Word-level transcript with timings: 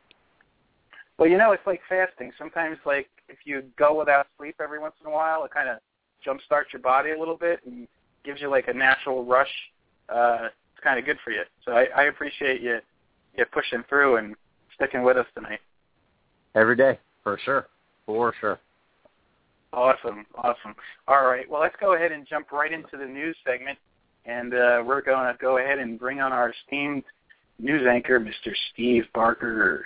Well, 1.19 1.29
you 1.29 1.39
know, 1.39 1.51
it's 1.51 1.67
like 1.67 1.81
fasting. 1.89 2.31
Sometimes, 2.39 2.79
like 2.87 3.09
if 3.29 3.39
you 3.45 3.65
go 3.77 3.99
without 3.99 4.29
sleep 4.39 4.57
every 4.63 4.79
once 4.79 4.95
in 5.01 5.11
a 5.11 5.13
while, 5.13 5.45
it 5.45 5.51
kind 5.51 5.69
of 5.69 5.79
jumpstarts 6.25 6.73
your 6.73 6.83
body 6.83 7.11
a 7.11 7.19
little 7.19 7.37
bit 7.37 7.61
and 7.67 7.89
gives 8.25 8.41
you 8.41 8.49
like 8.49 8.69
a 8.69 8.75
natural 8.75 9.25
rush. 9.25 9.51
Uh, 10.09 10.49
it's 10.73 10.85
kind 10.85 11.01
of 11.01 11.05
good 11.05 11.19
for 11.25 11.33
you. 11.33 11.43
So 11.65 11.73
I, 11.73 11.87
I 11.97 12.03
appreciate 12.05 12.61
you 12.61 12.79
you 13.37 13.45
pushing 13.47 13.83
through 13.89 14.19
and 14.19 14.37
sticking 14.75 15.03
with 15.03 15.17
us 15.17 15.27
tonight. 15.35 15.61
Every 16.55 16.77
day, 16.77 16.99
for 17.25 17.39
sure, 17.45 17.67
for 18.07 18.35
sure. 18.41 18.59
Awesome, 19.73 20.27
awesome. 20.37 20.75
All 21.09 21.27
right, 21.27 21.49
well, 21.49 21.63
let's 21.63 21.77
go 21.81 21.95
ahead 21.95 22.13
and 22.13 22.27
jump 22.27 22.53
right 22.53 22.73
into 22.73 22.97
the 22.99 23.07
news 23.07 23.37
segment, 23.47 23.79
and 24.27 24.53
uh, 24.53 24.83
we're 24.85 25.01
going 25.01 25.33
to 25.33 25.39
go 25.41 25.59
ahead 25.59 25.79
and 25.79 25.99
bring 25.99 26.21
on 26.21 26.33
our 26.33 26.51
esteemed 26.51 27.05
news 27.59 27.87
anchor, 27.89 28.21
Mr. 28.21 28.53
Steve 28.73 29.05
Barker. 29.15 29.85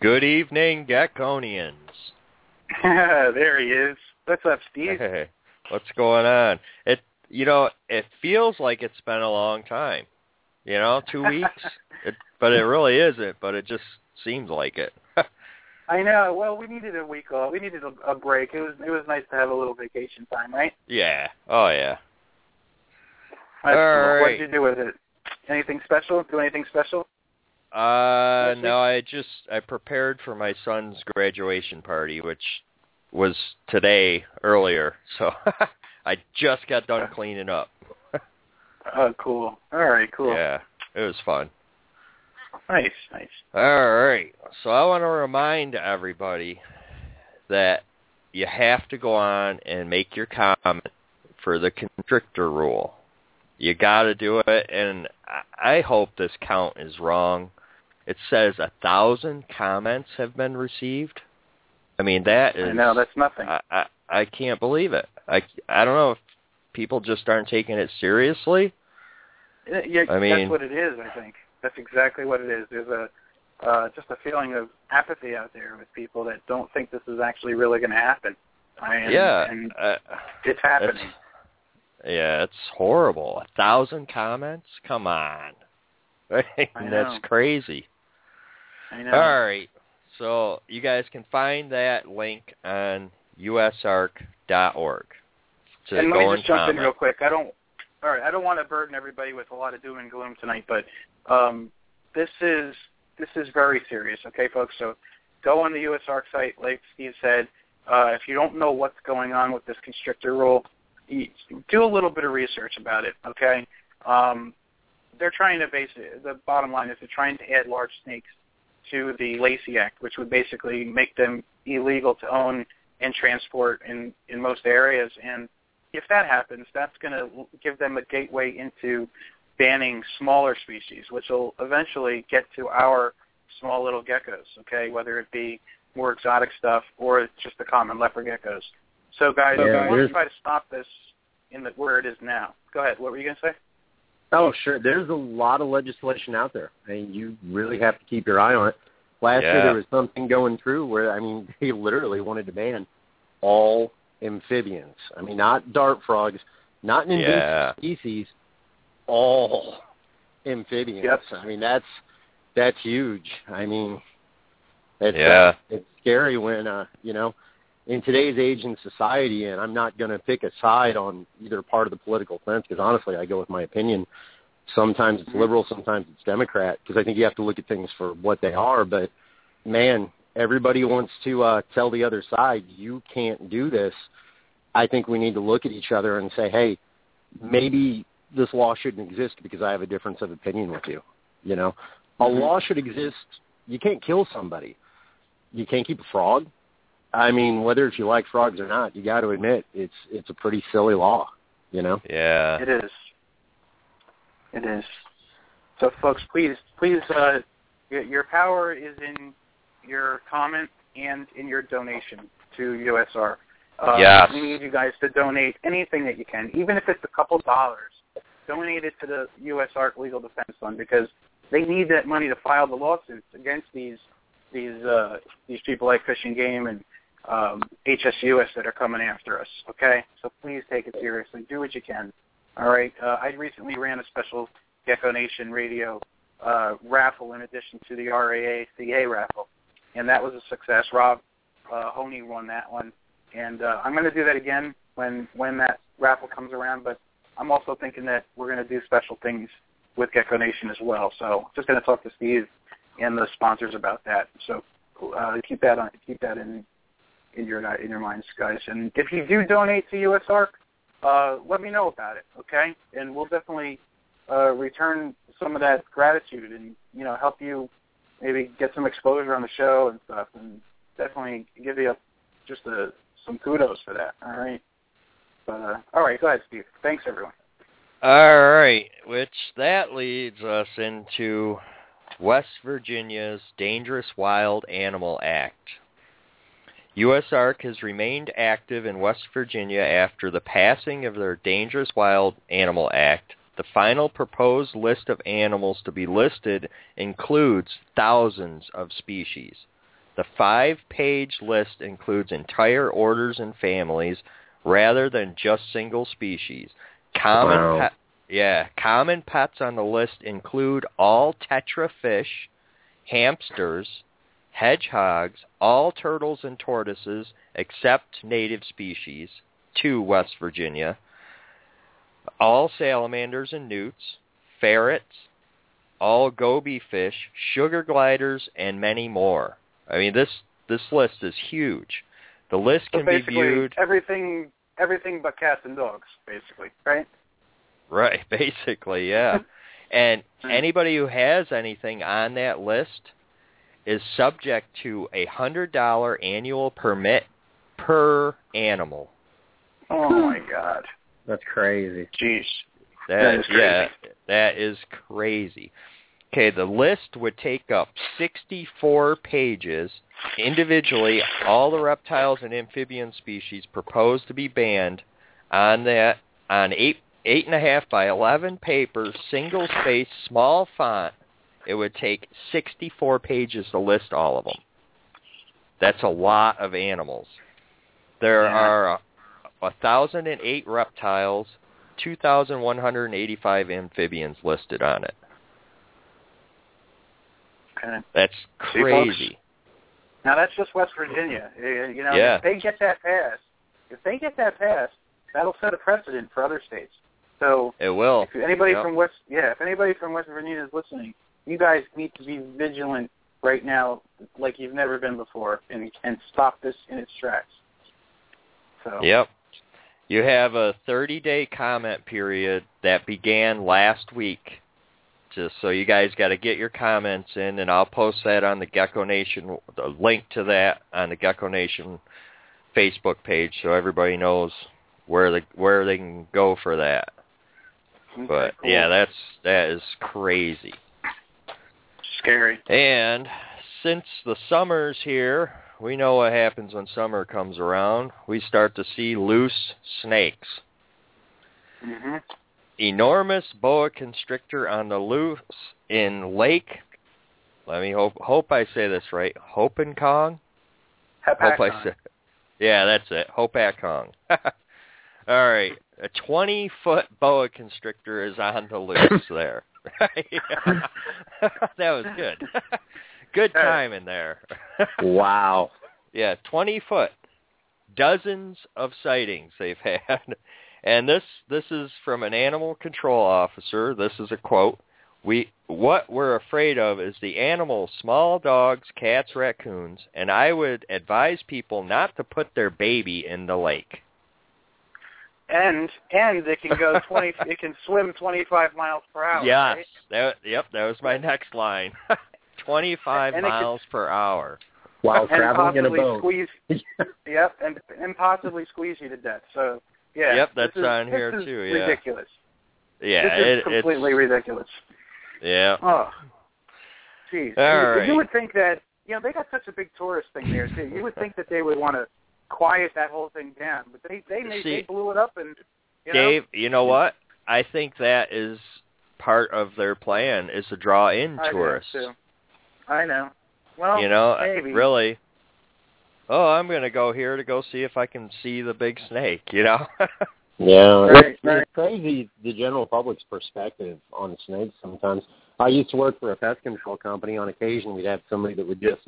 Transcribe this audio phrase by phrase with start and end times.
[0.00, 1.74] Good evening, Geckonians.
[2.82, 3.96] there he is.
[4.24, 4.98] What's up, Steve?
[4.98, 5.28] Hey,
[5.68, 6.58] what's going on?
[6.86, 10.04] It you know, it feels like it's been a long time.
[10.64, 11.50] You know, two weeks.
[12.04, 13.36] It, but it really isn't.
[13.40, 13.84] But it just
[14.24, 14.92] seems like it.
[15.88, 16.34] I know.
[16.36, 17.52] Well, we needed a week off.
[17.52, 18.50] We needed a, a break.
[18.54, 20.72] It was it was nice to have a little vacation time, right?
[20.86, 21.28] yeah.
[21.48, 21.98] Oh yeah.
[23.64, 24.20] That's All cool.
[24.20, 24.38] What right.
[24.38, 24.94] did you do with it?
[25.48, 26.24] Anything special?
[26.30, 27.06] Do anything special?
[27.72, 32.42] Uh, no, I just I prepared for my son's graduation party, which
[33.12, 33.34] was
[33.68, 35.30] today earlier, so
[36.06, 37.70] I just got done cleaning up.
[38.96, 39.58] Oh, cool.
[39.72, 40.34] All right, cool.
[40.34, 40.60] Yeah,
[40.94, 41.50] it was fun.
[42.68, 43.28] Nice, nice.
[43.54, 44.34] All right.
[44.62, 46.60] So I want to remind everybody
[47.48, 47.82] that
[48.32, 50.86] you have to go on and make your comment
[51.42, 52.94] for the constrictor rule.
[53.58, 55.08] You got to do it, and
[55.62, 57.50] I hope this count is wrong.
[58.06, 61.20] It says a thousand comments have been received.
[61.98, 62.70] I mean that is.
[62.70, 63.46] I know that's nothing.
[63.46, 65.08] I, I I can't believe it.
[65.28, 66.18] I I don't know if
[66.72, 68.72] people just aren't taking it seriously.
[69.68, 70.98] Yeah, I mean- that's what it is.
[70.98, 72.66] I think that's exactly what it is.
[72.70, 73.08] There's a
[73.66, 77.20] uh, just a feeling of apathy out there with people that don't think this is
[77.20, 78.34] actually really going to happen.
[78.80, 79.96] I, yeah, and uh,
[80.44, 80.96] it's happening.
[80.96, 81.14] It's,
[82.04, 83.40] yeah, it's horrible.
[83.40, 84.66] A thousand comments?
[84.86, 85.52] Come on.
[86.30, 87.86] That's crazy.
[88.90, 89.12] I know.
[89.12, 89.68] All right.
[90.18, 93.10] So you guys can find that link on
[93.40, 95.04] usarc.org
[95.90, 96.78] and let me just jump comment.
[96.78, 97.16] in real quick.
[97.20, 97.52] I don't.
[98.02, 100.34] All right, I don't want to burden everybody with a lot of doom and gloom
[100.40, 100.84] tonight, but
[101.32, 101.70] um,
[102.14, 102.74] this is
[103.18, 104.18] this is very serious.
[104.26, 104.74] Okay, folks.
[104.78, 104.96] So
[105.44, 106.00] go on the U.S.
[106.08, 107.48] USARC site, like Steve said.
[107.90, 110.64] Uh, if you don't know what's going on with this constrictor rule,
[111.08, 113.14] do a little bit of research about it.
[113.26, 113.66] Okay.
[114.06, 114.54] Um,
[115.18, 118.28] they're trying to base it, the bottom line is they're trying to add large snakes
[118.90, 122.64] to the Lacey Act, which would basically make them illegal to own
[123.00, 125.10] and transport in in most areas.
[125.22, 125.48] And
[125.92, 129.08] if that happens, that's going to give them a gateway into
[129.58, 133.14] banning smaller species, which will eventually get to our
[133.60, 134.46] small little geckos.
[134.60, 135.60] Okay, whether it be
[135.94, 138.62] more exotic stuff or just the common leopard geckos.
[139.18, 140.86] So, guys, Yeah, we want to try to stop this
[141.50, 142.54] in the where it is now.
[142.72, 142.98] Go ahead.
[142.98, 143.52] What were you going to say?
[144.32, 144.78] Oh, sure.
[144.78, 148.54] There's a lot of legislation out there, and you really have to keep your eye
[148.54, 148.76] on it.
[149.20, 152.86] Last year there was something going through where I mean they literally wanted to ban
[153.40, 154.96] all amphibians.
[155.16, 156.40] I mean not dart frogs,
[156.82, 157.72] not an invasive Yeah.
[157.74, 158.26] species,
[159.06, 159.76] all
[160.46, 161.04] amphibians.
[161.04, 161.22] Yep.
[161.32, 161.84] I mean that's
[162.54, 163.30] that's huge.
[163.48, 164.00] I mean
[165.00, 165.54] it's Yeah.
[165.70, 167.34] it's scary when uh you know
[167.86, 171.62] in today's age and society and I'm not going to pick a side on either
[171.62, 174.06] part of the political fence because honestly I go with my opinion
[174.74, 177.90] sometimes it's liberal sometimes it's democrat because I think you have to look at things
[177.98, 179.10] for what they are but
[179.64, 183.94] man everybody wants to uh tell the other side you can't do this
[184.74, 186.78] I think we need to look at each other and say hey
[187.42, 191.02] maybe this law shouldn't exist because I have a difference of opinion with you
[191.44, 191.74] you know
[192.20, 192.40] a Mhm.
[192.40, 193.16] law should exist
[193.66, 194.76] you can't kill somebody
[195.52, 196.46] you can't keep a frog
[197.14, 200.30] I mean, whether if you like frogs or not, you got to admit it's it's
[200.30, 201.28] a pretty silly law,
[201.70, 202.00] you know.
[202.08, 202.58] Yeah.
[202.58, 202.90] It is.
[204.54, 204.84] It is.
[205.80, 207.40] So, folks, please, please, uh,
[207.90, 209.34] your, your power is in
[209.86, 212.20] your comment and in your donation
[212.56, 213.36] to USARC.
[213.78, 214.30] Uh, Yes.
[214.32, 217.38] We need you guys to donate anything that you can, even if it's a couple
[217.40, 217.90] dollars.
[218.46, 221.08] Donate it to the USARC Legal Defense Fund because
[221.50, 223.98] they need that money to file the lawsuits against these
[224.52, 225.16] these uh,
[225.48, 226.84] these people like Fish and Game and
[227.28, 229.46] um, HSUS that are coming after us.
[229.70, 231.42] Okay, so please take it seriously.
[231.48, 232.12] Do what you can.
[232.56, 232.92] All right.
[233.02, 234.48] Uh, I recently ran a special
[234.86, 236.00] Gecko Nation radio
[236.44, 239.48] uh, raffle in addition to the RAACA raffle,
[239.94, 240.84] and that was a success.
[240.92, 241.20] Rob
[241.72, 242.92] uh, Honey won that one,
[243.34, 246.84] and uh, I'm going to do that again when when that raffle comes around.
[246.84, 246.98] But
[247.38, 249.48] I'm also thinking that we're going to do special things
[249.96, 251.12] with Gecko Nation as well.
[251.18, 252.46] So just going to talk to Steve
[253.00, 254.28] and the sponsors about that.
[254.46, 254.62] So
[255.16, 256.64] uh, keep that on keep that in
[257.34, 258.58] in your in your minds, guys.
[258.66, 260.48] And if you do donate to USARC,
[261.02, 262.74] uh, let me know about it, okay?
[262.94, 263.78] And we'll definitely
[264.30, 267.68] uh, return some of that gratitude and you know help you
[268.22, 270.60] maybe get some exposure on the show and stuff, and
[270.96, 271.94] definitely give you
[272.46, 272.92] just a,
[273.26, 274.14] some kudos for that.
[274.24, 274.62] All right.
[275.46, 276.64] But uh, all right, go ahead, Steve.
[276.82, 277.32] Thanks, everyone.
[278.02, 281.58] All right, which that leads us into
[282.18, 285.68] West Virginia's Dangerous Wild Animal Act.
[286.96, 292.90] USARC has remained active in West Virginia after the passing of their Dangerous Wild Animal
[292.92, 293.34] Act.
[293.56, 299.66] The final proposed list of animals to be listed includes thousands of species.
[300.16, 304.18] The five-page list includes entire orders and families
[304.64, 306.70] rather than just single species.
[307.14, 307.78] Common Wow.
[307.78, 307.92] pet,
[308.28, 312.48] yeah, common pets on the list include all tetra fish,
[313.04, 314.02] hamsters,
[314.52, 319.28] hedgehogs, all turtles and tortoises except native species
[319.74, 320.96] to West Virginia,
[322.40, 324.16] all salamanders and newts,
[324.60, 325.04] ferrets,
[326.00, 327.14] all goby fish,
[327.54, 329.56] sugar gliders, and many more.
[329.88, 330.28] I mean, this
[330.68, 332.04] this list is huge.
[332.50, 337.06] The list So can be viewed everything, everything but cats and dogs, basically, right?
[337.90, 339.38] right, basically, yeah.
[339.90, 340.50] and Hmm.
[340.50, 343.12] anybody who has anything on that list
[343.86, 347.24] is subject to a hundred dollar annual permit
[347.78, 349.10] per animal.
[349.90, 350.84] Oh my God,
[351.26, 352.08] That's crazy.
[352.20, 352.44] jeez.
[353.08, 354.14] That, That is yeah, crazy.
[354.28, 354.76] that is
[355.08, 355.72] crazy.
[356.32, 359.90] Okay, the list would take up 64 pages
[360.38, 361.20] individually.
[361.46, 365.02] All the reptiles and amphibian species proposed to be banned
[365.50, 371.12] on that on eight eight and a half by 11 paper, single space, small font.
[371.66, 374.56] It would take 64 pages to list all of them.
[375.80, 377.28] That's a lot of animals.
[378.20, 378.58] There Yeah.
[378.58, 379.00] are
[379.62, 381.46] a thousand and eight reptiles,
[382.02, 385.14] 2,185 amphibians listed on it.
[387.78, 387.98] Okay.
[388.14, 388.32] That's
[388.72, 389.38] See, crazy.
[390.24, 391.50] Now that's just West Virginia.
[391.58, 392.36] Uh, You know, Yeah.
[392.36, 393.42] if they get that passed,
[393.90, 394.94] if they get that passed,
[395.34, 396.94] that'll set a precedent for other states.
[397.40, 398.22] So It will.
[398.32, 398.82] if anybody Yep.
[398.82, 401.14] from West, yeah, if anybody from West Virginia is listening,
[401.46, 403.10] you guys need to be vigilant
[403.42, 404.00] right now,
[404.38, 407.52] like you've never been before, and and stop this in its tracks.
[408.84, 409.28] So Yep.
[410.08, 414.40] You have a 30-day comment period that began last week.
[415.34, 418.58] Just so you guys got to get your comments in, and I'll post that on
[418.58, 421.98] the Gecko Nation, the link to that on the Gecko Nation
[422.76, 424.52] Facebook page, so everybody knows
[425.06, 427.08] where the where they can go for that.
[428.18, 428.70] okay, But cool.
[428.70, 429.12] yeah, that's
[429.44, 430.74] that is crazy.
[432.18, 432.58] scary.
[432.68, 433.26] And
[433.82, 438.12] since the summer's here, we know what happens when summer comes around.
[438.28, 440.48] We start to see loose snakes.
[441.82, 442.16] hmm
[442.78, 445.38] Enormous boa constrictor on the loose
[445.90, 446.78] in Lake.
[447.66, 449.36] Let me hope hope I say this right.
[449.54, 450.38] Hoppenkong.
[451.24, 451.96] Hope I said.
[452.58, 453.28] Yeah, that's it.
[453.36, 454.12] Hopatcong.
[454.30, 459.64] All right, a 20 foot boa constrictor is on the loose there.
[460.00, 462.48] that was good.
[463.32, 464.38] Good time in there.
[465.02, 465.70] Wow.
[466.12, 467.10] Yeah, 20 foot.
[467.96, 470.20] Dozens of sightings they've had.
[470.84, 473.94] And this this is from an animal control officer.
[473.94, 474.78] This is a quote.
[475.24, 480.84] We what we're afraid of is the animals, small dogs, cats, raccoons, and I would
[480.90, 483.98] advise people not to put their baby in the lake.
[485.48, 487.32] And and it can go twenty.
[487.46, 489.44] it can swim twenty five miles per hour.
[489.44, 489.76] yes.
[489.76, 489.86] right?
[490.10, 491.92] That yep, that was my next line.
[492.64, 494.58] 25 And it could- miles per hour.
[495.02, 496.18] While traveling in a boat.
[496.20, 496.46] squeeze.
[497.26, 499.40] yep, and and possibly squeeze you to death.
[499.52, 499.82] So
[500.14, 500.34] yeah.
[500.36, 501.74] Yep, this that's is- on this here is too, yeah.
[501.86, 502.28] Ridiculous.
[503.00, 504.68] Yeah, this is it, completely it's ridiculous.
[505.42, 505.76] yeah.
[505.82, 506.08] Oh,
[507.32, 507.56] jeez.
[507.58, 508.06] All you, right.
[508.08, 510.88] you would think that you know they got such a big tourist thing there too.
[510.94, 512.06] You would think that they would want to
[512.48, 515.56] quiet that whole thing down, but they they made, See- they blew it up and
[516.06, 517.14] you know, Dave, you know what?
[517.48, 518.58] I think that is
[519.18, 521.90] part of their plan is to draw in I do, tourists.
[521.92, 522.10] too.
[522.88, 523.30] I know.
[523.78, 524.72] Well, you know, maybe.
[524.72, 525.18] really.
[526.28, 528.98] Oh, I'm going to go here to go see if I can see the big
[529.08, 529.86] snake, you know?
[530.58, 531.62] Yeah, Right, it's, right.
[531.62, 535.22] it's crazy the general public's perspective on snakes sometimes.
[535.58, 537.36] I used to work for a pest control company.
[537.36, 539.00] On occasion, we'd have somebody that would just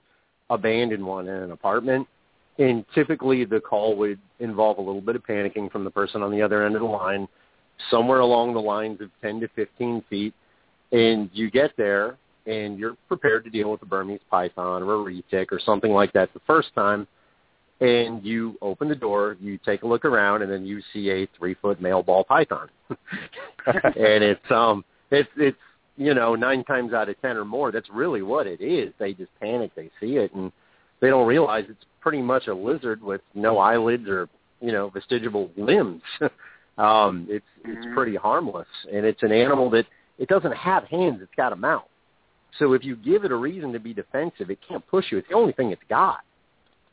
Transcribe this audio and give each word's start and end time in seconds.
abandon 0.50 1.06
one 1.06 1.28
in 1.28 1.34
an 1.34 1.52
apartment, 1.52 2.08
and 2.58 2.84
typically 2.94 3.44
the 3.44 3.60
call 3.60 3.96
would 3.96 4.18
involve 4.40 4.78
a 4.78 4.80
little 4.80 5.00
bit 5.00 5.16
of 5.16 5.24
panicking 5.24 5.70
from 5.70 5.84
the 5.84 5.90
person 5.90 6.22
on 6.22 6.32
the 6.32 6.42
other 6.42 6.64
end 6.64 6.74
of 6.74 6.80
the 6.80 6.88
line, 6.88 7.28
somewhere 7.90 8.20
along 8.20 8.54
the 8.54 8.60
lines 8.60 9.00
of 9.00 9.10
10 9.22 9.40
to 9.40 9.48
15 9.54 10.02
feet, 10.10 10.34
and 10.92 11.30
you 11.32 11.50
get 11.50 11.70
there 11.76 12.16
and 12.46 12.78
you're 12.78 12.96
prepared 13.08 13.44
to 13.44 13.50
deal 13.50 13.70
with 13.70 13.82
a 13.82 13.86
Burmese 13.86 14.20
python 14.30 14.82
or 14.82 14.94
a 14.94 15.04
retic 15.04 15.46
or 15.50 15.60
something 15.64 15.92
like 15.92 16.12
that 16.12 16.32
the 16.34 16.40
first 16.46 16.68
time, 16.74 17.06
and 17.80 18.24
you 18.24 18.56
open 18.62 18.88
the 18.88 18.94
door, 18.94 19.36
you 19.40 19.58
take 19.64 19.82
a 19.82 19.86
look 19.86 20.04
around, 20.04 20.42
and 20.42 20.50
then 20.50 20.64
you 20.64 20.80
see 20.92 21.10
a 21.10 21.26
three 21.38 21.54
foot 21.54 21.80
male 21.80 22.02
ball 22.02 22.24
python, 22.24 22.68
and 22.88 24.22
it's 24.22 24.50
um 24.50 24.84
it's 25.10 25.28
it's 25.36 25.58
you 25.96 26.14
know 26.14 26.34
nine 26.34 26.64
times 26.64 26.92
out 26.92 27.08
of 27.08 27.20
ten 27.20 27.36
or 27.36 27.44
more 27.44 27.72
that's 27.72 27.88
really 27.90 28.22
what 28.22 28.46
it 28.46 28.60
is. 28.60 28.92
They 28.98 29.14
just 29.14 29.30
panic, 29.40 29.72
they 29.74 29.90
see 30.00 30.16
it, 30.16 30.32
and 30.34 30.52
they 31.00 31.08
don't 31.08 31.26
realize 31.26 31.64
it's 31.68 31.84
pretty 32.00 32.22
much 32.22 32.46
a 32.46 32.54
lizard 32.54 33.02
with 33.02 33.22
no 33.34 33.58
eyelids 33.58 34.08
or 34.08 34.28
you 34.60 34.72
know 34.72 34.90
vestigial 34.90 35.50
limbs. 35.56 36.02
um, 36.78 37.26
it's 37.28 37.44
it's 37.64 37.84
Mhm. 37.86 37.94
pretty 37.94 38.16
harmless, 38.16 38.68
and 38.92 39.04
it's 39.04 39.22
an 39.22 39.32
animal 39.32 39.70
that 39.70 39.86
it 40.18 40.28
doesn't 40.28 40.54
have 40.54 40.84
hands; 40.84 41.20
it's 41.22 41.34
got 41.36 41.52
a 41.52 41.56
mouth. 41.56 41.88
So 42.58 42.72
if 42.72 42.84
you 42.84 42.96
give 42.96 43.24
it 43.24 43.32
a 43.32 43.36
reason 43.36 43.72
to 43.72 43.80
be 43.80 43.92
defensive, 43.92 44.50
it 44.50 44.58
can't 44.66 44.86
push 44.86 45.06
you. 45.10 45.18
It's 45.18 45.28
the 45.28 45.34
only 45.34 45.52
thing 45.52 45.70
it's 45.70 45.82
got. 45.88 46.20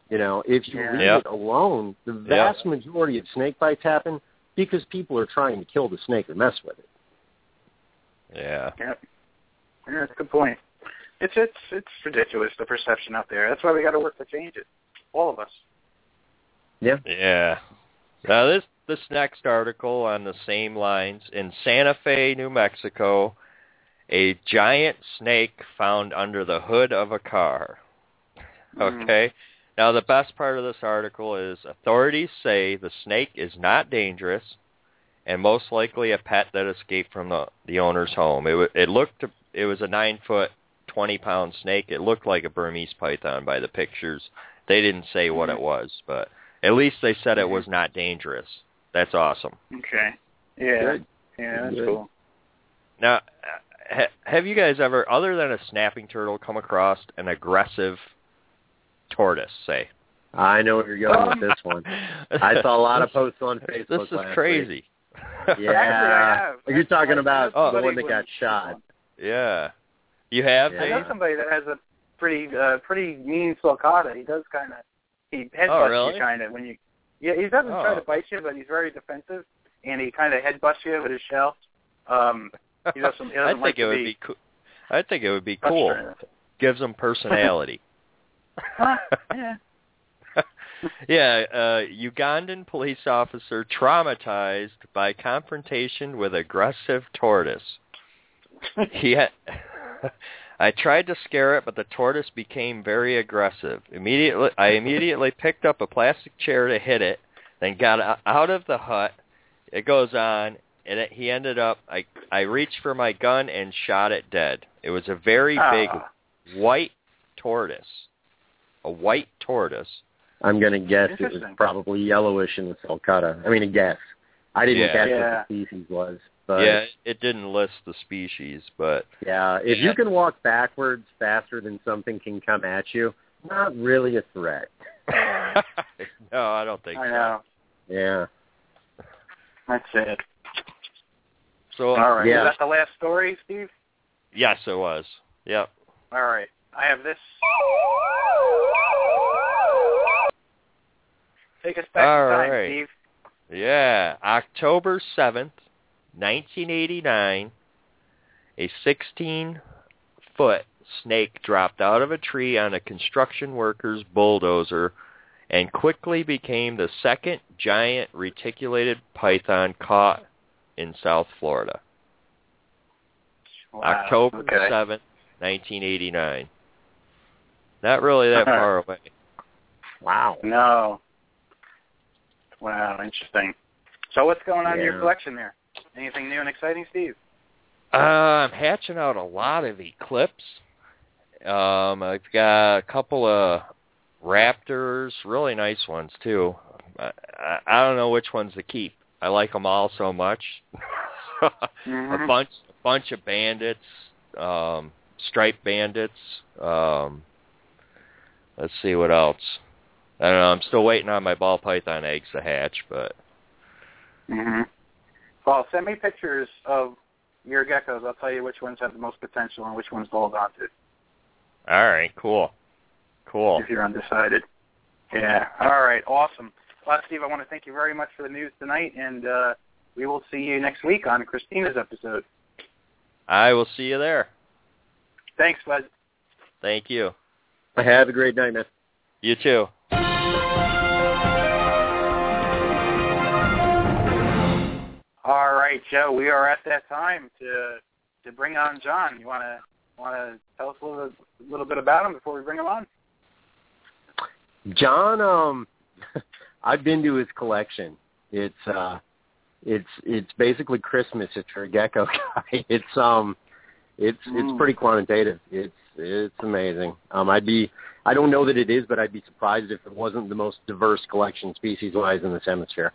You 0.09 0.17
know, 0.17 0.43
if 0.47 0.67
you 0.67 0.79
Yeah. 0.81 0.91
leave 0.91 1.01
Yep. 1.01 1.19
it 1.21 1.25
alone, 1.27 1.95
the 2.05 2.13
vast 2.13 2.65
majority 2.65 3.17
of 3.17 3.27
snake 3.29 3.57
bites 3.59 3.83
happen 3.83 4.19
because 4.55 4.83
people 4.85 5.17
are 5.17 5.25
trying 5.25 5.59
to 5.59 5.65
kill 5.65 5.87
the 5.87 5.97
snake 5.99 6.29
or 6.29 6.35
mess 6.35 6.61
with 6.63 6.77
it. 6.79 6.87
yeah. 8.33 8.71
Yep. 8.79 8.99
Yeah, 9.87 9.99
that's 10.01 10.11
a 10.11 10.15
good 10.15 10.29
point. 10.29 10.57
It's 11.19 11.33
it's 11.35 11.57
it's 11.71 11.87
ridiculous 12.05 12.51
the 12.57 12.65
perception 12.65 13.13
out 13.15 13.27
there. 13.29 13.49
That's 13.49 13.63
why 13.63 13.71
we 13.73 13.83
got 13.83 13.91
to 13.91 13.99
work 13.99 14.17
to 14.17 14.25
change 14.25 14.55
it. 14.55 14.65
All 15.13 15.29
of 15.29 15.37
us. 15.39 15.49
Yeah. 16.79 16.97
Yeah. 17.05 17.59
Now 18.27 18.45
this 18.47 18.63
this 18.87 18.99
next 19.09 19.45
article 19.45 20.03
on 20.03 20.23
the 20.23 20.33
same 20.45 20.75
lines 20.75 21.21
in 21.33 21.51
Santa 21.63 21.93
Fe, 22.03 22.35
New 22.35 22.49
Mexico, 22.49 23.35
a 24.11 24.33
giant 24.45 24.97
snake 25.17 25.61
found 25.77 26.13
under 26.13 26.43
the 26.45 26.61
hood 26.61 26.91
of 26.91 27.11
a 27.11 27.19
car. 27.19 27.79
Mhm. 28.75 29.03
Okay. 29.03 29.33
Now 29.77 29.91
the 29.91 30.01
best 30.01 30.35
part 30.35 30.57
of 30.57 30.63
this 30.63 30.83
article 30.83 31.35
is 31.35 31.63
authorities 31.65 32.29
say 32.43 32.75
the 32.75 32.91
snake 33.03 33.31
is 33.35 33.57
not 33.57 33.89
dangerous 33.89 34.57
and 35.25 35.41
most 35.41 35.71
likely 35.71 36.11
a 36.11 36.17
pet 36.17 36.47
that 36.53 36.65
escaped 36.65 37.13
from 37.13 37.29
the 37.29 37.47
the 37.65 37.79
owner's 37.79 38.13
home. 38.13 38.47
It 38.47 38.71
it 38.73 38.89
looked 38.89 39.23
it 39.53 39.65
was 39.65 39.81
a 39.81 39.87
9 39.87 40.19
foot 40.25 40.51
20 40.87 41.17
pound 41.17 41.53
snake. 41.61 41.85
It 41.87 42.01
looked 42.01 42.25
like 42.25 42.43
a 42.43 42.49
Burmese 42.49 42.93
python 42.93 43.45
by 43.45 43.59
the 43.59 43.67
pictures. 43.67 44.29
They 44.67 44.81
didn't 44.81 45.05
say 45.13 45.29
what 45.29 45.49
it 45.49 45.59
was, 45.59 46.01
but 46.05 46.29
At 46.63 46.73
least 46.73 46.97
they 47.01 47.15
said 47.15 47.39
it 47.39 47.49
was 47.49 47.67
not 47.67 47.91
dangerous. 47.91 48.47
That's 48.93 49.15
awesome. 49.15 49.55
Okay. 49.73 50.11
Yeah. 50.57 50.81
Good. 50.81 51.05
Yeah, 51.39 51.61
that's 51.63 51.75
Good. 51.75 51.87
cool. 51.87 52.09
Now, 53.01 53.21
ha- 53.89 54.07
have 54.23 54.45
you 54.45 54.55
guys 54.55 54.79
ever, 54.79 55.09
other 55.11 55.35
than 55.35 55.51
a 55.51 55.57
snapping 55.69 56.07
turtle, 56.07 56.37
come 56.37 56.57
across 56.57 56.99
an 57.17 57.27
aggressive 57.29 57.97
tortoise? 59.09 59.51
Say. 59.65 59.87
I 60.33 60.61
know 60.61 60.77
where 60.77 60.95
you're 60.95 61.13
going 61.13 61.29
with 61.29 61.41
this 61.41 61.59
one. 61.63 61.83
I 62.31 62.61
saw 62.61 62.77
a 62.77 62.79
lot 62.81 63.01
of 63.01 63.11
posts 63.11 63.41
on 63.41 63.59
Facebook. 63.59 63.87
This 63.89 64.01
is 64.07 64.11
last 64.11 64.25
week. 64.27 64.33
crazy. 64.33 64.83
Yeah. 65.47 65.51
Actually, 65.51 65.67
I 65.67 66.37
have. 66.37 66.55
You're 66.67 66.83
talking 66.85 67.17
about 67.17 67.51
Oh. 67.55 67.71
the 67.75 67.81
one 67.81 67.95
that 67.95 68.07
got 68.07 68.25
shot. 68.39 68.79
yeah. 69.21 69.71
You 70.29 70.43
have, 70.43 70.71
Yeah. 70.71 70.83
I 70.83 70.89
know 70.89 71.05
somebody 71.09 71.35
that 71.35 71.47
has 71.51 71.63
a 71.67 71.77
pretty 72.17 72.55
uh, 72.55 72.77
pretty 72.77 73.17
mean 73.17 73.57
sulcata. 73.61 74.15
He 74.15 74.23
does 74.23 74.43
kind 74.51 74.71
of 74.71 74.77
he 75.31 75.45
headbutts 75.57 75.67
Oh, 75.69 75.89
really? 75.89 76.13
you 76.15 76.21
kind 76.21 76.41
of 76.41 76.51
when 76.53 76.65
you 76.65 76.77
yeah 77.19 77.33
he 77.35 77.49
doesn't 77.49 77.69
try 77.71 77.91
Oh. 77.91 77.95
to 77.95 78.01
bite 78.01 78.23
you, 78.29 78.39
but 78.41 78.55
he's 78.55 78.65
very 78.69 78.91
defensive 78.91 79.43
and 79.83 79.99
he 79.99 80.09
kind 80.11 80.33
of 80.33 80.41
headbutts 80.41 80.85
you 80.85 81.01
with 81.03 81.11
his 81.11 81.19
shell. 81.29 81.57
Um, 82.07 82.49
He 82.93 82.99
doesn't- 83.01 83.29
he 83.29 83.33
I 83.37 83.53
doesn't 83.53 83.55
think 83.55 83.61
like 83.61 83.79
it 83.79 83.85
would 83.85 83.95
be 83.97 84.03
be 84.05 84.17
cool. 84.21 84.35
I 84.89 85.01
think 85.01 85.23
it 85.23 85.31
would 85.31 85.45
be 85.45 85.57
cool. 85.57 85.95
Gives 86.59 86.79
them 86.79 86.93
personality. 86.93 87.79
Yeah. 89.33 89.55
yeah, 91.07 91.43
uh, 91.53 91.81
Ugandan 91.91 92.65
police 92.65 93.05
officer 93.05 93.65
traumatized 93.65 94.69
by 94.93 95.13
confrontation 95.13 96.17
with 96.17 96.33
aggressive 96.33 97.03
tortoise. 97.13 97.61
He 98.91 99.11
had, 99.11 99.29
I 100.59 100.71
tried 100.71 101.07
to 101.07 101.15
scare 101.25 101.57
it, 101.57 101.65
but 101.65 101.75
the 101.75 101.83
tortoise 101.85 102.29
became 102.33 102.83
very 102.83 103.17
aggressive. 103.17 103.81
Immediately, 103.91 104.49
I 104.57 104.69
immediately 104.69 105.31
picked 105.31 105.65
up 105.65 105.81
a 105.81 105.87
plastic 105.87 106.37
chair 106.37 106.67
to 106.67 106.79
hit 106.79 107.01
it, 107.01 107.19
then 107.59 107.77
got 107.77 108.19
out 108.25 108.49
of 108.49 108.63
the 108.67 108.77
hut. 108.77 109.11
It 109.71 109.85
goes 109.85 110.13
on, 110.13 110.57
and 110.85 110.99
it, 110.99 111.11
he 111.13 111.29
ended 111.31 111.57
up. 111.59 111.79
I 111.89 112.05
I 112.31 112.41
reached 112.41 112.77
for 112.81 112.93
my 112.95 113.11
gun 113.13 113.49
and 113.49 113.73
shot 113.87 114.11
it 114.11 114.25
dead. 114.31 114.65
It 114.83 114.89
was 114.89 115.03
a 115.07 115.15
very 115.15 115.55
big 115.71 115.89
Ah. 115.91 116.09
white 116.55 116.91
tortoise, 117.37 117.85
a 118.83 118.91
white 118.91 119.27
tortoise. 119.39 119.89
I'm 120.41 120.59
gonna 120.59 120.79
guess 120.79 121.11
it 121.19 121.31
was 121.31 121.43
probably 121.55 121.99
yellowish 122.01 122.57
in 122.57 122.67
the 122.69 122.75
sulcata. 122.87 123.45
I 123.45 123.49
mean, 123.49 123.63
a 123.63 123.67
guess. 123.67 123.97
I 124.55 124.65
didn't 124.65 124.81
Yeah. 124.81 124.93
guess 124.93 125.07
Yeah. 125.09 125.37
what 125.39 125.47
the 125.47 125.65
species 125.65 125.89
was, 125.89 126.19
but 126.47 126.65
yeah, 126.65 126.85
it 127.05 127.19
didn't 127.19 127.53
list 127.53 127.73
the 127.85 127.93
species, 128.01 128.61
but 128.77 129.05
yeah, 129.25 129.59
if 129.63 129.77
Yeah. 129.77 129.83
you 129.85 129.93
can 129.95 130.09
walk 130.11 130.41
backwards 130.43 131.05
faster 131.19 131.61
than 131.61 131.79
something 131.85 132.19
can 132.19 132.41
come 132.41 132.65
at 132.65 132.93
you, 132.93 133.13
not 133.49 133.75
really 133.77 134.17
a 134.17 134.23
threat. 134.33 134.69
no, 136.31 136.51
I 136.51 136.65
don't 136.65 136.83
think 136.83 136.99
I 136.99 137.07
so. 137.07 137.11
know. 137.11 137.41
Yeah. 137.87 138.25
That's 139.67 139.85
it. 139.93 140.19
So 141.77 141.95
All 141.95 142.15
right. 142.15 142.27
Yeah. 142.27 142.41
Is 142.41 142.45
that 142.45 142.59
the 142.59 142.65
last 142.65 142.91
story, 142.97 143.37
Steve? 143.45 143.69
yes, 144.33 144.57
it 144.65 144.77
was. 144.77 145.05
Yep. 145.45 145.69
All 146.11 146.23
right. 146.23 146.47
I 146.77 146.85
have 146.85 147.03
this. 147.03 147.17
Take 151.63 151.77
us 151.77 151.85
back 151.93 152.03
All 152.05 152.27
in 152.27 152.37
time, 152.37 152.49
right. 152.51 152.67
Steve. 152.67 152.87
Yeah, 153.51 154.15
October 154.23 155.01
7th, 155.17 155.51
1989, 156.15 157.51
a 158.57 158.69
16-foot 158.85 160.61
snake 161.03 161.41
dropped 161.43 161.81
out 161.81 162.01
of 162.01 162.11
a 162.11 162.17
tree 162.17 162.57
on 162.57 162.73
a 162.73 162.79
construction 162.79 163.55
worker's 163.55 164.03
bulldozer 164.13 164.93
and 165.49 165.71
quickly 165.71 166.23
became 166.23 166.77
the 166.77 166.89
second 167.03 167.41
giant 167.57 168.09
reticulated 168.13 168.99
python 169.13 169.75
caught 169.79 170.23
in 170.81 170.93
South 171.03 171.27
Florida. 171.39 171.79
Wow. 173.73 173.81
October 173.83 174.39
okay. 174.39 174.55
7th, 174.55 174.99
1989. 175.39 176.49
Not 177.83 178.01
really 178.01 178.29
that 178.29 178.45
far 178.45 178.79
away. 178.79 178.97
Wow. 180.01 180.37
No. 180.43 180.99
Wow, 182.59 182.99
interesting. 183.03 183.53
So 184.13 184.25
what's 184.25 184.41
going 184.45 184.67
on 184.67 184.77
in 184.77 184.83
your 184.83 184.99
collection 184.99 185.35
there? 185.35 185.55
Anything 185.95 186.29
new 186.29 186.39
and 186.39 186.49
exciting, 186.49 186.85
Steve? 186.89 187.15
Uh, 187.93 187.97
I'm 187.97 188.51
hatching 188.51 188.97
out 188.97 189.15
a 189.15 189.23
lot 189.23 189.63
of 189.63 189.79
Eclipse. 189.79 190.43
Um, 191.45 192.03
I've 192.03 192.21
got 192.31 192.77
a 192.77 192.81
couple 192.83 193.25
of 193.25 193.61
Raptors, 194.23 195.11
really 195.25 195.55
nice 195.55 195.87
ones 195.87 196.11
too. 196.21 196.55
I, 196.99 197.11
I, 197.37 197.57
I 197.65 197.87
don't 197.87 197.95
know 197.95 198.09
which 198.09 198.33
ones 198.33 198.53
to 198.53 198.63
keep. 198.63 198.93
I 199.21 199.27
like 199.27 199.53
them 199.53 199.65
all 199.65 199.91
so 199.97 200.11
much. 200.11 200.43
a 201.41 201.69
Mhm. 201.85 202.27
bunch, 202.27 202.49
a 202.69 202.73
bunch 202.83 203.11
of 203.11 203.23
bandits, 203.25 203.79
um, 204.37 204.91
striped 205.29 205.63
bandits. 205.63 206.17
Um, 206.59 207.23
let's 208.57 208.73
see 208.81 208.95
what 208.95 209.11
else. 209.11 209.59
I 210.19 210.25
don't 210.25 210.33
know. 210.33 210.51
I'm 210.51 210.61
still 210.61 210.83
waiting 210.83 211.09
on 211.09 211.23
my 211.23 211.35
ball 211.35 211.57
python 211.57 212.05
eggs 212.05 212.27
to 212.31 212.41
hatch, 212.41 212.85
but 212.89 213.15
Mhm. 214.29 214.67
Well, 215.45 215.67
send 215.71 215.87
me 215.87 215.95
pictures 215.95 216.47
of 216.65 216.95
your 217.43 217.65
geckos. 217.65 218.05
I'll 218.05 218.13
tell 218.13 218.31
you 218.31 218.43
which 218.43 218.61
ones 218.61 218.79
have 218.79 218.93
the 218.93 218.99
most 218.99 219.19
potential 219.19 219.65
and 219.65 219.75
which 219.75 219.91
ones 219.91 220.07
to 220.09 220.11
hold 220.11 220.35
on 220.35 220.51
to 220.53 220.69
all 221.67 221.89
right, 221.89 222.13
cool, 222.15 222.53
cool. 223.25 223.59
if 223.59 223.69
you're 223.69 223.83
undecided. 223.83 224.43
Yeah. 225.13 225.47
All 225.59 225.83
right. 225.83 226.03
Awesome. 226.07 226.51
Well, 226.85 226.99
Steve, 227.07 227.21
I 227.23 227.27
want 227.27 227.41
to 227.41 227.47
thank 227.47 227.65
you 227.65 227.73
very 227.73 227.93
much 227.93 228.09
for 228.17 228.23
the 228.23 228.29
news 228.29 228.51
tonight, 228.59 228.93
and 228.97 229.27
uh, 229.27 229.53
we 229.95 230.05
will 230.07 230.23
see 230.31 230.39
you 230.39 230.59
next 230.59 230.83
week 230.83 231.05
on 231.05 231.23
Christina's 231.25 231.77
episode. 231.77 232.23
I 233.27 233.53
will 233.53 233.67
see 233.77 233.83
you 233.83 233.99
there. 233.99 234.29
Thanks, 235.37 235.59
bud. 235.65 235.85
Thank 236.61 236.89
you. 236.89 237.11
Have 237.77 238.09
a 238.09 238.11
great 238.11 238.35
night, 238.35 238.53
man. 238.53 238.65
You 239.21 239.35
too. 239.35 239.67
All 245.23 245.53
right, 245.53 245.81
Joe. 245.89 246.11
We 246.11 246.29
are 246.29 246.49
at 246.49 246.59
that 246.65 246.89
time 246.89 247.29
to 247.39 247.77
to 248.23 248.31
bring 248.31 248.57
on 248.57 248.79
Jon. 248.83 249.19
You 249.19 249.27
want 249.27 249.43
to 249.43 249.59
want 249.97 250.15
to 250.15 250.39
tell 250.57 250.69
us 250.69 250.75
a 250.81 250.85
little, 250.85 251.11
little 251.49 251.65
bit 251.65 251.77
about 251.77 252.05
him 252.05 252.13
before 252.13 252.35
we 252.35 252.41
bring 252.41 252.59
him 252.59 252.65
on? 252.65 252.87
Jon, 254.73 255.21
um, 255.21 255.67
I've 256.63 256.83
been 256.83 257.01
to 257.03 257.15
his 257.15 257.27
collection. 257.35 257.95
It's 258.31 258.53
uh, 258.67 258.99
it's 259.65 259.87
it's 260.03 260.31
basically 260.37 260.79
Christmas 260.79 261.29
if 261.35 261.45
you're 261.55 261.65
a 261.65 261.69
gecko 261.69 262.05
guy. 262.35 262.65
It's 262.69 262.97
um, 262.97 263.35
it's 263.97 264.17
it's 264.27 264.51
Mm. 264.51 264.57
pretty 264.57 264.73
quantitative. 264.73 265.39
It's 265.51 265.73
it's 265.97 266.33
amazing. 266.39 266.95
Um, 267.11 267.29
I'd 267.29 267.45
be 267.45 267.71
I 268.05 268.13
don't 268.13 268.31
know 268.31 268.45
that 268.45 268.57
it 268.57 268.69
is, 268.69 268.85
but 268.87 268.97
I'd 268.99 269.13
be 269.13 269.21
surprised 269.25 269.71
if 269.71 269.79
it 269.85 269.93
wasn't 269.95 270.29
the 270.29 270.35
most 270.35 270.57
diverse 270.67 271.01
collection 271.09 271.53
species 271.55 271.93
wise 271.93 272.21
in 272.23 272.33
this 272.33 272.43
hemisphere. 272.45 272.93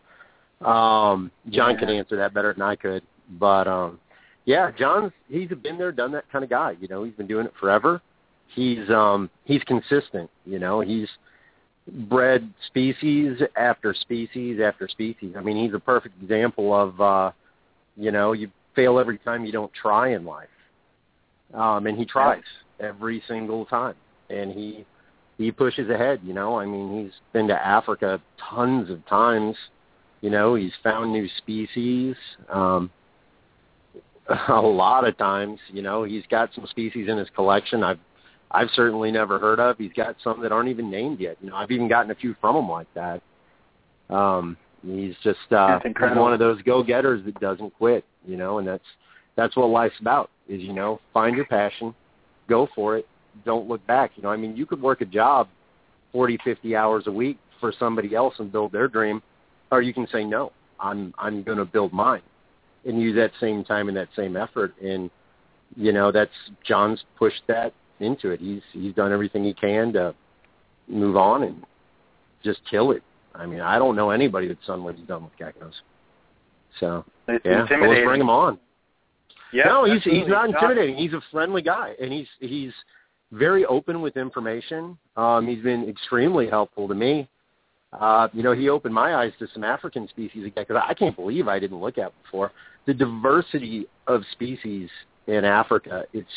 Um, 0.63 1.31
Jon 1.51 1.73
Yeah. 1.75 1.79
could 1.79 1.91
answer 1.91 2.17
that 2.17 2.33
better 2.35 2.53
than 2.53 2.63
I 2.63 2.77
could, 2.77 3.03
but 3.39 3.69
um, 3.69 4.01
yeah, 4.47 4.71
Jon's 4.71 5.13
he's 5.29 5.49
been 5.51 5.77
there, 5.77 5.93
done 5.93 6.13
that 6.13 6.25
kind 6.33 6.43
of 6.45 6.51
guy. 6.51 6.77
You 6.81 6.89
know, 6.89 7.05
he's 7.05 7.15
been 7.15 7.27
doing 7.27 7.47
it 7.47 7.53
forever. 7.61 8.01
He's 8.55 8.89
um 8.91 9.29
he's 9.45 9.63
consistent. 9.65 10.31
You 10.47 10.59
know, 10.59 10.81
he's 10.81 11.09
bred 11.93 12.53
species 12.67 13.41
after 13.57 13.95
species 13.95 14.61
after 14.61 14.89
species. 14.89 15.35
I 15.37 15.43
mean, 15.43 15.65
he's 15.65 15.75
a 15.75 15.79
perfect 15.79 16.21
example 16.23 16.75
of, 16.75 17.01
uh, 17.01 17.31
you 17.97 18.11
know, 18.11 18.33
you 18.33 18.51
fail 18.75 18.99
every 18.99 19.19
time 19.19 19.45
you 19.45 19.53
don't 19.53 19.73
try 19.73 20.15
in 20.15 20.25
life. 20.25 20.49
Um, 21.55 21.87
and 21.87 21.97
he 21.97 22.05
tries 22.05 22.43
every 22.81 23.23
single 23.29 23.65
time. 23.67 23.95
And 24.31 24.53
he, 24.53 24.85
he 25.39 25.53
pushes 25.53 25.89
ahead, 25.89 26.21
you 26.25 26.35
know. 26.35 26.59
I 26.59 26.67
mean, 26.67 27.05
he's 27.05 27.13
been 27.33 27.47
to 27.49 27.67
Africa 27.67 28.21
tons 28.51 28.91
of 28.91 29.07
times. 29.07 29.57
You 30.21 30.31
know, 30.31 30.57
he's 30.57 30.73
found 30.83 31.13
new 31.13 31.29
species. 31.39 32.17
Um, 32.49 32.91
a 34.49 34.61
lot 34.61 35.07
of 35.07 35.17
times, 35.19 35.61
you 35.73 35.83
know, 35.83 36.03
he's 36.03 36.25
got 36.31 36.51
some 36.55 36.67
species 36.67 37.09
in 37.09 37.17
his 37.17 37.29
collection 37.35 37.85
I've 37.85 38.01
I've 38.51 38.71
certainly 38.75 39.11
never 39.11 39.39
heard 39.39 39.61
of. 39.61 39.77
He's 39.79 39.93
got 39.93 40.17
some 40.23 40.41
that 40.43 40.53
aren't 40.53 40.69
even 40.69 40.91
named 40.91 41.21
yet. 41.21 41.37
You 41.41 41.51
know, 41.51 41.57
I've 41.57 41.71
even 41.71 41.89
gotten 41.89 42.11
a 42.11 42.15
few 42.15 42.35
from 42.41 42.57
him 42.57 42.69
like 42.69 42.87
that. 42.95 43.23
Um, 44.09 44.57
he's 44.87 45.15
just 45.23 45.39
uh, 45.51 45.81
he's 45.83 45.95
one 46.17 46.33
of 46.33 46.39
those 46.39 46.63
go-getters 46.63 47.25
that 47.25 47.39
doesn't 47.41 47.75
quit. 47.77 48.05
You 48.27 48.37
know, 48.37 48.59
and 48.59 48.67
that's 48.67 48.85
that's 49.35 49.57
what 49.57 49.67
life's 49.67 49.99
about. 50.01 50.31
Is 50.49 50.63
you 50.63 50.73
know, 50.73 51.01
find 51.13 51.37
your 51.37 51.47
passion, 51.47 51.95
go 52.49 52.69
for 52.75 52.97
it, 52.97 53.07
don't 53.45 53.69
look 53.69 53.85
back. 53.87 54.13
You 54.17 54.23
know, 54.23 54.31
I 54.31 54.37
mean, 54.37 54.57
you 54.57 54.65
could 54.65 54.81
work 54.81 55.01
a 55.01 55.07
job 55.07 55.49
forty, 56.13 56.39
fifty 56.45 56.77
hours 56.77 57.05
a 57.07 57.13
week 57.13 57.39
for 57.61 57.73
somebody 57.79 58.15
else 58.15 58.35
and 58.39 58.53
build 58.53 58.73
their 58.73 58.87
dream, 58.87 59.23
or 59.73 59.83
you 59.83 59.93
can 59.93 60.07
say 60.13 60.25
no. 60.25 60.53
I'm 60.79 61.13
I'm 61.19 61.43
going 61.43 61.59
to 61.59 61.65
build 61.65 61.93
mine, 61.93 62.23
and 62.85 63.01
use 63.01 63.17
that 63.17 63.33
same 63.41 63.65
time 63.65 63.89
and 63.89 63.97
that 63.97 64.09
same 64.15 64.37
effort. 64.37 64.75
And 64.81 65.11
you 65.75 65.93
know, 65.93 66.13
that's 66.13 66.31
Jon's 66.65 67.03
pushed 67.19 67.43
that 67.49 67.75
into 68.01 68.31
it. 68.31 68.41
He's 68.41 68.63
he's 68.73 68.95
done 68.95 69.13
everything 69.13 69.45
he 69.45 69.55
can 69.55 69.93
to 69.95 70.15
move 70.89 71.17
on 71.17 71.43
and 71.43 71.65
just 72.45 72.61
kill 72.71 72.93
it. 72.93 73.03
I 73.35 73.47
mean, 73.47 73.61
I 73.61 73.79
don't 73.79 73.97
know 73.97 74.11
anybody 74.11 74.49
that's 74.49 74.67
done 74.67 74.85
what 74.85 74.95
he's 74.95 75.07
done 75.07 75.25
with 75.25 75.33
geckos. 75.39 75.73
So 76.81 77.05
It's 77.29 77.45
yeah, 77.45 77.63
intimidating. 77.63 77.89
let's 77.95 78.07
bring 78.07 78.21
him 78.21 78.31
on. 78.31 78.59
Yeah, 79.53 79.65
no, 79.65 79.85
he's 79.85 79.97
absolutely. 79.97 80.21
he's 80.21 80.29
not 80.29 80.49
intimidating. 80.49 80.97
He's 80.97 81.13
a 81.13 81.23
friendly 81.31 81.63
guy, 81.63 81.95
and 82.01 82.13
he's 82.13 82.27
he's 82.41 82.73
very 83.33 83.65
open 83.67 84.01
with 84.01 84.17
information. 84.17 84.97
Um, 85.17 85.47
he's 85.47 85.63
been 85.63 85.89
extremely 85.89 86.49
helpful 86.49 86.89
to 86.89 86.95
me. 86.95 87.29
Uh, 87.93 88.29
you 88.33 88.43
know, 88.43 88.53
he 88.53 88.69
opened 88.69 88.95
my 88.95 89.15
eyes 89.15 89.33
to 89.39 89.47
some 89.55 89.65
African 89.65 90.09
species 90.09 90.47
again 90.47 90.65
because 90.69 90.83
I 90.87 90.93
can't 90.95 91.17
believe 91.17 91.49
I 91.49 91.59
didn't 91.59 91.81
look 91.81 91.99
at 91.99 92.13
before. 92.23 92.53
The 92.87 92.95
diversity 92.95 93.87
of 94.07 94.23
species 94.33 94.91
in 95.27 95.45
Africa, 95.45 96.05
it's 96.13 96.29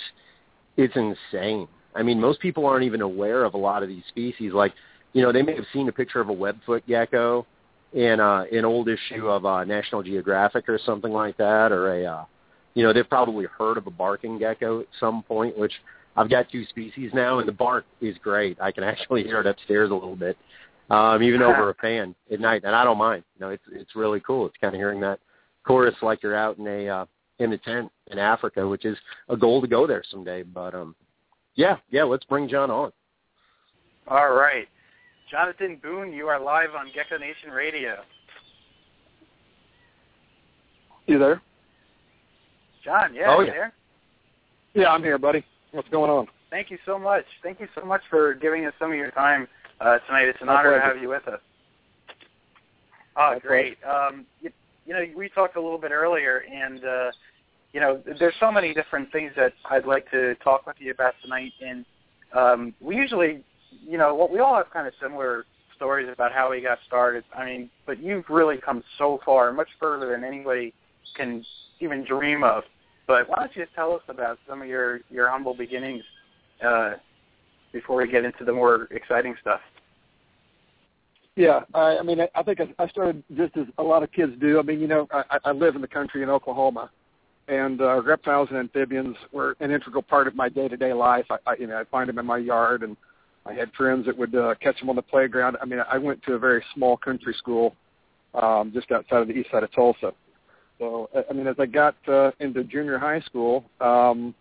it's 0.80 0.96
insane. 0.96 1.68
I 1.94 2.04
mean, 2.04 2.22
most 2.22 2.40
people 2.40 2.66
aren't 2.66 2.86
even 2.86 3.02
aware 3.02 3.44
of 3.44 3.54
a 3.54 3.58
lot 3.58 3.84
of 3.84 3.90
these 3.90 4.04
species. 4.08 4.54
Like, 4.54 4.74
you 5.12 5.22
know, 5.22 5.32
they 5.32 5.42
may 5.42 5.56
have 5.56 5.66
seen 5.74 5.90
a 5.90 5.92
picture 5.92 6.22
of 6.22 6.30
a 6.30 6.34
webfoot 6.34 6.84
gecko 6.88 7.46
in 7.94 8.20
uh, 8.20 8.46
an 8.52 8.64
old 8.64 8.88
issue 8.88 9.28
of 9.28 9.46
uh, 9.46 9.66
National 9.66 10.04
Geographic 10.04 10.70
or 10.70 10.80
something 10.86 11.12
like 11.12 11.36
that, 11.38 11.72
or 11.72 11.94
a, 11.96 12.06
uh, 12.06 12.26
you 12.76 12.84
know, 12.84 12.94
they've 12.94 13.10
probably 13.10 13.46
heard 13.58 13.78
of 13.78 13.88
a 13.88 13.92
barking 13.92 14.40
gecko 14.40 14.80
at 14.82 14.88
some 15.00 15.22
point. 15.24 15.58
Which 15.58 15.74
I've 16.16 16.30
got 16.30 16.50
two 16.50 16.66
species 16.68 17.12
now, 17.14 17.40
and 17.40 17.48
the 17.48 17.54
bark 17.54 17.86
is 18.00 18.16
great. 18.24 18.58
I 18.62 18.72
can 18.72 18.84
actually 18.86 19.24
hear 19.24 19.42
it 19.42 19.48
upstairs 19.48 19.92
a 19.92 19.94
little 19.94 20.16
bit, 20.16 20.38
um, 20.90 21.22
even 21.22 21.42
over 21.42 21.72
a 21.72 21.76
fan 21.76 22.16
at 22.32 22.40
night, 22.40 22.62
and 22.64 22.74
I 22.74 22.86
don't 22.86 22.98
mind. 22.98 23.24
You 23.36 23.46
know, 23.46 23.52
it's 23.52 23.64
it's 23.74 23.96
really 23.96 24.22
cool. 24.22 24.46
It's 24.46 24.58
kind 24.62 24.74
of 24.74 24.80
hearing 24.80 25.02
that 25.02 25.20
chorus 25.68 25.96
like 26.02 26.24
you're 26.24 26.38
out 26.38 26.58
in 26.58 26.68
a 26.68 26.88
uh, 26.88 27.06
in 27.40 27.52
a 27.52 27.58
tent 27.58 27.92
in 28.10 28.20
Africa, 28.20 28.68
which 28.68 28.86
is 28.86 28.98
a 29.30 29.38
goal 29.38 29.62
to 29.62 29.68
go 29.68 29.88
there 29.88 30.04
someday. 30.10 30.44
But 30.44 30.74
um, 30.74 30.96
yeah, 31.56 31.78
yeah, 31.90 32.04
let's 32.04 32.26
bring 32.26 32.48
Jon 32.48 32.70
on. 32.72 32.92
All 34.08 34.34
right. 34.34 34.68
Jonathan 35.30 35.80
Boone, 35.82 36.12
you 36.12 36.28
are 36.28 36.40
live 36.40 36.70
on 36.78 36.88
Gecko 36.94 37.18
Nation 37.18 37.52
Radio. 37.52 37.98
You 41.06 41.20
there? 41.20 41.42
Jon, 42.84 43.14
yeah, 43.14 43.36
Oh, 43.36 43.42
you 43.42 43.48
yeah. 43.48 43.54
there? 43.54 43.74
Yeah, 44.74 44.90
I'm 44.90 45.04
here, 45.04 45.18
buddy. 45.18 45.44
What's 45.72 45.90
going 45.90 46.10
on? 46.10 46.28
Thank 46.50 46.72
you 46.72 46.78
so 46.86 46.98
much. 46.98 47.26
Thank 47.44 47.60
you 47.60 47.68
so 47.76 47.86
much 47.86 48.02
for 48.10 48.34
giving 48.36 48.66
us 48.66 48.74
some 48.80 48.92
of 48.92 48.98
your 48.98 49.12
time 49.12 49.48
uh, 49.82 50.00
tonight. 50.08 50.28
It's 50.28 50.40
an 50.42 50.48
My 50.48 50.56
honor 50.56 50.76
to 50.76 50.82
have 50.82 50.98
you 51.02 51.10
with 51.10 51.28
us. 51.28 51.40
Oh, 53.16 53.34
My 53.34 53.40
great. 53.40 53.78
Um, 53.84 54.26
you, 54.42 54.52
you 54.86 54.94
know, 54.94 55.04
we 55.16 55.30
talked 55.30 55.56
a 55.58 55.62
little 55.62 55.78
bit 55.78 55.92
earlier, 55.92 56.44
and 56.52 56.84
uh, 56.84 57.12
you 57.74 57.80
know, 57.80 58.02
there's 58.20 58.34
so 58.40 58.52
many 58.52 58.74
different 58.74 59.12
things 59.12 59.32
that 59.36 59.54
I'd 59.70 59.86
like 59.86 60.10
to 60.12 60.36
talk 60.36 60.66
with 60.66 60.78
you 60.80 60.92
about 60.92 61.14
tonight. 61.22 61.54
And 61.66 61.86
um, 62.36 62.74
we 62.80 62.96
usually, 62.96 63.44
you 63.88 63.98
know, 63.98 64.16
what 64.16 64.32
we 64.32 64.40
all 64.40 64.56
have 64.56 64.72
kind 64.72 64.88
of 64.88 64.94
similar 65.02 65.46
stories 65.76 66.10
about 66.12 66.32
how 66.32 66.52
we 66.52 66.62
got 66.62 66.80
started. 66.88 67.24
I 67.36 67.46
mean, 67.46 67.70
but 67.86 68.02
you've 68.02 68.26
really 68.30 68.58
come 68.58 68.84
so 68.98 69.20
far, 69.26 69.54
much 69.54 69.70
further 69.80 70.12
than 70.12 70.24
anybody 70.24 70.74
can 71.16 71.46
even 71.80 72.04
dream 72.04 72.44
of. 72.44 72.64
But 73.08 73.30
why 73.30 73.38
don't 73.40 73.56
you 73.56 73.64
just 73.64 73.76
tell 73.76 73.94
us 73.94 74.02
about 74.08 74.40
some 74.48 74.62
of 74.62 74.68
your 74.68 75.02
your 75.10 75.30
humble 75.30 75.56
beginnings 75.56 76.04
uh, 76.66 76.94
before 77.72 77.98
we 77.98 78.08
get 78.08 78.26
into 78.26 78.46
the 78.46 78.54
more 78.54 78.88
exciting 78.92 79.36
stuff? 79.42 79.62
Yeah, 81.36 81.62
I, 81.74 81.98
I 81.98 82.04
mean, 82.04 82.20
I, 82.20 82.30
I 82.36 82.44
think 82.44 82.60
I, 82.60 82.84
I 82.84 82.88
started 82.90 83.24
just 83.36 83.56
as 83.56 83.66
a 83.78 83.84
lot 83.84 84.04
of 84.04 84.12
kids 84.12 84.34
do. 84.42 84.60
I 84.60 84.62
mean, 84.62 84.80
you 84.80 84.88
know, 84.88 85.08
I, 85.12 85.24
I 85.32 85.40
I 85.46 85.52
live 85.52 85.76
in 85.76 85.82
the 85.82 85.88
country 85.88 86.22
in 86.22 86.30
Oklahoma, 86.30 86.92
and 87.50 87.82
uh, 87.82 88.02
reptiles 88.04 88.48
and 88.52 88.60
amphibians 88.60 89.16
were 89.32 89.56
an 89.60 89.72
integral 89.72 90.04
part 90.04 90.28
of 90.28 90.36
my 90.36 90.50
day-to-day 90.50 90.94
life. 90.94 91.26
I, 91.30 91.38
I, 91.48 91.56
you 91.60 91.68
know, 91.68 91.78
I 91.78 91.84
find 91.86 92.08
them 92.08 92.20
in 92.20 92.26
my 92.26 92.38
yard, 92.38 92.84
and 92.84 92.96
I 93.46 93.54
had 93.54 93.72
friends 93.74 94.06
that 94.06 94.18
would 94.18 94.36
uh, 94.36 94.54
catch 94.62 94.80
them 94.80 94.90
on 94.90 94.96
the 94.96 95.02
playground. 95.02 95.58
I 95.62 95.66
mean, 95.66 95.80
I 95.92 95.98
went 95.98 96.22
to 96.24 96.34
a 96.34 96.40
very 96.40 96.64
small 96.76 96.96
country 96.96 97.34
school 97.34 97.76
um, 98.36 98.72
just 98.74 98.92
outside 98.92 99.22
of 99.22 99.28
the 99.28 99.34
east 99.34 99.50
side 99.52 99.64
of 99.64 99.72
Tulsa. 99.72 100.14
So, 100.78 101.10
I 101.30 101.34
mean, 101.34 101.48
as 101.48 101.56
I 101.60 101.66
got 101.66 101.96
uh, 102.08 102.32
into 102.40 102.64
junior 102.64 102.98
high 103.00 103.20
school, 103.22 103.66
um, 103.82 104.34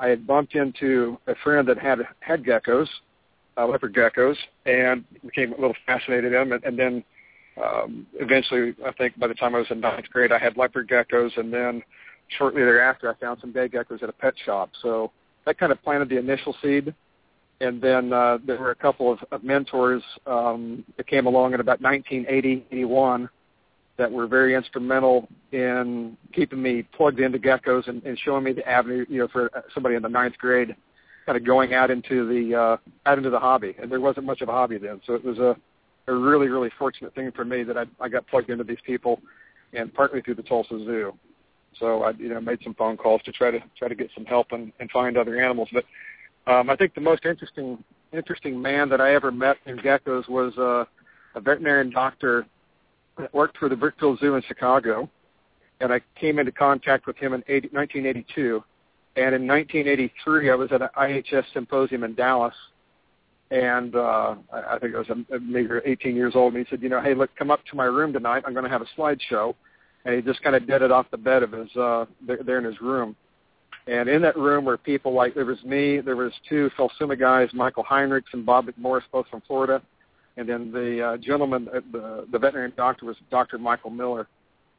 I 0.00 0.08
had 0.08 0.26
bumped 0.26 0.54
into 0.54 1.18
a 1.26 1.34
friend 1.44 1.68
that 1.68 1.78
had 1.78 1.98
had 2.20 2.42
geckos, 2.42 2.88
uh, 3.56 3.66
leopard 3.66 3.94
geckos, 3.94 4.36
and 4.66 5.04
became 5.24 5.52
a 5.52 5.56
little 5.56 5.76
fascinated 5.86 6.26
in 6.26 6.32
them. 6.32 6.52
And, 6.52 6.64
and 6.64 6.78
then 6.78 7.04
um, 7.62 8.06
eventually, 8.14 8.74
I 8.84 8.92
think 8.92 9.18
by 9.18 9.28
the 9.28 9.34
time 9.34 9.54
I 9.54 9.58
was 9.58 9.68
in 9.70 9.80
ninth 9.80 10.08
grade, 10.10 10.32
I 10.32 10.38
had 10.38 10.56
leopard 10.56 10.88
geckos, 10.88 11.36
and 11.38 11.52
then 11.52 11.82
shortly 12.28 12.62
thereafter, 12.62 13.10
I 13.10 13.14
found 13.20 13.40
some 13.40 13.52
day 13.52 13.68
geckos 13.68 14.02
at 14.02 14.08
a 14.08 14.12
pet 14.12 14.34
shop. 14.44 14.70
So 14.82 15.12
that 15.46 15.58
kind 15.58 15.72
of 15.72 15.82
planted 15.82 16.08
the 16.08 16.18
initial 16.18 16.54
seed. 16.62 16.94
And 17.60 17.80
then 17.80 18.12
uh, 18.12 18.38
there 18.44 18.58
were 18.58 18.72
a 18.72 18.76
couple 18.76 19.12
of, 19.12 19.18
of 19.30 19.44
mentors 19.44 20.02
um, 20.26 20.84
that 20.96 21.06
came 21.06 21.26
along 21.26 21.54
in 21.54 21.60
about 21.60 21.80
1980, 21.80 22.66
81 22.70 23.28
that 23.96 24.10
were 24.10 24.26
very 24.26 24.54
instrumental 24.54 25.28
in 25.52 26.16
keeping 26.32 26.60
me 26.60 26.82
plugged 26.82 27.20
into 27.20 27.38
geckos 27.38 27.86
and, 27.88 28.02
and 28.02 28.18
showing 28.18 28.42
me 28.42 28.52
the 28.52 28.68
avenue, 28.68 29.06
you 29.08 29.20
know, 29.20 29.28
for 29.28 29.50
somebody 29.72 29.94
in 29.94 30.02
the 30.02 30.08
ninth 30.08 30.36
grade, 30.38 30.74
kind 31.26 31.38
of 31.38 31.44
going 31.44 31.74
out 31.74 31.90
into 31.90 32.26
the 32.26 32.56
uh, 32.56 32.76
out 33.06 33.18
into 33.18 33.30
the 33.30 33.38
hobby. 33.38 33.76
And 33.80 33.90
there 33.90 34.00
wasn't 34.00 34.26
much 34.26 34.40
of 34.40 34.48
a 34.48 34.52
hobby 34.52 34.78
then, 34.78 35.00
so 35.06 35.14
it 35.14 35.24
was 35.24 35.38
a, 35.38 35.56
a 36.08 36.14
really 36.14 36.48
really 36.48 36.70
fortunate 36.76 37.14
thing 37.14 37.30
for 37.32 37.44
me 37.44 37.62
that 37.62 37.78
I, 37.78 37.84
I 38.00 38.08
got 38.08 38.26
plugged 38.26 38.50
into 38.50 38.64
these 38.64 38.78
people, 38.84 39.20
and 39.72 39.94
partly 39.94 40.20
through 40.22 40.34
the 40.34 40.42
Tulsa 40.42 40.78
Zoo. 40.84 41.12
So 41.78 42.02
I, 42.02 42.10
you 42.12 42.28
know, 42.28 42.40
made 42.40 42.60
some 42.62 42.74
phone 42.74 42.96
calls 42.96 43.22
to 43.24 43.32
try 43.32 43.50
to 43.50 43.60
try 43.76 43.88
to 43.88 43.94
get 43.94 44.10
some 44.14 44.24
help 44.24 44.52
and, 44.52 44.72
and 44.80 44.90
find 44.90 45.16
other 45.16 45.40
animals. 45.40 45.68
But 45.72 45.84
um, 46.50 46.70
I 46.70 46.76
think 46.76 46.94
the 46.94 47.00
most 47.00 47.24
interesting 47.24 47.82
interesting 48.12 48.60
man 48.60 48.88
that 48.88 49.00
I 49.00 49.14
ever 49.14 49.32
met 49.32 49.56
in 49.66 49.78
geckos 49.78 50.28
was 50.28 50.56
uh, 50.56 50.84
a 51.34 51.40
veterinarian 51.40 51.90
doctor 51.90 52.46
that 53.18 53.32
worked 53.34 53.58
for 53.58 53.68
the 53.68 53.76
Brookfield 53.76 54.18
Zoo 54.20 54.34
in 54.34 54.42
Chicago, 54.42 55.08
and 55.80 55.92
I 55.92 56.00
came 56.18 56.38
into 56.38 56.52
contact 56.52 57.06
with 57.06 57.16
him 57.16 57.32
in 57.32 57.42
80, 57.48 57.68
1982. 57.72 58.64
And 59.16 59.34
in 59.34 59.46
1983, 59.46 60.50
I 60.50 60.54
was 60.54 60.72
at 60.72 60.82
an 60.82 60.88
IHS 60.96 61.44
symposium 61.52 62.02
in 62.02 62.14
Dallas, 62.14 62.54
and 63.50 63.94
uh, 63.94 64.34
I, 64.52 64.78
think 64.80 64.94
I 64.94 64.98
was 64.98 65.08
a, 65.08 65.34
a 65.36 65.40
meager 65.40 65.82
18 65.84 66.16
years 66.16 66.34
old. 66.34 66.54
And 66.54 66.66
he 66.66 66.70
said, 66.70 66.82
"You 66.82 66.88
know, 66.88 67.00
hey, 67.00 67.14
look, 67.14 67.30
come 67.36 67.50
up 67.50 67.64
to 67.66 67.76
my 67.76 67.84
room 67.84 68.12
tonight. 68.12 68.42
I'm 68.46 68.54
going 68.54 68.64
to 68.64 68.70
have 68.70 68.82
a 68.82 69.00
slideshow." 69.00 69.54
And 70.04 70.14
he 70.14 70.22
just 70.22 70.42
kind 70.42 70.54
of 70.54 70.66
did 70.66 70.82
it 70.82 70.90
off 70.90 71.06
the 71.10 71.16
bed 71.16 71.42
of 71.42 71.52
his 71.52 71.74
uh, 71.76 72.04
there, 72.26 72.58
in 72.58 72.64
his 72.64 72.80
room. 72.80 73.16
And 73.86 74.08
in 74.08 74.22
that 74.22 74.36
room 74.36 74.64
were 74.64 74.78
people 74.78 75.12
like 75.12 75.34
there 75.34 75.44
was 75.44 75.62
me, 75.62 76.00
there 76.00 76.16
was 76.16 76.32
two 76.48 76.70
Phelsuma 76.78 77.18
guys, 77.18 77.48
Michael 77.52 77.84
Heinrichs 77.84 78.32
and 78.32 78.44
Bob 78.44 78.66
McMorris, 78.66 79.02
both 79.12 79.26
from 79.28 79.42
Florida, 79.46 79.82
and 80.36 80.48
then 80.48 80.72
the 80.72 81.02
uh, 81.06 81.16
gentleman, 81.18 81.68
uh, 81.74 81.80
the 81.92 82.26
the 82.32 82.38
veterinarian 82.38 82.72
doctor 82.76 83.06
was 83.06 83.16
Dr. 83.30 83.58
Michael 83.58 83.90
Miller, 83.90 84.26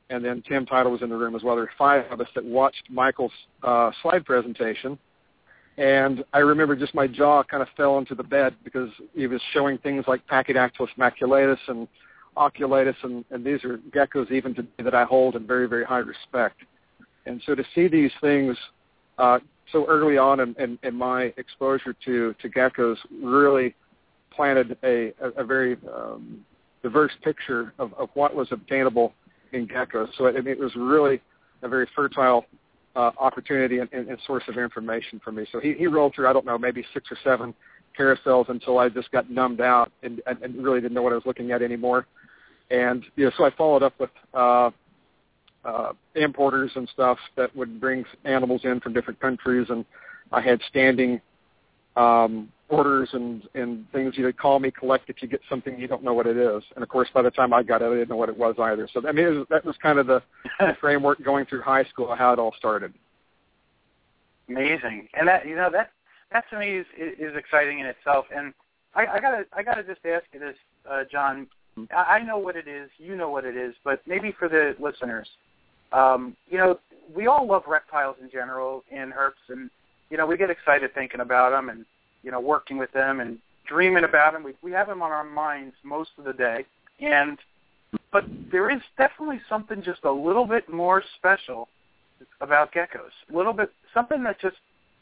and 0.10 0.26
then 0.26 0.44
Tim 0.48 0.66
Tytle 0.66 0.92
was 0.92 1.02
in 1.02 1.10
the 1.10 1.16
room 1.16 1.36
as 1.36 1.44
well. 1.44 1.56
There 1.56 1.66
were 1.66 1.72
five 1.78 2.12
of 2.12 2.20
us 2.20 2.28
that 2.36 2.44
watched 2.44 2.84
Michael's 2.90 3.32
uh, 3.64 3.92
slide 4.02 4.26
presentation, 4.26 4.98
and 5.78 6.24
I 6.34 6.40
remember 6.40 6.76
just 6.76 6.96
my 6.96 7.08
jaw 7.08 7.44
kind 7.44 7.62
of 7.62 7.70
fell 7.76 7.98
into 7.98 8.16
the 8.16 8.24
bed 8.24 8.56
because 8.64 8.90
he 9.14 9.28
was 9.28 9.42
showing 9.54 9.78
things 9.80 10.06
like 10.08 10.26
Pachydactylus 10.28 10.90
maculatus 10.98 11.58
and 11.68 11.88
oculatus, 12.38 12.96
and, 13.04 13.26
and 13.32 13.46
these 13.46 13.64
are 13.64 13.78
geckos 13.96 14.32
even 14.32 14.54
today 14.54 14.84
that 14.84 14.96
I 14.96 15.04
hold 15.04 15.36
in 15.36 15.46
very 15.46 15.68
very 15.68 15.86
high 15.86 16.00
respect. 16.00 16.62
And 17.26 17.42
so 17.46 17.56
to 17.56 17.64
see 17.74 17.88
these 17.88 18.12
things 18.22 18.56
uh, 19.18 19.40
so 19.72 19.86
early 19.88 20.18
on 20.18 20.40
in, 20.40 20.56
in, 20.60 20.78
in 20.84 20.96
my 20.96 21.34
exposure 21.38 21.96
to, 22.06 22.36
to 22.42 22.50
geckos 22.50 22.98
really 23.22 23.74
planted 24.32 24.78
a, 24.84 25.14
a, 25.22 25.30
a 25.38 25.44
very 25.44 25.78
um, 25.94 26.46
diverse 26.84 27.14
picture 27.24 27.74
of, 27.80 27.94
of 27.96 28.10
what 28.14 28.36
was 28.36 28.48
obtainable 28.52 29.14
in 29.54 29.68
geckos. 29.68 30.10
So 30.18 30.26
it, 30.26 30.46
it 30.46 30.60
was 30.60 30.76
really 30.76 31.22
a 31.64 31.68
very 31.68 31.88
fertile 31.96 32.46
uh, 32.96 33.12
opportunity 33.20 33.80
and, 33.80 33.90
and, 33.92 34.08
and 34.08 34.20
source 34.28 34.44
of 34.48 34.58
information 34.58 35.20
for 35.24 35.32
me. 35.32 35.46
So 35.52 35.60
he, 35.60 35.74
he 35.74 35.88
rolled 35.88 36.14
through, 36.14 36.28
I 36.28 36.34
don't 36.34 36.46
know, 36.46 36.58
maybe 36.58 36.86
six 36.94 37.12
or 37.12 37.18
seven 37.24 37.54
carousels 37.98 38.50
until 38.50 38.78
I 38.78 38.90
just 38.90 39.12
got 39.12 39.32
numbed 39.32 39.62
out 39.62 39.92
and, 40.04 40.22
and, 40.28 40.42
and 40.44 40.64
really 40.64 40.82
didn't 40.82 40.94
know 40.94 41.02
what 41.02 41.14
I 41.14 41.16
was 41.16 41.26
looking 41.26 41.52
at 41.52 41.62
anymore. 41.62 42.06
And 42.72 43.04
you 43.16 43.26
know, 43.26 43.32
so 43.38 43.46
I 43.46 43.52
followed 43.52 43.84
up 43.84 43.94
with 44.00 44.10
uh, 44.34 44.72
uh, 45.64 45.94
importers 46.16 46.72
and 46.76 46.90
stuff 46.94 47.18
that 47.36 47.56
would 47.56 47.80
bring 47.80 48.06
animals 48.24 48.62
in 48.64 48.80
from 48.80 48.94
different 48.94 49.20
countries, 49.20 49.68
and 49.70 49.86
I 50.32 50.42
had 50.42 50.60
standing 50.70 51.22
um, 51.96 52.50
orders 52.70 53.10
and 53.14 53.44
and 53.54 53.90
things. 53.92 54.14
You 54.18 54.24
know, 54.24 54.32
call 54.32 54.60
me, 54.60 54.72
collect 54.72 55.10
if 55.10 55.22
you 55.22 55.28
get 55.28 55.42
something 55.50 55.80
you 55.80 55.88
don't 55.88 56.04
know 56.04 56.14
what 56.14 56.28
it 56.28 56.38
is. 56.38 56.64
And 56.76 56.84
of 56.84 56.90
course, 56.90 57.10
by 57.14 57.22
the 57.22 57.32
time 57.32 57.54
I 57.54 57.64
got 57.64 57.82
it, 57.82 57.86
I 57.86 57.90
didn't 57.90 58.10
know 58.10 58.16
what 58.16 58.30
it 58.30 58.38
was 58.38 58.56
either. 58.60 58.88
So 58.94 59.08
I 59.08 59.12
mean, 59.12 59.40
was, 59.40 59.48
that 59.50 59.66
was 59.66 59.76
kind 59.82 60.00
of 60.00 60.08
the, 60.08 60.22
the 60.60 60.76
framework 60.82 61.24
going 61.24 61.46
through 61.46 61.62
high 61.62 61.86
school, 61.86 62.16
how 62.16 62.34
it 62.34 62.40
all 62.40 62.54
started. 62.58 62.94
Amazing, 64.50 65.08
and 65.14 65.28
that 65.28 65.48
you 65.48 65.56
know 65.56 65.70
that 65.72 65.92
that 66.32 66.46
to 66.50 66.60
me 66.60 66.78
is 66.78 66.86
is 66.98 67.36
exciting 67.36 67.80
in 67.80 67.86
itself. 67.86 68.26
And 68.36 68.54
I, 68.94 69.06
I 69.06 69.20
gotta 69.20 69.46
I 69.54 69.64
gotta 69.64 69.84
just 69.84 70.06
ask 70.06 70.26
you 70.34 70.40
this, 70.40 70.56
uh, 70.90 71.04
Jon. 71.12 71.48
I, 71.96 72.20
know 72.20 72.38
what 72.38 72.56
it 72.56 72.68
is, 72.68 72.90
you 72.98 73.16
know 73.16 73.30
what 73.30 73.46
it 73.46 73.58
is, 73.58 73.76
but 73.84 74.02
maybe 74.08 74.34
for 74.38 74.48
the 74.48 74.76
listeners, 74.80 75.28
um, 75.92 76.36
you 76.50 76.58
know, 76.58 76.80
we 77.14 77.28
all 77.28 77.46
love 77.48 77.64
reptiles 77.68 78.16
in 78.22 78.30
general 78.32 78.84
and 78.92 79.12
herps, 79.12 79.50
and 79.50 79.70
you 80.10 80.18
know, 80.18 80.26
we 80.26 80.38
get 80.38 80.50
excited 80.50 80.94
thinking 80.94 81.20
about 81.20 81.52
them 81.52 81.70
and 81.70 81.86
you 82.26 82.32
know, 82.32 82.40
working 82.40 82.78
with 82.78 82.92
them 82.92 83.20
and 83.20 83.38
dreaming 83.68 84.04
about 84.04 84.34
them. 84.34 84.44
We 84.44 84.54
we 84.62 84.72
have 84.72 84.88
them 84.88 85.02
on 85.02 85.12
our 85.12 85.24
minds 85.24 85.76
most 85.84 86.10
of 86.18 86.26
the 86.26 86.34
day. 86.34 86.66
And 87.00 87.38
but 88.12 88.26
there 88.52 88.70
is 88.70 88.82
definitely 88.98 89.40
something 89.48 89.82
just 89.84 90.04
a 90.04 90.12
little 90.12 90.46
bit 90.46 90.68
more 90.68 91.04
special 91.18 91.70
about 92.42 92.74
geckos. 92.74 93.14
A 93.32 93.38
little 93.38 93.54
bit 93.54 93.72
something 93.94 94.24
that 94.24 94.42
just 94.42 94.58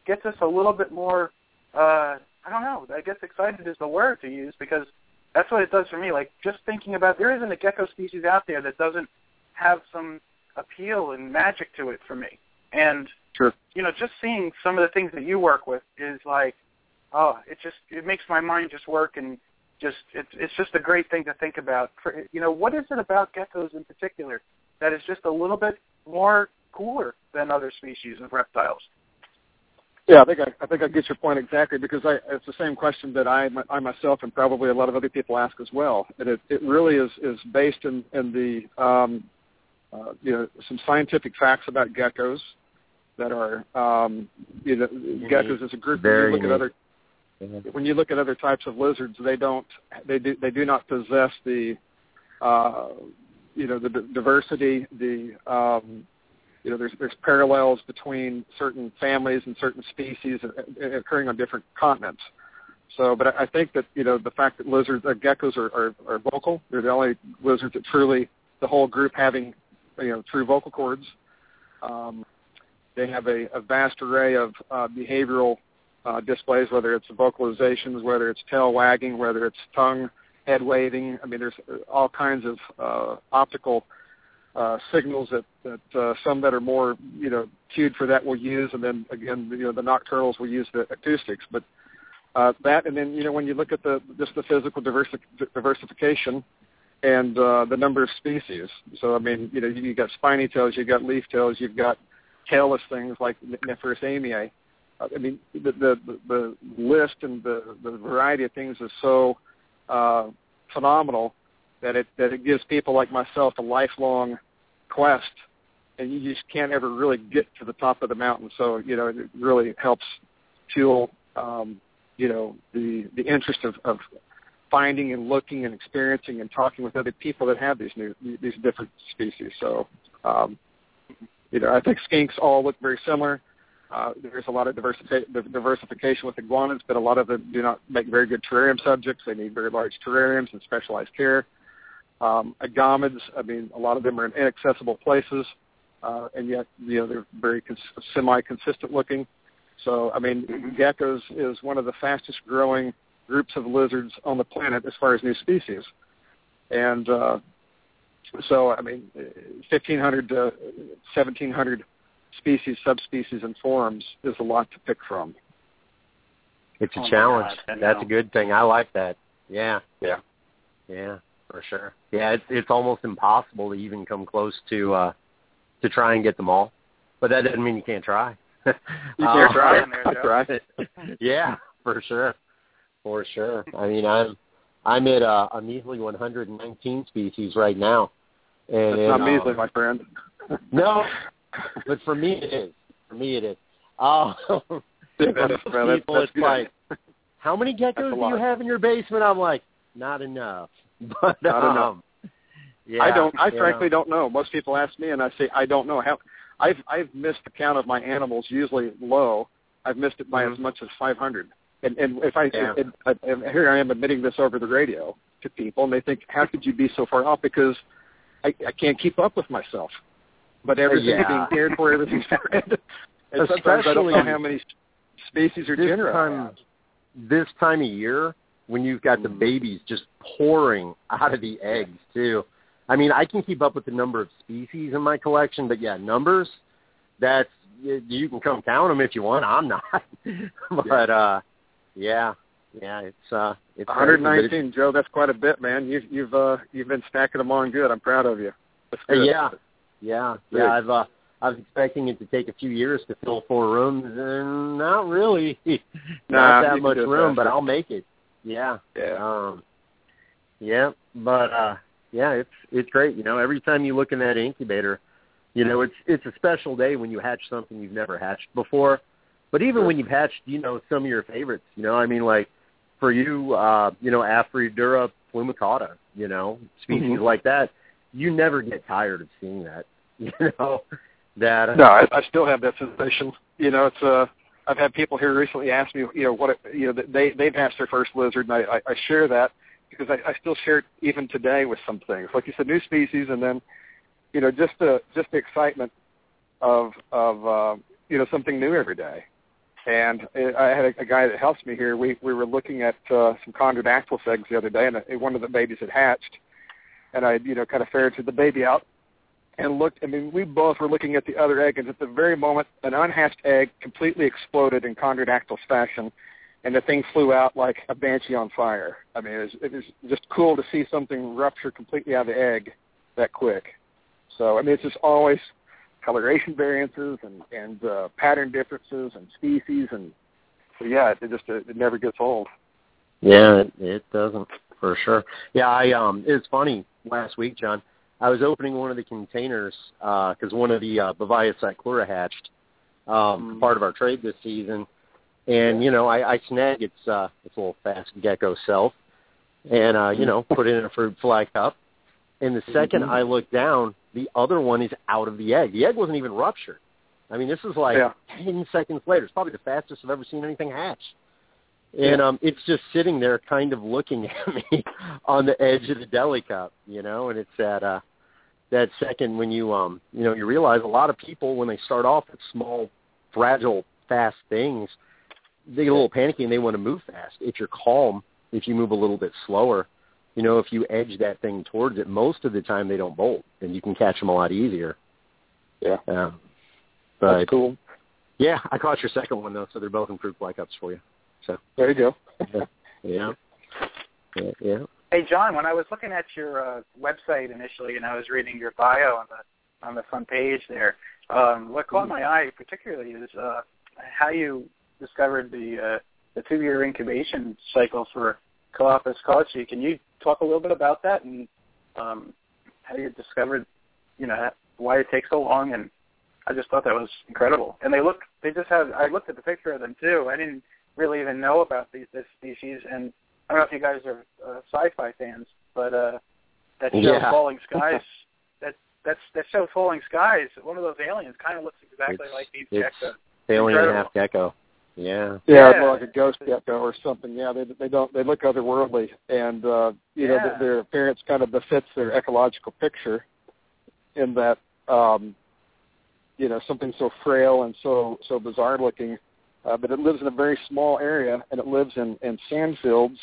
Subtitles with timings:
[0.05, 1.31] gets us a little bit more
[1.73, 4.85] uh I don't know, I guess excited is the word to use because
[5.33, 6.11] that's what it does for me.
[6.11, 9.09] Like just thinking about there isn't a gecko species out there that doesn't
[9.53, 10.21] have some
[10.55, 12.39] appeal and magic to it for me.
[12.71, 13.53] And sure.
[13.73, 16.55] you know, just seeing some of the things that you work with is like,
[17.11, 19.37] oh, it just it makes my mind just work and
[19.79, 21.91] just it's it's just a great thing to think about.
[22.01, 24.41] For you know, what is it about geckos in particular
[24.79, 28.81] that is just a little bit more cooler than other species of reptiles?
[30.07, 32.53] Yeah, I think I, I think I get your point exactly because I, it's the
[32.59, 35.69] same question that I, I myself and probably a lot of other people ask as
[35.71, 36.07] well.
[36.19, 39.23] And it, it really is, is based in, in the um,
[39.93, 42.39] uh, you know some scientific facts about geckos
[43.17, 44.27] that are um,
[44.65, 46.01] you know geckos as a group.
[46.01, 46.73] Very when you look at other
[47.71, 49.67] when you look at other types of lizards, they don't
[50.05, 51.77] they do they do not possess the
[52.41, 52.89] uh,
[53.55, 56.05] you know the d- diversity the um,
[56.63, 60.39] you know, there's there's parallels between certain families and certain species
[60.81, 62.21] occurring on different continents.
[62.95, 65.95] So, but I think that you know the fact that lizards, uh, geckos are, are
[66.07, 66.61] are vocal.
[66.71, 68.29] They're the only lizards that truly
[68.61, 69.53] the whole group having
[69.99, 71.05] you know true vocal cords.
[71.81, 72.25] Um,
[72.95, 75.57] they have a, a vast array of uh, behavioral
[76.05, 80.09] uh, displays, whether it's vocalizations, whether it's tail wagging, whether it's tongue,
[80.45, 81.17] head waving.
[81.23, 81.55] I mean, there's
[81.91, 83.85] all kinds of uh, optical
[84.55, 88.35] uh, signals that, that uh, some that are more you know cued for that will
[88.35, 91.45] use, and then again you know the nocturnals will use the acoustics.
[91.51, 91.63] But
[92.35, 95.19] uh, that, and then you know when you look at the just the physical diversi-
[95.53, 96.43] diversification
[97.01, 98.69] and uh, the number of species.
[98.99, 101.97] So I mean you know you got spiny tails, you've got leaf tails, you've got
[102.51, 104.51] tailless things like Nephrurus amiae.
[104.99, 109.37] Uh, I mean the, the the list and the the variety of things is so
[109.89, 110.29] uh,
[110.71, 111.33] phenomenal
[111.83, 114.39] that it that it gives people like myself a lifelong
[114.89, 115.31] quest,
[115.99, 118.49] and you just can't ever really get to the top of the mountain.
[118.57, 120.05] So you know, it really helps
[120.73, 121.79] fuel um,
[122.17, 123.99] you know the the interest of, of
[124.71, 128.55] finding and looking and experiencing and talking with other people that have these new these
[128.63, 129.51] different species.
[129.59, 129.87] So
[130.23, 130.57] um,
[131.51, 133.41] you know, I think skinks all look very similar.
[133.91, 137.61] Uh, there's a lot of diversifi- diversification with iguanas, but a lot of them do
[137.61, 139.21] not make very good terrarium subjects.
[139.23, 141.45] They need very large terrariums and specialized care.
[142.21, 145.45] Um, agamids, I mean, a lot of them are in inaccessible places,
[146.03, 147.79] uh, and yet you know they're very cons-
[148.13, 149.27] semi-consistent looking.
[149.83, 152.93] So, I mean, geckos is one of the fastest growing
[153.27, 155.83] groups of lizards on the planet as far as new species.
[156.71, 157.39] And uh,
[158.47, 160.35] so, I mean, 1,500 to
[161.15, 161.83] 1,700
[162.37, 165.35] species, subspecies, and forms is a lot to pick from.
[166.79, 167.57] It's a Oh challenge.
[167.67, 168.05] God, That's know.
[168.05, 168.51] a good thing.
[168.51, 169.17] I like that.
[169.49, 169.79] Yeah.
[170.01, 170.17] Yeah.
[170.87, 171.19] Yeah,
[171.53, 171.93] for sure.
[172.11, 175.13] Yeah, it's it's almost impossible to even come close to uh
[175.83, 176.71] to try and get them all.
[177.21, 178.35] But that doesn't mean you can't try.
[178.65, 178.73] You
[179.25, 179.85] can't try.
[180.03, 180.27] there, Joe.
[180.27, 180.61] right.
[181.19, 182.33] yeah, for sure.
[183.03, 183.63] For sure.
[183.77, 184.35] I mean, I'm
[184.83, 188.11] I'm at uh, a measly 119 species right now.
[188.69, 190.01] And That's in, not uh, measly, my friend.
[190.73, 191.05] No,
[191.87, 192.73] but for me it is.
[193.07, 193.57] For me it is.
[193.99, 194.81] For
[195.19, 196.71] that's- most well, that's- people, that's it's like,
[197.37, 199.23] how many geckos do you have in your basement?
[199.23, 199.63] I'm like,
[199.95, 200.69] not enough.
[201.21, 201.97] But Not um, enough.
[202.85, 203.33] Yeah, I don't.
[203.39, 204.03] I frankly know.
[204.03, 204.29] don't know.
[204.29, 206.01] Most people ask me, and I say I don't know.
[206.01, 206.17] How
[206.59, 208.45] I've I've missed the count of my animals.
[208.49, 209.47] Usually low.
[209.85, 210.53] I've missed it by Mhm.
[210.53, 211.49] as much as 500.
[211.83, 212.73] And and if I, Yeah.
[212.77, 216.21] and, and, here I am admitting this over the radio to people, and they think,
[216.29, 217.41] how could you be so far off?
[217.41, 217.75] Because
[218.45, 219.91] I, I can't keep up with myself.
[220.63, 221.27] But everything's Yeah.
[221.27, 221.91] being cared for.
[221.91, 224.61] Everything's and sometimes I don't know how many
[225.27, 226.13] species or genera.
[226.13, 226.51] Time,
[227.15, 228.35] this time of year
[228.67, 229.39] when you've got the Mhm.
[229.39, 232.45] babies just pouring out of the eggs too.
[232.89, 235.79] I mean, I can keep up with the number of species in my collection, but
[235.79, 236.49] yeah, numbers.
[237.19, 237.49] That's
[237.81, 239.45] you, you can come count them if you want.
[239.45, 239.83] I'm not,
[240.71, 241.41] but uh,
[241.95, 242.33] yeah,
[242.81, 244.91] yeah, it's uh, it's crazy, but 119, Joe.
[244.91, 245.87] That's quite a bit, man.
[245.87, 247.91] You've you've uh, you've been stacking them on good.
[247.91, 248.51] I'm proud of you.
[249.09, 249.49] Yeah,
[250.01, 250.71] yeah, yeah.
[250.71, 251.05] I've uh,
[251.41, 255.07] I was expecting it to take a few years to fill four rooms, and not
[255.07, 255.59] really,
[256.29, 257.47] not you that much room, but.
[257.47, 258.05] I'll make it.
[258.43, 259.15] Yeah, Yeah.
[259.15, 259.63] um,
[260.59, 261.75] yeah, but uh,
[262.11, 263.15] yeah, it's it's great.
[263.15, 264.99] You know, every time you look in that incubator,
[265.53, 269.01] you know, it's it's a special day when you hatch something you've never hatched before.
[269.51, 269.87] But even Sure.
[269.87, 272.49] when you've hatched, you know, some of your favorites, you know, I mean, like
[272.99, 277.21] for you, uh, you know, Afroedura plumicata, you know, species Mhm.
[277.21, 277.69] like that,
[278.13, 279.85] you never get tired of seeing that.
[280.19, 280.83] You know,
[281.37, 283.33] that No, I, I still have that sensation.
[283.57, 284.27] You know, it's uh
[284.67, 287.77] I've had people here recently ask me, you know, what you know, they they've hatched
[287.77, 289.51] their first lizard, and I I, share that
[289.89, 292.29] because I, I still share it even today with some things.
[292.33, 293.61] Like you said, new species, and then
[294.31, 295.91] you know just the just the excitement
[296.61, 297.75] of of uh,
[298.09, 299.25] you know something new every day.
[299.85, 301.97] And I had a, a guy that helps me here.
[301.97, 305.35] We we were looking at uh, some chondrodactylus eggs the other day, and uh, one
[305.35, 306.37] of the babies had hatched,
[307.13, 308.85] and I you know kind of ferreted the baby out
[309.57, 309.99] and looked.
[310.03, 312.67] I mean, we both were looking at the other egg, and at the very moment,
[312.83, 316.11] an unhatched egg completely exploded in chondrodactylus fashion,
[316.63, 318.97] and the thing flew out like a banshee on fire.
[319.15, 322.35] I mean, it was, it was just cool to see something rupture completely out of
[322.35, 322.71] the egg
[323.15, 323.65] that quick.
[324.37, 325.39] So, I mean, it's just always
[326.03, 330.11] coloration variances and and uh, pattern differences and species, and
[330.79, 332.47] so yeah, it, it just it, it never gets old.
[333.21, 334.47] Yeah, it, it doesn't
[334.79, 335.23] for sure.
[335.53, 337.81] Yeah, I um, it's funny last week, John.
[338.23, 342.07] I was opening one of the containers because uh, one of the uh, Bavayia cyclura
[342.07, 342.51] hatched
[343.05, 343.59] um, mm.
[343.59, 344.87] part of our trade this season,
[345.45, 348.93] and you know I, I snag its uh, its little fast gecko self,
[349.69, 351.75] and uh, you know put it in a fruit fly cup.
[352.39, 353.09] And the 2nd mm-hmm.
[353.09, 355.73] I look down, the other one is out of the egg.
[355.73, 356.79] The egg wasn't even ruptured.
[357.29, 358.13] I mean, this is like yeah.
[358.37, 359.25] ten seconds later.
[359.25, 360.99] It's probably the fastest I've ever seen anything hatch.
[361.99, 364.83] And um it's just sitting there kind of looking at me
[365.25, 367.99] on the edge of the deli cup, you know, and it's that uh
[368.73, 371.77] that second when you um you know, you realize a lot of people when they
[371.85, 372.89] start off with small,
[373.33, 374.89] fragile, fast things,
[375.67, 377.35] they get a little panicky and they want to move fast.
[377.39, 379.87] If you're calm, if you move a little bit slower,
[380.35, 383.15] you know, if you edge that thing towards it, most of the time they don't
[383.15, 384.97] bolt, and you can catch them a lot easier.
[385.79, 385.97] Yeah.
[386.07, 386.31] Yeah.
[387.19, 387.77] But, That's cool.
[388.39, 390.99] Yeah, I caught your second one though, so they're both improved fly cups for you.
[391.45, 392.15] So there you go.
[392.53, 392.65] yeah.
[393.03, 393.31] yeah.
[394.35, 394.51] Yeah.
[394.59, 394.77] Yeah.
[395.13, 398.57] Hey John, when I was looking at your uh, website initially, and I was reading
[398.57, 400.95] your bio on the on the front page there,
[401.29, 403.61] um, what caught my eye particularly is uh,
[403.95, 404.67] how you
[404.99, 405.99] discovered the uh,
[406.33, 408.39] the two year incubation cycle for
[408.75, 409.67] kochii.
[409.67, 411.47] Can you talk a little bit about that and
[411.95, 412.33] um,
[412.81, 413.67] how you discovered,
[414.17, 415.75] you know, why it takes so long?
[415.75, 415.91] And
[416.47, 417.77] I just thought that was incredible.
[417.83, 418.89] And they look, they just have.
[418.93, 420.27] I looked at the picture of them too.
[420.31, 420.63] I didn't
[420.95, 423.13] really even know about these this species, and
[423.53, 424.25] I don't know if you guys are
[424.57, 425.45] uh, sci-fi fans,
[425.75, 426.17] but uh,
[426.81, 427.29] that show yeah.
[427.29, 428.01] Falling Skies.
[428.61, 428.73] that
[429.05, 430.47] that's that show Falling Skies.
[430.63, 433.15] One of those aliens kind of looks exactly it's, like these it's gecko.
[433.49, 434.53] Alien and half gecko.
[434.95, 435.37] Yeah.
[435.45, 435.79] Yeah, Yeah.
[435.79, 437.33] more like a ghost gecko or something.
[437.33, 440.43] Yeah, they they don't they look otherworldly, and uh, you know Yeah.
[440.49, 443.25] th- their appearance kind of befits their ecological picture,
[444.15, 445.35] in that um,
[446.37, 449.17] you know something so frail and so so bizarre looking,
[449.65, 452.77] uh, but it lives in a very small area, and it lives in in sand
[452.81, 453.19] fields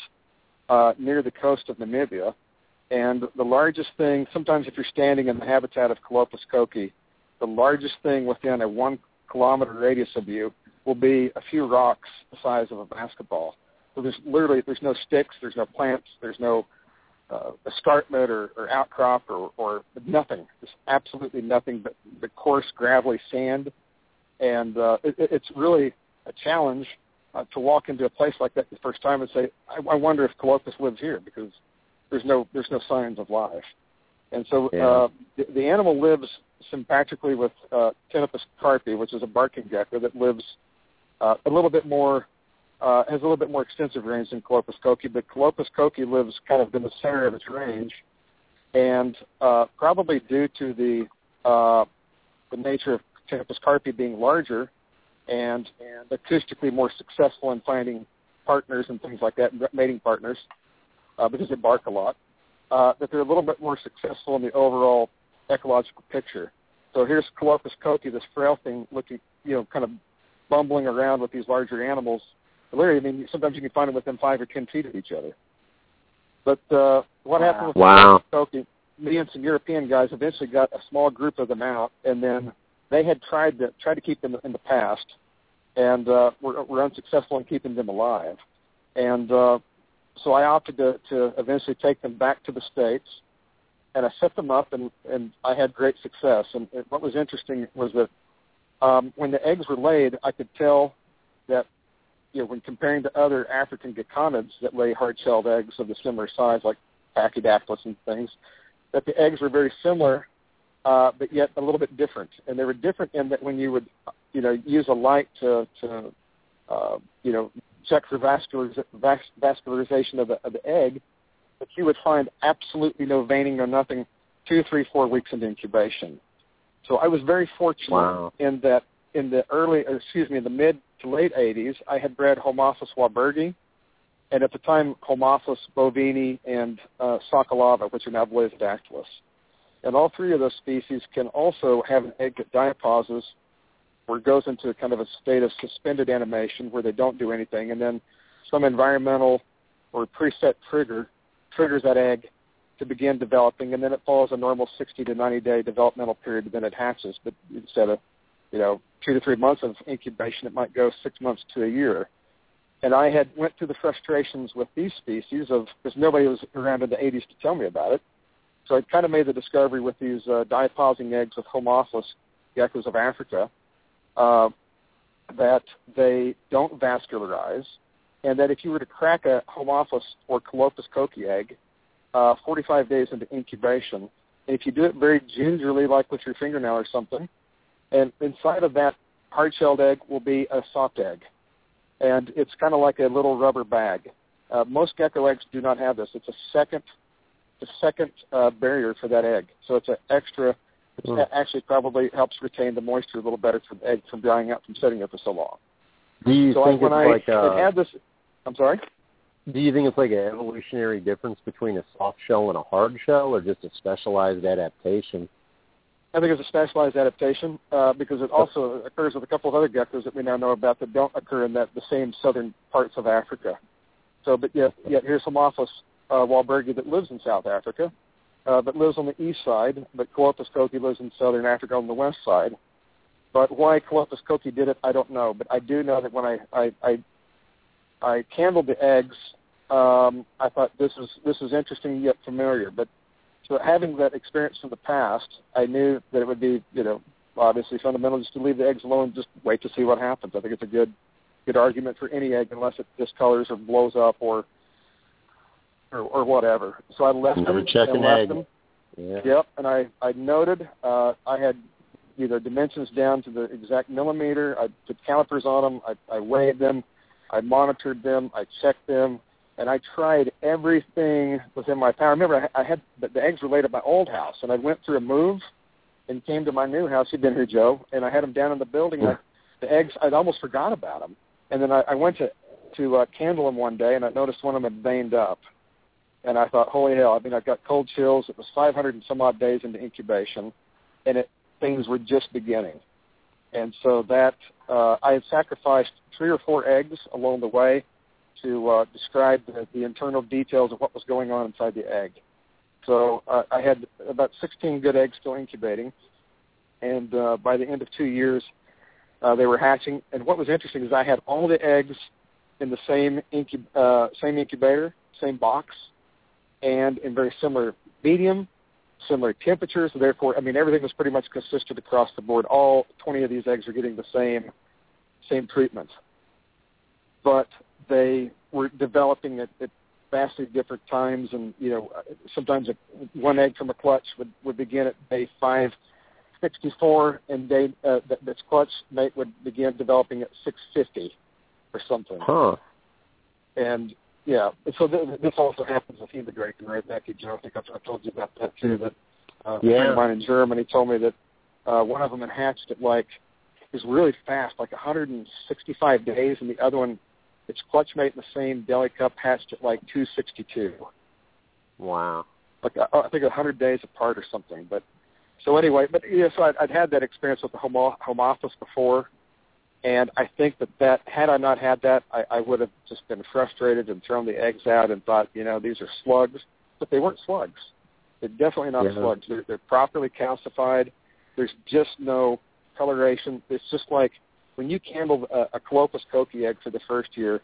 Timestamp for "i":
29.69-29.77, 29.89-29.95, 72.99-73.11, 90.33-90.43, 94.05-94.11, 95.43-95.55, 100.23-100.31, 126.97-127.07, 131.87-131.97, 162.95-163.11, 168.77-168.81, 206.81-206.83, 207.29-207.33, 216.13-216.19, 234.83-234.91, 235.49-235.59, 236.25-236.37, 236.51-236.71, 236.83-237.03, 238.01-238.23, 240.39-240.49, 245.55-245.65, 250.35-250.41, 257.03-257.11, 259.67-259.87, 260.01-260.11, 261.25-261.39, 264.59-264.67, 265.87-266.15, 266.15-266.19, 267.31-267.41, 268.35-268.45, 269.69-269.79, 272.53-272.61, 272.61-272.63, 274.51-274.55, 278.03-278.09, 279.05-279.17, 281.71-281.81, 281.87-281.95, 284.05-284.09, 286.37-286.47, 287.13-287.19, 287.33-287.39, 295.03-295.13, 303.51-303.61, 310.91-311.03, 320.37-320.41, 347.35-347.41, 362.77-362.99, 362.99-363.09, 370.17-370.29, 371.29-371.37, 372.11-372.23, 372.29-372.41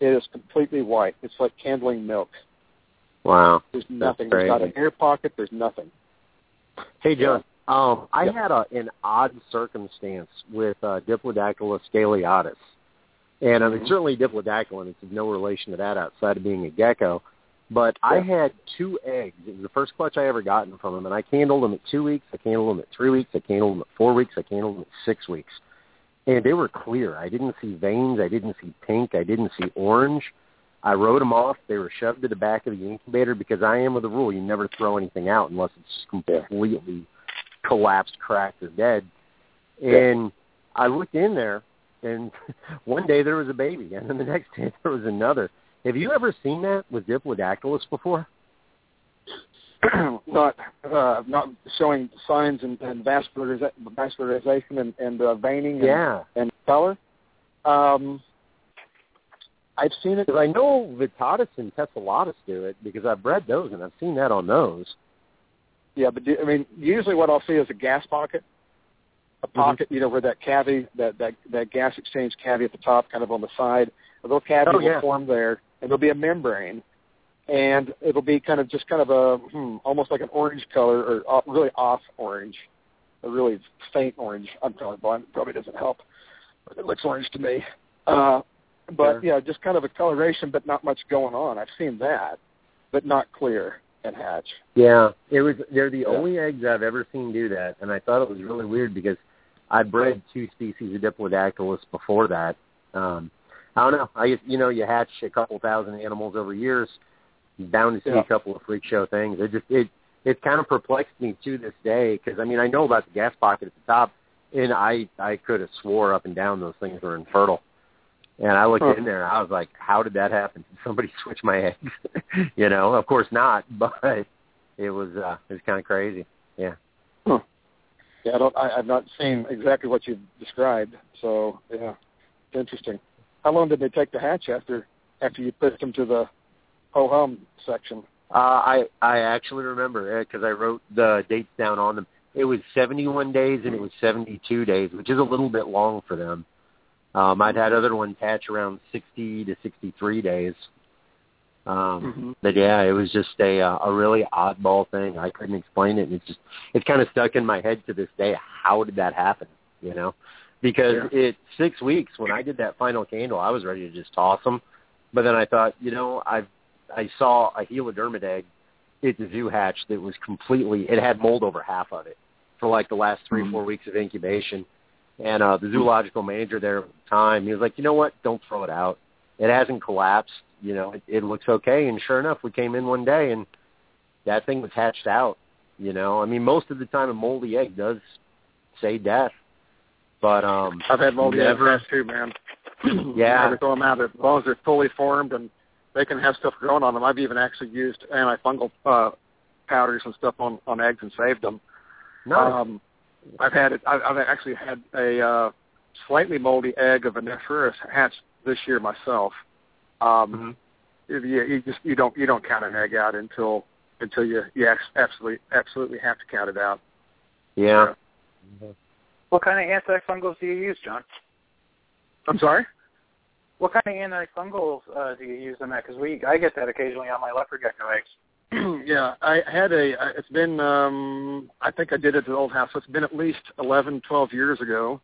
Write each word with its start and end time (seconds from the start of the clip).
it 0.00 0.08
is 0.08 0.26
completely 0.32 0.82
white. 0.82 1.14
It's 1.22 1.34
like 1.38 1.52
candling 1.62 2.04
milk. 2.04 2.30
Wow. 3.22 3.62
There's 3.72 3.84
nothing. 3.88 4.28
There's 4.28 4.48
not 4.48 4.62
an 4.62 4.72
air 4.76 4.90
pocket. 4.90 5.32
There's 5.36 5.52
nothing. 5.52 5.90
Hey, 7.00 7.14
John. 7.14 7.44
Um, 7.68 8.08
I 8.12 8.24
Yeah. 8.24 8.32
had 8.32 8.50
a, 8.52 8.66
an 8.72 8.90
odd 9.02 9.34
circumstance 9.50 10.30
with 10.52 10.76
uh, 10.82 11.00
Diplodactylus 11.00 11.80
scaleatus. 11.92 12.56
And 13.42 13.62
I 13.64 13.68
mean, 13.68 13.80
Mhm. 13.80 13.88
certainly 13.88 14.16
Diplodactylon, 14.16 14.88
it's 14.88 15.12
no 15.12 15.30
relation 15.30 15.72
to 15.72 15.76
that 15.76 15.98
outside 15.98 16.36
of 16.36 16.44
being 16.44 16.64
a 16.64 16.70
gecko. 16.70 17.22
But 17.70 17.98
I 18.02 18.20
had 18.20 18.52
two 18.78 18.98
eggs. 19.04 19.34
It 19.46 19.54
was 19.54 19.62
the 19.62 19.68
first 19.70 19.96
clutch 19.96 20.16
I 20.16 20.26
ever 20.26 20.40
gotten 20.40 20.78
from 20.78 20.94
them, 20.94 21.04
and 21.04 21.14
I 21.14 21.22
candled 21.22 21.64
them 21.64 21.74
at 21.74 21.84
two 21.90 22.04
weeks. 22.04 22.24
I 22.32 22.36
candled 22.36 22.70
them 22.70 22.78
at 22.78 22.88
three 22.90 23.10
weeks. 23.10 23.30
I 23.34 23.40
candled 23.40 23.72
them 23.72 23.80
at 23.80 23.88
four 23.96 24.14
weeks. 24.14 24.34
I 24.38 24.42
candled 24.42 24.76
them 24.76 24.82
at 24.82 25.04
six 25.04 25.28
weeks, 25.28 25.52
and 26.28 26.44
they 26.44 26.52
were 26.52 26.68
clear. 26.68 27.16
I 27.16 27.28
didn't 27.28 27.56
see 27.60 27.74
veins. 27.74 28.20
I 28.20 28.28
didn't 28.28 28.54
see 28.62 28.72
pink. 28.82 29.16
I 29.16 29.24
didn't 29.24 29.50
see 29.60 29.72
orange. 29.74 30.32
I 30.84 30.94
wrote 30.94 31.18
them 31.18 31.32
off. 31.32 31.56
They 31.66 31.78
were 31.78 31.90
shoved 31.90 32.22
to 32.22 32.28
the 32.28 32.36
back 32.36 32.68
of 32.68 32.78
the 32.78 32.88
incubator 32.88 33.34
because 33.34 33.64
I 33.64 33.78
am 33.78 33.96
of 33.96 34.02
the 34.02 34.08
rule: 34.08 34.32
you 34.32 34.40
never 34.40 34.68
throw 34.68 34.96
anything 34.96 35.28
out 35.28 35.50
unless 35.50 35.70
it's 35.76 36.06
completely 36.08 37.04
collapsed, 37.66 38.18
cracked, 38.18 38.62
or 38.62 38.68
dead. 38.68 39.04
And 39.82 40.32
I 40.74 40.86
looked 40.86 41.14
in 41.14 41.34
there, 41.34 41.62
and 42.02 42.30
one 42.84 43.06
day 43.06 43.22
there 43.22 43.36
was 43.36 43.48
a 43.48 43.54
baby, 43.54 43.94
and 43.94 44.08
then 44.08 44.18
the 44.18 44.24
next 44.24 44.48
day 44.56 44.72
there 44.82 44.92
was 44.92 45.04
another. 45.04 45.50
Have 45.84 45.96
you 45.96 46.12
ever 46.12 46.34
seen 46.42 46.62
that 46.62 46.84
with 46.90 47.06
Diplodactylus 47.06 47.88
before? 47.90 48.26
not 50.26 50.56
uh, 50.90 51.22
not 51.26 51.48
showing 51.78 52.08
signs 52.26 52.62
and, 52.62 52.80
and 52.80 53.04
vasculariza- 53.04 53.70
vascularization 53.96 54.78
and, 54.78 54.94
and 54.98 55.20
uh, 55.20 55.34
veining 55.34 55.76
and, 55.76 55.84
Yeah. 55.84 56.22
and 56.34 56.50
color. 56.66 56.96
Um, 57.64 58.20
I've 59.78 59.92
seen 60.02 60.18
it. 60.18 60.28
I 60.34 60.46
know 60.46 60.94
Vittatus 60.98 61.48
and 61.58 61.74
Tessellatus 61.76 62.34
do 62.46 62.64
it 62.64 62.76
because 62.82 63.04
I've 63.04 63.22
bred 63.22 63.44
those 63.46 63.72
and 63.72 63.82
I've 63.82 63.92
seen 64.00 64.14
that 64.14 64.32
on 64.32 64.46
those. 64.46 64.86
Yeah, 65.96 66.10
but 66.10 66.24
do, 66.24 66.36
I 66.40 66.44
mean, 66.44 66.66
usually 66.78 67.14
what 67.14 67.30
I'll 67.30 67.42
see 67.46 67.54
is 67.54 67.66
a 67.70 67.74
gas 67.74 68.06
pocket, 68.06 68.44
a 69.42 69.48
Mm-hmm. 69.48 69.60
pocket, 69.60 69.88
you 69.90 69.98
know, 69.98 70.08
where 70.08 70.20
that 70.20 70.40
cavity, 70.40 70.86
that 70.96 71.18
that 71.18 71.34
that 71.50 71.70
gas 71.70 71.94
exchange 71.98 72.34
cavity 72.42 72.66
at 72.66 72.72
the 72.72 72.78
top, 72.78 73.10
kind 73.10 73.24
of 73.24 73.32
on 73.32 73.40
the 73.40 73.48
side, 73.56 73.90
a 74.22 74.26
little 74.26 74.40
cavity 74.40 74.76
Oh, 74.76 74.80
yeah. 74.80 74.94
will 74.94 75.00
form 75.00 75.26
there, 75.26 75.62
and 75.80 75.90
there'll 75.90 75.98
be 75.98 76.10
a 76.10 76.14
membrane, 76.14 76.82
and 77.48 77.94
it'll 78.00 78.22
be 78.22 78.38
kind 78.38 78.60
of 78.60 78.68
just 78.68 78.86
kind 78.88 79.00
of 79.02 79.10
a 79.10 79.38
hmm, 79.48 79.76
almost 79.84 80.10
like 80.10 80.20
an 80.20 80.28
orange 80.32 80.66
color 80.72 81.00
or 81.02 81.22
off, 81.26 81.44
really 81.46 81.70
off 81.76 82.00
orange, 82.18 82.56
a 83.22 83.28
really 83.30 83.58
faint 83.92 84.14
orange. 84.18 84.48
I'm 84.62 84.74
probably 84.74 84.98
blind, 84.98 85.24
probably 85.32 85.54
doesn't 85.54 85.76
help, 85.76 85.98
but 86.68 86.76
it 86.76 86.84
looks 86.84 87.04
orange 87.04 87.28
to 87.30 87.38
me. 87.38 87.64
Uh, 88.06 88.42
but 88.96 89.12
Sure. 89.14 89.20
yeah, 89.24 89.40
just 89.40 89.60
kind 89.62 89.76
of 89.76 89.84
a 89.84 89.88
coloration, 89.88 90.50
but 90.50 90.66
not 90.66 90.84
much 90.84 91.00
going 91.08 91.34
on. 91.34 91.58
I've 91.58 91.68
seen 91.78 91.98
that, 91.98 92.38
but 92.92 93.04
not 93.06 93.30
clear 93.32 93.80
at 94.06 94.14
hatch. 94.14 94.46
Yeah, 94.74 95.10
it 95.30 95.42
was. 95.42 95.56
They're 95.70 95.90
the 95.90 96.00
Yeah. 96.00 96.06
only 96.08 96.38
eggs 96.38 96.64
I've 96.64 96.82
ever 96.82 97.06
seen 97.12 97.32
do 97.32 97.48
that, 97.50 97.76
and 97.80 97.92
I 97.92 97.98
thought 97.98 98.22
it 98.22 98.28
was 98.28 98.42
really 98.42 98.64
weird 98.64 98.94
because 98.94 99.16
I 99.70 99.82
bred 99.82 100.22
two 100.32 100.48
species 100.52 100.94
of 100.94 101.00
Diplodactylus 101.02 101.80
before 101.90 102.28
that. 102.28 102.56
Um, 102.94 103.30
I 103.74 103.82
don't 103.90 103.98
know. 103.98 104.08
I 104.14 104.30
just, 104.34 104.44
you 104.44 104.56
know, 104.58 104.68
you 104.70 104.86
hatch 104.86 105.10
a 105.22 105.28
couple 105.28 105.58
thousand 105.58 106.00
animals 106.00 106.34
over 106.36 106.54
years, 106.54 106.88
bound 107.58 108.00
to 108.02 108.08
see 108.08 108.14
Yeah. 108.14 108.20
a 108.20 108.24
couple 108.24 108.54
of 108.56 108.62
freak 108.62 108.84
show 108.84 109.06
things. 109.06 109.38
It 109.40 109.52
just 109.52 109.66
it 109.70 109.88
it 110.24 110.40
kind 110.42 110.58
of 110.60 110.66
perplexed 110.68 111.20
me 111.20 111.36
to 111.44 111.58
this 111.58 111.74
day 111.84 112.16
because 112.16 112.38
I 112.40 112.44
mean 112.44 112.58
I 112.58 112.68
know 112.68 112.84
about 112.84 113.04
the 113.04 113.12
gas 113.12 113.34
pocket 113.40 113.66
at 113.66 113.74
the 113.74 113.92
top, 113.92 114.12
and 114.54 114.72
I 114.72 115.08
I 115.18 115.36
could 115.36 115.60
have 115.60 115.70
swore 115.82 116.14
up 116.14 116.24
and 116.24 116.34
down 116.34 116.60
those 116.60 116.74
things 116.80 117.02
were 117.02 117.16
infertile. 117.16 117.62
And 118.38 118.52
I 118.52 118.66
looked 118.66 118.84
Huh. 118.84 118.94
in 118.98 119.04
there, 119.04 119.24
and 119.24 119.32
I 119.32 119.40
was 119.40 119.50
like, 119.50 119.70
"How 119.78 120.02
did 120.02 120.12
that 120.14 120.30
happen? 120.30 120.64
Did 120.70 120.78
somebody 120.84 121.12
switch 121.22 121.42
my 121.42 121.58
eggs?" 121.58 121.92
you 122.56 122.68
know, 122.68 122.94
of 122.94 123.06
course 123.06 123.26
not, 123.30 123.64
but 123.78 124.26
it 124.76 124.90
was 124.90 125.16
uh, 125.16 125.36
it 125.48 125.54
was 125.54 125.62
kind 125.64 125.78
of 125.78 125.84
crazy. 125.84 126.26
Yeah. 126.56 126.74
Yeah, 128.24 128.34
I 128.34 128.38
don't. 128.38 128.56
I, 128.56 128.70
I've 128.78 128.86
not 128.86 129.04
seen 129.20 129.46
exactly 129.48 129.88
what 129.88 130.06
you've 130.08 130.18
described. 130.40 130.96
So 131.20 131.60
yeah, 131.72 131.94
it's 132.50 132.58
interesting. 132.58 132.98
How 133.44 133.52
long 133.52 133.68
did 133.68 133.78
they 133.78 133.88
take 133.88 134.10
to 134.12 134.18
hatch 134.18 134.48
after 134.48 134.86
after 135.22 135.42
you 135.42 135.52
pushed 135.52 135.80
them 135.80 135.92
to 135.92 136.04
the 136.04 136.28
ho 136.90 137.08
hum 137.08 137.38
section? 137.64 138.02
Uh, 138.34 138.34
I 138.34 138.84
I 139.00 139.18
actually 139.20 139.64
remember 139.64 140.24
because 140.24 140.42
I 140.42 140.50
wrote 140.50 140.82
the 140.92 141.24
dates 141.28 141.48
down 141.56 141.78
on 141.78 141.94
them. 141.94 142.06
It 142.34 142.44
was 142.44 142.58
71 142.74 143.32
days 143.32 143.60
and 143.64 143.74
it 143.74 143.80
was 143.80 143.92
72 144.00 144.64
days, 144.64 144.90
which 144.92 145.08
is 145.08 145.18
a 145.18 145.22
little 145.22 145.48
bit 145.48 145.68
long 145.68 146.02
for 146.06 146.16
them. 146.16 146.44
Um, 147.16 147.40
I'd 147.40 147.56
had 147.56 147.72
other 147.72 147.96
ones 147.96 148.14
hatch 148.20 148.48
around 148.50 148.78
60 148.92 149.46
to 149.46 149.56
63 149.62 150.22
days. 150.22 150.54
Um, 151.66 152.12
Mhm. 152.12 152.36
But 152.42 152.54
yeah, 152.54 152.82
it 152.82 152.92
was 152.92 153.10
just 153.10 153.40
a 153.40 153.60
uh, 153.60 153.78
a 153.82 153.92
really 153.92 154.24
oddball 154.32 154.86
thing. 154.90 155.18
I 155.18 155.30
couldn't 155.30 155.56
explain 155.56 155.98
it. 155.98 156.02
And 156.02 156.12
it's 156.12 156.26
just 156.26 156.38
it's 156.74 156.84
kind 156.84 157.00
of 157.00 157.08
stuck 157.10 157.34
in 157.34 157.44
my 157.44 157.60
head 157.60 157.84
to 157.86 157.94
this 157.94 158.08
day. 158.16 158.36
How 158.62 158.84
did 158.84 158.94
that 158.96 159.14
happen? 159.14 159.48
You 159.82 159.94
know, 159.94 160.14
because 160.60 161.08
it 161.10 161.36
six 161.56 161.80
weeks 161.82 162.12
when 162.18 162.30
I 162.30 162.42
did 162.42 162.56
that 162.58 162.76
final 162.78 163.04
candle, 163.04 163.40
I 163.40 163.50
was 163.50 163.64
ready 163.64 163.88
to 163.88 163.92
just 163.92 164.12
toss 164.12 164.42
them. 164.44 164.62
But 165.12 165.22
then 165.22 165.34
I 165.34 165.44
thought, 165.44 165.74
you 165.80 165.90
know, 165.90 166.22
I 166.24 166.44
I 166.94 167.10
saw 167.18 167.50
a 167.56 167.64
helodermid 167.64 168.22
egg 168.22 168.44
at 169.02 169.18
the 169.18 169.28
zoo 169.32 169.48
hatch 169.48 169.78
that 169.88 170.00
was 170.00 170.14
completely 170.24 170.88
it 170.88 171.00
had 171.02 171.20
mold 171.20 171.42
over 171.42 171.62
half 171.62 171.92
of 171.92 172.06
it 172.06 172.18
for 172.60 172.68
like 172.68 172.88
the 172.88 172.94
last 172.94 173.22
3 173.28 173.42
Mhm. 173.42 173.50
four 173.50 173.64
weeks 173.64 173.86
of 173.88 173.96
incubation. 173.96 174.64
And 175.22 175.42
uh 175.42 175.56
the 175.56 175.70
zoological 175.72 176.22
manager 176.22 176.60
there 176.60 176.78
at 176.78 176.84
the 176.86 177.10
time, 177.10 177.44
he 177.46 177.52
was 177.52 177.60
like, 177.60 177.78
you 177.78 177.84
know 177.84 177.94
what? 177.94 178.12
Don't 178.22 178.40
throw 178.48 178.64
it 178.64 178.70
out. 178.70 178.98
It 179.38 179.50
hasn't 179.50 179.82
collapsed. 179.82 180.32
You 180.62 180.74
know, 180.74 180.92
it, 180.92 181.02
it 181.06 181.24
looks 181.24 181.44
okay. 181.48 181.88
And 181.88 182.00
sure 182.06 182.20
enough, 182.20 182.38
we 182.42 182.50
came 182.50 182.74
in 182.74 182.86
one 182.86 183.04
day 183.04 183.32
and 183.32 183.46
that 184.24 184.44
thing 184.46 184.60
was 184.62 184.70
hatched 184.74 185.06
out. 185.06 185.38
You 185.78 185.92
know, 185.92 186.22
I 186.22 186.26
mean, 186.26 186.42
most 186.42 186.70
of 186.70 186.78
the 186.78 186.86
time 186.86 187.10
a 187.10 187.14
moldy 187.14 187.56
egg 187.56 187.76
does 187.76 187.98
say 188.80 188.98
death, 188.98 189.32
but 190.22 190.44
um, 190.44 190.80
I've 190.88 191.00
had 191.00 191.14
moldy 191.14 191.38
eggs 191.40 191.58
never. 191.58 191.78
hatch 191.78 191.88
too, 191.90 192.04
man. 192.04 192.32
Yeah. 193.16 193.42
never 193.44 193.58
throw 193.58 193.70
them 193.70 193.82
out 193.82 194.00
as 194.00 194.10
long 194.18 194.38
as 194.40 194.44
they're 194.44 194.58
fully 194.64 194.88
formed 194.96 195.32
and 195.32 195.48
they 195.94 196.04
can 196.04 196.18
have 196.18 196.36
stuff 196.36 196.54
growing 196.60 196.82
on 196.82 196.92
them. 196.94 197.02
I've 197.04 197.18
even 197.18 197.38
actually 197.38 197.70
used 197.70 198.04
antifungal 198.14 198.70
uh, 198.84 199.10
powders 199.66 200.02
and 200.04 200.14
stuff 200.14 200.34
on 200.38 200.58
on 200.66 200.80
eggs 200.80 200.98
and 201.00 201.10
saved 201.18 201.42
them. 201.42 201.60
No, 202.26 202.36
Um, 202.38 202.80
I've 203.40 203.52
had 203.52 203.72
it. 203.72 203.80
I've, 203.86 204.02
I've 204.02 204.18
actually 204.18 204.54
had 204.54 204.82
a 204.94 205.20
uh, 205.20 205.50
slightly 206.06 206.38
moldy 206.38 206.72
egg 206.76 207.06
of 207.06 207.16
a 207.16 207.20
Nephrurus 207.20 207.74
hatch 207.92 208.14
this 208.44 208.58
year 208.66 208.80
myself. 208.80 209.32
Um, 210.00 210.56
you, 211.08 211.20
you 211.20 211.62
just 211.62 211.78
you 211.82 211.94
don't 211.94 212.16
you 212.16 212.26
don't 212.26 212.46
count 212.46 212.64
an 212.64 212.74
egg 212.74 212.94
out 212.94 213.14
until 213.14 213.64
until 214.00 214.24
you 214.24 214.42
you 214.54 214.68
absolutely 214.96 215.38
absolutely 215.52 215.98
have 215.98 216.18
to 216.18 216.24
count 216.30 216.50
it 216.50 216.58
out. 216.58 216.80
yeah. 218.60 218.74
What 219.30 219.42
kind 219.42 219.58
of 219.58 219.82
antifungals 219.82 220.38
do 220.38 220.46
you 220.46 220.54
use, 220.54 220.78
John? 220.84 221.02
I'm 222.28 222.38
sorry. 222.38 222.64
What 223.58 223.72
kind 223.72 223.82
of 223.86 224.10
antifungals 224.10 224.82
uh, 224.94 225.14
do 225.14 225.24
you 225.24 225.34
use 225.34 225.56
in 225.60 225.70
that? 225.70 225.84
Because 225.84 226.00
we, 226.00 226.22
I 226.24 226.36
get 226.38 226.54
that 226.56 226.68
occasionally 226.68 227.08
on 227.08 227.20
my 227.20 227.32
leopard 227.32 227.62
gecko 227.62 227.88
eggs. 227.88 228.08
yeah, 228.86 229.14
I 229.22 229.42
had 229.50 229.72
a. 229.72 229.94
It's 230.16 230.28
been. 230.28 230.60
um 230.60 231.50
I 231.60 231.70
think 231.70 231.92
I 231.92 231.96
did 231.96 232.14
it 232.14 232.18
at 232.18 232.26
the 232.26 232.34
old 232.34 232.52
house. 232.52 232.70
So 232.72 232.78
it's 232.78 232.86
been 232.88 233.04
at 233.04 233.14
least 233.16 233.40
eleven, 233.58 234.00
twelve 234.08 234.32
years 234.32 234.60
ago, 234.60 235.00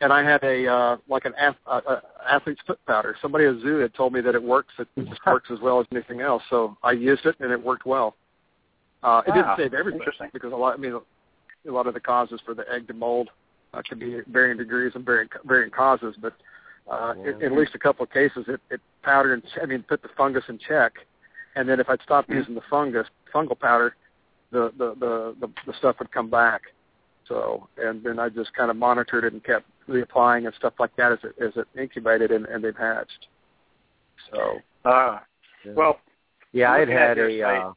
and 0.00 0.12
I 0.12 0.22
had 0.22 0.42
a 0.42 0.66
uh 0.66 0.96
like 1.08 1.24
an 1.24 1.34
ath- 1.38 1.56
uh, 1.66 1.80
uh, 1.86 2.00
athlete's 2.28 2.60
foot 2.66 2.78
powder. 2.86 3.16
Somebody 3.20 3.44
at 3.46 3.56
zoo 3.60 3.78
had 3.78 3.94
told 3.94 4.12
me 4.12 4.20
that 4.22 4.34
it 4.34 4.42
works. 4.42 4.72
It 4.78 4.88
just 5.08 5.20
works 5.26 5.50
as 5.52 5.60
well 5.60 5.80
as 5.80 5.86
anything 5.92 6.20
else. 6.20 6.42
So 6.50 6.76
I 6.82 6.92
used 6.92 7.26
it, 7.26 7.36
and 7.40 7.52
it 7.52 7.62
worked 7.62 7.86
well. 7.86 8.16
Uh, 9.02 9.22
it 9.26 9.30
Wow, 9.30 9.34
didn't 9.56 9.56
save 9.70 9.74
everything 9.78 10.00
interesting. 10.00 10.30
because 10.32 10.52
a 10.52 10.56
lot. 10.56 10.74
I 10.74 10.76
mean, 10.78 10.98
a 11.68 11.70
lot 11.70 11.86
of 11.86 11.94
the 11.94 12.00
causes 12.00 12.40
for 12.44 12.54
the 12.54 12.64
egg 12.72 12.86
to 12.88 12.94
mold 12.94 13.30
uh, 13.74 13.82
can 13.88 13.98
be 13.98 14.20
varying 14.28 14.56
degrees 14.58 14.92
and 14.94 15.04
varying 15.04 15.28
varying 15.44 15.70
causes, 15.70 16.14
but. 16.20 16.34
Uh, 16.90 17.12
Yeah. 17.18 17.32
in, 17.32 17.42
in 17.42 17.52
at 17.52 17.58
least 17.58 17.74
a 17.74 17.78
couple 17.78 18.02
of 18.02 18.10
cases, 18.10 18.46
it, 18.48 18.62
it 18.70 18.80
powdered 19.02 19.34
and 19.34 19.42
I 19.62 19.66
mean 19.66 19.82
put 19.82 20.00
the 20.00 20.08
fungus 20.16 20.44
in 20.48 20.58
check, 20.58 20.94
and 21.58 21.68
then 21.68 21.80
if 21.80 21.88
I'd 21.88 22.00
stopped 22.02 22.30
using 22.30 22.54
the 22.54 22.60
fungus 22.70 23.06
fungal 23.34 23.58
powder, 23.58 23.96
the 24.52 24.72
the 24.78 24.94
the 25.00 25.34
the, 25.40 25.48
the 25.66 25.72
stuff 25.78 25.96
would 25.98 26.12
come 26.12 26.30
back. 26.30 26.62
So 27.26 27.68
and 27.76 28.02
then 28.02 28.18
I 28.20 28.28
just 28.28 28.54
kind 28.54 28.70
of 28.70 28.76
monitored 28.76 29.24
it 29.24 29.32
and 29.32 29.42
kept 29.42 29.66
reapplying 29.88 30.46
and 30.46 30.54
stuff 30.54 30.74
like 30.78 30.94
that 30.96 31.12
as 31.12 31.18
it 31.24 31.34
as 31.42 31.52
it 31.56 31.66
incubated 31.78 32.30
and, 32.30 32.46
and 32.46 32.62
they've 32.62 32.76
hatched. 32.76 33.26
So 34.32 34.60
Uh, 34.84 35.18
well, 35.74 35.98
Yeah, 36.52 36.70
I 36.72 36.78
had 36.78 36.88
had 36.88 37.16
your 37.16 37.28
a 37.28 37.40
site- 37.40 37.62
uh, 37.62 37.72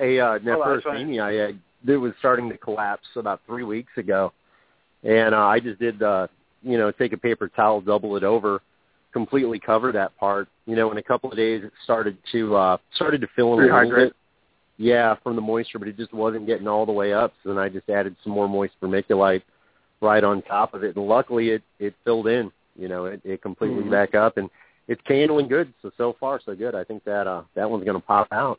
a 0.00 0.18
uh, 0.20 0.38
Hold 0.38 0.62
on, 0.62 0.82
sorry. 0.82 1.04
nephrothemia 1.04 1.58
that 1.84 2.00
was 2.00 2.12
starting 2.18 2.48
to 2.50 2.58
collapse 2.58 3.06
about 3.16 3.40
three 3.46 3.64
weeks 3.64 3.92
ago, 3.96 4.32
and 5.04 5.34
uh, 5.34 5.46
I 5.46 5.60
just 5.60 5.78
did 5.78 5.98
the 6.00 6.28
you 6.62 6.76
know 6.76 6.90
take 6.90 7.12
a 7.12 7.16
paper 7.16 7.48
towel, 7.48 7.80
double 7.80 8.16
it 8.16 8.24
over, 8.24 8.60
completely 9.12 9.58
cover 9.58 9.92
that 9.92 10.16
part. 10.18 10.48
You 10.66 10.76
know, 10.76 10.90
in 10.92 10.98
a 10.98 11.02
couple 11.02 11.30
of 11.30 11.36
days 11.36 11.64
it 11.64 11.72
started 11.84 12.16
to 12.32 12.56
uh, 12.56 12.76
started 12.94 13.20
to 13.20 13.28
fill 13.34 13.58
in 13.58 13.70
a 13.70 13.74
little 13.74 13.90
bit. 13.90 14.12
Yeah, 14.76 15.14
from 15.22 15.36
the 15.36 15.42
moisture, 15.42 15.78
but 15.78 15.88
it 15.88 15.96
just 15.98 16.14
wasn't 16.14 16.46
getting 16.46 16.66
all 16.66 16.86
the 16.86 16.92
way 16.92 17.12
up. 17.12 17.34
So 17.42 17.50
then 17.50 17.58
I 17.58 17.68
just 17.68 17.90
added 17.90 18.16
some 18.24 18.32
more 18.32 18.48
moist 18.48 18.72
vermiculite 18.82 19.42
right 20.00 20.24
on 20.24 20.40
top 20.42 20.72
of 20.72 20.84
it, 20.84 20.96
and 20.96 21.06
luckily 21.06 21.50
it 21.50 21.62
it 21.78 21.94
filled 22.04 22.28
in. 22.28 22.50
You 22.78 22.88
know, 22.88 23.04
it, 23.06 23.20
it 23.24 23.42
completely 23.42 23.84
Mhm. 23.84 23.90
back 23.90 24.14
up, 24.14 24.38
and 24.38 24.48
it's 24.88 25.02
candling 25.02 25.48
good. 25.48 25.72
So 25.82 25.92
so 25.98 26.14
far 26.18 26.40
so 26.44 26.54
good. 26.54 26.74
I 26.74 26.84
think 26.84 27.04
that 27.04 27.26
uh 27.26 27.42
that 27.54 27.70
one's 27.70 27.84
going 27.84 28.00
to 28.00 28.06
pop 28.06 28.28
out. 28.32 28.58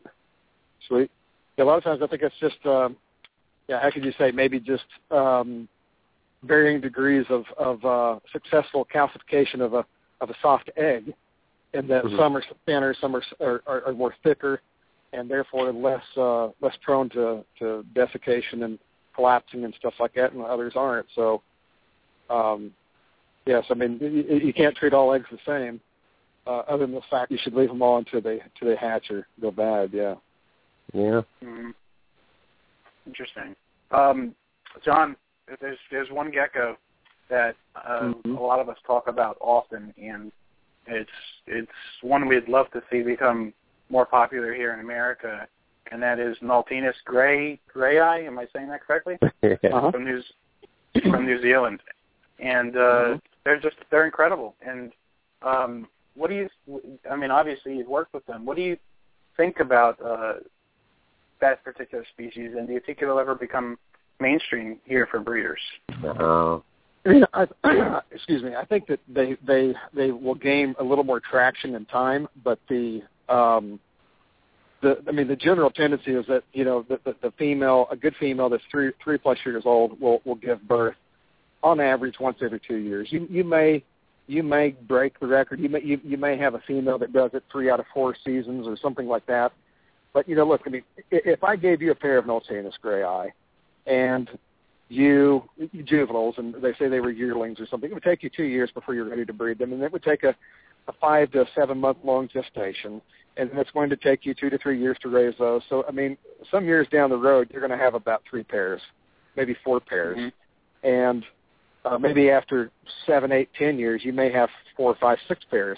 sweet. 0.88 1.10
Yeah, 1.58 1.64
a 1.64 1.66
lot 1.66 1.78
of 1.78 1.84
times 1.84 2.02
I 2.02 2.08
think 2.08 2.22
it's 2.22 2.38
just 2.40 2.64
um, 2.66 2.96
yeah. 3.68 3.80
How 3.82 3.90
could 3.90 4.06
you 4.06 4.14
say 4.20 4.32
maybe 4.32 4.60
just 4.60 4.86
um, 5.10 5.68
varying 6.44 6.82
degrees 6.82 7.26
of 7.30 7.46
of 7.58 7.84
uh, 7.86 8.20
successful 8.32 8.86
calcification 8.94 9.62
of 9.62 9.74
a 9.74 9.86
of 10.22 10.30
a 10.30 10.36
soft 10.42 10.70
egg, 10.78 11.14
and 11.74 11.90
that 11.90 12.06
Mhm. 12.06 12.18
some 12.18 12.38
are 12.38 12.44
thinner, 12.66 12.94
some 12.94 13.16
are, 13.16 13.24
are 13.42 13.62
are 13.66 13.84
are 13.88 13.94
more 13.94 14.16
thicker, 14.24 14.62
and 15.14 15.30
therefore 15.30 15.72
less 15.72 16.06
uh, 16.18 16.50
less 16.62 16.76
prone 16.78 17.10
to 17.10 17.44
to 17.60 17.84
desiccation 17.94 18.64
and 18.64 18.80
collapsing 19.14 19.66
and 19.66 19.74
stuff 19.76 20.00
like 20.00 20.14
that, 20.14 20.32
and 20.32 20.42
others 20.42 20.74
aren't. 20.76 21.08
So, 21.16 21.42
um, 22.30 22.74
yes, 23.46 23.66
I 23.70 23.74
mean 23.74 23.98
you, 24.00 24.38
you 24.38 24.54
can't 24.54 24.76
treat 24.78 24.94
all 24.94 25.14
eggs 25.14 25.28
the 25.30 25.40
same. 25.46 25.82
Uh, 26.48 26.64
other 26.68 26.88
than 26.88 26.96
the 26.96 27.02
fact 27.02 27.32
you 27.32 27.38
should 27.38 27.54
leave 27.54 27.70
them 27.70 27.82
all 27.82 27.98
until 27.98 28.22
they 28.22 28.40
until 28.40 28.70
they 28.70 28.76
hatch 28.76 29.12
or 29.12 29.28
go 29.42 29.52
bad. 29.52 29.92
Yeah. 29.94 30.16
Yeah. 30.94 31.22
mm, 31.44 31.74
interesting. 33.06 33.56
Um, 33.92 34.36
John, 34.84 35.16
there's 35.60 35.78
there's 35.90 36.10
one 36.10 36.32
gecko 36.32 36.78
that 37.32 37.56
uh, 37.76 38.14
Mhm. 38.14 38.38
a 38.38 38.42
lot 38.42 38.60
of 38.60 38.70
us 38.70 38.78
talk 38.86 39.08
about 39.08 39.38
often, 39.40 39.94
and 39.98 40.32
It's 40.88 41.12
it's 41.46 41.72
one 42.02 42.28
we'd 42.28 42.48
love 42.50 42.70
to 42.72 42.82
see 42.90 43.04
become 43.04 43.54
more 43.90 44.06
popular 44.06 44.52
here 44.52 44.74
in 44.74 44.80
America, 44.80 45.48
and 45.92 46.02
that 46.02 46.18
is 46.18 46.36
Naultinus 46.42 46.96
Gray 47.06 47.60
Gray 47.72 48.00
Eye. 48.00 48.22
Am 48.22 48.40
I 48.40 48.48
saying 48.54 48.68
that 48.70 48.82
correctly? 48.82 49.18
Uh-huh. 49.76 49.92
From 49.92 50.06
New 50.06 50.22
from 51.12 51.26
New 51.26 51.40
Zealand, 51.42 51.80
and 52.40 52.76
uh, 52.76 52.80
Mhm. 52.80 53.22
they're 53.44 53.60
just 53.60 53.78
they're 53.92 54.06
incredible. 54.06 54.56
And 54.62 54.92
um, 55.44 55.88
what 56.16 56.30
do 56.32 56.36
you? 56.36 56.50
I 57.10 57.16
mean, 57.16 57.32
obviously 57.32 57.78
you've 57.78 57.88
worked 58.00 58.14
with 58.14 58.26
them. 58.26 58.44
What 58.46 58.56
do 58.58 58.64
you 58.64 58.76
think 59.38 59.60
about 59.60 60.02
uh, 60.02 60.34
that 61.42 61.64
particular 61.64 62.06
species, 62.06 62.56
and 62.58 62.68
do 62.68 62.74
you 62.74 62.80
think 62.80 63.02
it'll 63.04 63.20
ever 63.20 63.36
become 63.36 63.78
mainstream 64.20 64.80
here 64.86 65.06
for 65.12 65.20
breeders? 65.20 65.62
Uh, 66.04 66.60
I 67.34 67.48
excuse 68.12 68.44
me. 68.44 68.56
I 68.56 68.66
think 68.66 68.88
that 68.88 69.00
they 69.08 69.38
they 69.46 69.74
they 69.94 70.12
will 70.12 70.36
gain 70.36 70.76
a 70.80 70.84
little 70.84 71.04
more 71.04 71.20
traction 71.20 71.76
in 71.76 71.86
time, 71.86 72.28
but 72.44 72.60
the 72.70 73.02
um, 73.30 73.80
the 74.82 75.02
I 75.08 75.12
mean 75.12 75.28
the 75.28 75.36
general 75.36 75.72
tendency 75.72 76.12
is 76.12 76.26
that 76.28 76.44
you 76.54 76.64
know 76.64 76.86
the, 76.88 77.00
the, 77.04 77.16
the 77.22 77.32
female 77.38 77.88
a 77.92 77.96
good 77.96 78.16
female 78.20 78.50
that's 78.50 78.64
three 78.70 78.92
three 79.04 79.18
plus 79.18 79.38
years 79.46 79.64
old 79.66 80.00
will 80.00 80.22
will 80.26 80.36
give 80.36 80.62
birth 80.68 80.96
on 81.64 81.80
average 81.80 82.16
once 82.20 82.38
every 82.42 82.62
two 82.66 82.78
years. 82.78 83.08
You 83.12 83.28
you 83.30 83.44
may 83.44 83.84
you 84.28 84.44
may 84.44 84.72
break 84.72 85.20
the 85.20 85.28
record. 85.28 85.60
You 85.60 85.70
may 85.70 85.82
you, 85.82 86.00
you 86.04 86.18
may 86.18 86.38
have 86.38 86.54
a 86.54 86.62
female 86.68 86.98
that 87.00 87.14
does 87.14 87.32
it 87.34 87.44
three 87.52 87.70
out 87.70 87.80
of 87.80 87.86
four 87.94 88.16
seasons 88.24 88.68
or 88.68 88.78
something 88.78 89.08
like 89.08 89.26
that. 89.26 89.52
But 90.14 90.28
you 90.28 90.36
know, 90.36 90.46
look, 90.46 90.62
I 90.66 90.70
mean, 90.70 90.84
if 91.10 91.44
I 91.44 91.56
gave 91.56 91.82
you 91.82 91.92
a 91.92 91.96
pair 91.96 92.18
of 92.18 92.26
Naultinus 92.26 92.74
gray 92.82 93.04
eye, 93.04 93.34
and 93.88 94.30
you 94.92 95.44
juveniles, 95.86 96.36
and 96.38 96.54
they 96.56 96.74
say 96.78 96.90
they 96.90 97.00
were 97.00 97.12
yearlings 97.12 97.62
or 97.62 97.66
something. 97.66 97.90
It 97.90 97.94
would 97.94 98.04
take 98.04 98.24
you 98.24 98.30
two 98.30 98.44
years 98.44 98.70
before 98.74 98.94
you're 98.94 99.08
ready 99.10 99.26
to 99.26 99.32
breed 99.32 99.58
them, 99.58 99.72
and 99.72 99.82
it 99.82 99.92
would 99.92 100.04
take 100.04 100.24
a, 100.24 100.36
a 100.90 100.94
five 101.00 101.32
to 101.32 101.46
seven 101.56 101.78
month 101.78 102.00
long 102.04 102.28
gestation, 102.28 103.02
and 103.38 103.50
then 103.50 103.58
it's 103.58 103.72
going 103.72 103.90
to 103.90 103.96
take 103.96 104.26
you 104.26 104.34
two 104.34 104.50
to 104.50 104.58
three 104.58 104.78
years 104.78 104.98
to 105.02 105.08
raise 105.08 105.34
those. 105.40 105.62
So, 105.70 105.86
I 105.88 105.92
mean, 105.92 106.18
some 106.52 106.66
years 106.66 106.88
down 106.92 107.10
the 107.10 107.16
road, 107.18 107.48
you're 107.52 107.66
going 107.66 107.78
to 107.78 107.84
have 107.84 107.94
about 107.94 108.22
three 108.30 108.44
pairs, 108.44 108.82
maybe 109.38 109.56
four 109.64 109.80
pairs, 109.80 110.18
Mhm. 110.18 110.32
and 110.84 111.26
uh, 111.86 111.98
maybe 111.98 112.30
after 112.30 112.70
seven, 113.06 113.32
eight, 113.32 113.50
ten 113.58 113.80
years, 113.80 114.04
you 114.04 114.12
may 114.12 114.30
have 114.30 114.50
four, 114.76 114.94
five, 115.00 115.18
six 115.30 115.44
pairs, 115.50 115.78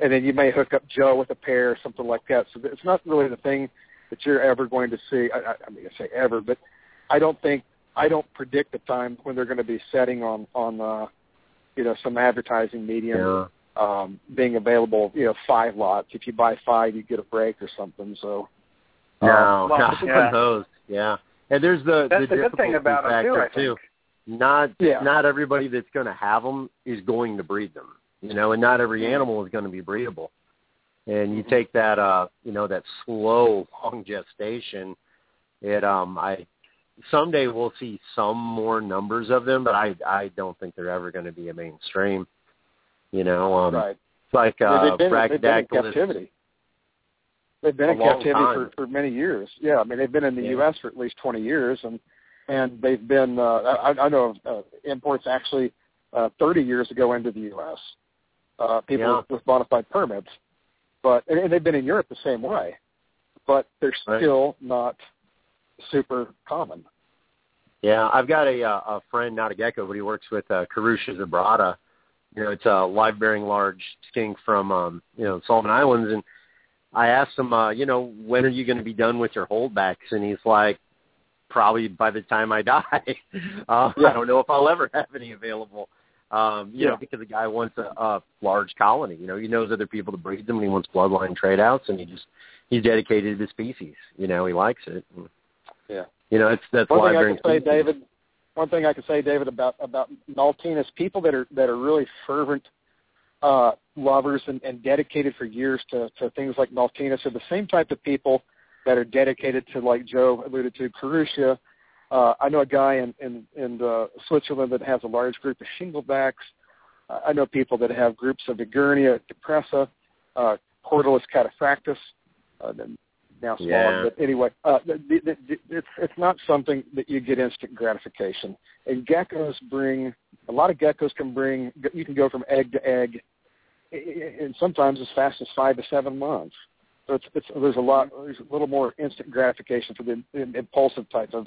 and 0.00 0.10
then 0.10 0.24
you 0.24 0.32
may 0.32 0.50
hook 0.50 0.72
up 0.72 0.82
Joe 0.88 1.16
with 1.16 1.28
a 1.28 1.34
pair 1.34 1.70
or 1.70 1.78
something 1.82 2.06
like 2.06 2.22
that. 2.30 2.46
So 2.54 2.60
it's 2.64 2.82
not 2.82 3.02
really 3.04 3.28
the 3.28 3.36
thing 3.36 3.68
that 4.08 4.24
you're 4.24 4.40
ever 4.40 4.66
going 4.66 4.88
to 4.88 4.98
see. 5.10 5.28
I, 5.34 5.50
I, 5.50 5.54
I 5.66 5.70
mean, 5.70 5.86
I 5.86 5.98
say 5.98 6.08
ever, 6.14 6.40
but 6.40 6.56
I 7.10 7.18
don't 7.18 7.40
think 7.42 7.62
I 7.96 8.08
don't 8.08 8.32
predict 8.34 8.72
the 8.72 8.78
time 8.80 9.18
when 9.22 9.34
they're 9.34 9.44
going 9.44 9.58
to 9.58 9.64
be 9.64 9.80
setting 9.90 10.22
on 10.22 10.46
on 10.54 10.80
uh, 10.80 11.06
you 11.76 11.84
know 11.84 11.94
some 12.02 12.18
advertising 12.18 12.86
medium 12.86 13.18
yeah. 13.18 13.46
um, 13.76 14.20
being 14.34 14.56
available. 14.56 15.10
You 15.14 15.26
know, 15.26 15.34
five 15.46 15.76
lots. 15.76 16.08
If 16.12 16.26
you 16.26 16.32
buy 16.32 16.56
five, 16.64 16.94
you 16.94 17.02
get 17.02 17.18
a 17.18 17.24
break 17.24 17.60
or 17.62 17.68
something. 17.76 18.16
So 18.20 18.48
No, 19.22 19.28
Um, 19.28 19.70
well, 19.70 19.78
not 19.78 19.96
yeah. 20.04 20.30
those. 20.30 20.64
Yeah, 20.88 21.16
and 21.50 21.62
there's 21.62 21.84
the 21.84 22.06
That's 22.08 22.28
the 22.28 22.36
the 22.36 22.42
good 22.42 22.56
thing 22.56 22.74
about 22.74 23.04
them 23.04 23.24
too. 23.24 23.34
factor 23.34 23.42
I 23.42 23.54
think. 23.54 23.78
Not 24.26 24.70
Yeah. 24.78 25.00
not 25.00 25.24
everybody 25.24 25.68
that's 25.68 25.88
going 25.94 26.06
to 26.06 26.12
have 26.12 26.42
them 26.42 26.68
is 26.84 27.00
going 27.02 27.36
to 27.36 27.42
breed 27.42 27.72
them. 27.74 27.88
You 28.20 28.34
know, 28.34 28.52
and 28.52 28.60
not 28.60 28.80
every 28.80 29.06
animal 29.12 29.44
is 29.44 29.50
going 29.50 29.64
to 29.64 29.70
be 29.70 29.80
breedable. 29.80 30.28
And 31.06 31.36
you 31.36 31.42
take 31.42 31.72
that 31.72 31.98
uh, 31.98 32.28
you 32.44 32.52
know, 32.52 32.66
that 32.66 32.82
slow 33.04 33.66
long 33.82 34.04
gestation. 34.04 34.94
It 35.62 35.82
um, 35.84 36.18
I 36.18 36.46
someday 37.10 37.46
we'll 37.46 37.72
see 37.78 38.00
some 38.14 38.36
more 38.36 38.80
numbers 38.80 39.30
of 39.30 39.44
them, 39.44 39.64
but 39.64 39.74
I 39.74 39.94
I 40.06 40.28
don't 40.36 40.58
think 40.58 40.74
they're 40.74 40.90
ever 40.90 41.10
going 41.10 41.24
to 41.24 41.32
be 41.32 41.48
a 41.48 41.54
mainstream. 41.54 42.26
You 43.10 43.24
know, 43.24 43.54
um, 43.54 43.74
right, 43.74 43.96
like 44.32 44.56
Yeah, 44.60 44.72
uh, 44.72 44.82
they've 44.90 44.98
been 45.10 45.28
they've 45.30 45.40
been 45.40 45.58
in 45.58 45.66
captivity. 45.66 46.30
They've 47.62 47.76
been 47.76 47.90
in 47.90 47.98
captivity 47.98 48.32
for, 48.54 48.70
for 48.76 48.86
many 48.86 49.08
years. 49.08 49.48
Yeah, 49.60 49.78
I 49.78 49.84
mean 49.84 49.98
they've 49.98 50.12
been 50.12 50.24
in 50.24 50.36
the 50.36 50.42
Yeah. 50.42 50.50
U.S. 50.50 50.76
for 50.80 50.88
at 50.88 50.96
least 50.96 51.16
20 51.22 51.40
years, 51.40 51.78
and 51.82 51.98
and 52.48 52.80
they've 52.80 53.06
been. 53.06 53.38
Uh, 53.38 53.42
I, 53.42 54.04
I 54.04 54.08
know 54.08 54.24
of 54.30 54.36
uh, 54.46 54.62
imports 54.84 55.26
actually 55.26 55.72
uh, 56.12 56.28
30 56.38 56.62
years 56.62 56.90
ago 56.90 57.12
into 57.14 57.30
the 57.30 57.40
U.S. 57.40 57.78
Uh, 58.58 58.80
people 58.82 59.06
Yeah. 59.06 59.16
with, 59.18 59.30
with 59.30 59.44
bona 59.44 59.64
fide 59.66 59.88
permits, 59.90 60.28
but 61.02 61.24
and, 61.28 61.38
and 61.38 61.52
they've 61.52 61.64
been 61.64 61.74
in 61.74 61.84
Europe 61.84 62.08
the 62.08 62.16
same 62.24 62.42
way, 62.42 62.76
but 63.46 63.66
they're 63.80 63.92
Right. 64.06 64.20
still 64.20 64.56
not 64.60 64.96
super 65.90 66.34
common. 66.46 66.84
Yeah, 67.82 68.08
I've 68.12 68.26
got 68.26 68.46
a 68.48 68.62
uh, 68.62 68.80
a 68.86 69.00
friend, 69.10 69.36
not 69.36 69.52
a 69.52 69.54
gecko, 69.54 69.86
but 69.86 69.92
he 69.92 70.00
works 70.02 70.26
with 70.32 70.50
uh, 70.50 70.64
Corucia 70.74 71.16
zebrata. 71.16 71.76
You 72.34 72.44
know, 72.44 72.50
it's 72.50 72.66
a 72.66 72.84
live-bearing 72.84 73.44
large 73.44 73.82
skink 74.10 74.36
from 74.44 74.72
um, 74.72 75.02
you 75.16 75.24
know 75.24 75.40
Solomon 75.46 75.70
Islands, 75.70 76.12
and 76.12 76.22
I 76.92 77.08
asked 77.08 77.38
him, 77.38 77.52
uh, 77.52 77.70
you 77.70 77.86
know, 77.86 78.12
when 78.24 78.44
are 78.44 78.48
you 78.48 78.64
going 78.64 78.78
to 78.78 78.84
be 78.84 78.92
done 78.94 79.18
with 79.18 79.32
your 79.34 79.46
holdbacks? 79.46 79.96
And 80.10 80.24
he's 80.24 80.38
like, 80.44 80.78
probably 81.50 81.88
by 81.88 82.10
the 82.10 82.22
time 82.22 82.50
I 82.52 82.62
die. 82.74 82.82
uh, 83.68 83.92
Yeah. 83.96 84.08
I 84.08 84.12
don't 84.12 84.26
know 84.26 84.38
if 84.40 84.48
I'll 84.48 84.68
ever 84.68 84.90
have 84.94 85.06
any 85.14 85.32
available. 85.32 85.88
Um, 86.30 86.70
you 86.74 86.84
Yeah. 86.84 86.90
know, 86.90 86.96
because 86.96 87.20
the 87.20 87.26
guy 87.26 87.46
wants 87.46 87.78
a, 87.78 87.92
a 87.96 88.22
large 88.42 88.74
colony. 88.76 89.16
You 89.16 89.26
know, 89.26 89.36
he 89.36 89.48
knows 89.48 89.70
other 89.72 89.86
people 89.86 90.12
to 90.12 90.18
breed 90.18 90.46
them, 90.46 90.56
and 90.56 90.64
he 90.64 90.68
wants 90.70 90.88
bloodline 90.94 91.34
trade 91.36 91.60
outs, 91.60 91.88
and 91.88 91.98
he 91.98 92.06
just 92.06 92.26
he's 92.68 92.82
dedicated 92.82 93.38
to 93.38 93.44
the 93.44 93.50
species. 93.50 93.94
You 94.16 94.26
know, 94.26 94.44
he 94.46 94.52
likes 94.52 94.82
it. 94.86 95.04
And, 95.16 95.28
Yeah. 95.88 96.04
You 96.30 96.38
know, 96.38 96.48
it's 96.48 96.62
that's 96.72 96.90
One 96.90 97.00
thing 97.00 97.06
I 97.06 97.10
live-bearing 97.12 97.36
can 97.36 97.44
say, 97.44 97.58
species. 97.58 97.72
David. 97.72 98.02
One 98.54 98.68
thing 98.68 98.86
I 98.86 98.92
can 98.92 99.04
say, 99.06 99.22
David, 99.22 99.48
about 99.48 99.76
about 99.80 100.10
Naultinus 100.34 100.86
people 100.96 101.20
that 101.22 101.34
are 101.34 101.46
that 101.52 101.68
are 101.68 101.76
really 101.78 102.06
fervent 102.26 102.66
uh, 103.42 103.72
lovers 103.96 104.42
and, 104.46 104.60
and 104.62 104.82
dedicated 104.82 105.34
for 105.36 105.44
years 105.44 105.80
to, 105.90 106.10
to 106.18 106.30
things 106.30 106.56
like 106.58 106.70
Naultinus 106.70 107.24
are 107.24 107.30
the 107.30 107.40
same 107.48 107.66
type 107.66 107.90
of 107.90 108.02
people 108.02 108.42
that 108.84 108.98
are 108.98 109.04
dedicated 109.04 109.64
to, 109.72 109.80
like 109.80 110.04
Joe 110.04 110.42
alluded 110.46 110.74
to, 110.74 110.90
Corucia. 110.90 111.58
Uh, 112.10 112.34
I 112.40 112.48
know 112.48 112.60
a 112.60 112.66
guy 112.66 112.94
in 112.96 113.14
in, 113.20 113.44
in 113.56 113.82
uh, 113.82 114.06
Switzerland 114.26 114.72
that 114.72 114.82
has 114.82 115.00
a 115.04 115.08
large 115.08 115.36
group 115.36 115.60
of 115.60 115.66
shinglebacks. 115.78 116.32
Uh, 117.08 117.20
I 117.26 117.32
know 117.32 117.46
people 117.46 117.78
that 117.78 117.90
have 117.90 118.16
groups 118.16 118.42
of 118.48 118.58
Egernia 118.58 119.20
depressa, 119.32 119.88
uh, 120.36 120.56
Cordylus 120.84 121.22
cataphractus. 121.32 121.96
Uh, 122.60 122.72
now 123.42 123.56
smaller, 123.56 124.04
Yeah. 124.04 124.10
but 124.10 124.22
anyway, 124.22 124.50
uh, 124.64 124.78
the, 124.86 125.00
the, 125.08 125.36
the, 125.48 125.58
it's 125.70 125.86
it's 125.98 126.12
not 126.16 126.36
something 126.46 126.82
that 126.94 127.08
you 127.08 127.20
get 127.20 127.38
instant 127.38 127.74
gratification. 127.74 128.56
And 128.86 129.06
geckos 129.06 129.54
bring 129.70 130.14
a 130.48 130.52
lot 130.52 130.70
of 130.70 130.78
geckos 130.78 131.14
can 131.14 131.34
bring. 131.34 131.72
You 131.92 132.04
can 132.04 132.14
go 132.14 132.28
from 132.28 132.44
egg 132.48 132.72
to 132.72 132.86
egg, 132.86 133.20
and 133.92 134.54
sometimes 134.58 135.00
as 135.00 135.08
fast 135.14 135.40
as 135.40 135.48
five 135.54 135.76
to 135.76 135.82
seven 135.90 136.18
months. 136.18 136.54
So 137.06 137.14
it's, 137.14 137.24
it's 137.34 137.46
there's 137.54 137.76
a 137.76 137.80
lot 137.80 138.10
there's 138.24 138.38
a 138.38 138.52
little 138.52 138.66
more 138.66 138.94
instant 138.98 139.30
gratification 139.30 139.94
for 139.94 140.02
the, 140.02 140.22
impulsive 140.34 141.08
type 141.10 141.32
of 141.32 141.46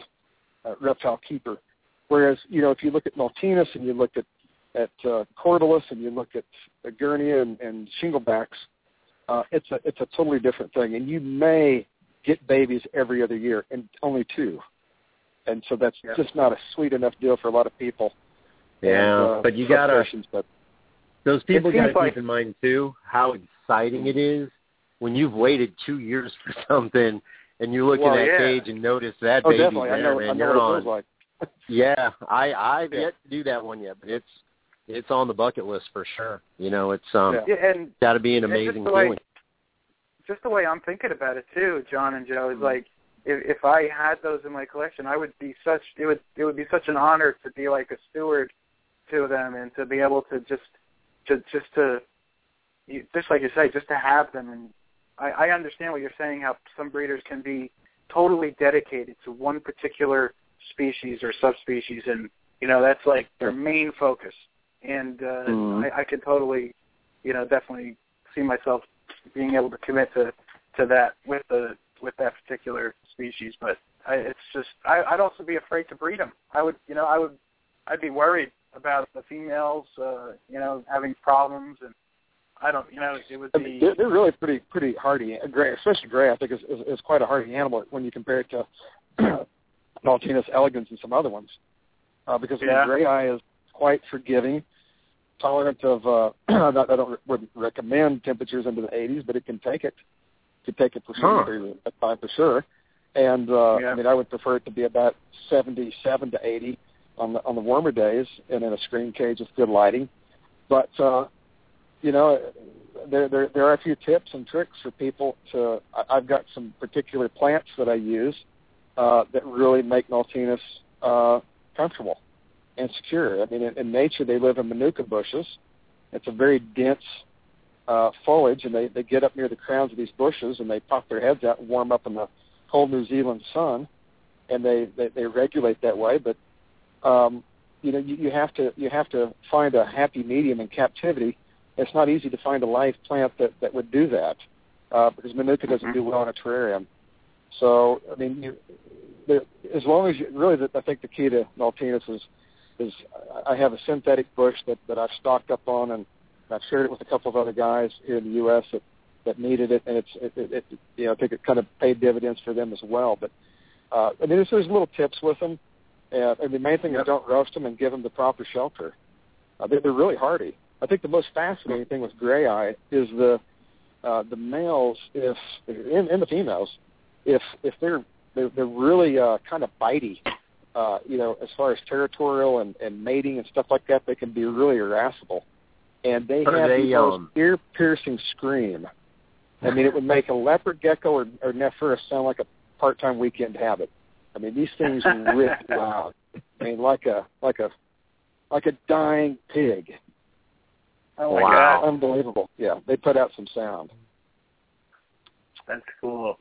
uh, 0.65 0.73
reptile 0.81 1.19
keeper. 1.27 1.57
Whereas 2.07 2.37
you 2.49 2.61
know 2.61 2.71
if 2.71 2.83
you 2.83 2.91
look 2.91 3.05
at 3.05 3.15
Naultinus 3.15 3.67
and 3.75 3.85
you 3.85 3.93
look 3.93 4.17
at 4.17 4.25
at 4.75 4.89
uh, 5.05 5.25
Cordylus 5.37 5.83
and 5.89 6.01
you 6.01 6.09
look 6.09 6.29
at 6.35 6.45
Egernia 6.85 7.41
and, 7.41 7.59
and 7.59 7.89
Shinglebacks, 8.01 8.47
uh, 9.31 9.43
it's 9.51 9.69
a 9.71 9.79
it's 9.85 9.99
a 10.01 10.07
totally 10.17 10.39
different 10.39 10.73
thing. 10.73 10.95
And 10.95 11.07
you 11.07 11.19
may 11.19 11.87
get 12.23 12.45
babies 12.47 12.81
every 12.93 13.23
other 13.23 13.37
year, 13.37 13.65
and 13.71 13.87
only 14.03 14.25
two. 14.35 14.59
And 15.47 15.63
so 15.69 15.75
that's 15.75 15.97
Yeah. 16.03 16.13
just 16.15 16.35
not 16.35 16.51
a 16.51 16.57
sweet 16.75 16.93
enough 16.93 17.13
deal 17.19 17.37
for 17.37 17.47
a 17.47 17.51
lot 17.51 17.65
of 17.65 17.77
people. 17.79 18.13
Yeah, 18.81 18.89
And, 18.91 19.29
uh, 19.37 19.41
but 19.41 19.55
you 19.55 19.67
gotta 19.67 20.05
those 21.23 21.43
people 21.43 21.71
got 21.71 21.87
to 21.87 21.97
like- 21.97 22.13
keep 22.13 22.17
in 22.17 22.25
mind 22.25 22.55
too 22.61 22.95
how 23.03 23.33
exciting 23.33 24.07
it 24.07 24.17
is 24.17 24.49
when 24.99 25.15
you've 25.15 25.33
waited 25.33 25.73
two 25.85 25.99
years 25.99 26.33
for 26.43 26.53
something 26.67 27.21
and 27.59 27.73
you 27.73 27.85
look 27.85 27.99
Well, 28.01 28.13
in 28.13 28.19
that 28.19 28.25
yeah. 28.25 28.37
cage 28.37 28.69
and 28.69 28.81
notice 28.81 29.15
that 29.21 29.43
oh, 29.45 29.51
definitely, 29.51 29.89
there, 29.89 29.97
I 29.97 30.01
know 30.01 30.19
man. 30.19 30.29
I 30.29 30.33
know 30.33 30.45
you're 30.53 30.59
on. 30.59 30.83
like. 30.83 31.05
Yeah, 31.67 32.11
I 32.27 32.53
I've 32.53 32.93
Yeah. 32.93 32.99
yet 33.01 33.13
to 33.23 33.29
do 33.29 33.43
that 33.45 33.63
one 33.63 33.81
yet, 33.81 33.97
but 33.99 34.09
it's 34.09 34.25
it's 34.93 35.11
on 35.11 35.27
the 35.27 35.33
bucket 35.33 35.65
list 35.65 35.85
for 35.93 36.05
sure. 36.17 36.41
You 36.57 36.69
know, 36.69 36.91
it's 36.91 37.03
um 37.13 37.39
Yeah. 37.47 37.55
And 37.55 37.91
got 38.01 38.13
to 38.13 38.19
be 38.19 38.37
an 38.37 38.43
And 38.43 38.53
just 38.53 38.67
amazing 38.77 38.83
way- 38.93 39.17
just 40.27 40.43
the 40.43 40.49
way 40.49 40.65
I'm 40.65 40.79
thinking 40.81 41.11
about 41.11 41.35
it 41.37 41.45
too, 41.53 41.83
John 41.89 42.13
and 42.13 42.27
Joe, 42.27 42.49
is 42.49 42.55
Mm-hmm. 42.55 42.63
like 42.63 42.85
if, 43.25 43.57
if 43.57 43.65
I 43.65 43.87
had 43.89 44.15
those 44.23 44.41
in 44.45 44.51
my 44.51 44.65
collection, 44.65 45.05
I 45.05 45.17
would 45.17 45.33
be 45.39 45.55
such 45.63 45.81
it 45.97 46.05
would 46.05 46.19
it 46.35 46.45
would 46.45 46.55
be 46.55 46.65
such 46.71 46.87
an 46.87 46.97
honor 46.97 47.37
to 47.43 47.51
be 47.51 47.69
like 47.69 47.91
a 47.91 47.97
steward 48.09 48.51
to 49.09 49.27
them 49.27 49.55
and 49.55 49.73
to 49.75 49.85
be 49.85 49.99
able 49.99 50.21
to 50.23 50.39
just 50.41 50.61
to 51.27 51.37
just 51.51 51.71
to 51.75 52.01
just 53.13 53.29
like 53.29 53.41
you 53.41 53.49
say, 53.55 53.69
just 53.69 53.87
to 53.87 53.95
have 53.95 54.31
them. 54.31 54.49
And 54.49 54.69
I, 55.17 55.31
I 55.47 55.49
understand 55.51 55.91
what 55.91 56.01
you're 56.01 56.11
saying. 56.17 56.41
How 56.41 56.57
some 56.77 56.89
breeders 56.89 57.21
can 57.25 57.41
be 57.41 57.71
totally 58.09 58.55
dedicated 58.59 59.15
to 59.25 59.31
one 59.31 59.59
particular 59.59 60.33
species 60.71 61.23
or 61.23 61.33
subspecies, 61.41 62.03
and 62.07 62.29
you 62.59 62.67
know 62.67 62.81
that's 62.81 63.05
like 63.05 63.27
their 63.39 63.51
main 63.51 63.91
focus. 63.99 64.33
And 64.83 65.21
uh, 65.21 65.45
Mhm. 65.47 65.91
I, 65.91 66.01
I 66.01 66.03
can 66.03 66.21
totally, 66.21 66.73
you 67.23 67.33
know, 67.33 67.45
definitely 67.45 67.97
see 68.33 68.41
myself 68.41 68.81
being 69.33 69.55
able 69.55 69.69
to 69.69 69.77
commit 69.77 70.13
to 70.13 70.33
to 70.77 70.85
that 70.87 71.15
with 71.25 71.43
the 71.49 71.77
with 72.01 72.15
that 72.17 72.33
particular 72.41 72.95
species. 73.11 73.53
But 73.59 73.77
I, 74.07 74.15
it's 74.15 74.39
just 74.53 74.69
I, 74.85 75.03
I'd 75.03 75.19
also 75.19 75.43
be 75.43 75.57
afraid 75.57 75.87
to 75.89 75.95
breed 75.95 76.19
them. 76.19 76.31
I 76.53 76.63
would, 76.63 76.75
you 76.87 76.95
know, 76.95 77.05
I 77.05 77.17
would 77.19 77.37
I'd 77.87 78.01
be 78.01 78.09
worried 78.09 78.51
about 78.73 79.09
the 79.13 79.21
females, 79.23 79.85
uh, 80.01 80.31
you 80.49 80.59
know, 80.59 80.83
having 80.91 81.13
problems, 81.21 81.77
and 81.81 81.93
I 82.61 82.71
don't, 82.71 82.85
you 82.91 82.99
know, 82.99 83.17
it 83.29 83.37
would 83.37 83.51
I 83.53 83.57
be. 83.57 83.63
mean, 83.63 83.79
they're, 83.81 83.95
they're 83.95 84.09
really 84.09 84.31
pretty 84.31 84.59
pretty 84.69 84.93
hardy. 84.93 85.37
Gray, 85.51 85.73
especially 85.73 86.09
gray, 86.09 86.31
I 86.31 86.37
think 86.37 86.51
is, 86.51 86.61
is 86.69 86.79
is 86.87 87.01
quite 87.01 87.21
a 87.21 87.25
hardy 87.25 87.53
animal 87.55 87.83
when 87.91 88.03
you 88.05 88.11
compare 88.11 88.39
it 88.39 88.49
to 88.51 88.65
Naultinus 90.03 90.45
elegans 90.53 90.87
and 90.89 90.99
some 90.99 91.13
other 91.13 91.29
ones. 91.29 91.49
Uh, 92.27 92.37
because 92.37 92.59
I 92.61 92.65
mean, 92.65 92.85
gray 92.85 93.05
eye 93.05 93.33
is 93.33 93.41
quite 93.73 94.01
forgiving, 94.09 94.63
tolerant 95.39 95.83
of. 95.83 96.05
Uh, 96.05 96.31
not, 96.71 96.89
I 96.89 96.95
don't 96.95 97.19
wouldn't 97.27 97.49
recommend 97.55 98.23
temperatures 98.23 98.65
into 98.65 98.81
the 98.81 98.87
80s, 98.89 99.25
but 99.25 99.35
it 99.35 99.45
can 99.45 99.59
take 99.59 99.83
it. 99.83 99.95
It 100.63 100.65
can 100.65 100.73
take 100.75 100.95
it 100.95 101.03
for 101.05 101.13
Huh. 101.15 101.43
some 101.45 101.75
time 101.99 102.17
for 102.17 102.29
sure. 102.35 102.65
And 103.15 103.49
uh, 103.49 103.77
Yeah. 103.81 103.89
I 103.91 103.95
mean, 103.95 104.07
I 104.07 104.13
would 104.13 104.29
prefer 104.29 104.57
it 104.57 104.65
to 104.65 104.71
be 104.71 104.83
about 104.83 105.15
77 105.49 106.31
to 106.31 106.39
80 106.41 106.77
on 107.17 107.33
the 107.33 107.43
on 107.43 107.55
the 107.55 107.61
warmer 107.61 107.91
days, 107.91 108.25
and 108.49 108.63
in 108.63 108.71
a 108.73 108.77
screen 108.79 109.11
cage 109.11 109.39
with 109.39 109.49
good 109.55 109.69
lighting. 109.69 110.07
But 110.69 110.89
uh, 110.99 111.27
you 112.01 112.11
know, 112.11 112.39
there, 113.09 113.27
there 113.27 113.49
there 113.53 113.65
are 113.65 113.73
a 113.73 113.77
few 113.77 113.95
tips 113.95 114.29
and 114.33 114.47
tricks 114.47 114.77
for 114.81 114.91
people 114.91 115.35
to. 115.51 115.81
I- 115.93 116.05
I've 116.17 116.27
got 116.27 116.45
some 116.53 116.73
particular 116.79 117.27
plants 117.27 117.67
that 117.77 117.89
I 117.89 117.95
use 117.95 118.35
uh, 118.97 119.25
that 119.33 119.45
really 119.45 119.81
make 119.81 120.07
Naultinus 120.09 120.59
uh, 121.01 121.41
comfortable 121.75 122.19
and 122.77 122.89
secure. 122.97 123.41
I 123.41 123.45
mean, 123.47 123.61
in, 123.63 123.77
in 123.77 123.91
nature, 123.91 124.25
they 124.25 124.39
live 124.39 124.57
in 124.57 124.69
manuka 124.69 125.03
bushes. 125.03 125.45
It's 126.11 126.27
a 126.27 126.31
very 126.31 126.59
dense 126.59 127.03
uh, 127.87 128.11
foliage, 128.25 128.63
and 128.63 128.73
they 128.73 128.87
they 128.87 129.03
get 129.03 129.23
up 129.23 129.35
near 129.35 129.49
the 129.49 129.55
crowns 129.55 129.91
of 129.91 129.97
these 129.97 130.11
bushes 130.17 130.59
and 130.59 130.69
they 130.69 130.79
pop 130.79 131.07
their 131.09 131.21
heads 131.21 131.43
out 131.43 131.59
and 131.59 131.67
warm 131.67 131.91
up 131.91 132.05
in 132.05 132.15
the 132.15 132.27
cold 132.71 132.91
New 132.91 133.05
Zealand 133.05 133.41
sun, 133.53 133.87
and 134.49 134.63
they 134.63 134.87
they, 134.97 135.09
they 135.09 135.25
regulate 135.25 135.81
that 135.81 135.97
way. 135.97 136.17
But 136.17 136.37
um, 137.07 137.43
you 137.81 137.91
know, 137.91 137.99
you, 137.99 138.15
you 138.15 138.31
have 138.31 138.53
to 138.55 138.73
you 138.75 138.89
have 138.89 139.09
to 139.09 139.33
find 139.49 139.75
a 139.75 139.85
happy 139.85 140.23
medium 140.23 140.59
in 140.59 140.67
captivity. 140.67 141.37
It's 141.77 141.93
not 141.93 142.09
easy 142.09 142.29
to 142.29 142.37
find 142.37 142.63
a 142.63 142.67
live 142.67 142.95
plant 143.07 143.37
that 143.39 143.53
that 143.61 143.73
would 143.73 143.91
do 143.91 144.07
that 144.09 144.37
uh, 144.91 145.09
because 145.09 145.33
manuka 145.33 145.67
doesn't 145.67 145.93
do 145.93 146.03
well 146.03 146.21
in 146.23 146.29
a 146.29 146.33
terrarium. 146.33 146.85
So 147.59 148.01
I 148.11 148.15
mean, 148.15 148.43
you, 148.43 148.55
there, 149.27 149.41
as 149.75 149.83
long 149.85 150.09
as 150.09 150.17
you 150.17 150.27
really, 150.33 150.55
the, 150.55 150.69
I 150.75 150.81
think 150.81 151.01
the 151.01 151.07
key 151.07 151.29
to 151.29 151.45
Naultinus 151.57 152.03
is 152.07 152.21
is 152.81 152.93
I 153.45 153.55
have 153.55 153.73
a 153.73 153.77
synthetic 153.85 154.33
bush 154.35 154.55
that 154.67 154.77
that 154.87 154.97
I've 154.97 155.09
stocked 155.19 155.51
up 155.51 155.67
on, 155.67 155.91
and 155.91 156.05
I've 156.49 156.61
shared 156.69 156.85
it 156.85 156.91
with 156.91 157.01
a 157.01 157.05
couple 157.05 157.29
of 157.29 157.35
other 157.35 157.53
guys 157.53 157.91
here 158.05 158.17
in 158.17 158.25
the 158.25 158.31
U.S. 158.31 158.63
that 158.71 158.81
that 159.25 159.39
needed 159.39 159.71
it, 159.71 159.83
and 159.85 159.97
it's 159.97 160.09
it, 160.15 160.33
it, 160.35 160.51
it 160.53 160.65
you 160.97 161.05
know 161.05 161.13
I 161.13 161.15
think 161.15 161.31
it 161.31 161.43
kind 161.43 161.59
of 161.59 161.65
paid 161.79 161.99
dividends 161.99 162.39
for 162.43 162.53
them 162.53 162.73
as 162.73 162.79
well. 162.83 163.17
But 163.19 163.31
uh, 163.91 164.11
I 164.21 164.25
mean, 164.25 164.37
there's, 164.37 164.49
there's 164.49 164.67
little 164.67 164.87
tips 164.87 165.19
with 165.21 165.39
them. 165.39 165.59
Uh, 166.13 166.35
and 166.41 166.53
the 166.53 166.59
main 166.59 166.77
thing 166.77 166.93
is 166.95 167.01
don't 167.05 167.27
roast 167.27 167.53
them 167.53 167.65
and 167.65 167.77
give 167.77 167.91
them 167.91 168.03
the 168.03 168.09
proper 168.09 168.45
shelter. 168.51 168.93
Uh, 169.59 169.67
they're, 169.67 169.79
they're 169.79 169.93
really 169.93 170.15
hardy. 170.15 170.57
I 170.81 170.85
think 170.87 171.01
the 171.01 171.07
most 171.07 171.27
fascinating 171.33 171.85
thing 171.85 172.01
with 172.01 172.17
gray 172.17 172.47
eye 172.47 172.75
is 172.91 173.07
the 173.09 173.39
uh, 174.03 174.23
the 174.29 174.35
males, 174.35 174.97
if 175.13 175.37
and, 175.67 176.07
and 176.09 176.21
the 176.21 176.25
females, 176.25 176.69
if 177.25 177.41
if 177.63 177.75
they're 177.79 178.03
they're, 178.33 178.49
they're 178.49 178.65
really 178.65 179.19
uh, 179.19 179.37
kind 179.47 179.63
of 179.63 179.69
bitey, 179.79 180.19
uh, 180.75 180.99
you 181.07 181.17
know, 181.17 181.37
as 181.41 181.49
far 181.57 181.71
as 181.71 181.79
territorial 181.87 182.59
and, 182.59 182.75
and 182.77 183.03
mating 183.03 183.37
and 183.37 183.47
stuff 183.47 183.65
like 183.69 183.85
that, 183.87 184.03
they 184.05 184.15
can 184.15 184.31
be 184.31 184.45
really 184.45 184.77
irascible, 184.77 185.43
and 186.03 186.27
they 186.27 186.45
Are 186.45 186.57
have 186.57 186.69
they, 186.69 186.83
the 186.83 186.93
most 186.93 187.15
um, 187.15 187.31
ear-piercing 187.35 188.19
scream. 188.31 188.87
I 189.63 189.69
mean, 189.69 189.85
it 189.85 189.93
would 189.93 190.03
make 190.03 190.29
a 190.29 190.33
leopard 190.33 190.81
gecko 190.81 191.11
or, 191.11 191.27
or 191.43 191.53
Nephrurus 191.53 191.99
sound 192.09 192.23
like 192.25 192.39
a 192.39 192.45
part-time 192.79 193.19
weekend 193.19 193.55
habit. 193.55 193.91
I 194.35 194.39
mean, 194.39 194.55
these 194.55 194.69
things 194.77 195.03
rip 195.35 195.59
loud. 195.69 196.13
I 196.59 196.63
mean, 196.63 196.79
like 196.79 197.05
a 197.05 197.27
like 197.43 197.59
a 197.59 197.69
like 198.49 198.65
a 198.65 198.71
dying 198.87 199.37
pig. 199.53 199.91
oh 201.17 201.35
my 201.35 201.41
Wow. 201.43 201.81
God, 201.81 201.87
Unbelievable. 201.89 202.49
Yeah, 202.57 202.79
they 202.87 202.95
put 202.97 203.17
out 203.17 203.31
some 203.35 203.45
sound. 203.53 203.91
that's 205.67 205.81
cool. 205.99 206.37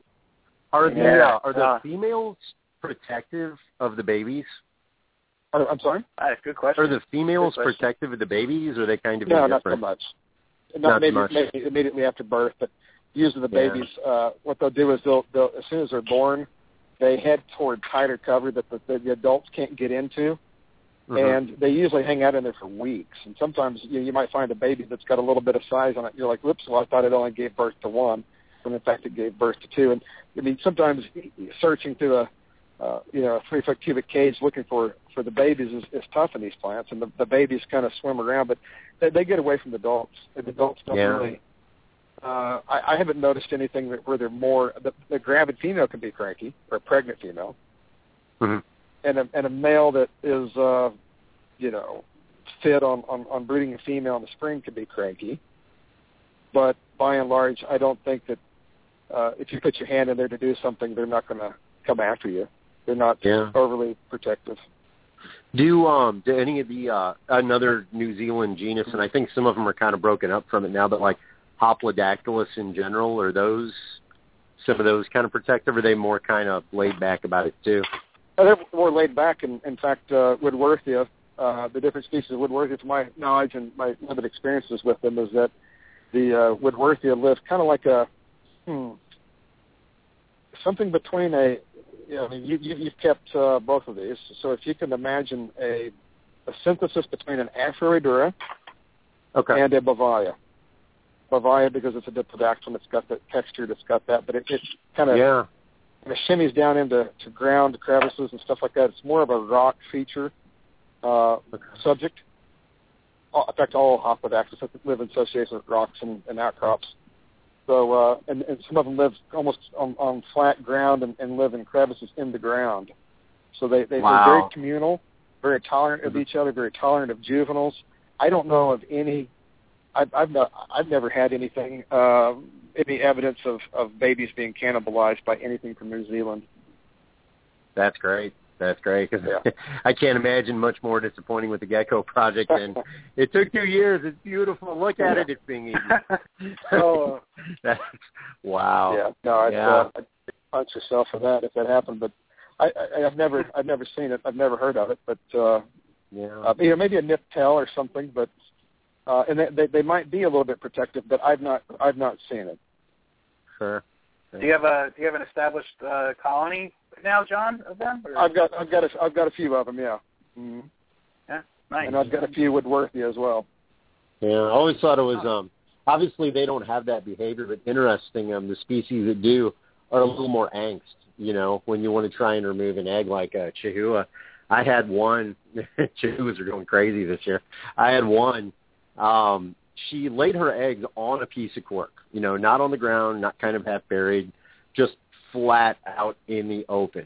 Are 0.73 0.89
the 0.89 1.19
uh, 1.21 1.39
are 1.43 1.53
the 1.53 1.63
Uh, 1.63 1.79
females 1.81 2.37
protective 2.81 3.57
of 3.79 3.95
the 3.95 4.03
babies? 4.03 4.45
Oh, 5.53 5.65
I'm 5.65 5.79
sorry. 5.79 6.03
Good 6.43 6.55
question. 6.55 6.83
Are 6.83 6.87
the 6.87 7.01
females 7.11 7.55
Good 7.55 7.63
question. 7.63 7.77
protective 7.79 8.13
of 8.13 8.19
the 8.19 8.25
babies, 8.25 8.77
or 8.77 8.83
are 8.83 8.85
they 8.85 8.97
kind 8.97 9.21
of 9.21 9.27
No, 9.27 9.35
not 9.47 9.49
so 9.63 9.71
indifferent? 9.71 9.81
much. 9.81 10.01
Not 10.75 10.81
Not, 10.81 10.95
so 10.95 10.99
maybe, 11.01 11.15
much. 11.15 11.31
maybe 11.31 11.65
immediately 11.65 12.05
after 12.05 12.23
birth, 12.23 12.53
but 12.59 12.69
usually 13.13 13.45
the 13.45 13.53
Yeah. 13.55 13.69
babies, 13.69 13.89
uh, 14.05 14.31
what 14.43 14.59
they'll 14.59 14.69
do 14.69 14.91
is 14.91 15.01
they'll, 15.03 15.25
they'll 15.33 15.51
as 15.57 15.65
soon 15.65 15.81
as 15.81 15.89
they're 15.89 16.01
born, 16.01 16.47
they 16.99 17.17
head 17.17 17.41
toward 17.57 17.81
tighter 17.83 18.17
cover 18.17 18.51
that 18.51 18.69
the, 18.69 18.79
the, 18.87 18.99
the 18.99 19.11
adults 19.11 19.49
can't 19.49 19.75
get 19.75 19.91
into, 19.91 20.39
Mhm. 21.09 21.37
and 21.37 21.57
they 21.59 21.69
usually 21.69 22.03
hang 22.03 22.23
out 22.23 22.35
in 22.35 22.43
there 22.45 22.53
for 22.53 22.67
weeks. 22.67 23.17
And 23.25 23.35
sometimes 23.37 23.81
you, 23.83 23.99
you 23.99 24.13
might 24.13 24.29
find 24.31 24.49
a 24.51 24.55
baby 24.55 24.85
that's 24.85 25.03
got 25.03 25.19
a 25.19 25.21
little 25.21 25.41
bit 25.41 25.55
of 25.57 25.63
size 25.69 25.97
on 25.97 26.05
it. 26.05 26.13
You're 26.15 26.27
like, 26.27 26.41
whoops, 26.43 26.65
well, 26.69 26.79
I 26.79 26.85
thought 26.85 27.03
it 27.03 27.11
only 27.11 27.31
gave 27.31 27.57
birth 27.57 27.73
to 27.81 27.89
one, 27.89 28.23
when 28.63 28.73
in 28.73 28.79
fact 28.81 29.05
it 29.05 29.15
gave 29.15 29.37
birth 29.37 29.59
to 29.59 29.67
two. 29.75 29.91
And 29.91 30.01
I 30.37 30.41
mean, 30.41 30.57
sometimes 30.63 31.03
searching 31.59 31.95
through 31.95 32.17
a 32.19 32.29
uh, 32.81 32.99
you 33.13 33.21
know 33.21 33.35
a 33.35 33.41
three 33.47 33.61
foot 33.61 33.79
cubic 33.81 34.07
cage 34.07 34.35
looking 34.41 34.63
for 34.65 34.95
for 35.13 35.23
the 35.23 35.31
babies 35.31 35.71
is, 35.73 35.83
is 35.91 36.03
tough 36.13 36.31
in 36.35 36.41
these 36.41 36.55
plants, 36.61 36.91
and 36.91 37.01
the, 37.01 37.11
the 37.17 37.25
babies 37.25 37.61
kind 37.69 37.85
of 37.85 37.91
swim 37.99 38.19
around, 38.19 38.47
but 38.47 38.57
they, 38.99 39.09
they 39.09 39.25
get 39.25 39.39
away 39.39 39.57
from 39.57 39.71
the 39.71 39.77
adults. 39.77 40.15
And 40.35 40.45
the 40.45 40.51
adults 40.51 40.81
don't 40.85 40.95
Yeah. 40.97 41.03
really. 41.17 41.39
Uh, 42.23 42.61
I, 42.69 42.93
I 42.93 42.97
haven't 42.97 43.19
noticed 43.19 43.51
anything 43.51 43.89
that, 43.89 44.07
where 44.07 44.17
they're 44.17 44.29
more. 44.29 44.73
The, 44.81 44.93
the 45.09 45.19
gravid 45.19 45.57
female 45.59 45.87
can 45.87 45.99
be 45.99 46.11
cranky, 46.11 46.53
or 46.69 46.77
a 46.77 46.79
pregnant 46.79 47.19
female, 47.19 47.55
Mhm. 48.39 48.63
and 49.03 49.17
a 49.17 49.27
and 49.33 49.45
a 49.45 49.49
male 49.49 49.91
that 49.93 50.09
is, 50.23 50.55
uh, 50.55 50.91
you 51.57 51.71
know, 51.71 52.03
fit 52.61 52.83
on, 52.83 53.03
on 53.09 53.25
on 53.29 53.45
breeding 53.45 53.73
a 53.73 53.77
female 53.79 54.15
in 54.17 54.21
the 54.21 54.27
spring 54.29 54.61
can 54.61 54.73
be 54.73 54.85
cranky. 54.85 55.39
But 56.53 56.75
by 56.97 57.15
and 57.15 57.27
large, 57.27 57.63
I 57.69 57.77
don't 57.77 57.99
think 58.05 58.25
that 58.27 58.39
uh, 59.13 59.31
if 59.39 59.51
you 59.51 59.59
put 59.59 59.77
your 59.77 59.87
hand 59.87 60.09
in 60.09 60.17
there 60.17 60.27
to 60.27 60.37
do 60.37 60.55
something, 60.61 60.93
they're 60.95 61.05
not 61.05 61.27
going 61.27 61.39
to 61.39 61.53
come 61.85 61.99
after 61.99 62.29
you. 62.29 62.47
They're 62.85 62.95
not 62.95 63.17
Yeah. 63.23 63.51
overly 63.55 63.95
protective. 64.09 64.57
Do 65.53 65.85
um 65.87 66.23
do 66.25 66.37
any 66.37 66.59
of 66.59 66.67
the 66.67 66.89
uh 66.89 67.13
another 67.29 67.85
New 67.91 68.15
Zealand 68.17 68.57
genus, 68.57 68.87
and 68.91 69.01
I 69.01 69.07
think 69.07 69.29
some 69.35 69.45
of 69.45 69.55
them 69.55 69.67
are 69.67 69.73
kind 69.73 69.93
of 69.93 70.01
broken 70.01 70.31
up 70.31 70.45
from 70.49 70.65
it 70.65 70.71
now, 70.71 70.87
but 70.87 71.01
like 71.01 71.17
Hoplodactylus 71.61 72.57
in 72.57 72.73
general, 72.73 73.19
are 73.19 73.31
those 73.31 73.73
some 74.65 74.79
of 74.79 74.85
those 74.85 75.05
kind 75.09 75.25
of 75.25 75.31
protective? 75.31 75.75
Or 75.75 75.79
are 75.79 75.81
they 75.81 75.93
more 75.93 76.19
kind 76.19 76.49
of 76.49 76.63
laid 76.71 76.99
back 76.99 77.23
about 77.23 77.47
it 77.47 77.55
too? 77.63 77.83
Uh, 78.37 78.43
they're 78.45 78.57
more 78.73 78.91
laid 78.91 79.15
back, 79.15 79.43
and 79.43 79.61
in 79.65 79.77
fact, 79.77 80.11
uh, 80.11 80.37
Woodworthia, 80.41 81.07
uh, 81.37 81.67
the 81.67 81.81
different 81.81 82.05
species 82.05 82.31
of 82.31 82.39
Woodworthia, 82.39 82.79
to 82.79 82.85
my 82.85 83.07
knowledge 83.17 83.55
and 83.55 83.75
my 83.75 83.95
limited 84.01 84.25
experiences 84.25 84.81
with 84.83 84.99
them, 85.01 85.19
is 85.19 85.29
that 85.33 85.51
the 86.13 86.33
uh, 86.33 86.55
Woodworthia 86.55 87.21
live 87.21 87.37
kind 87.47 87.61
of 87.61 87.67
like 87.67 87.85
a 87.85 88.07
hmm, 88.65 88.91
something 90.63 90.91
between 90.91 91.33
a. 91.33 91.57
You 92.11 92.17
know, 92.17 92.25
I 92.25 92.29
mean, 92.29 92.43
you, 92.43 92.57
you, 92.57 92.75
you've 92.75 92.97
kept 93.01 93.33
uh, 93.33 93.57
both 93.59 93.87
of 93.87 93.95
these, 93.95 94.17
so 94.41 94.51
if 94.51 94.59
you 94.67 94.75
can 94.75 94.91
imagine 94.91 95.49
a, 95.61 95.91
a 96.45 96.51
synthesis 96.61 97.05
between 97.05 97.39
an 97.39 97.49
Afroedura 97.57 98.33
Okay. 99.33 99.61
and 99.61 99.73
a 99.73 99.79
Bavayia. 99.79 100.33
Bavayia 101.31 101.71
because 101.71 101.95
it's 101.95 102.05
a 102.09 102.11
diplodactyl, 102.11 102.75
it's 102.75 102.85
got 102.91 103.07
that 103.07 103.21
texture, 103.31 103.63
it's 103.63 103.81
got 103.87 104.05
that, 104.07 104.25
but 104.25 104.35
it, 104.35 104.43
it 104.49 104.59
kind 104.97 105.09
of 105.09 105.17
yeah. 105.17 105.45
it 106.05 106.17
shimmies 106.27 106.53
down 106.53 106.75
into 106.75 107.09
to 107.23 107.29
ground 107.29 107.79
crevices 107.79 108.27
and 108.33 108.41
stuff 108.41 108.59
like 108.61 108.73
that. 108.73 108.89
It's 108.89 109.03
more 109.05 109.21
of 109.21 109.29
a 109.29 109.39
rock 109.39 109.77
feature 109.89 110.33
uh, 111.03 111.35
Okay. 111.53 111.63
subject. 111.81 112.19
All- 113.33 113.45
In 113.47 113.55
fact, 113.55 113.73
all 113.73 114.01
hoplodactyls 114.01 114.67
live 114.83 114.99
in 114.99 115.09
association 115.09 115.55
with 115.55 115.67
rocks 115.69 115.97
and, 116.01 116.21
and 116.27 116.37
outcrops. 116.41 116.87
So, 117.67 117.93
uh, 117.93 118.17
and, 118.27 118.41
and 118.43 118.63
some 118.67 118.77
of 118.77 118.85
them 118.85 118.97
live 118.97 119.13
almost 119.33 119.59
on, 119.77 119.95
on 119.99 120.23
flat 120.33 120.63
ground 120.63 121.03
and, 121.03 121.15
and 121.19 121.37
live 121.37 121.53
in 121.53 121.63
crevices 121.63 122.09
in 122.17 122.31
the 122.31 122.39
ground. 122.39 122.91
So 123.59 123.67
they, 123.67 123.83
they, 123.85 123.99
Wow. 123.99 124.23
they're 124.25 124.33
very 124.33 124.49
communal, 124.51 125.01
very 125.41 125.61
tolerant 125.61 126.03
of 126.03 126.13
Mhm. 126.13 126.21
each 126.21 126.35
other, 126.35 126.51
very 126.51 126.71
tolerant 126.71 127.11
of 127.11 127.21
juveniles. 127.21 127.75
I 128.19 128.29
don't 128.29 128.47
know 128.47 128.71
of 128.71 128.83
any. 128.89 129.29
I've 129.93 130.13
I've, 130.13 130.31
not, 130.31 130.51
I've 130.73 130.87
never 130.87 131.09
had 131.09 131.33
anything, 131.33 131.83
uh, 131.91 132.33
any 132.75 133.01
evidence 133.01 133.39
of, 133.45 133.59
of 133.73 133.99
babies 133.99 134.29
being 134.35 134.53
cannibalized 134.53 135.23
by 135.25 135.35
anything 135.37 135.75
from 135.75 135.89
New 135.89 136.07
Zealand. 136.09 136.43
That's 137.75 137.97
great. 137.97 138.33
That's 138.61 138.79
great. 138.81 139.09
'cause 139.09 139.21
Yeah. 139.25 139.51
I 139.85 139.91
can't 139.91 140.15
imagine 140.15 140.55
much 140.57 140.77
more 140.83 140.99
disappointing 140.99 141.49
with 141.49 141.61
the 141.61 141.65
Gecko 141.65 142.03
project. 142.03 142.51
And 142.51 142.77
it 143.15 143.33
took 143.33 143.51
two 143.51 143.65
years. 143.65 144.01
It's 144.05 144.17
beautiful. 144.23 144.79
Look 144.79 144.99
at 144.99 145.17
it. 145.17 145.29
It's 145.31 145.41
being 145.47 145.69
eaten. 145.69 145.91
Oh, 146.71 147.15
uh, 147.15 147.19
That's, 147.63 147.81
wow. 148.43 148.93
yeah, 148.95 149.11
no, 149.23 149.39
I'd, 149.39 149.53
Yeah. 149.53 149.67
uh, 149.67 149.89
I'd 149.95 150.05
punch 150.51 150.69
yourself 150.75 151.07
for 151.09 151.19
that 151.21 151.43
if 151.43 151.51
that 151.55 151.65
happened. 151.65 151.99
But 151.99 152.11
I, 152.59 152.71
I, 152.99 153.05
I've 153.05 153.17
never, 153.17 153.45
I've 153.55 153.65
never 153.65 153.83
seen 153.95 154.11
it. 154.11 154.21
I've 154.25 154.35
never 154.35 154.57
heard 154.57 154.77
of 154.77 154.91
it. 154.91 154.99
But 155.07 155.17
uh, 155.33 155.61
Yeah. 156.11 156.27
uh, 156.41 156.53
you 156.59 156.69
know, 156.69 156.75
maybe 156.75 156.97
a 156.97 157.01
nip 157.01 157.21
tail 157.33 157.49
or 157.53 157.67
something. 157.75 158.11
But 158.13 158.29
uh, 159.07 159.23
and 159.27 159.39
they, 159.39 159.47
they, 159.51 159.65
they 159.65 159.81
might 159.81 160.11
be 160.11 160.21
a 160.21 160.29
little 160.29 160.43
bit 160.43 160.61
protective, 160.61 161.03
but 161.09 161.19
I've 161.23 161.41
not, 161.41 161.63
I've 161.79 161.97
not 161.97 162.17
seen 162.29 162.41
it. 162.47 162.59
sure. 163.57 163.83
Do 164.39 164.45
you 164.45 164.51
have 164.53 164.63
a 164.63 164.91
do 164.95 165.01
you 165.01 165.05
have 165.07 165.15
an 165.15 165.27
established 165.27 165.67
uh, 165.85 166.13
colony 166.21 166.71
now, 167.03 167.23
John, 167.23 167.61
of 167.67 167.77
them? 167.77 168.03
Or? 168.05 168.17
I've 168.17 168.33
got, 168.33 168.53
I've 168.53 168.71
got, 168.71 168.83
a, 168.83 168.89
I've 169.01 169.13
got 169.13 169.27
a 169.27 169.31
few 169.31 169.55
of 169.55 169.65
them. 169.65 169.77
Yeah. 169.77 169.97
Mm-hmm. 170.39 170.67
yeah, 171.27 171.41
nice. 171.69 171.87
And 171.87 171.97
I've 171.97 172.11
got 172.11 172.23
a 172.23 172.27
few 172.27 172.51
Woodworthia 172.51 173.09
as 173.09 173.17
well. 173.17 173.45
Yeah, 174.21 174.29
I 174.29 174.49
always 174.49 174.77
thought 174.79 174.99
it 174.99 175.03
was 175.03 175.25
um 175.25 175.49
obviously 175.87 176.31
they 176.31 176.45
don't 176.45 176.65
have 176.65 176.85
that 176.85 177.05
behavior, 177.05 177.45
but 177.45 177.59
interesting. 177.65 178.33
Um, 178.33 178.47
the 178.47 178.55
species 178.57 179.07
that 179.07 179.21
do 179.21 179.53
are 179.91 180.01
a 180.01 180.05
little 180.05 180.27
more 180.27 180.49
angst. 180.55 180.81
You 181.17 181.33
know, 181.33 181.61
when 181.65 181.81
you 181.81 181.91
want 181.91 182.09
to 182.09 182.17
try 182.17 182.35
and 182.35 182.47
remove 182.47 182.77
an 182.77 182.87
egg 182.87 183.07
like 183.07 183.33
a 183.35 183.51
Chihuahua. 183.61 184.05
I 184.49 184.63
had 184.63 184.89
one. 184.89 185.35
Chihuahuas 186.01 186.39
are 186.39 186.45
going 186.45 186.65
crazy 186.65 187.05
this 187.05 187.19
year. 187.23 187.41
I 187.77 187.91
had 187.91 188.05
one. 188.05 188.51
Um, 188.97 189.55
she 189.89 190.09
laid 190.09 190.35
her 190.35 190.53
eggs 190.53 190.85
on 190.95 191.23
a 191.23 191.25
piece 191.25 191.55
of 191.57 191.65
cork. 191.65 191.93
You 192.11 192.21
know, 192.21 192.37
not 192.37 192.61
on 192.61 192.71
the 192.71 192.77
ground, 192.77 193.21
not 193.21 193.37
kind 193.39 193.55
of 193.55 193.65
half 193.65 193.81
buried, 193.89 194.31
just 194.73 194.93
flat 195.31 195.77
out 195.87 196.17
in 196.27 196.47
the 196.47 196.65
open. 196.69 197.05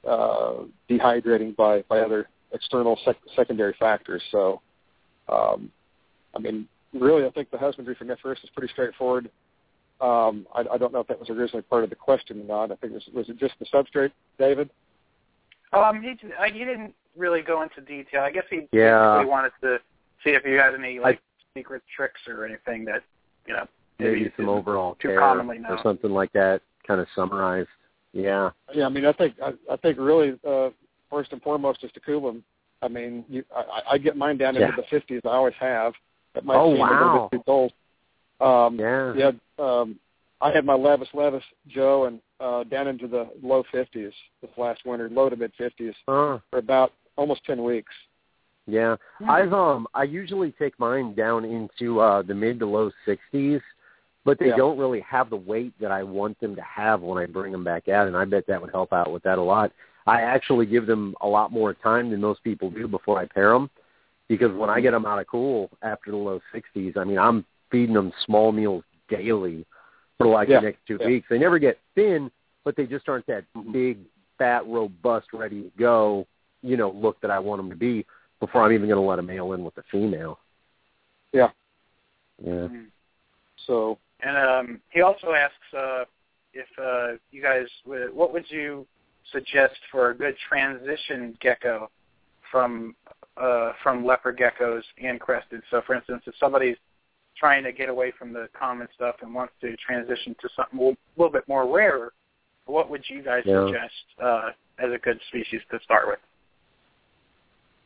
uh, 0.07 0.65
dehydrating 0.89 1.55
by 1.57 1.83
by 1.83 2.01
other 2.01 2.29
external 2.53 2.99
sec- 3.05 3.17
secondary 3.35 3.75
factors. 3.79 4.23
So, 4.31 4.61
um, 5.29 5.71
I 6.35 6.39
mean, 6.39 6.69
really, 6.93 7.25
I 7.25 7.31
think 7.31 7.51
the 7.51 7.59
husbandry 7.59 7.95
for 7.95 8.05
Nephrurus 8.05 8.43
is 8.45 8.51
pretty 8.55 8.73
straightforward. 8.73 9.31
Um, 10.01 10.47
I, 10.55 10.65
I 10.73 10.79
don't 10.79 10.93
know 10.93 11.01
if 11.01 11.07
that 11.07 11.19
was 11.19 11.31
originally 11.31 11.63
part 11.63 11.85
of 11.85 11.91
the 11.91 11.97
question 11.97 12.41
or 12.41 12.45
not. 12.45 12.71
I 12.71 12.77
think 12.77 12.93
it 12.93 12.95
was, 12.95 13.09
was 13.15 13.29
it 13.29 13.39
just 13.39 13.55
the 13.59 13.67
substrate, 13.67 14.13
David? 14.39 14.71
Um, 15.73 16.03
he 16.03 16.15
he 16.53 16.59
didn't 16.59 16.95
really 17.17 17.43
go 17.43 17.63
into 17.63 17.81
detail. 17.81 18.23
I 18.23 18.31
guess 18.31 18.45
he 18.51 18.69
Yeah. 18.73 19.15
basically 19.15 19.31
wanted 19.31 19.53
to 19.63 19.79
see 20.23 20.31
if 20.31 20.45
you 20.45 20.59
had 20.59 20.75
any 20.75 20.99
like 20.99 21.17
I- 21.17 21.59
secret 21.59 21.83
tricks 21.95 22.21
or 22.29 22.45
anything 22.45 22.85
that 22.85 23.03
you 23.47 23.55
know 23.55 23.67
maybe 23.99 24.13
maybe 24.21 24.33
some 24.37 24.49
overall 24.49 24.97
too 25.01 25.09
care 25.09 25.21
or 25.21 25.79
something 25.83 26.11
like 26.11 26.33
that, 26.33 26.61
kind 26.87 27.01
of 27.01 27.07
summarized. 27.15 27.69
Yeah. 28.13 28.51
Yeah, 28.75 28.87
I 28.87 28.89
mean, 28.89 29.05
I 29.07 29.13
think 29.13 29.35
I, 29.43 29.53
I 29.71 29.77
think 29.77 29.99
really 29.99 30.39
uh, 30.47 30.71
first 31.11 31.33
and 31.33 31.43
foremost 31.43 31.85
is 31.85 31.91
to. 31.93 32.43
I 32.83 32.89
mean, 32.89 33.25
you, 33.29 33.43
I, 33.55 33.83
I 33.93 33.99
get 33.99 34.17
mine 34.17 34.37
down 34.37 34.57
into 34.57 34.69
Yeah. 34.69 34.83
the 34.91 34.97
50s. 34.97 35.21
I 35.25 35.35
always 35.35 35.55
have. 35.59 35.95
That 36.35 36.45
might 36.45 36.57
Oh, 36.57 36.75
seem 36.75 36.83
a 36.83 36.91
little 36.93 37.29
bit 37.31 37.39
too 37.39 37.43
cold. 37.47 37.73
Um, 38.41 38.79
Yeah. 38.79 39.15
yeah, 39.15 39.31
um, 39.59 39.99
I 40.41 40.51
had 40.51 40.65
my 40.67 40.75
laevis 40.75 41.11
laevis 41.13 41.43
Joe 41.69 42.05
and 42.05 42.21
uh, 42.41 42.65
down 42.65 42.87
into 42.89 43.09
the 43.09 43.29
low 43.43 43.63
50s 43.73 44.13
this 44.43 44.51
last 44.59 44.85
winter, 44.85 45.09
low 45.09 45.31
to 45.31 45.37
mid 45.37 45.53
50s 45.57 45.95
Huh. 46.07 46.39
for 46.51 46.59
about 46.59 46.93
almost 47.17 47.45
10 47.47 47.63
weeks. 47.65 47.93
Yeah. 48.67 48.97
I've 49.29 49.53
um 49.53 49.87
I 49.95 50.03
usually 50.03 50.51
take 50.53 50.79
mine 50.79 51.15
down 51.15 51.45
into 51.45 52.01
uh 52.01 52.23
the 52.23 52.35
mid 52.35 52.59
to 52.59 52.67
low 52.67 52.91
sixties, 53.05 53.61
but 54.27 54.41
they 54.41 54.49
Yeah. 54.49 54.57
don't 54.57 54.77
really 54.77 55.01
have 55.01 55.31
the 55.31 55.37
weight 55.37 55.73
that 55.79 55.93
I 55.93 56.03
want 56.03 56.39
them 56.41 56.57
to 56.57 56.63
have 56.63 57.01
when 57.01 57.17
I 57.17 57.27
bring 57.27 57.53
them 57.53 57.63
back 57.63 57.89
out, 57.89 58.09
and 58.09 58.17
I 58.17 58.25
bet 58.25 58.45
that 58.49 58.61
would 58.61 58.73
help 58.73 58.93
out 58.93 59.13
with 59.13 59.23
that 59.23 59.39
a 59.39 59.43
lot. 59.43 59.71
I 60.09 60.21
actually 60.21 60.67
give 60.67 60.87
them 60.87 61.15
a 61.21 61.29
lot 61.29 61.53
more 61.53 61.73
time 61.75 62.11
than 62.11 62.21
most 62.21 62.43
people 62.43 62.69
do 62.69 62.89
before 62.89 63.19
I 63.21 63.27
pair 63.27 63.51
them, 63.53 63.71
because 64.29 64.53
when 64.53 64.69
I 64.69 64.81
get 64.81 64.91
them 64.91 65.07
out 65.07 65.21
of 65.21 65.29
cool 65.29 65.71
after 65.83 66.11
the 66.11 66.17
low 66.17 66.41
sixties, 66.53 66.97
I 66.97 67.05
mean 67.05 67.19
I'm 67.19 67.45
feeding 67.71 67.95
them 67.95 68.13
small 68.25 68.51
meals 68.51 68.83
daily 69.09 69.65
for 70.19 70.27
like 70.27 70.49
Yeah. 70.49 70.59
the 70.61 70.67
next 70.67 70.85
two 70.87 70.99
Yeah. 71.01 71.07
weeks. 71.07 71.29
They 71.29 71.39
never 71.39 71.61
get 71.61 71.79
thin, 71.95 72.31
but 72.65 72.75
they 72.75 72.87
just 72.87 73.09
aren't 73.09 73.27
that 73.27 73.45
big, 73.71 73.99
fat, 74.39 74.67
robust, 74.67 75.33
ready 75.33 75.63
to 75.63 75.71
go, 75.79 76.27
you 76.63 76.77
know, 76.77 76.91
look 76.91 77.21
that 77.21 77.31
I 77.31 77.39
want 77.39 77.61
them 77.61 77.71
to 77.71 77.77
be 77.77 78.05
before 78.41 78.63
I'm 78.63 78.73
even 78.73 78.89
going 78.89 79.01
to 79.01 79.09
let 79.09 79.21
a 79.21 79.23
male 79.23 79.53
in 79.53 79.63
with 79.65 79.79
a 79.79 79.85
female. 79.85 80.41
Yeah. 81.33 81.51
Yeah. 82.39 82.67
Mhm. 82.69 82.87
So 83.67 83.99
And 84.21 84.37
um, 84.37 84.81
he 84.91 85.03
also 85.03 85.33
asks 85.33 85.55
uh, 85.77 86.05
if 86.53 86.67
uh, 86.83 87.19
you 87.31 87.43
guys 87.43 87.67
what 87.85 88.33
would 88.33 88.51
you 88.51 88.87
suggest 89.33 89.77
for 89.91 90.11
a 90.11 90.15
good 90.15 90.37
transition 90.49 91.37
gecko 91.41 91.91
from 92.51 92.95
uh, 93.37 93.73
from 93.83 94.05
leopard 94.05 94.39
geckos 94.39 94.83
and 95.03 95.21
crested. 95.21 95.61
So, 95.71 95.83
for 95.87 95.95
instance, 95.95 96.23
if 96.27 96.35
somebody's 96.41 96.77
trying 97.37 97.63
to 97.65 97.73
get 97.73 97.89
away 97.89 98.13
from 98.19 98.33
the 98.33 98.49
common 98.59 98.89
stuff 98.95 99.17
and 99.21 99.35
wants 99.35 99.53
to 99.61 99.77
transition 99.77 100.35
to 100.41 100.49
something 100.57 100.79
a 100.79 100.83
little, 100.83 100.97
little 101.19 101.33
bit 101.33 101.47
more 101.47 101.71
rare, 101.71 102.13
what 102.65 102.89
would 102.89 103.05
you 103.09 103.23
guys 103.23 103.43
Yeah. 103.45 103.67
suggest 103.67 103.95
uh, 104.23 104.51
as 104.79 104.91
a 104.91 104.99
good 104.99 105.21
species 105.29 105.61
to 105.71 105.79
start 105.85 106.07
with? 106.07 106.19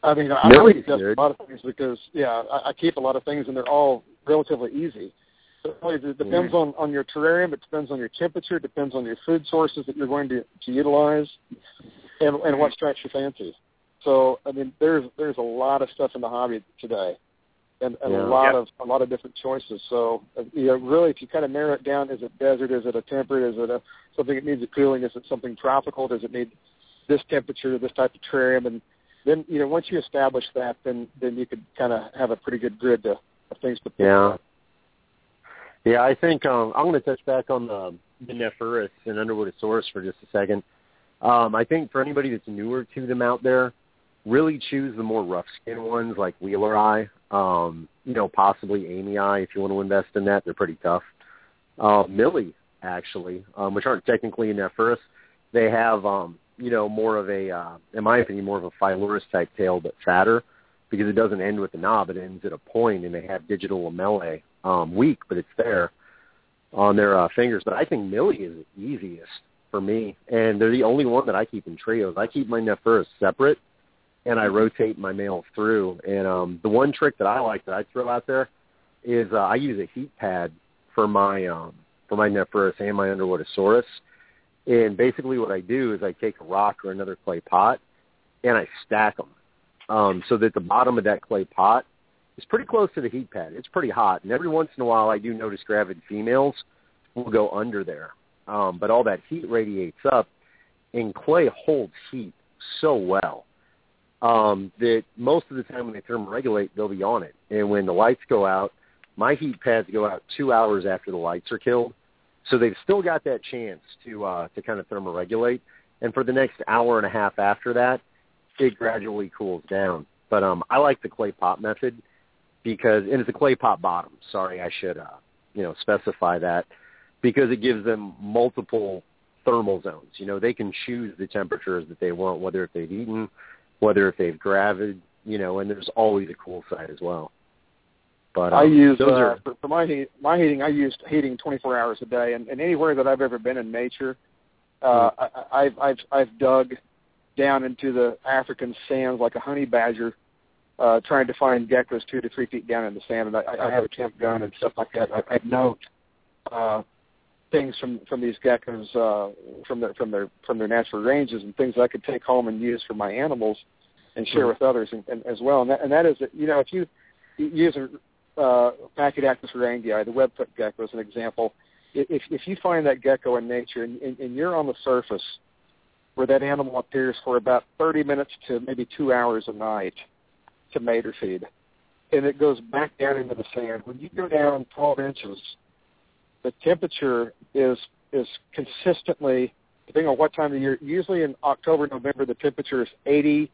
I 0.02 0.14
mean, 0.14 0.32
I 0.32 0.48
Millie's 0.48 0.84
suggest 0.86 1.02
a 1.02 1.20
lot 1.20 1.38
of 1.38 1.46
things 1.46 1.60
because 1.64 1.98
yeah, 2.12 2.42
I, 2.50 2.70
I 2.70 2.72
keep 2.72 2.96
a 2.96 3.00
lot 3.00 3.16
of 3.16 3.24
things 3.24 3.48
and 3.48 3.56
they're 3.56 3.68
all 3.68 4.04
relatively 4.26 4.72
easy. 4.72 5.12
So 5.62 5.74
it 5.84 6.18
depends 6.18 6.54
on 6.54 6.74
on 6.78 6.90
your 6.90 7.04
terrarium. 7.04 7.52
It 7.52 7.60
depends 7.60 7.90
on 7.90 7.98
your 7.98 8.08
temperature. 8.08 8.56
It 8.56 8.62
depends 8.62 8.94
on 8.94 9.04
your 9.04 9.16
food 9.26 9.46
sources 9.46 9.84
that 9.86 9.96
you're 9.96 10.06
going 10.06 10.28
to 10.30 10.42
to 10.64 10.72
utilize, 10.72 11.28
and 12.20 12.36
and 12.36 12.58
what 12.58 12.72
strikes 12.72 13.00
your 13.04 13.10
fancy. 13.10 13.54
So 14.02 14.40
I 14.46 14.52
mean, 14.52 14.72
there's 14.80 15.04
there's 15.18 15.36
a 15.36 15.42
lot 15.42 15.82
of 15.82 15.90
stuff 15.90 16.12
in 16.14 16.22
the 16.22 16.28
hobby 16.28 16.62
today, 16.80 17.18
and, 17.82 17.96
and 18.02 18.12
Yeah. 18.12 18.22
a 18.22 18.24
lot 18.26 18.44
Yep. 18.46 18.54
of 18.54 18.68
a 18.80 18.84
lot 18.84 19.02
of 19.02 19.10
different 19.10 19.36
choices. 19.36 19.82
So 19.90 20.22
uh, 20.38 20.44
you 20.54 20.66
know, 20.66 20.76
really, 20.76 21.10
if 21.10 21.20
you 21.20 21.28
kind 21.28 21.44
of 21.44 21.50
narrow 21.50 21.74
it 21.74 21.84
down, 21.84 22.10
is 22.10 22.22
it 22.22 22.36
desert? 22.38 22.70
Is 22.70 22.86
it 22.86 22.96
a 22.96 23.02
temperate? 23.02 23.54
Is 23.54 23.58
it 23.60 23.68
a 23.68 23.82
something 24.16 24.34
that 24.34 24.44
needs 24.44 24.62
a 24.62 24.66
cooling? 24.66 25.02
Is 25.02 25.12
it 25.14 25.24
something 25.28 25.56
tropical? 25.56 26.08
Does 26.08 26.24
it 26.24 26.32
need 26.32 26.50
this 27.06 27.20
temperature, 27.28 27.78
this 27.78 27.92
type 27.92 28.14
of 28.14 28.20
terrarium? 28.22 28.66
And 28.66 28.80
then 29.26 29.44
you 29.46 29.58
know, 29.58 29.66
once 29.68 29.86
you 29.90 29.98
establish 29.98 30.44
that, 30.54 30.78
then 30.84 31.06
then 31.20 31.36
you 31.36 31.44
could 31.44 31.62
kind 31.76 31.92
of 31.92 32.14
have 32.14 32.30
a 32.30 32.36
pretty 32.36 32.58
good 32.58 32.78
grid 32.78 33.02
to, 33.02 33.18
of 33.50 33.58
things 33.60 33.78
to 33.80 33.90
pick 33.90 34.06
Yeah. 34.06 34.34
at. 34.34 34.40
Yeah, 35.84 36.02
I 36.02 36.14
think 36.14 36.44
um, 36.44 36.72
I'm 36.76 36.84
going 36.84 36.94
to 36.94 37.00
touch 37.00 37.24
back 37.24 37.48
on 37.48 37.66
the, 37.66 37.94
the 38.26 38.32
Nephrurus 38.32 38.90
and 39.06 39.16
Underwoodosaurus 39.16 39.84
for 39.92 40.02
just 40.02 40.18
a 40.22 40.26
second. 40.30 40.62
Um, 41.22 41.54
I 41.54 41.64
think 41.64 41.90
for 41.90 42.02
anybody 42.02 42.30
that's 42.30 42.46
newer 42.46 42.86
to 42.94 43.06
them 43.06 43.22
out 43.22 43.42
there, 43.42 43.72
really 44.26 44.60
choose 44.70 44.94
the 44.96 45.02
more 45.02 45.24
rough 45.24 45.46
skin 45.60 45.82
ones 45.82 46.16
like 46.18 46.38
wheeleri, 46.40 47.08
um, 47.30 47.88
you 48.04 48.12
know, 48.12 48.28
possibly 48.28 48.80
amyae 48.80 49.42
if 49.42 49.50
you 49.54 49.62
want 49.62 49.72
to 49.72 49.80
invest 49.80 50.08
in 50.14 50.24
that. 50.26 50.44
They're 50.44 50.54
pretty 50.54 50.76
tough. 50.82 51.02
Uh, 51.78 52.04
milii, 52.04 52.52
actually, 52.82 53.44
um, 53.56 53.74
which 53.74 53.86
aren't 53.86 54.04
technically 54.04 54.50
a 54.50 54.54
Nephrurus. 54.54 54.98
They 55.52 55.70
have, 55.70 56.04
um, 56.04 56.38
you 56.58 56.70
know, 56.70 56.88
more 56.88 57.16
of 57.16 57.30
a, 57.30 57.50
uh, 57.50 57.76
in 57.94 58.04
my 58.04 58.18
opinion, 58.18 58.44
more 58.44 58.58
of 58.58 58.64
a 58.64 58.70
Phyllurus 58.82 59.22
type 59.32 59.48
tail, 59.56 59.80
but 59.80 59.94
fatter 60.04 60.42
because 60.90 61.08
it 61.08 61.14
doesn't 61.14 61.40
end 61.40 61.60
with 61.60 61.72
a 61.74 61.78
knob. 61.78 62.10
It 62.10 62.16
ends 62.16 62.44
at 62.44 62.52
a 62.52 62.58
point, 62.58 63.04
and 63.04 63.14
they 63.14 63.26
have 63.26 63.48
digital 63.48 63.90
lamellae. 63.90 64.42
Um, 64.62 64.94
weak, 64.94 65.20
but 65.28 65.38
it's 65.38 65.48
there 65.56 65.90
on 66.74 66.94
their 66.94 67.18
uh, 67.18 67.28
fingers. 67.34 67.62
But 67.64 67.74
I 67.74 67.84
think 67.84 68.12
milii 68.12 68.40
is 68.40 68.64
the 68.76 68.82
easiest 68.82 69.30
for 69.70 69.80
me, 69.80 70.16
and 70.28 70.60
they're 70.60 70.70
the 70.70 70.82
only 70.82 71.06
one 71.06 71.24
that 71.26 71.34
I 71.34 71.44
keep 71.44 71.66
in 71.66 71.76
trios. 71.76 72.14
I 72.16 72.26
keep 72.26 72.48
my 72.48 72.60
Nephrurus 72.60 73.06
separate, 73.18 73.58
and 74.26 74.38
I 74.38 74.46
rotate 74.46 74.98
my 74.98 75.12
males 75.12 75.44
through. 75.54 75.98
And 76.06 76.26
um, 76.26 76.60
the 76.62 76.68
one 76.68 76.92
trick 76.92 77.16
that 77.18 77.26
I 77.26 77.40
like 77.40 77.64
that 77.66 77.74
I 77.74 77.84
throw 77.92 78.08
out 78.08 78.26
there 78.26 78.48
is 79.04 79.32
uh, 79.32 79.38
I 79.38 79.54
use 79.54 79.80
a 79.80 79.88
heat 79.98 80.14
pad 80.18 80.52
for 80.94 81.08
my 81.08 81.46
um, 81.46 81.72
for 82.08 82.16
my 82.16 82.28
Nephrurus 82.28 82.78
and 82.80 82.96
my 82.96 83.08
Underwoodosaurus. 83.08 83.84
And 84.66 84.96
basically, 84.96 85.38
what 85.38 85.50
I 85.50 85.60
do 85.60 85.94
is 85.94 86.02
I 86.02 86.12
take 86.12 86.40
a 86.40 86.44
rock 86.44 86.84
or 86.84 86.90
another 86.90 87.16
clay 87.24 87.40
pot, 87.40 87.80
and 88.44 88.58
I 88.58 88.68
stack 88.84 89.16
them 89.16 89.28
um, 89.90 90.22
so 90.28 90.38
that 90.38 90.54
the 90.54 90.60
bottom 90.60 90.96
of 90.96 91.04
that 91.04 91.20
clay 91.20 91.44
pot 91.44 91.84
is 92.38 92.44
pretty 92.46 92.64
close 92.64 92.88
to 92.94 93.02
the 93.02 93.08
heat 93.10 93.30
pad. 93.30 93.52
It's 93.54 93.68
pretty 93.68 93.90
hot, 93.90 94.22
and 94.22 94.32
every 94.32 94.48
once 94.48 94.70
in 94.76 94.82
a 94.82 94.86
while, 94.86 95.10
I 95.10 95.18
do 95.18 95.34
notice 95.34 95.60
gravid 95.66 96.00
females 96.08 96.54
will 97.14 97.30
go 97.30 97.50
under 97.50 97.84
there. 97.84 98.12
Um, 98.48 98.78
but 98.78 98.90
all 98.90 99.04
that 99.04 99.20
heat 99.28 99.48
radiates 99.50 99.98
up, 100.10 100.26
and 100.94 101.14
clay 101.14 101.50
holds 101.54 101.92
heat 102.10 102.32
so 102.80 102.96
well 102.96 103.44
um, 104.22 104.72
that 104.78 105.02
most 105.16 105.46
of 105.50 105.56
the 105.56 105.62
time 105.64 105.86
when 105.86 105.94
they 105.94 106.00
thermoregulate, 106.00 106.70
they'll 106.74 106.88
be 106.88 107.02
on 107.02 107.22
it. 107.22 107.34
And 107.50 107.68
when 107.68 107.86
the 107.86 107.92
lights 107.92 108.20
go 108.28 108.46
out, 108.46 108.72
my 109.16 109.34
heat 109.34 109.60
pads 109.60 109.88
go 109.92 110.06
out 110.06 110.22
two 110.36 110.52
hours 110.52 110.86
after 110.86 111.10
the 111.10 111.16
lights 111.16 111.50
are 111.52 111.58
killed, 111.58 111.92
so 112.48 112.58
they've 112.58 112.76
still 112.84 113.02
got 113.02 113.22
that 113.24 113.40
chance 113.50 113.80
to 114.04 114.24
uh, 114.24 114.48
to 114.54 114.62
kind 114.62 114.80
of 114.80 114.88
thermoregulate. 114.88 115.60
And 116.00 116.14
for 116.14 116.24
the 116.24 116.32
next 116.32 116.62
hour 116.68 116.96
and 116.96 117.06
a 117.06 117.10
half 117.10 117.38
after 117.38 117.74
that, 117.74 118.00
it 118.60 118.76
gradually 118.76 119.30
cools 119.36 119.62
down. 119.68 120.06
But 120.28 120.42
um, 120.42 120.62
I 120.70 120.78
like 120.78 121.02
the 121.02 121.08
clay 121.08 121.32
pot 121.32 121.60
method 121.60 122.00
because, 122.62 123.04
and 123.04 123.20
it's 123.20 123.28
a 123.28 123.32
clay 123.32 123.54
pot 123.54 123.82
bottom. 123.82 124.12
Sorry, 124.30 124.60
I 124.60 124.70
should, 124.80 124.98
uh, 124.98 125.18
you 125.54 125.62
know, 125.62 125.74
specify 125.80 126.38
that 126.38 126.66
because 127.22 127.50
it 127.50 127.60
gives 127.60 127.84
them 127.84 128.14
multiple 128.20 129.02
thermal 129.44 129.82
zones. 129.82 130.10
You 130.16 130.26
know, 130.26 130.38
they 130.38 130.54
can 130.54 130.72
choose 130.86 131.14
the 131.18 131.26
temperatures 131.26 131.86
that 131.88 131.98
they 132.00 132.12
want, 132.12 132.40
whether 132.40 132.62
if 132.64 132.72
they've 132.72 132.90
eaten, 132.90 133.28
whether 133.80 134.08
if 134.08 134.16
they've 134.16 134.38
gravid, 134.38 135.00
you 135.24 135.38
know, 135.38 135.58
and 135.58 135.68
there's 135.68 135.88
always 135.96 136.28
a 136.30 136.34
cool 136.34 136.62
side 136.70 136.90
as 136.90 137.00
well. 137.00 137.32
But 138.34 138.52
um, 138.52 138.60
I 138.60 138.62
use 138.64 138.98
those 138.98 139.10
uh, 139.10 139.14
are 139.14 139.40
for, 139.42 139.56
for 139.60 139.68
my 139.68 139.86
heat, 139.86 140.08
my 140.20 140.38
heating. 140.38 140.62
I 140.62 140.68
use 140.68 140.96
heating 141.08 141.36
24 141.36 141.78
hours 141.78 141.98
a 142.02 142.06
day, 142.06 142.34
and, 142.34 142.46
and 142.48 142.60
anywhere 142.60 142.94
that 142.94 143.06
I've 143.06 143.20
ever 143.20 143.38
been 143.38 143.56
in 143.56 143.72
nature, 143.72 144.16
uh, 144.82 145.10
I, 145.18 145.28
I've 145.52 145.78
I've 145.78 145.98
I've 146.12 146.38
dug 146.38 146.74
down 147.40 147.64
into 147.64 147.92
the 147.92 148.18
African 148.28 148.74
sands 148.86 149.20
like 149.20 149.34
a 149.34 149.40
honey 149.40 149.64
badger, 149.64 150.14
uh, 150.78 151.00
trying 151.00 151.26
to 151.26 151.34
find 151.34 151.68
geckos 151.68 152.02
two 152.10 152.20
to 152.20 152.28
three 152.28 152.46
feet 152.46 152.68
down 152.68 152.84
in 152.84 152.94
the 152.94 153.00
sand. 153.08 153.28
And 153.28 153.36
I, 153.36 153.42
I 153.58 153.70
have 153.70 153.84
a 153.84 153.88
temp 153.88 154.18
gun 154.18 154.42
and 154.42 154.52
stuff 154.58 154.72
like 154.76 154.92
that. 154.94 155.08
I, 155.12 155.36
I 155.36 155.40
note 155.42 155.78
uh, 156.52 156.82
things 157.50 157.74
from 157.80 158.00
from 158.08 158.20
these 158.20 158.36
geckos 158.44 158.94
uh, 158.94 159.32
from 159.66 159.80
their 159.80 159.94
from 159.94 160.10
their 160.10 160.28
from 160.46 160.58
their 160.58 160.68
natural 160.68 161.02
ranges 161.02 161.42
and 161.42 161.56
things 161.56 161.74
I 161.80 161.88
could 161.88 162.04
take 162.04 162.22
home 162.22 162.48
and 162.48 162.60
use 162.60 162.82
for 162.86 162.94
my 162.94 163.10
animals 163.10 163.56
and 164.16 164.28
share 164.28 164.44
Mhm. 164.44 164.48
with 164.48 164.62
others 164.62 164.88
and, 164.92 165.02
and 165.08 165.24
as 165.26 165.40
well. 165.40 165.62
And 165.62 165.70
that, 165.70 165.80
and 165.82 165.90
that 165.90 166.04
is 166.04 166.16
that 166.20 166.34
you 166.34 166.46
know 166.46 166.60
if 166.60 166.72
you 166.72 166.86
use 167.38 167.76
a 167.76 167.88
uh, 168.40 168.72
Pachydactylus 168.98 169.52
rangei, 169.54 170.04
the 170.04 170.12
webfoot 170.12 170.48
gecko, 170.56 170.84
as 170.84 170.90
an 170.92 170.98
example. 170.98 171.54
If 171.94 172.22
if 172.30 172.46
you 172.46 172.56
find 172.62 172.86
that 172.86 173.00
gecko 173.00 173.36
in 173.36 173.48
nature 173.48 173.82
and, 173.84 174.00
and, 174.02 174.18
and 174.20 174.34
you're 174.36 174.54
on 174.54 174.66
the 174.66 174.74
surface 174.84 175.22
where 176.20 176.26
that 176.26 176.42
animal 176.42 176.78
appears 176.78 177.16
for 177.24 177.38
about 177.38 177.64
30 177.78 178.04
minutes 178.04 178.30
to 178.46 178.60
maybe 178.60 178.86
two 178.94 179.10
hours 179.10 179.44
a 179.46 179.52
night 179.54 179.94
to 180.70 180.78
mate 180.78 181.06
or 181.06 181.14
feed, 181.18 181.46
and 182.12 182.26
it 182.26 182.38
goes 182.38 182.60
back 182.60 182.90
down 182.98 183.16
into 183.16 183.34
the 183.34 183.44
sand. 183.54 183.80
When 183.86 183.98
you 183.98 184.10
go 184.14 184.28
down 184.28 184.66
12 184.74 185.00
inches, 185.00 185.38
the 186.42 186.52
temperature 186.62 187.32
is 187.54 187.78
is 188.12 188.26
consistently 188.52 189.54
depending 189.86 190.10
on 190.10 190.18
what 190.18 190.34
time 190.34 190.52
of 190.52 190.60
year. 190.60 190.76
Usually 190.82 191.22
in 191.22 191.34
October, 191.42 191.88
November, 191.90 192.26
the 192.26 192.34
temperature 192.34 192.82
is 192.82 192.88
80, 193.06 193.50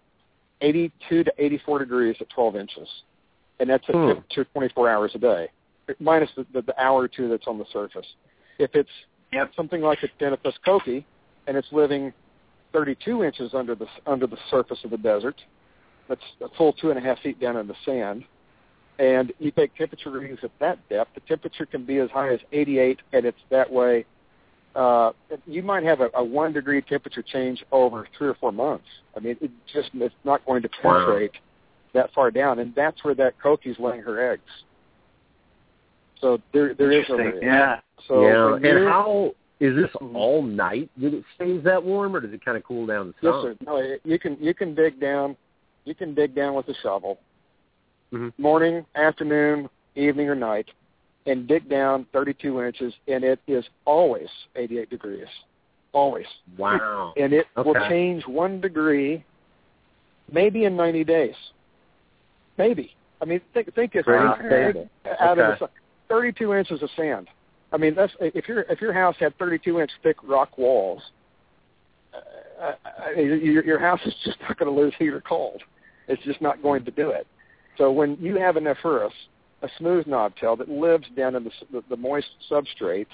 82 0.60 1.22
to 1.22 1.32
84 1.38 1.78
degrees 1.78 2.16
at 2.20 2.28
12 2.30 2.56
inches, 2.56 2.88
and 3.60 3.70
that's 3.70 3.88
a 3.90 3.92
Hmm. 3.92 4.08
temperature 4.08 4.44
24 4.54 4.90
hours 4.90 5.12
a 5.14 5.18
day, 5.18 5.48
minus 6.00 6.30
the, 6.36 6.44
the, 6.52 6.62
the 6.62 6.82
hour 6.82 7.02
or 7.02 7.08
two 7.08 7.28
that's 7.28 7.46
on 7.46 7.58
the 7.58 7.66
surface. 7.72 8.06
If 8.58 8.74
it's 8.74 8.90
Yep. 9.32 9.54
something 9.54 9.82
like 9.82 10.02
a 10.02 10.08
Ptenopus 10.08 10.54
kochi, 10.64 11.06
and 11.46 11.56
it's 11.56 11.68
living 11.70 12.12
32 12.76 13.24
inches 13.24 13.54
under 13.54 13.74
the 13.74 13.86
under 14.06 14.26
the 14.26 14.36
surface 14.50 14.78
of 14.84 14.90
the 14.90 14.98
desert. 14.98 15.36
That's 16.10 16.20
a 16.42 16.48
full 16.58 16.74
two 16.74 16.90
and 16.90 16.98
a 16.98 17.02
half 17.02 17.18
feet 17.20 17.40
down 17.40 17.56
in 17.56 17.66
the 17.66 17.74
sand. 17.86 18.24
And 18.98 19.32
you 19.38 19.50
take 19.50 19.74
temperature 19.76 20.10
readings 20.10 20.40
at 20.42 20.50
that 20.60 20.86
depth. 20.90 21.14
The 21.14 21.20
temperature 21.20 21.64
can 21.64 21.86
be 21.86 21.98
as 21.98 22.10
high 22.10 22.32
as 22.32 22.40
88, 22.52 22.98
and 23.14 23.24
it's 23.24 23.38
that 23.50 23.70
way. 23.70 24.04
Uh, 24.74 25.12
you 25.46 25.62
might 25.62 25.84
have 25.84 26.00
a, 26.00 26.10
a 26.14 26.22
one 26.22 26.52
degree 26.52 26.82
temperature 26.82 27.22
change 27.22 27.64
over 27.72 28.06
three 28.16 28.28
or 28.28 28.34
four 28.34 28.52
months. 28.52 28.84
I 29.16 29.20
mean, 29.20 29.36
it 29.40 29.50
just 29.72 29.88
it's 29.94 30.14
not 30.24 30.44
going 30.44 30.60
to 30.60 30.68
penetrate 30.68 31.32
wow. 31.32 32.02
that 32.02 32.14
far 32.14 32.30
down, 32.30 32.58
and 32.58 32.74
that's 32.74 33.02
where 33.04 33.14
that 33.14 33.40
kochi's 33.42 33.78
laying 33.78 34.02
her 34.02 34.32
eggs. 34.32 34.42
So 36.20 36.42
there 36.52 36.74
there 36.74 36.92
is 36.92 37.08
a 37.08 37.38
yeah. 37.42 37.80
So 38.06 38.60
yeah, 38.60 38.70
and 38.70 38.86
how 38.86 39.34
is 39.58 39.74
this 39.74 39.90
all 40.14 40.42
night 40.42 40.90
that 40.98 41.14
it 41.14 41.24
stays 41.34 41.62
that 41.64 41.82
warm, 41.82 42.14
or 42.14 42.20
does 42.20 42.32
it 42.32 42.44
kind 42.44 42.56
of 42.56 42.64
cool 42.64 42.86
down 42.86 43.08
the 43.08 43.14
sun? 43.26 43.44
Yes, 43.44 43.56
sir. 43.58 43.64
No, 43.66 43.96
you 44.04 44.18
can 44.18 44.36
you 44.40 44.54
can 44.54 44.74
dig 44.74 45.00
down, 45.00 45.36
you 45.84 45.94
can 45.94 46.14
dig 46.14 46.34
down 46.34 46.54
with 46.54 46.68
a 46.68 46.74
shovel, 46.82 47.18
mm-hmm. 48.12 48.42
morning, 48.42 48.84
afternoon, 48.94 49.68
evening, 49.94 50.28
or 50.28 50.34
night, 50.34 50.66
and 51.26 51.48
dig 51.48 51.68
down 51.68 52.06
32 52.12 52.62
inches, 52.62 52.92
and 53.08 53.24
it 53.24 53.40
is 53.46 53.64
always 53.86 54.28
88 54.56 54.90
degrees, 54.90 55.26
always. 55.92 56.26
Wow. 56.58 57.14
And 57.16 57.32
it 57.32 57.46
okay. 57.56 57.66
will 57.66 57.88
change 57.88 58.26
one 58.26 58.60
degree, 58.60 59.24
maybe 60.30 60.64
in 60.64 60.76
90 60.76 61.04
days, 61.04 61.34
maybe. 62.58 62.94
I 63.22 63.24
mean, 63.24 63.40
think 63.54 63.74
think 63.74 63.94
wow. 64.06 64.34
out 64.34 64.44
okay. 64.44 64.80
of 65.20 65.36
the 65.36 65.56
sun. 65.58 65.68
32 66.08 66.52
inches 66.52 66.82
of 66.82 66.90
sand. 66.94 67.28
I 67.72 67.76
mean, 67.76 67.94
that's 67.94 68.12
if 68.20 68.48
your 68.48 68.60
if 68.62 68.80
your 68.80 68.92
house 68.92 69.16
had 69.18 69.36
32 69.38 69.80
inch 69.80 69.90
thick 70.02 70.16
rock 70.22 70.56
walls, 70.56 71.02
uh, 72.60 72.72
uh, 73.16 73.20
your, 73.20 73.64
your 73.64 73.78
house 73.78 74.00
is 74.06 74.14
just 74.24 74.38
not 74.40 74.58
going 74.58 74.74
to 74.74 74.80
lose 74.80 74.94
heat 74.98 75.10
or 75.10 75.20
cold. 75.20 75.62
It's 76.08 76.22
just 76.22 76.40
not 76.40 76.62
going 76.62 76.84
to 76.84 76.90
do 76.90 77.10
it. 77.10 77.26
So 77.76 77.90
when 77.90 78.16
you 78.20 78.36
have 78.36 78.56
an 78.56 78.64
Nephrurus, 78.64 79.10
a 79.62 79.68
smooth 79.78 80.06
knobtail 80.06 80.56
that 80.58 80.68
lives 80.68 81.06
down 81.16 81.34
in 81.34 81.44
the, 81.44 81.50
the, 81.72 81.82
the 81.90 81.96
moist 81.96 82.28
substrate, 82.50 83.06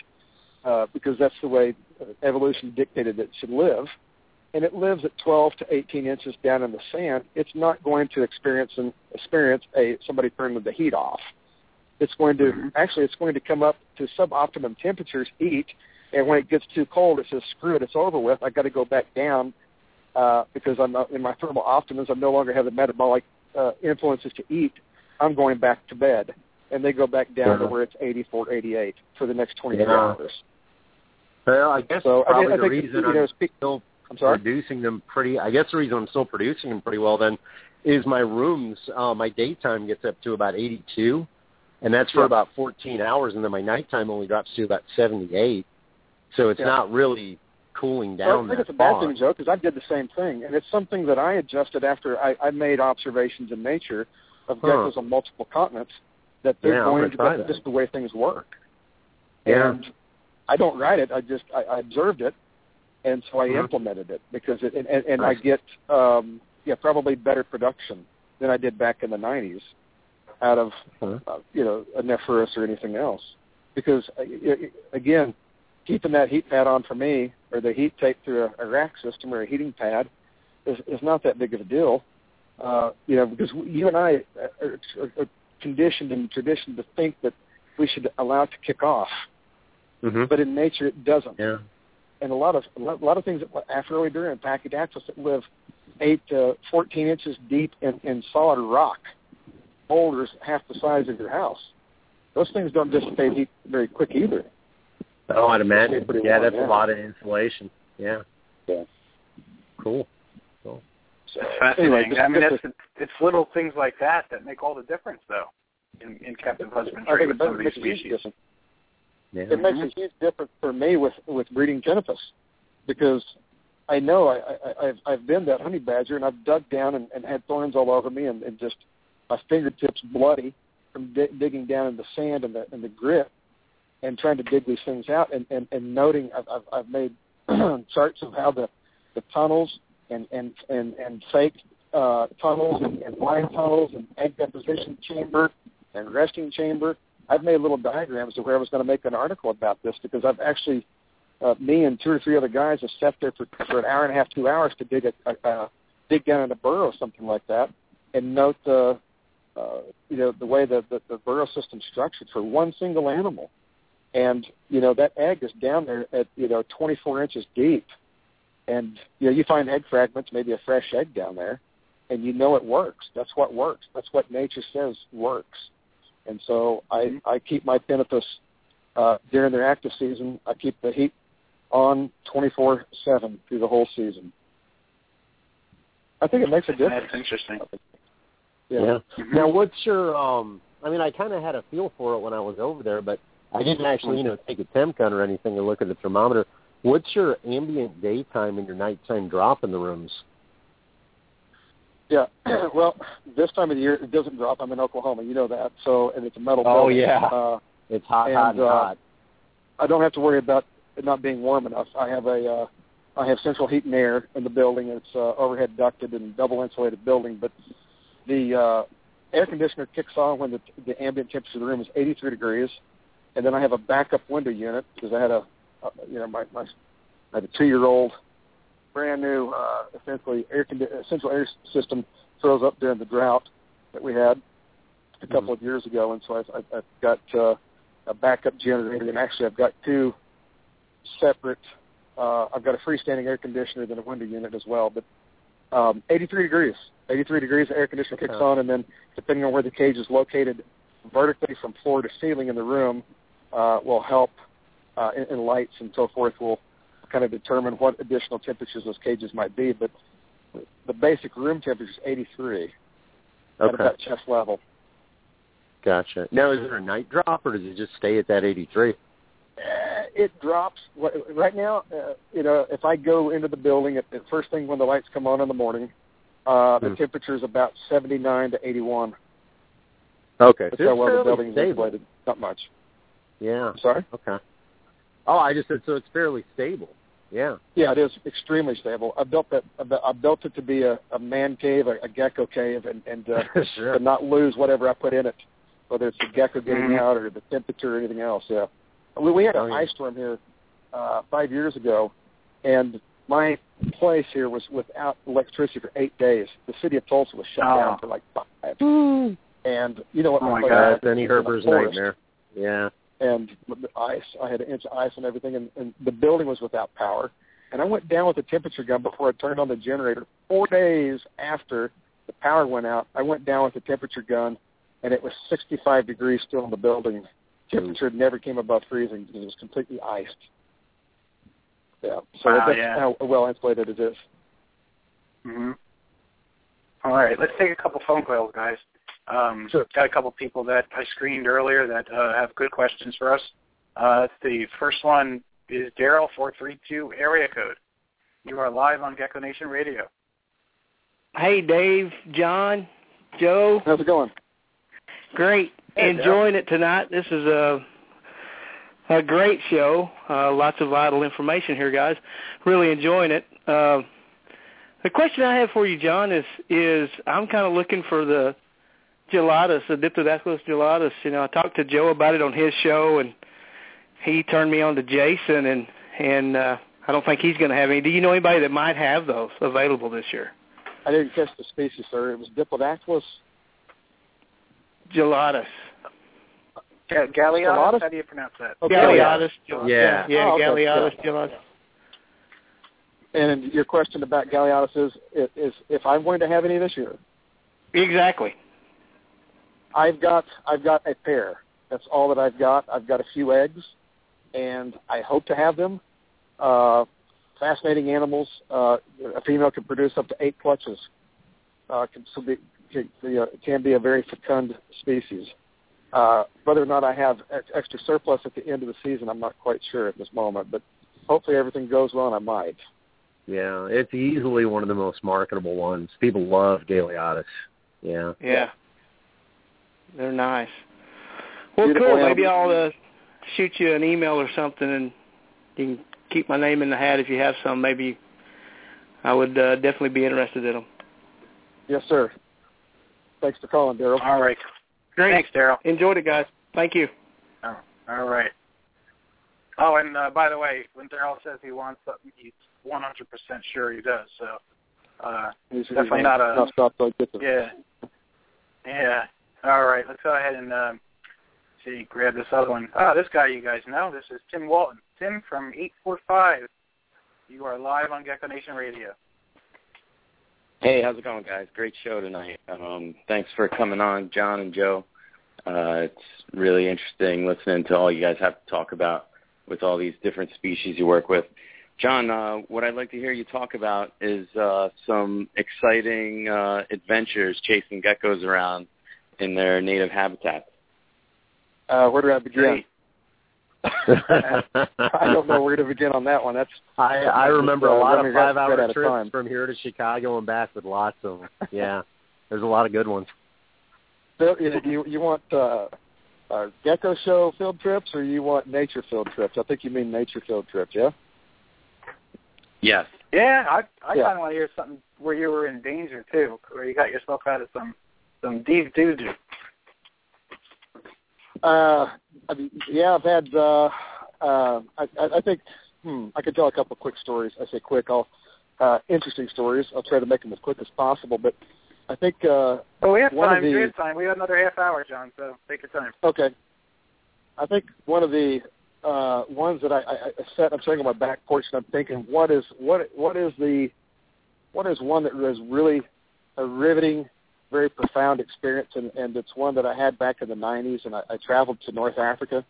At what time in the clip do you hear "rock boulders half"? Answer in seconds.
98.61-100.63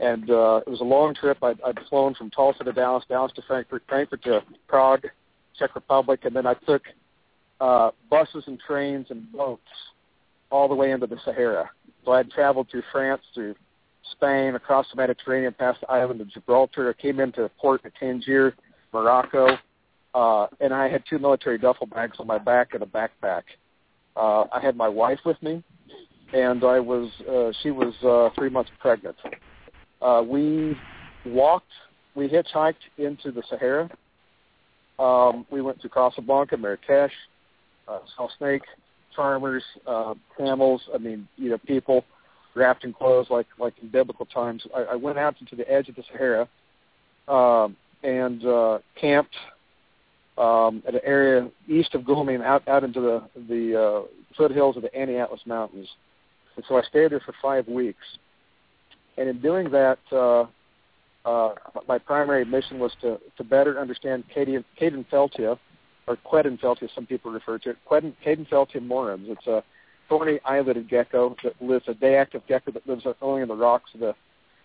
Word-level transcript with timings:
and 0.00 0.30
uh, 0.30 0.60
it 0.66 0.70
was 0.70 0.80
a 0.80 0.84
long 0.84 1.14
trip. 1.14 1.38
I'd, 1.42 1.60
I'd 1.62 1.78
flown 1.88 2.14
from 2.14 2.30
Tulsa 2.30 2.64
to 2.64 2.72
Dallas, 2.72 3.04
Dallas 3.08 3.32
to 3.36 3.42
Frankfurt, 3.42 3.82
Frankfurt 3.88 4.22
to 4.24 4.42
Prague, 4.66 5.04
Czech 5.58 5.74
Republic, 5.74 6.20
and 6.24 6.34
then 6.34 6.46
I 6.46 6.54
took 6.54 6.82
uh, 7.60 7.90
buses 8.10 8.44
and 8.46 8.58
trains 8.58 9.06
and 9.10 9.30
boats 9.32 9.62
all 10.50 10.68
the 10.68 10.74
way 10.74 10.90
into 10.90 11.06
the 11.06 11.18
Sahara. 11.24 11.70
So 12.04 12.12
I 12.12 12.18
had 12.18 12.30
traveled 12.30 12.68
through 12.70 12.84
France, 12.90 13.22
through 13.34 13.54
Spain, 14.12 14.54
across 14.54 14.86
the 14.90 14.96
Mediterranean, 14.96 15.54
past 15.58 15.80
the 15.80 15.90
island 15.90 16.20
of 16.20 16.30
Gibraltar. 16.30 16.88
I 16.88 17.00
came 17.00 17.20
into 17.20 17.50
port 17.60 17.82
at 17.84 17.92
Tangier, 17.96 18.54
Morocco, 18.92 19.58
uh, 20.14 20.46
and 20.60 20.72
I 20.72 20.88
had 20.88 21.02
two 21.08 21.18
military 21.18 21.58
duffel 21.58 21.86
bags 21.86 22.16
on 22.18 22.26
my 22.26 22.38
back 22.38 22.74
and 22.74 22.82
a 22.82 22.86
backpack. 22.86 23.42
Uh, 24.16 24.44
I 24.52 24.60
had 24.60 24.76
my 24.76 24.88
wife 24.88 25.20
with 25.24 25.40
me, 25.42 25.62
and 26.32 26.64
I 26.64 26.80
was 26.80 27.10
uh, 27.28 27.52
she 27.62 27.70
was 27.70 27.94
uh, 28.02 28.34
three 28.34 28.50
months 28.50 28.70
pregnant. 28.80 29.16
Uh, 30.00 30.22
we 30.26 30.76
walked, 31.26 31.70
we 32.14 32.28
hitchhiked 32.28 32.74
into 32.98 33.30
the 33.30 33.42
Sahara. 33.48 33.90
Um, 34.98 35.46
we 35.50 35.62
went 35.62 35.80
to 35.82 35.88
Casablanca, 35.88 36.56
Marrakesh, 36.56 37.12
uh, 37.86 38.00
saw 38.16 38.28
snake 38.38 38.62
farmers, 39.14 39.64
uh, 39.86 40.14
camels. 40.36 40.82
I 40.94 40.98
mean, 40.98 41.26
you 41.36 41.50
know, 41.50 41.58
people 41.58 42.04
wrapped 42.54 42.84
in 42.84 42.92
clothes 42.92 43.26
like 43.30 43.46
like 43.58 43.74
in 43.82 43.88
biblical 43.88 44.26
times. 44.26 44.66
I, 44.74 44.80
I 44.80 44.94
went 44.94 45.18
out 45.18 45.36
into 45.40 45.56
the 45.56 45.70
edge 45.70 45.88
of 45.88 45.96
the 45.96 46.04
Sahara 46.10 46.48
um, 47.26 47.76
and 48.02 48.44
uh, 48.44 48.78
camped 49.00 49.36
um, 50.38 50.82
at 50.86 50.94
an 50.94 51.00
area 51.04 51.50
east 51.66 51.94
of 51.94 52.02
Gulmine, 52.02 52.42
out 52.42 52.66
out 52.68 52.84
into 52.84 53.00
the 53.00 53.22
the 53.48 53.80
uh, 53.80 54.02
foothills 54.36 54.76
of 54.76 54.82
the 54.82 54.94
Anti-Atlas 54.94 55.40
Mountains. 55.46 55.88
And 56.56 56.64
so 56.68 56.76
I 56.76 56.82
stayed 56.82 57.12
there 57.12 57.20
for 57.20 57.34
five 57.40 57.66
weeks. 57.68 58.04
And 59.16 59.28
in 59.28 59.40
doing 59.40 59.70
that, 59.70 59.98
uh, 60.12 60.46
uh, 61.24 61.54
my 61.88 61.98
primary 61.98 62.44
mission 62.44 62.78
was 62.78 62.92
to 63.02 63.18
to 63.36 63.44
better 63.44 63.80
understand 63.80 64.24
Cadenfeltia, 64.34 65.58
or 66.06 66.16
Quedenfeldtia, 66.16 66.88
some 66.94 67.06
people 67.06 67.30
refer 67.32 67.58
to 67.58 67.70
it. 67.70 67.76
Cadenfeltia 67.90 68.80
moerens. 68.80 69.28
It's 69.28 69.46
a 69.46 69.62
thorny 70.08 70.40
eyelided 70.44 70.88
gecko 70.88 71.36
that 71.42 71.60
lives 71.60 71.84
a 71.88 71.94
day 71.94 72.16
active 72.16 72.42
gecko 72.48 72.72
that 72.72 72.86
lives 72.86 73.06
only 73.20 73.42
in 73.42 73.48
the 73.48 73.56
rocks 73.56 73.90
of 73.94 74.00
the 74.00 74.14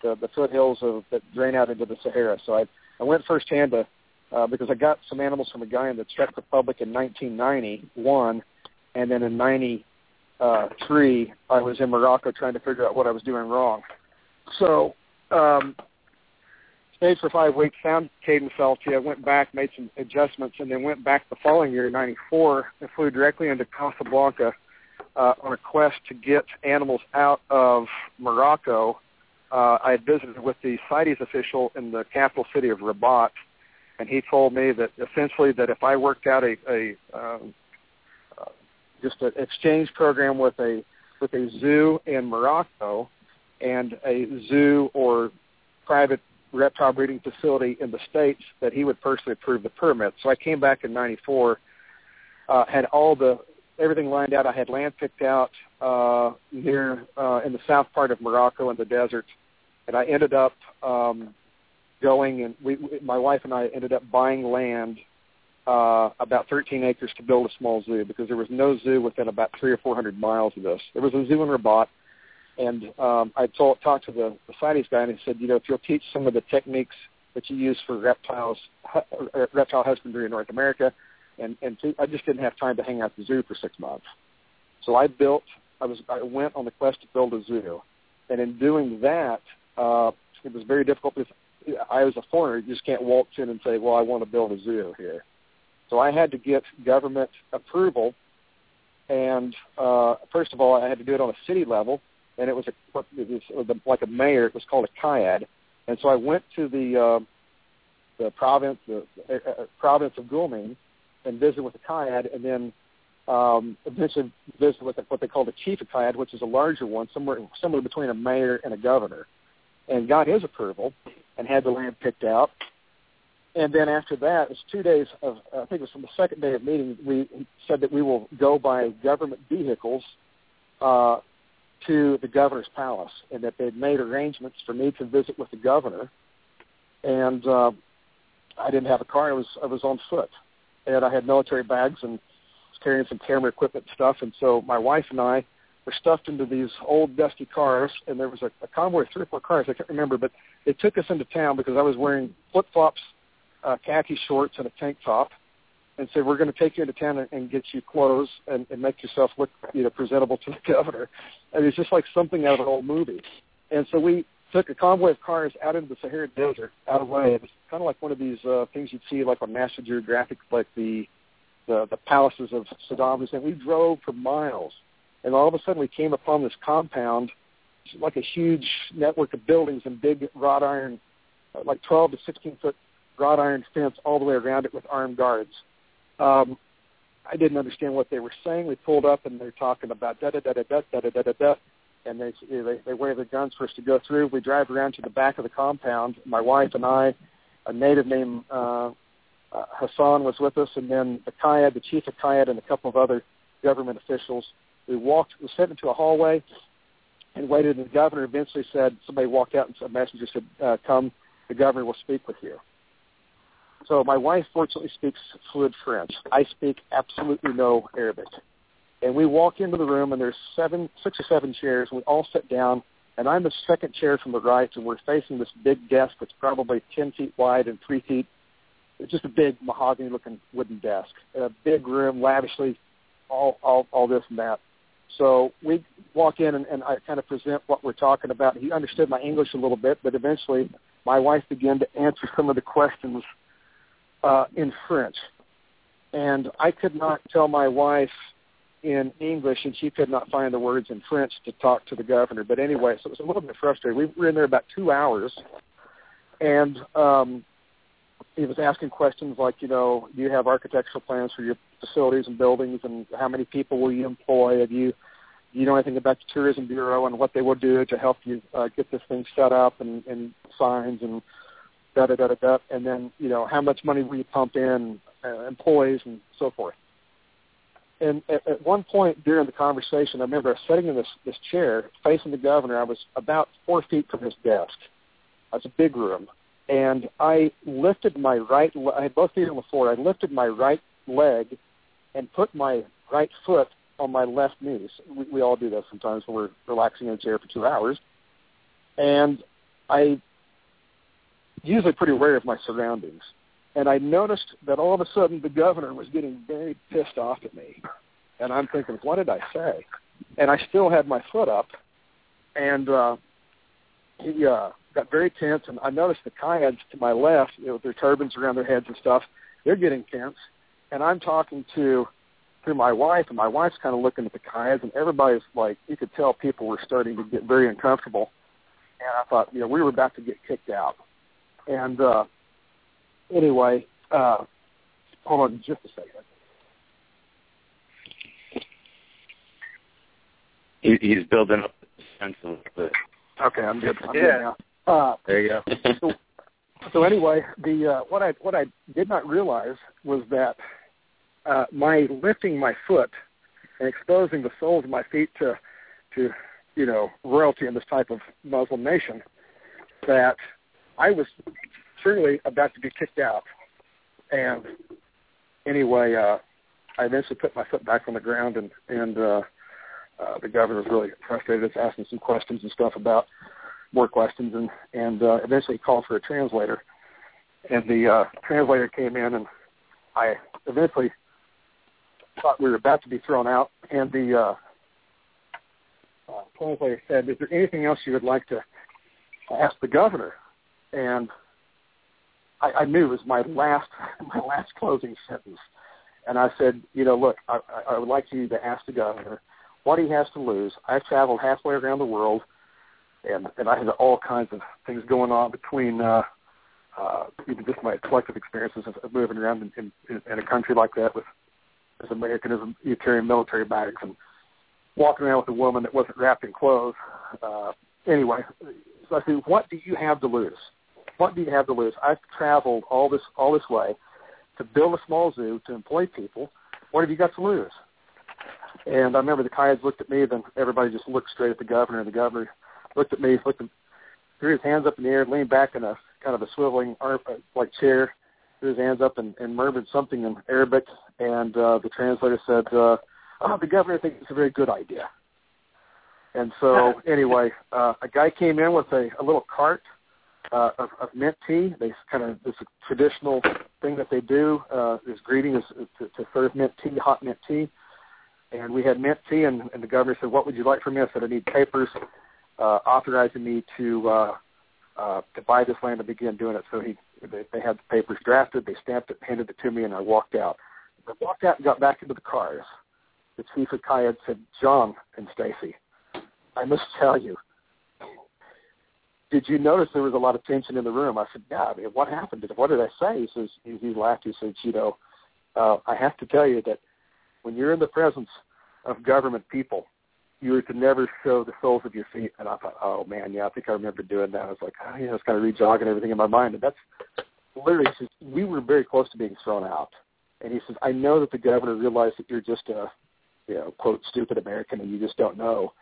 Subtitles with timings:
[0.02, 2.38] the, the foothills of that drain out into the Sahara.
[2.46, 2.64] So I
[3.00, 3.86] I went firsthand to
[4.34, 8.42] uh, because I got some animals from a guy in the Czech Republic in 1991,
[8.94, 13.22] and then in '93 I was in Morocco trying to figure out what I was
[13.22, 13.82] doing wrong.
[14.58, 14.94] So
[15.30, 15.76] um,
[16.96, 21.28] stayed for five weeks, found Cadenfeltia, went back, made some adjustments, and then went back
[21.30, 24.52] the following year, '94, and flew directly into Casablanca
[25.16, 27.86] uh, on a quest to get animals out of
[28.18, 29.00] Morocco.
[29.52, 33.30] Uh, I had visited with the CITES official in the capital city of Rabat,
[33.98, 37.54] and he told me that essentially that if I worked out a, a um,
[38.38, 38.46] uh,
[39.02, 40.84] just an exchange program with a
[41.20, 43.08] with a zoo in Morocco
[43.60, 45.30] and a zoo or
[45.86, 46.20] private
[46.52, 50.14] reptile breeding facility in the states, that he would personally approve the permit.
[50.22, 51.58] So I came back in '94,
[52.48, 53.38] uh, had all the
[53.78, 54.46] everything lined out.
[54.46, 55.50] I had land picked out
[55.80, 59.26] uh, near uh, in the south part of Morocco in the desert,
[59.86, 61.34] and I ended up um,
[62.04, 64.98] going and we, my wife and I ended up buying land
[65.66, 69.28] uh, about 13 acres to build a small zoo because there was no zoo within
[69.28, 70.82] about three or four hundred miles of this.
[70.92, 71.88] There was a zoo in Rabat,
[72.58, 75.56] and um, I told, talked to the, the CITES guy and he said, you know,
[75.56, 76.94] if you'll teach some of the techniques
[77.32, 78.58] that you use for reptiles,
[78.92, 80.92] hu- reptile husbandry in North America,
[81.38, 83.78] and and I just didn't have time to hang out at the zoo for six
[83.78, 84.06] months.
[84.84, 85.44] So I built.
[85.80, 87.80] I was I went on the quest to build a zoo,
[88.28, 89.40] and in doing that,
[89.78, 90.12] uh,
[90.44, 91.32] it was very difficult because
[91.90, 92.58] I was a foreigner.
[92.58, 95.24] You just can't waltz in and say, "Well, I want to build a zoo here."
[95.90, 98.14] So I had to get government approval,
[99.08, 102.00] and uh, first of all, I had to do it on a city level,
[102.38, 102.72] and it was a
[103.16, 104.46] it was like a mayor.
[104.46, 105.46] It was called a CIAD,
[105.88, 107.20] and so I went to the uh,
[108.18, 110.76] the province the uh, uh province of Gulmine
[111.24, 112.72] and visit with the CIAD, and then
[113.28, 116.86] um, eventually visit with what they call the chief of CIAD, which is a larger
[116.86, 119.26] one, somewhere somewhere between a mayor and a governor,
[119.88, 120.92] and got his approval
[121.36, 122.50] and had the land picked out.
[123.56, 126.40] And then after that, it's two days of I think it was from the second
[126.40, 126.96] day of meeting.
[127.06, 127.28] We
[127.68, 130.02] said that we will go by government vehicles
[130.80, 131.18] uh,
[131.86, 135.56] to the governor's palace, and that they'd made arrangements for me to visit with the
[135.56, 136.10] governor.
[137.04, 137.70] And uh,
[138.58, 140.30] I didn't have a car; I was I was on foot
[140.86, 144.16] and I had military bags and was carrying some camera equipment and stuff.
[144.20, 145.44] And so my wife and I
[145.84, 149.22] were stuffed into these old dusty cars, and there was a, a convoy of three
[149.22, 149.66] or four cars.
[149.68, 150.30] I can't remember, but
[150.66, 153.00] they took us into town because I was wearing flip flops,
[153.62, 155.30] uh, khaki shorts, and a tank top.
[155.96, 158.66] And said, "We're going to take you into town and, and get you clothes and,
[158.70, 161.08] and make yourself look, you know, presentable to the governor."
[161.52, 163.22] And it's just like something out of an old movie.
[163.70, 167.08] And so we took a convoy of cars out into the Sahara Desert, out of
[167.08, 167.34] way.
[167.34, 169.86] It was kind of like one of these uh, things you'd see like on National
[169.86, 171.06] Geographic, like the
[171.66, 173.42] the, the palaces of Saddam Hussein.
[173.42, 174.72] We drove for miles,
[175.22, 177.30] and all of a sudden we came upon this compound,
[178.00, 181.00] like a huge network of buildings and big wrought iron,
[181.54, 182.76] uh, like 12 to 16 foot
[183.18, 185.52] wrought iron fence all the way around it with armed guards.
[186.18, 186.56] Um,
[187.30, 188.66] I didn't understand what they were saying.
[188.66, 191.22] We pulled up and they're talking about da da da da da da da da
[191.22, 191.54] da da
[192.06, 194.28] and they they, they wave their guns for us to go through.
[194.28, 196.16] We drive around to the back of the compound.
[196.24, 197.14] My wife and I,
[197.66, 198.90] a native named uh,
[199.52, 202.62] uh, Hassan was with us, and then the Qiyad, the chief of Qiyad, and a
[202.62, 203.22] couple of other
[203.62, 204.44] government officials.
[204.86, 206.42] We walked, we sent into a hallway
[207.34, 210.76] and waited, and the governor eventually said, somebody walked out and a messenger said, uh,
[210.86, 211.10] come,
[211.48, 212.56] the governor will speak with you.
[213.86, 215.18] So my wife fortunately speaks
[215.52, 216.10] fluent French.
[216.32, 218.26] I speak absolutely no Arabic.
[219.02, 222.02] And we walk into the room, and there's seven, six or seven chairs, and we
[222.04, 222.82] all sit down,
[223.18, 226.32] and I'm the second chair from the right, and we're facing this big desk that's
[226.40, 228.26] probably 10 feet wide and 3 feet.
[228.98, 231.10] It's just a big mahogany-looking wooden desk.
[231.34, 232.78] A big room, lavishly,
[233.28, 234.60] all, all, all this and that.
[235.18, 238.56] So we walk in, and, and I kind of present what we're talking about.
[238.56, 240.70] He understood my English a little bit, but eventually
[241.04, 243.22] my wife began to answer some of the questions
[244.22, 245.16] uh, in French.
[246.12, 248.10] And I could not tell my wife
[248.82, 252.02] in English, and she could not find the words in French to talk to the
[252.02, 252.44] governor.
[252.44, 253.98] But anyway, so it was a little bit frustrating.
[253.98, 255.32] We were in there about two hours,
[256.40, 257.44] and um,
[258.36, 262.26] he was asking questions like, you know, do you have architectural plans for your facilities
[262.26, 264.60] and buildings, and how many people will you employ?
[264.60, 264.92] Have you
[265.52, 268.16] do you know anything about the tourism bureau and what they will do to help
[268.24, 271.22] you uh, get this thing set up and, and signs and
[271.94, 274.56] da da da da da, and then you know how much money will you pump
[274.56, 276.74] in, uh, employees and so forth.
[278.00, 281.90] And at, at one point during the conversation, I remember sitting in this this chair
[282.02, 282.78] facing the governor.
[282.78, 284.74] I was about four feet from his desk.
[285.52, 286.26] It's a big room,
[286.68, 288.72] and I lifted my right.
[288.96, 289.90] I had both feet on the floor.
[289.90, 291.56] I lifted my right leg
[292.14, 293.68] and put my right foot
[293.98, 294.88] on my left knee.
[295.08, 297.98] We, we all do that sometimes when we're relaxing in a chair for two hours.
[298.98, 299.42] And
[299.88, 300.20] I
[301.62, 303.22] usually pretty aware of my surroundings.
[303.76, 307.38] And I noticed that all of a sudden the governor was getting very pissed off
[307.44, 307.82] at me.
[308.40, 309.86] And I'm thinking, what did I say?
[310.38, 311.68] And I still had my foot up.
[312.54, 313.16] And uh,
[314.20, 315.64] he uh, got very tense.
[315.66, 318.64] And I noticed the Qiyads to my left, you know, with their turbans around their
[318.64, 319.22] heads and stuff,
[319.64, 320.36] they're getting tense.
[320.94, 322.06] And I'm talking to
[322.62, 325.76] through my wife, and my wife's kind of looking at the Qiyads, and everybody's like,
[325.88, 328.30] you could tell people were starting to get very uncomfortable.
[329.00, 330.94] And I thought, you know, we were about to get kicked out.
[331.66, 332.24] And uh,
[333.34, 334.44] anyway, uh,
[335.24, 336.10] hold on just a second.
[340.80, 342.92] He, he's building up the sense a little bit.
[343.44, 343.96] Okay, I'm good.
[344.08, 344.22] I'm Yeah.
[344.22, 344.56] good now.
[344.86, 345.62] Uh, There you go.
[346.00, 346.12] so,
[346.92, 350.56] so anyway, the uh, what I what I did not realize was that
[351.46, 353.10] uh, my lifting my foot
[353.80, 355.58] and exposing the soles of my feet to
[356.14, 356.30] to
[356.76, 359.22] you know royalty in this type of Muslim nation,
[360.06, 360.36] that
[360.98, 361.26] I was
[362.02, 363.44] truly about to be kicked out.
[364.30, 364.62] And
[365.66, 366.38] anyway, uh,
[366.98, 369.42] I eventually put my foot back on the ground, and and uh,
[370.20, 371.62] uh, the governor was really frustrated.
[371.62, 373.26] Was asking some questions and stuff about
[373.92, 376.82] more questions, and and uh, eventually called for a translator.
[377.70, 379.46] And the uh, translator came in, and
[380.14, 380.34] I
[380.66, 381.10] eventually
[382.40, 383.70] thought we were about to be thrown out.
[383.90, 384.54] And the uh,
[386.32, 388.60] uh, translator said, "Is there anything else you would like to
[389.50, 390.34] ask the governor?"
[390.92, 391.28] And
[392.60, 393.88] I, I knew it was my last
[394.34, 395.58] my last closing sentence.
[396.26, 397.58] And I said, you know, look, I,
[397.90, 399.42] I would like you to ask the governor
[399.82, 400.72] what he has to lose.
[400.88, 402.42] I've traveled halfway around the world,
[403.28, 406.22] and and I had all kinds of things going on between uh,
[406.98, 410.74] uh, even just my collective experiences of, of moving around in, in, in a country
[410.74, 411.24] like that with
[412.02, 414.16] as Americanism, you carrying military bags and
[414.96, 416.94] walking around with a woman that wasn't wrapped in clothes.
[417.42, 417.72] Uh,
[418.06, 418.40] anyway,
[419.08, 420.52] so I said, what do you have to lose?
[421.18, 421.94] What do you have to lose?
[422.02, 423.94] I've traveled all this all this way
[424.58, 426.50] to build a small zoo to employ people.
[426.90, 427.72] What have you got to lose?
[428.86, 431.64] And I remember the Qiyads looked at me, then everybody just looked straight at the
[431.64, 432.50] governor, and the governor
[432.96, 433.68] looked at me, looked at,
[434.40, 436.96] threw his hands up in the air, leaned back in a kind of a swiveling
[437.00, 438.14] arm, uh, like chair,
[438.68, 440.84] his hands up and, and murmured something in Arabic,
[441.18, 442.96] and uh, the translator said, uh,
[443.40, 445.08] "Oh, the governor thinks it's a very good idea."
[446.34, 449.82] And so, anyway, uh, a guy came in with a, a little cart
[450.52, 451.74] uh, of, of mint tea.
[451.78, 453.40] They kind of it's a traditional
[453.80, 454.62] thing that they do.
[454.72, 455.64] Uh, is greeting is
[455.98, 457.68] to, to serve mint tea, hot mint tea.
[458.52, 460.94] And we had mint tea, and, and the governor said, "What would you like from
[460.94, 461.88] me?" I said, "I need papers
[462.58, 464.32] uh, authorizing me to uh,
[464.96, 467.82] uh, to buy this land and begin doing it." So he they, they had the
[467.90, 470.58] papers drafted, they stamped it, handed it to me, and I walked out.
[471.08, 472.64] I walked out and got back into the cars.
[473.36, 475.74] The chief of Qiyad said, "Jon and Stacy,
[476.56, 477.36] I must tell you."
[479.30, 481.18] Did you notice there was a lot of tension in the room?
[481.18, 482.46] I said, "Yeah." I mean, what happened?
[482.54, 483.20] What did I say?
[483.22, 484.24] He says he, he laughed.
[484.24, 484.96] He said, "You know,
[485.56, 486.80] uh, I have to tell you that
[487.42, 488.28] when you're in the presence
[488.84, 489.86] of government people,
[490.40, 492.32] you are to never show the soles of your feet.
[492.38, 494.42] And I thought, oh man, yeah, I think I remember doing that.
[494.42, 496.62] I was like, oh, yeah, I was kind of rejogging everything in my mind, and
[496.62, 496.76] that's
[497.56, 499.90] literally he says we were very close to being thrown out,
[500.42, 502.90] and he says I know that the governor realized that you're just a
[503.48, 505.72] you know quote stupid American and you just don't know,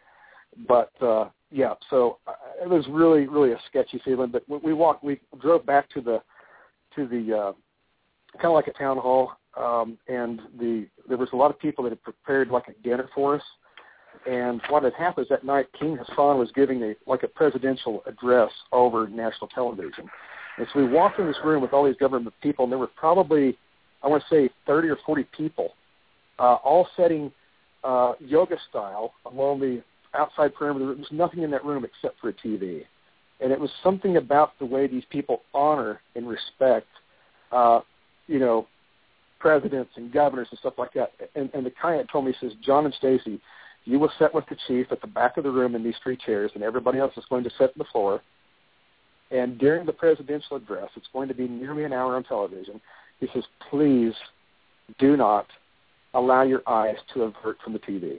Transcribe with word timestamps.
but 0.69 0.91
uh, 1.03 1.29
yeah, 1.51 1.75
so 1.91 2.19
uh, 2.27 2.33
it 2.63 2.69
was 2.69 2.87
really 2.89 3.27
really 3.27 3.53
a 3.53 3.59
sketchy 3.69 4.01
feeling. 4.05 4.31
But 4.31 4.45
we 4.63 4.73
walked, 4.73 5.05
we 5.05 5.21
drove 5.41 5.67
back 5.67 5.89
to 5.91 6.01
the 6.01 6.23
to 6.97 7.07
the 7.07 7.37
uh, 7.37 7.53
kind 8.35 8.47
of 8.47 8.53
like 8.53 8.69
a 8.69 8.73
town 8.73 8.99
hall, 8.99 9.33
um, 9.57 9.99
and 10.09 10.41
the 10.59 10.87
there 11.09 11.19
was 11.19 11.29
a 11.33 11.37
lot 11.37 11.51
of 11.51 11.59
people 11.59 11.85
that 11.85 11.91
had 11.91 12.03
prepared 12.03 12.49
like 12.49 12.69
a 12.69 12.83
dinner 12.83 13.09
for 13.15 13.37
us. 13.37 13.43
And 14.31 14.61
what 14.69 14.85
had 14.85 14.95
happened 14.95 15.27
is 15.27 15.29
that 15.31 15.45
night, 15.45 15.67
King 15.79 15.97
Hassan 15.97 16.39
was 16.39 16.51
giving 16.55 16.83
a 16.83 16.95
like 17.07 17.23
a 17.23 17.29
presidential 17.29 18.03
address 18.07 18.51
over 18.71 19.09
national 19.09 19.49
television. 19.49 20.09
And 20.59 20.67
so 20.73 20.81
we 20.81 20.87
walked 20.87 21.19
in 21.19 21.27
this 21.27 21.37
room 21.45 21.63
with 21.63 21.73
all 21.73 21.85
these 21.85 21.97
government 21.97 22.35
people, 22.43 22.65
and 22.65 22.73
there 22.73 22.79
were 22.79 22.91
probably, 22.95 23.57
I 24.03 24.09
want 24.09 24.23
to 24.29 24.35
say, 24.35 24.51
30 24.67 24.89
or 24.89 24.99
40 25.05 25.25
people, 25.37 25.71
uh, 26.39 26.57
all 26.63 26.87
sitting 26.97 27.33
uh, 27.85 28.13
yoga 28.21 28.57
style 28.69 29.15
along 29.27 29.61
the 29.61 29.83
outside 30.15 30.55
perimeter. 30.55 30.87
There 30.87 30.97
was 30.97 31.07
nothing 31.11 31.43
in 31.43 31.51
that 31.53 31.65
room 31.65 31.85
except 31.85 32.21
for 32.21 32.29
a 32.29 32.33
TV. 32.33 32.85
And 33.41 33.51
it 33.51 33.59
was 33.59 33.71
something 33.83 34.19
about 34.19 34.53
the 34.59 34.67
way 34.67 34.87
these 34.87 35.05
people 35.11 35.43
honor 35.53 36.01
and 36.15 36.29
respect, 36.29 36.87
uh, 37.51 37.81
you 38.29 38.39
know, 38.39 38.69
presidents 39.41 39.91
and 39.97 40.13
governors 40.13 40.47
and 40.51 40.61
stuff 40.61 40.75
like 40.79 40.93
that. 40.93 41.13
And, 41.35 41.51
and 41.55 41.67
the 41.67 41.73
client 41.81 42.09
told 42.11 42.27
me, 42.27 42.35
he 42.39 42.47
says, 42.47 42.57
Jon 42.65 42.85
and 42.85 42.95
Stacy, 42.95 43.41
you 43.85 43.99
will 43.99 44.13
sit 44.19 44.33
with 44.35 44.45
the 44.49 44.57
chief 44.67 44.87
at 44.91 45.01
the 45.01 45.07
back 45.07 45.37
of 45.37 45.45
the 45.45 45.51
room 45.51 45.75
in 45.75 45.83
these 45.83 45.95
three 46.03 46.17
chairs, 46.17 46.51
and 46.55 46.63
everybody 46.63 46.99
else 46.99 47.13
is 47.17 47.25
going 47.29 47.45
to 47.45 47.51
sit 47.51 47.69
on 47.69 47.73
the 47.79 47.85
floor. 47.85 48.23
And 49.31 49.59
during 49.59 49.87
the 49.87 49.93
presidential 49.93 50.57
address, 50.57 50.91
it's 50.97 51.09
going 51.13 51.29
to 51.29 51.35
be 51.35 51.49
nearly 51.49 51.85
an 51.85 51.93
hour 51.93 52.17
on 52.17 52.25
television. 52.25 52.81
He 53.19 53.29
says, 53.33 53.45
please 53.71 54.13
do 54.99 55.17
not 55.17 55.47
allow 56.15 56.43
your 56.43 56.63
eyes 56.67 56.97
to 57.15 57.23
avert 57.23 57.57
from 57.63 57.73
the 57.73 57.79
TV. 57.79 58.19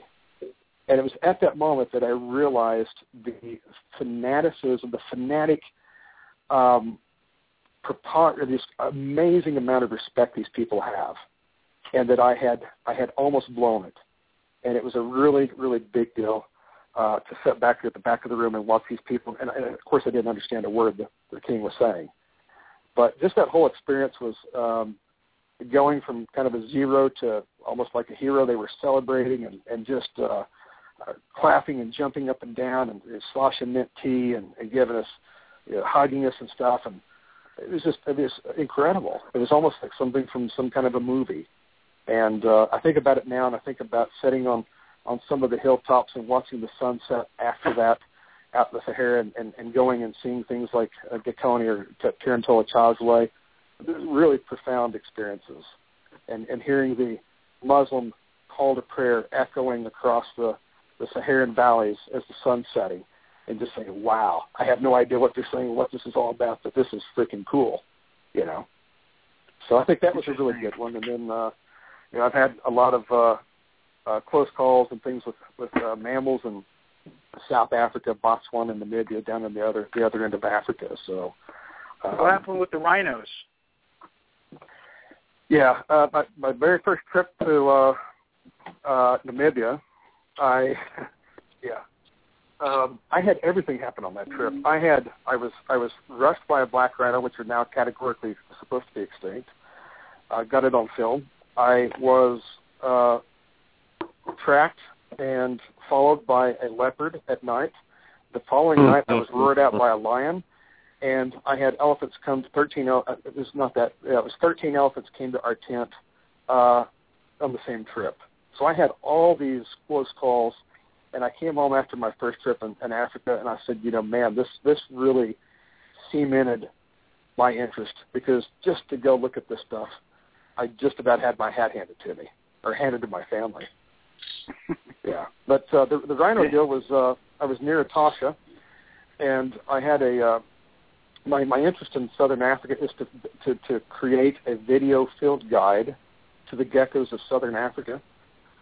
And 0.88 0.98
it 0.98 1.02
was 1.02 1.12
at 1.22 1.40
that 1.40 1.56
moment 1.56 1.90
that 1.92 2.02
I 2.02 2.08
realized 2.08 2.90
the 3.24 3.58
fanaticism, 3.96 4.90
the 4.90 4.98
fanatic, 5.08 5.60
um, 6.50 6.98
this 8.48 8.62
amazing 8.78 9.56
amount 9.56 9.84
of 9.84 9.92
respect 9.92 10.34
these 10.34 10.46
people 10.54 10.80
have, 10.80 11.14
and 11.92 12.08
that 12.08 12.18
I 12.18 12.34
had 12.34 12.62
I 12.86 12.94
had 12.94 13.10
almost 13.16 13.54
blown 13.54 13.84
it, 13.84 13.94
and 14.64 14.76
it 14.76 14.84
was 14.84 14.94
a 14.94 15.00
really 15.00 15.50
really 15.56 15.78
big 15.78 16.14
deal 16.14 16.46
uh, 16.96 17.18
to 17.18 17.36
sit 17.44 17.60
back 17.60 17.78
at 17.84 17.92
the 17.92 17.98
back 17.98 18.24
of 18.24 18.30
the 18.30 18.36
room 18.36 18.54
and 18.54 18.66
watch 18.66 18.82
these 18.88 19.00
people. 19.06 19.36
And, 19.40 19.50
and 19.50 19.74
of 19.74 19.84
course, 19.84 20.04
I 20.06 20.10
didn't 20.10 20.28
understand 20.28 20.64
a 20.64 20.70
word 20.70 20.96
the, 20.96 21.08
the 21.32 21.40
king 21.40 21.60
was 21.60 21.72
saying, 21.78 22.08
but 22.94 23.18
just 23.20 23.34
that 23.36 23.48
whole 23.48 23.66
experience 23.66 24.14
was 24.20 24.34
um, 24.54 24.96
going 25.72 26.00
from 26.02 26.26
kind 26.34 26.46
of 26.46 26.54
a 26.54 26.68
zero 26.68 27.08
to 27.20 27.42
almost 27.66 27.90
like 27.94 28.10
a 28.10 28.14
hero. 28.14 28.46
They 28.46 28.56
were 28.56 28.70
celebrating 28.80 29.46
and, 29.46 29.60
and 29.70 29.86
just 29.86 30.10
uh, 30.18 30.44
uh, 31.06 31.14
clapping 31.34 31.80
and 31.80 31.92
jumping 31.92 32.28
up 32.28 32.42
and 32.42 32.54
down 32.54 32.90
and, 32.90 33.02
and 33.02 33.22
sloshing 33.32 33.72
mint 33.72 33.90
tea 34.02 34.34
and, 34.34 34.48
and 34.60 34.70
giving 34.72 34.96
us, 34.96 35.06
you 35.66 35.76
know, 35.76 35.84
hugging 35.84 36.26
us 36.26 36.34
and 36.38 36.48
stuff. 36.54 36.82
And 36.84 37.00
it 37.58 37.70
was 37.70 37.82
just 37.82 37.98
it 38.06 38.16
was 38.16 38.32
incredible. 38.56 39.20
It 39.34 39.38
was 39.38 39.50
almost 39.50 39.76
like 39.82 39.92
something 39.98 40.26
from 40.32 40.50
some 40.56 40.70
kind 40.70 40.86
of 40.86 40.94
a 40.94 41.00
movie. 41.00 41.46
And 42.06 42.44
uh, 42.44 42.66
I 42.72 42.80
think 42.80 42.96
about 42.96 43.18
it 43.18 43.26
now, 43.26 43.46
and 43.46 43.56
I 43.56 43.58
think 43.60 43.80
about 43.80 44.08
sitting 44.22 44.46
on 44.46 44.64
on 45.06 45.20
some 45.28 45.42
of 45.42 45.50
the 45.50 45.58
hilltops 45.58 46.12
and 46.14 46.26
watching 46.26 46.60
the 46.60 46.68
sunset 46.80 47.28
after 47.38 47.74
that 47.74 47.98
out 48.54 48.72
in 48.72 48.78
the 48.78 48.82
Sahara 48.86 49.20
and, 49.20 49.32
and, 49.38 49.52
and 49.58 49.74
going 49.74 50.02
and 50.02 50.14
seeing 50.22 50.44
things 50.44 50.68
like 50.72 50.90
uh, 51.12 51.18
Gakoni 51.18 51.66
or 51.66 51.88
Tarentola 52.24 52.66
chazaliae. 52.72 53.30
Really 53.86 54.38
profound 54.38 54.94
experiences. 54.94 55.64
And, 56.28 56.46
and 56.48 56.62
hearing 56.62 56.96
the 56.96 57.18
Muslim 57.62 58.14
call 58.48 58.74
to 58.74 58.82
prayer 58.82 59.26
echoing 59.32 59.84
across 59.86 60.24
the, 60.36 60.56
the 60.98 61.06
Saharan 61.12 61.54
valleys 61.54 61.96
as 62.14 62.22
the 62.28 62.34
sun's 62.42 62.66
setting 62.72 63.04
and 63.48 63.58
just 63.58 63.72
saying, 63.76 64.02
wow, 64.02 64.44
I 64.58 64.64
have 64.64 64.80
no 64.80 64.94
idea 64.94 65.18
what 65.18 65.32
they're 65.34 65.46
saying, 65.52 65.74
what 65.74 65.90
this 65.92 66.00
is 66.06 66.14
all 66.16 66.30
about, 66.30 66.60
but 66.62 66.74
this 66.74 66.86
is 66.92 67.02
freaking 67.16 67.44
cool, 67.50 67.82
you 68.32 68.46
know. 68.46 68.66
So 69.68 69.76
I 69.76 69.84
think 69.84 70.00
that 70.00 70.14
was 70.14 70.24
a 70.28 70.32
really 70.32 70.58
good 70.60 70.78
one. 70.78 70.94
And 70.96 71.04
then, 71.04 71.30
uh, 71.30 71.50
you 72.14 72.20
know, 72.20 72.26
I've 72.26 72.32
had 72.32 72.54
a 72.64 72.70
lot 72.70 72.94
of 72.94 73.04
uh, 73.10 73.36
uh, 74.06 74.20
close 74.20 74.46
calls 74.56 74.88
and 74.92 75.02
things 75.02 75.24
with 75.26 75.34
with 75.58 75.70
uh, 75.82 75.96
mammals 75.96 76.42
in 76.44 76.64
South 77.50 77.72
Africa, 77.72 78.14
Botswana, 78.14 78.70
and 78.70 78.80
Namibia, 78.80 79.26
down 79.26 79.44
in 79.44 79.52
the 79.52 79.66
other 79.66 79.88
the 79.94 80.06
other 80.06 80.24
end 80.24 80.32
of 80.32 80.44
Africa. 80.44 80.96
So, 81.06 81.34
um, 82.04 82.18
what 82.18 82.30
happened 82.30 82.60
with 82.60 82.70
the 82.70 82.78
rhinos? 82.78 83.26
Yeah, 85.48 85.82
uh, 85.90 86.06
my 86.12 86.24
my 86.38 86.52
very 86.52 86.78
first 86.84 87.02
trip 87.10 87.36
to 87.40 87.68
uh, 87.68 87.94
uh, 88.84 89.18
Namibia, 89.26 89.80
I 90.38 90.74
yeah, 91.64 91.80
um, 92.60 93.00
I 93.10 93.20
had 93.20 93.38
everything 93.42 93.80
happen 93.80 94.04
on 94.04 94.14
that 94.14 94.30
trip. 94.30 94.54
I 94.64 94.78
had 94.78 95.10
I 95.26 95.34
was 95.34 95.50
I 95.68 95.76
was 95.76 95.90
rushed 96.08 96.46
by 96.48 96.62
a 96.62 96.66
black 96.66 97.00
rhino, 97.00 97.20
which 97.20 97.40
are 97.40 97.44
now 97.44 97.64
categorically 97.64 98.36
supposed 98.60 98.86
to 98.88 98.94
be 98.94 99.00
extinct. 99.00 99.48
I 100.30 100.44
got 100.44 100.64
it 100.64 100.74
on 100.74 100.88
film. 100.96 101.28
I 101.56 101.88
was 102.00 102.40
uh, 102.82 103.18
tracked 104.44 104.78
and 105.18 105.60
followed 105.88 106.26
by 106.26 106.54
a 106.62 106.68
leopard 106.68 107.20
at 107.28 107.42
night. 107.44 107.72
The 108.32 108.42
following 108.48 108.78
mm-hmm. 108.78 108.90
night, 108.92 109.04
I 109.08 109.14
was 109.14 109.28
roared 109.32 109.58
out 109.58 109.78
by 109.78 109.90
a 109.90 109.96
lion, 109.96 110.42
and 111.02 111.34
I 111.46 111.56
had 111.56 111.76
elephants 111.78 112.16
come 112.24 112.42
to 112.42 112.48
13. 112.50 112.88
Uh, 112.88 113.02
it 113.24 113.36
was 113.36 113.46
not 113.54 113.74
that. 113.74 113.92
Yeah, 114.04 114.18
it 114.18 114.24
was 114.24 114.32
13 114.40 114.74
elephants 114.74 115.08
came 115.16 115.30
to 115.32 115.42
our 115.42 115.54
tent 115.54 115.90
uh, 116.48 116.84
on 117.40 117.52
the 117.52 117.58
same 117.66 117.84
trip. 117.94 118.16
So 118.58 118.66
I 118.66 118.74
had 118.74 118.90
all 119.02 119.36
these 119.36 119.62
close 119.86 120.08
calls, 120.18 120.54
and 121.12 121.22
I 121.22 121.30
came 121.38 121.54
home 121.54 121.74
after 121.74 121.96
my 121.96 122.12
first 122.18 122.40
trip 122.42 122.58
in, 122.62 122.74
in 122.84 122.92
Africa, 122.92 123.38
and 123.38 123.48
I 123.48 123.56
said, 123.66 123.80
you 123.82 123.90
know, 123.90 124.02
man, 124.02 124.34
this 124.34 124.48
this 124.64 124.80
really 124.92 125.36
cemented 126.10 126.68
my 127.36 127.52
interest 127.52 127.94
because 128.12 128.44
just 128.64 128.82
to 128.88 128.96
go 128.96 129.16
look 129.16 129.36
at 129.36 129.48
this 129.48 129.58
stuff, 129.66 129.88
I 130.56 130.68
just 130.68 130.98
about 130.98 131.20
had 131.20 131.38
my 131.38 131.50
hat 131.50 131.72
handed 131.72 131.96
to 132.04 132.14
me 132.14 132.24
or 132.62 132.74
handed 132.74 133.00
to 133.02 133.06
my 133.06 133.24
family. 133.24 133.64
yeah, 135.04 135.26
but 135.46 135.66
uh, 135.72 135.84
the 135.84 136.02
the 136.06 136.14
rhino 136.14 136.48
deal 136.48 136.66
was 136.66 136.84
uh, 136.90 137.14
I 137.42 137.46
was 137.46 137.58
near 137.60 137.84
Etosha, 137.84 138.34
and 139.18 139.54
I 139.68 139.80
had 139.80 140.02
a 140.02 140.26
uh, 140.26 140.40
my 141.26 141.44
my 141.44 141.58
interest 141.58 141.94
in 141.94 142.10
Southern 142.16 142.42
Africa 142.42 142.74
is 142.82 142.90
to 142.98 143.06
to 143.44 143.58
to 143.68 143.80
create 143.88 144.36
a 144.46 144.56
video 144.56 145.08
field 145.18 145.50
guide 145.50 145.96
to 146.50 146.56
the 146.56 146.64
geckos 146.64 147.12
of 147.12 147.20
Southern 147.28 147.56
Africa, 147.56 148.00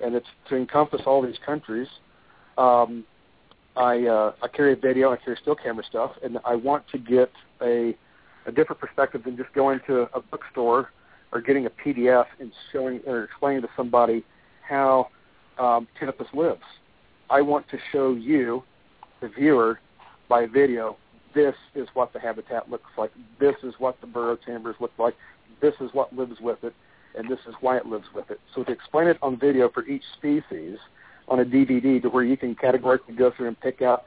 and 0.00 0.14
it's 0.14 0.26
to 0.48 0.56
encompass 0.56 1.02
all 1.06 1.22
these 1.22 1.38
countries. 1.44 1.88
Um, 2.58 3.04
I 3.76 4.06
uh, 4.06 4.32
I 4.42 4.48
carry 4.48 4.72
a 4.72 4.76
video, 4.76 5.12
I 5.12 5.16
carry 5.16 5.36
still 5.40 5.56
camera 5.56 5.84
stuff, 5.88 6.12
and 6.22 6.38
I 6.44 6.54
want 6.54 6.84
to 6.92 6.98
get 6.98 7.30
a 7.60 7.96
a 8.46 8.52
different 8.52 8.80
perspective 8.80 9.22
than 9.24 9.36
just 9.36 9.52
going 9.52 9.80
to 9.86 10.08
a 10.14 10.20
bookstore 10.20 10.90
or 11.32 11.40
getting 11.40 11.66
a 11.66 11.70
PDF 11.70 12.26
and 12.40 12.52
showing 12.72 13.00
or 13.06 13.24
explaining 13.24 13.62
to 13.62 13.68
somebody 13.76 14.24
how 14.68 15.08
um, 15.58 15.88
Ptenopus 15.98 16.32
lives. 16.34 16.62
I 17.30 17.40
want 17.40 17.68
to 17.70 17.78
show 17.90 18.14
you, 18.14 18.62
the 19.20 19.28
viewer, 19.28 19.80
by 20.28 20.46
video, 20.46 20.96
this 21.34 21.54
is 21.74 21.88
what 21.94 22.12
the 22.12 22.20
habitat 22.20 22.70
looks 22.70 22.90
like. 22.98 23.10
This 23.40 23.54
is 23.62 23.74
what 23.78 24.00
the 24.00 24.06
burrow 24.06 24.36
chambers 24.36 24.76
look 24.80 24.92
like. 24.98 25.14
This 25.60 25.74
is 25.80 25.90
what 25.92 26.12
lives 26.14 26.40
with 26.40 26.62
it, 26.62 26.74
and 27.16 27.30
this 27.30 27.38
is 27.48 27.54
why 27.60 27.76
it 27.76 27.86
lives 27.86 28.06
with 28.14 28.30
it. 28.30 28.40
So 28.54 28.64
to 28.64 28.72
explain 28.72 29.08
it 29.08 29.16
on 29.22 29.38
video 29.38 29.70
for 29.70 29.86
each 29.86 30.02
species 30.16 30.78
on 31.28 31.40
a 31.40 31.44
DVD 31.44 32.02
to 32.02 32.08
where 32.08 32.24
you 32.24 32.36
can 32.36 32.54
categorically 32.54 33.14
go 33.14 33.32
through 33.34 33.48
and 33.48 33.60
pick 33.60 33.80
out 33.80 34.04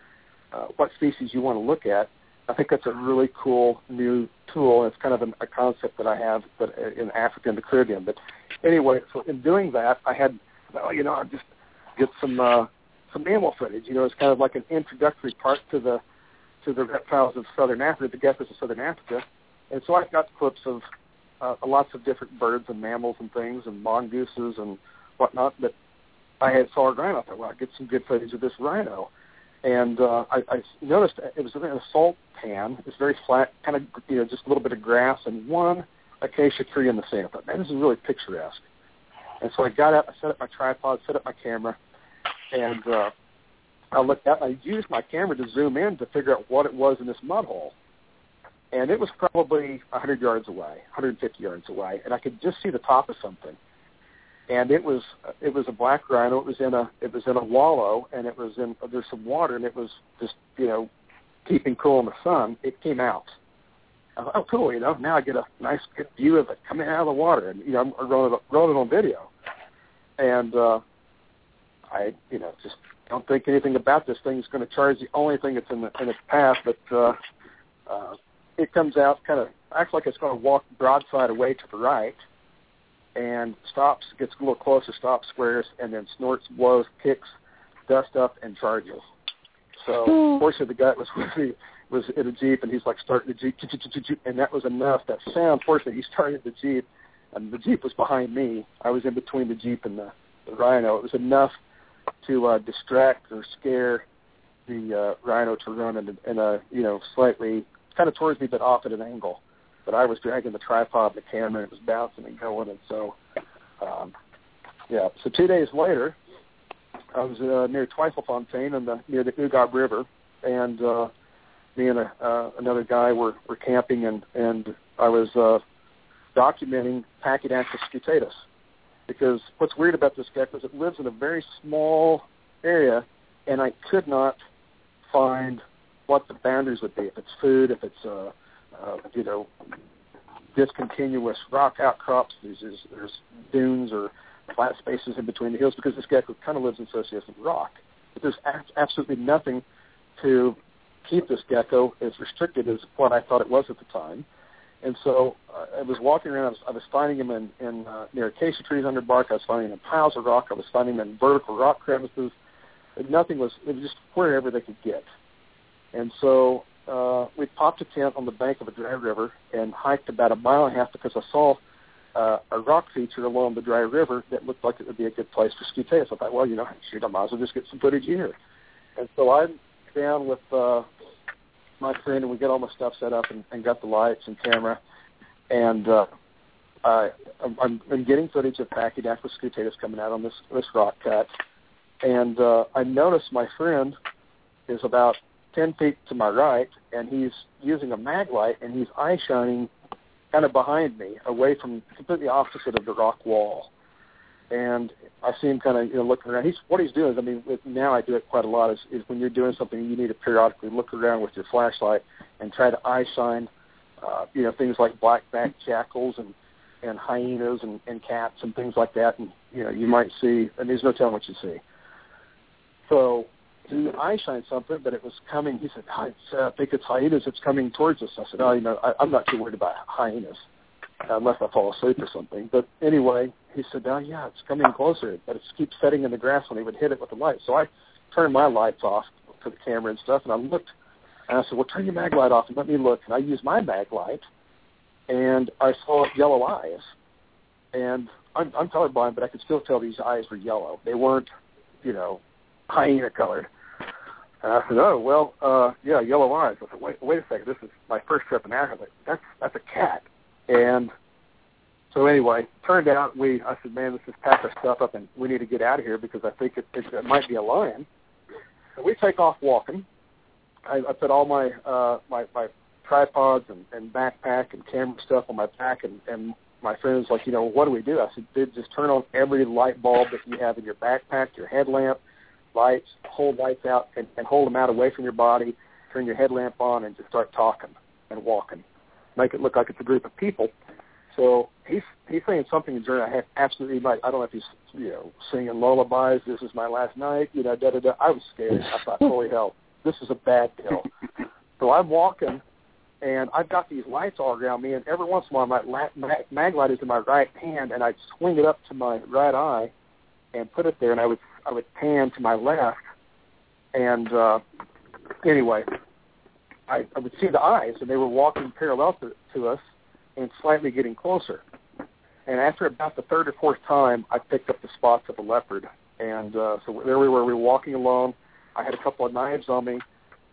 uh, 0.53 0.67
what 0.77 0.91
species 0.95 1.29
you 1.33 1.41
want 1.41 1.55
to 1.55 1.59
look 1.59 1.85
at, 1.85 2.09
I 2.47 2.53
think 2.53 2.69
that's 2.69 2.85
a 2.85 2.91
really 2.91 3.29
cool 3.35 3.81
new 3.89 4.27
tool. 4.53 4.85
It's 4.85 4.97
kind 4.97 5.13
of 5.13 5.21
an, 5.21 5.33
a 5.41 5.47
concept 5.47 5.97
that 5.97 6.07
I 6.07 6.15
have 6.17 6.43
but 6.59 6.77
uh, 6.77 6.91
in 7.01 7.11
Africa 7.11 7.49
and 7.49 7.57
the 7.57 7.61
Caribbean. 7.61 8.05
But 8.05 8.15
anyway, 8.63 8.99
so 9.13 9.21
in 9.21 9.41
doing 9.41 9.71
that, 9.71 9.99
I 10.05 10.13
had 10.13 10.39
you 10.91 11.03
know, 11.03 11.13
I'll 11.13 11.25
just 11.25 11.43
get 11.97 12.09
some 12.19 12.39
uh, 12.39 12.65
some 13.13 13.23
mammal 13.23 13.55
footage. 13.57 13.85
You 13.87 13.93
know, 13.93 14.03
it's 14.03 14.15
kind 14.15 14.31
of 14.31 14.39
like 14.39 14.55
an 14.55 14.63
introductory 14.69 15.33
part 15.41 15.59
to 15.71 15.79
the 15.79 15.99
to 16.65 16.73
the 16.73 16.83
reptiles 16.83 17.37
of 17.37 17.45
southern 17.55 17.81
Africa, 17.81 18.17
the 18.17 18.27
geckos 18.27 18.49
of 18.49 18.57
southern 18.59 18.79
Africa. 18.79 19.23
And 19.71 19.81
so 19.85 19.95
I've 19.95 20.11
got 20.11 20.27
clips 20.37 20.61
of 20.65 20.81
uh, 21.41 21.55
lots 21.65 21.93
of 21.93 22.03
different 22.03 22.37
birds 22.39 22.65
and 22.67 22.81
mammals 22.81 23.15
and 23.19 23.31
things 23.33 23.63
and 23.65 23.81
mongooses 23.81 24.55
and 24.57 24.77
whatnot. 25.17 25.53
But 25.59 25.73
I 26.41 26.51
had 26.51 26.67
saw 26.73 26.89
a 26.89 26.93
rhino. 26.93 27.19
I 27.19 27.23
thought, 27.23 27.37
well, 27.37 27.49
I'll 27.49 27.55
get 27.55 27.69
some 27.77 27.87
good 27.87 28.03
footage 28.07 28.33
of 28.33 28.41
this 28.41 28.53
rhino. 28.59 29.09
And 29.65 29.99
uh, 29.99 30.25
I, 30.29 30.43
I 30.47 30.63
noticed 30.81 31.15
it 31.35 31.43
was 31.43 31.55
a 31.55 31.81
salt 31.91 32.15
pan. 32.39 32.73
It 32.77 32.85
was 32.85 32.93
very 32.99 33.15
flat, 33.25 33.51
kind 33.63 33.75
of 33.75 33.81
you 34.07 34.17
know 34.17 34.25
just 34.25 34.45
a 34.45 34.47
little 34.47 34.61
bit 34.61 34.71
of 34.71 34.81
grass 34.81 35.19
and 35.25 35.47
one 35.47 35.85
acacia 36.21 36.63
tree 36.63 36.87
in 36.87 36.95
the 36.95 37.03
sand. 37.09 37.25
I 37.25 37.29
thought, 37.29 37.47
man, 37.47 37.59
this 37.59 37.69
is 37.69 37.73
really 37.73 37.95
picturesque. 37.95 38.61
And 39.41 39.49
so 39.57 39.65
I 39.65 39.69
got 39.69 39.95
up, 39.95 40.05
I 40.07 40.13
set 40.21 40.29
up 40.29 40.39
my 40.39 40.47
tripod, 40.55 40.99
set 41.07 41.15
up 41.15 41.25
my 41.25 41.33
camera, 41.43 41.75
and 42.53 42.87
uh, 42.87 43.09
I 43.91 44.01
looked 44.01 44.27
out. 44.27 44.43
I 44.43 44.55
used 44.61 44.87
my 44.91 45.01
camera 45.01 45.35
to 45.35 45.49
zoom 45.49 45.77
in 45.77 45.97
to 45.97 46.05
figure 46.07 46.33
out 46.35 46.45
what 46.47 46.67
it 46.67 46.73
was 46.73 46.97
in 46.99 47.07
this 47.07 47.17
mud 47.23 47.45
hole. 47.45 47.73
and 48.71 48.91
it 48.91 48.99
was 48.99 49.09
probably 49.17 49.81
100 49.89 50.21
yards 50.21 50.47
away, 50.47 50.77
150 50.93 51.41
yards 51.41 51.69
away, 51.69 52.01
and 52.05 52.13
I 52.13 52.19
could 52.19 52.39
just 52.41 52.57
see 52.61 52.69
the 52.69 52.79
top 52.79 53.09
of 53.09 53.15
something. 53.21 53.55
And 54.49 54.69
it 54.69 54.83
was 54.83 55.01
it 55.41 55.53
was 55.53 55.65
a 55.67 55.71
black 55.71 56.09
rhino. 56.09 56.39
It 56.39 56.45
was 56.45 56.59
in 56.59 56.73
a 56.73 56.89
it 57.01 57.11
was 57.13 57.23
in 57.25 57.35
a 57.35 57.43
wallow, 57.43 58.07
and 58.13 58.27
it 58.27 58.37
was 58.37 58.53
in 58.57 58.75
there's 58.91 59.05
some 59.09 59.25
water, 59.25 59.55
and 59.55 59.65
it 59.65 59.75
was 59.75 59.89
just 60.19 60.35
you 60.57 60.67
know 60.67 60.89
keeping 61.47 61.75
cool 61.75 61.99
in 61.99 62.05
the 62.05 62.13
sun. 62.23 62.57
It 62.63 62.79
came 62.81 62.99
out. 62.99 63.25
Thought, 64.15 64.31
oh, 64.33 64.45
cool! 64.49 64.71
You 64.71 64.79
know, 64.79 64.93
now 64.93 65.17
I 65.17 65.21
get 65.21 65.35
a 65.35 65.43
nice 65.59 65.81
good 65.97 66.07
view 66.15 66.37
of 66.37 66.49
it 66.49 66.59
coming 66.67 66.87
out 66.87 67.01
of 67.01 67.07
the 67.07 67.11
water, 67.11 67.49
and 67.49 67.59
you 67.65 67.71
know 67.71 67.93
I'm 67.99 68.09
rolling 68.09 68.39
rolling 68.51 68.77
on 68.77 68.89
video. 68.89 69.29
And 70.17 70.55
uh, 70.55 70.79
I 71.91 72.13
you 72.31 72.39
know 72.39 72.53
just 72.63 72.75
don't 73.09 73.27
think 73.27 73.47
anything 73.47 73.75
about 73.75 74.07
this 74.07 74.17
thing 74.23 74.39
is 74.39 74.45
going 74.51 74.65
to 74.65 74.73
charge 74.73 74.99
the 74.99 75.09
only 75.13 75.37
thing 75.37 75.55
that's 75.55 75.69
in 75.69 75.81
the 75.81 75.91
in 75.99 76.09
its 76.09 76.19
path, 76.27 76.57
but 76.63 76.77
uh, 76.91 77.13
uh, 77.89 78.15
it 78.57 78.73
comes 78.73 78.97
out 78.97 79.23
kind 79.25 79.39
of 79.39 79.49
acts 79.75 79.93
like 79.93 80.07
it's 80.07 80.17
going 80.17 80.37
to 80.37 80.41
walk 80.41 80.63
broadside 80.77 81.29
away 81.29 81.53
to 81.53 81.63
the 81.71 81.77
right, 81.77 82.15
and 83.15 83.55
stops, 83.71 84.05
gets 84.19 84.33
a 84.39 84.43
little 84.43 84.55
closer, 84.55 84.93
stops, 84.97 85.27
squares, 85.29 85.65
and 85.79 85.93
then 85.93 86.07
snorts, 86.17 86.45
blows, 86.49 86.85
kicks, 87.01 87.27
dust 87.87 88.15
up, 88.15 88.35
and 88.43 88.57
charges. 88.57 89.01
So 89.85 90.05
mm. 90.07 90.39
fortunately, 90.39 90.75
the 90.75 90.83
guy 90.83 90.93
was 90.97 91.07
with 91.17 91.29
me 91.37 91.53
was 91.89 92.03
in 92.17 92.27
a 92.27 92.31
jeep, 92.31 92.63
and 92.63 92.71
he's 92.71 92.85
like 92.85 92.97
starting 93.03 93.33
the 93.33 93.33
jeep, 93.33 94.19
and 94.25 94.39
that 94.39 94.51
was 94.51 94.65
enough. 94.65 95.01
That 95.07 95.19
sound, 95.33 95.61
fortunately, 95.65 95.95
he 95.95 96.03
started 96.11 96.41
the 96.43 96.53
jeep, 96.61 96.87
and 97.33 97.51
the 97.51 97.57
jeep 97.57 97.83
was 97.83 97.93
behind 97.93 98.33
me. 98.33 98.65
I 98.81 98.89
was 98.89 99.05
in 99.05 99.13
between 99.13 99.47
the 99.47 99.55
jeep 99.55 99.85
and 99.85 99.97
the, 99.97 100.11
the 100.45 100.53
rhino. 100.53 100.97
It 100.97 101.03
was 101.03 101.13
enough 101.13 101.51
to 102.27 102.47
uh, 102.47 102.57
distract 102.59 103.31
or 103.31 103.45
scare 103.59 104.05
the 104.67 105.15
uh, 105.15 105.27
rhino 105.27 105.55
to 105.63 105.71
run 105.71 105.97
in, 105.97 106.17
in 106.25 106.39
a 106.39 106.59
you 106.71 106.81
know 106.81 106.99
slightly 107.13 107.65
kind 107.95 108.09
of 108.09 108.15
towards 108.15 108.39
me, 108.41 108.47
but 108.47 108.61
off 108.61 108.85
at 108.85 108.91
an 108.91 109.01
angle. 109.01 109.41
But 109.85 109.93
I 109.93 110.05
was 110.05 110.19
dragging 110.19 110.51
the 110.51 110.59
tripod 110.59 111.15
and 111.15 111.23
the 111.23 111.29
camera, 111.29 111.63
and 111.63 111.71
it 111.71 111.71
was 111.71 111.79
bouncing 111.85 112.25
and 112.25 112.39
going, 112.39 112.69
and 112.69 112.79
so 112.89 113.15
um, 113.81 114.13
yeah. 114.89 115.09
So 115.23 115.29
two 115.29 115.47
days 115.47 115.67
later, 115.73 116.15
I 117.15 117.23
was 117.23 117.39
uh, 117.39 117.71
near 117.71 117.87
Twyfelfontein 117.87 118.75
in 118.75 118.85
the 118.85 119.01
near 119.07 119.23
the 119.23 119.31
Ugab 119.33 119.73
River, 119.73 120.05
and 120.43 120.81
uh, 120.81 121.09
me 121.75 121.87
and 121.89 121.99
a, 121.99 122.11
uh, 122.21 122.51
another 122.57 122.83
guy 122.83 123.11
were 123.11 123.35
were 123.47 123.55
camping, 123.55 124.05
and 124.05 124.25
and 124.33 124.75
I 124.97 125.09
was 125.09 125.29
uh, 125.35 125.59
documenting 126.35 127.03
Pachydactylus 127.23 127.79
scutatus 127.91 128.33
because 129.07 129.39
what's 129.57 129.75
weird 129.77 129.95
about 129.95 130.15
this 130.15 130.27
gecko 130.33 130.57
is 130.57 130.63
it 130.63 130.73
lives 130.73 130.97
in 130.99 131.07
a 131.07 131.11
very 131.11 131.43
small 131.61 132.23
area, 132.63 133.05
and 133.47 133.61
I 133.61 133.71
could 133.89 134.07
not 134.07 134.35
find 135.11 135.61
what 136.07 136.27
the 136.27 136.33
boundaries 136.35 136.81
would 136.81 136.95
be. 136.95 137.03
If 137.03 137.17
it's 137.17 137.27
food, 137.41 137.71
if 137.71 137.83
it's 137.83 138.05
uh, 138.05 138.31
uh, 138.83 138.97
you 139.13 139.23
know 139.23 139.47
discontinuous 140.55 141.37
rock 141.51 141.75
outcrops, 141.79 142.33
there's, 142.41 142.57
there's, 142.61 142.79
there's 142.91 143.11
dunes 143.51 143.91
or 143.91 144.11
flat 144.55 144.73
spaces 144.79 145.15
in 145.17 145.25
between 145.25 145.51
the 145.51 145.57
hills 145.57 145.73
because 145.75 145.95
this 145.95 146.05
gecko 146.05 146.35
kind 146.45 146.57
of 146.57 146.63
lives 146.63 146.79
in 146.79 146.85
association 146.87 147.33
with 147.37 147.45
rock. 147.45 147.71
But 148.13 148.23
there's 148.23 148.37
a- 148.45 148.79
absolutely 148.79 149.17
nothing 149.17 149.61
to 150.21 150.55
keep 151.09 151.27
this 151.27 151.41
gecko 151.49 151.93
as 152.01 152.13
restricted 152.19 152.67
as 152.67 152.79
what 152.97 153.11
I 153.11 153.21
thought 153.21 153.41
it 153.41 153.49
was 153.49 153.65
at 153.69 153.77
the 153.77 153.85
time. 153.85 154.25
And 154.83 154.95
so 155.03 155.35
uh, 155.53 155.79
I 155.79 155.81
was 155.81 155.97
walking 155.99 156.31
around. 156.31 156.45
I 156.45 156.49
was, 156.49 156.57
I 156.67 156.71
was 156.71 156.83
finding 156.91 157.17
them 157.17 157.31
in, 157.31 157.49
in 157.65 157.87
uh, 157.87 158.05
near 158.13 158.27
acacia 158.27 158.61
trees 158.63 158.85
under 158.85 159.01
bark. 159.01 159.27
I 159.31 159.33
was 159.33 159.41
finding 159.47 159.69
them 159.69 159.79
in 159.83 159.89
piles 159.89 160.13
of 160.15 160.25
rock. 160.25 160.47
I 160.51 160.53
was 160.53 160.65
finding 160.71 160.97
them 160.97 161.09
in 161.09 161.17
vertical 161.17 161.57
rock 161.57 161.79
crevices. 161.79 162.31
And 162.95 163.09
nothing 163.09 163.39
was. 163.39 163.51
It 163.67 163.75
was 163.75 163.83
just 163.83 163.95
wherever 164.13 164.51
they 164.51 164.61
could 164.61 164.77
get. 164.83 165.03
And 165.93 166.11
so 166.21 166.63
uh, 166.87 167.27
we 167.37 167.45
popped 167.47 167.81
a 167.81 167.85
tent 167.85 168.15
on 168.15 168.25
the 168.25 168.31
bank 168.31 168.61
of 168.61 168.67
a 168.67 168.71
dry 168.71 168.91
river 168.91 169.33
and 169.53 169.73
hiked 169.73 170.09
about 170.09 170.31
a 170.31 170.35
mile 170.35 170.65
and 170.65 170.75
a 170.75 170.79
half 170.79 170.91
because 170.91 171.13
I 171.15 171.21
saw 171.31 171.55
uh, 172.15 172.39
a 172.51 172.59
rock 172.59 172.85
feature 172.93 173.25
along 173.25 173.55
the 173.55 173.61
dry 173.61 173.79
river 173.79 174.23
that 174.31 174.45
looked 174.45 174.63
like 174.63 174.79
it 174.79 174.87
would 174.87 174.97
be 174.97 175.05
a 175.05 175.09
good 175.09 175.31
place 175.31 175.51
for 175.57 175.65
scutatus. 175.65 176.11
I 176.11 176.15
thought, 176.15 176.33
well, 176.33 176.45
you 176.45 176.55
know, 176.55 176.67
shoot, 176.91 177.03
I 177.03 177.07
might 177.07 177.25
as 177.25 177.31
well 177.31 177.41
just 177.41 177.53
get 177.53 177.65
some 177.69 177.79
footage 177.79 178.05
here. 178.05 178.33
And 178.97 179.09
so 179.15 179.31
I'm 179.31 179.59
down 179.95 180.27
with 180.27 180.39
uh, 180.51 180.83
my 181.79 181.93
friend, 182.03 182.23
and 182.23 182.29
we 182.31 182.37
get 182.37 182.49
all 182.49 182.59
my 182.59 182.69
stuff 182.75 182.93
set 182.99 183.13
up 183.13 183.25
and, 183.29 183.43
and 183.51 183.63
got 183.63 183.81
the 183.81 183.87
lights 183.87 184.21
and 184.27 184.41
camera, 184.43 184.79
and 185.49 185.87
uh, 185.87 186.05
I, 186.83 187.09
I'm, 187.43 187.81
I'm 187.91 188.03
getting 188.05 188.29
footage 188.29 188.59
of 188.59 188.69
Pachydactylus 188.69 189.31
scutatus 189.41 189.73
coming 189.79 189.99
out 189.99 190.11
on 190.11 190.23
this 190.23 190.33
this 190.53 190.65
rock 190.73 190.95
cut, 191.03 191.27
and 192.01 192.39
uh, 192.39 192.65
I 192.75 192.83
notice 192.83 193.23
my 193.31 193.47
friend 193.57 193.95
is 194.67 194.79
about 194.83 195.15
10 195.55 195.73
feet 195.73 195.97
to 196.09 196.15
my 196.15 196.29
right, 196.29 196.69
and 196.93 197.09
he's 197.09 197.31
using 197.61 197.91
a 197.91 197.97
mag 197.97 198.29
light, 198.31 198.57
and 198.61 198.75
he's 198.75 198.87
eye 198.97 199.17
shining 199.27 199.69
kind 200.31 200.45
of 200.45 200.51
behind 200.51 200.97
me, 200.99 201.15
away 201.25 201.55
from 201.59 201.81
completely 201.95 202.27
opposite 202.27 202.77
of 202.77 202.85
the 202.85 202.93
rock 202.93 203.25
wall. 203.25 203.71
And 204.51 204.91
I 205.23 205.31
see 205.41 205.47
him 205.47 205.59
kind 205.59 205.77
of 205.77 205.87
you 205.87 205.95
know 205.95 206.03
looking 206.03 206.31
around. 206.31 206.45
He's 206.45 206.57
what 206.67 206.79
he's 206.79 206.91
doing 206.91 207.13
is, 207.13 207.17
I 207.17 207.21
mean, 207.21 207.41
with, 207.47 207.61
now 207.65 207.93
I 207.93 208.01
do 208.01 208.15
it 208.15 208.29
quite 208.29 208.45
a 208.45 208.47
lot. 208.47 208.69
Is, 208.69 208.79
is 208.91 209.01
when 209.07 209.19
you're 209.19 209.29
doing 209.29 209.55
something, 209.57 209.83
you 209.83 209.95
need 209.95 210.07
to 210.07 210.13
periodically 210.13 210.69
look 210.69 210.93
around 210.93 211.21
with 211.21 211.31
your 211.35 211.45
flashlight 211.49 212.03
and 212.39 212.53
try 212.53 212.69
to 212.69 212.77
eye 212.85 213.05
shine, 213.15 213.47
uh, 214.05 214.25
you 214.33 214.43
know, 214.43 214.51
things 214.51 214.75
like 214.77 214.99
black-backed 214.99 215.55
jackals 215.65 216.15
and 216.17 216.33
and 216.83 216.99
hyenas 216.99 217.61
and, 217.63 217.79
and 217.87 218.03
cats 218.03 218.35
and 218.43 218.53
things 218.55 218.75
like 218.77 218.93
that. 218.93 219.17
And 219.17 219.31
you 219.51 219.63
know, 219.63 219.71
you 219.71 219.87
might 219.87 220.11
see, 220.21 220.49
and 220.59 220.69
there's 220.69 220.83
no 220.83 220.91
telling 220.91 221.13
what 221.13 221.27
you 221.27 221.35
see. 221.41 221.55
So 222.89 223.25
eye 223.99 224.17
shined 224.25 224.43
something, 224.49 224.77
but 224.83 224.93
it 224.93 225.03
was 225.03 225.13
coming. 225.31 225.57
He 225.57 225.69
said, 225.73 225.83
I 225.89 226.11
uh, 226.37 226.51
think 226.57 226.71
it's 226.73 226.83
hyenas. 226.83 227.23
It's 227.25 227.39
coming 227.43 227.71
towards 227.71 228.01
us. 228.01 228.09
I 228.17 228.23
said, 228.31 228.41
oh, 228.41 228.51
you 228.53 228.61
know, 228.61 228.79
I, 228.83 228.93
I'm 228.99 229.11
not 229.11 229.25
too 229.27 229.41
worried 229.41 229.53
about 229.53 229.75
hyenas 229.87 230.37
unless 231.09 231.37
I 231.41 231.47
fall 231.51 231.73
asleep 231.73 231.97
or 231.99 232.09
something. 232.11 232.49
But 232.51 232.67
anyway, 232.81 233.31
he 233.53 233.63
said, 233.71 233.83
oh, 233.85 233.97
yeah, 233.97 234.27
it's 234.27 234.43
coming 234.47 234.71
closer, 234.73 235.17
but 235.25 235.35
it 235.35 235.41
keeps 235.57 235.75
setting 235.81 236.03
in 236.03 236.11
the 236.11 236.17
grass 236.17 236.49
when 236.49 236.57
he 236.57 236.63
would 236.63 236.75
hit 236.75 236.91
it 236.91 236.99
with 236.99 237.09
the 237.09 237.15
light. 237.15 237.37
So 237.45 237.55
I 237.55 237.65
turned 238.13 238.33
my 238.33 238.45
lights 238.45 238.83
off 238.83 239.05
for 239.43 239.49
the 239.49 239.57
camera 239.63 239.91
and 239.91 239.99
stuff, 240.03 240.21
and 240.23 240.33
I 240.33 240.35
looked, 240.35 240.69
and 241.29 241.37
I 241.37 241.43
said, 241.43 241.57
well, 241.57 241.65
turn 241.65 241.85
your 241.85 241.93
mag 241.93 242.13
light 242.13 242.31
off 242.31 242.45
and 242.47 242.57
let 242.57 242.67
me 242.67 242.77
look. 242.77 243.01
And 243.05 243.13
I 243.13 243.17
used 243.17 243.43
my 243.43 243.61
mag 243.61 243.91
light, 243.91 244.21
and 245.09 245.51
I 245.61 245.73
saw 245.85 246.05
yellow 246.17 246.43
eyes. 246.43 246.79
And 247.73 248.07
I'm, 248.35 248.51
I'm 248.57 248.69
colorblind, 248.69 249.15
but 249.15 249.23
I 249.23 249.27
could 249.27 249.41
still 249.41 249.61
tell 249.61 249.79
these 249.79 249.99
eyes 249.99 250.23
were 250.31 250.37
yellow. 250.37 250.79
They 250.85 250.93
weren't, 250.93 251.29
you 251.83 251.93
know, 251.93 252.21
hyena 252.69 253.09
colored. 253.09 253.47
And 254.45 254.53
I 254.53 254.61
said, 254.69 254.77
"Oh 254.77 254.99
well, 254.99 255.33
uh, 255.41 255.73
yeah, 255.83 255.99
yellow 256.01 256.31
eyes." 256.33 256.55
I 256.61 256.69
said, 256.69 256.79
"Wait, 256.79 257.01
wait 257.01 257.17
a 257.17 257.25
second. 257.27 257.47
This 257.47 257.57
is 257.63 257.69
my 257.89 257.99
first 258.07 258.27
trip 258.27 258.45
in 258.45 258.53
Africa. 258.53 258.85
That's 259.07 259.21
that's 259.41 259.55
a 259.55 259.59
cat." 259.59 260.03
And 260.47 260.91
so 261.91 262.05
anyway, 262.05 262.45
turned 262.63 262.87
out 262.87 263.17
we. 263.17 263.41
I 263.41 263.57
said, 263.63 263.73
"Man, 263.73 263.93
let's 263.93 264.05
just 264.05 264.21
pack 264.21 264.43
our 264.43 264.51
stuff 264.59 264.83
up 264.83 264.93
and 264.93 265.07
we 265.17 265.29
need 265.29 265.39
to 265.39 265.47
get 265.47 265.63
out 265.63 265.79
of 265.79 265.85
here 265.85 265.97
because 265.97 266.21
I 266.23 266.29
think 266.29 266.59
it, 266.59 266.67
it, 266.75 266.85
it 266.93 267.05
might 267.05 267.27
be 267.27 267.35
a 267.35 267.41
lion." 267.41 267.87
So 268.75 268.83
we 268.83 268.93
take 268.93 269.17
off 269.17 269.37
walking. 269.41 269.83
I, 270.63 270.83
I 270.87 270.93
put 270.93 271.09
all 271.09 271.25
my 271.25 271.49
uh, 271.65 271.97
my 272.07 272.25
my 272.35 272.47
tripods 272.87 273.45
and, 273.49 273.65
and 273.73 273.91
backpack 273.91 274.53
and 274.53 274.61
camera 274.71 274.97
stuff 275.03 275.25
on 275.27 275.37
my 275.37 275.47
back, 275.57 275.83
and, 275.83 275.99
and 276.07 276.35
my 276.61 276.75
friend 276.75 276.99
was 276.99 277.09
like, 277.09 277.25
"You 277.25 277.33
know, 277.33 277.41
what 277.41 277.65
do 277.65 277.71
we 277.71 277.81
do?" 277.81 277.99
I 277.99 278.09
said, 278.13 278.27
"Dude, 278.35 278.53
just 278.53 278.71
turn 278.75 278.91
on 278.91 279.05
every 279.15 279.43
light 279.43 279.81
bulb 279.81 280.09
that 280.11 280.19
you 280.27 280.37
have 280.37 280.59
in 280.59 280.65
your 280.65 280.75
backpack, 280.75 281.29
your 281.35 281.47
headlamp." 281.47 281.99
Lights, 282.55 282.87
hold 283.09 283.37
lights 283.37 283.65
out, 283.65 283.89
and, 283.95 284.07
and 284.17 284.25
hold 284.25 284.47
them 284.47 284.55
out 284.55 284.69
away 284.69 284.91
from 284.93 285.03
your 285.03 285.13
body. 285.13 285.55
Turn 285.93 286.05
your 286.05 286.15
headlamp 286.15 286.55
on 286.59 286.83
and 286.85 286.95
just 286.95 287.09
start 287.09 287.31
talking 287.33 287.69
and 288.09 288.23
walking. 288.23 288.63
Make 289.17 289.33
it 289.33 289.41
look 289.41 289.55
like 289.55 289.69
it's 289.69 289.79
a 289.79 289.83
group 289.83 290.05
of 290.05 290.15
people. 290.17 290.49
So 291.15 291.49
he's 291.65 291.81
he's 292.09 292.21
saying 292.27 292.45
something 292.51 292.75
in 292.75 292.83
German. 292.83 293.09
I 293.09 293.15
have 293.15 293.25
absolutely 293.37 293.79
no. 293.79 293.91
I 294.03 294.11
don't 294.11 294.19
know 294.19 294.23
if 294.23 294.31
he's 294.31 294.43
you 294.73 294.89
know 294.89 295.11
singing 295.31 295.59
lullabies. 295.59 296.21
This 296.27 296.41
is 296.41 296.53
my 296.53 296.67
last 296.67 296.97
night. 296.97 297.29
You 297.33 297.43
know, 297.43 297.55
da 297.55 297.71
da 297.71 297.79
da. 297.79 297.93
I 297.99 298.11
was 298.11 298.21
scared. 298.33 298.61
I 298.61 298.83
thought, 298.83 298.97
holy 298.99 299.29
hell, 299.29 299.55
this 299.83 299.95
is 300.01 300.09
a 300.09 300.15
bad 300.15 300.51
deal. 300.57 300.83
so 301.59 301.71
I'm 301.71 301.89
walking, 301.89 302.41
and 303.01 303.29
I've 303.33 303.49
got 303.49 303.69
these 303.69 303.83
lights 303.87 304.17
all 304.19 304.33
around 304.33 304.61
me, 304.61 304.73
and 304.73 304.85
every 304.87 305.05
once 305.05 305.25
in 305.29 305.35
a 305.35 305.45
while 305.45 305.47
my 305.47 305.89
mag, 305.95 306.25
mag 306.31 306.55
light 306.55 306.71
is 306.71 306.79
in 306.81 306.87
my 306.87 306.99
right 306.99 307.29
hand, 307.41 307.71
and 307.71 307.83
I'd 307.83 307.95
swing 308.17 308.37
it 308.37 308.45
up 308.45 308.59
to 308.67 308.73
my 308.73 308.97
right 309.07 309.35
eye, 309.35 309.71
and 310.33 310.51
put 310.51 310.65
it 310.65 310.75
there, 310.79 310.91
and 310.91 310.99
I 310.99 311.05
would 311.05 311.19
I 311.45 311.53
would 311.53 311.71
pan 311.75 312.11
to 312.11 312.21
my 312.21 312.33
left, 312.33 312.77
and 313.73 314.11
uh, 314.11 314.39
anyway, 315.25 315.63
I, 316.67 316.85
I 316.95 316.99
would 316.99 317.13
see 317.21 317.27
the 317.27 317.41
eyes, 317.41 317.75
and 317.81 317.89
they 317.89 317.97
were 317.97 318.07
walking 318.07 318.51
parallel 318.57 318.93
to, 319.01 319.15
to 319.33 319.47
us 319.47 319.59
and 320.17 320.29
slightly 320.41 320.71
getting 320.71 320.95
closer. 320.95 321.41
And 322.27 322.39
after 322.39 322.65
about 322.65 322.95
the 322.95 323.03
third 323.03 323.27
or 323.27 323.33
fourth 323.39 323.59
time, 323.67 324.05
I 324.09 324.17
picked 324.17 324.49
up 324.49 324.61
the 324.61 324.69
spots 324.75 325.03
of 325.09 325.19
a 325.19 325.21
leopard. 325.21 325.67
And 325.99 326.35
uh, 326.35 326.57
so 326.65 326.81
there 326.85 326.99
we 326.99 327.07
were. 327.07 327.23
We 327.23 327.33
were 327.33 327.39
walking 327.39 327.75
along. 327.75 328.15
I 328.55 328.63
had 328.63 328.73
a 328.73 328.81
couple 328.81 329.05
of 329.05 329.13
knives 329.13 329.45
on 329.47 329.65
me, 329.65 329.79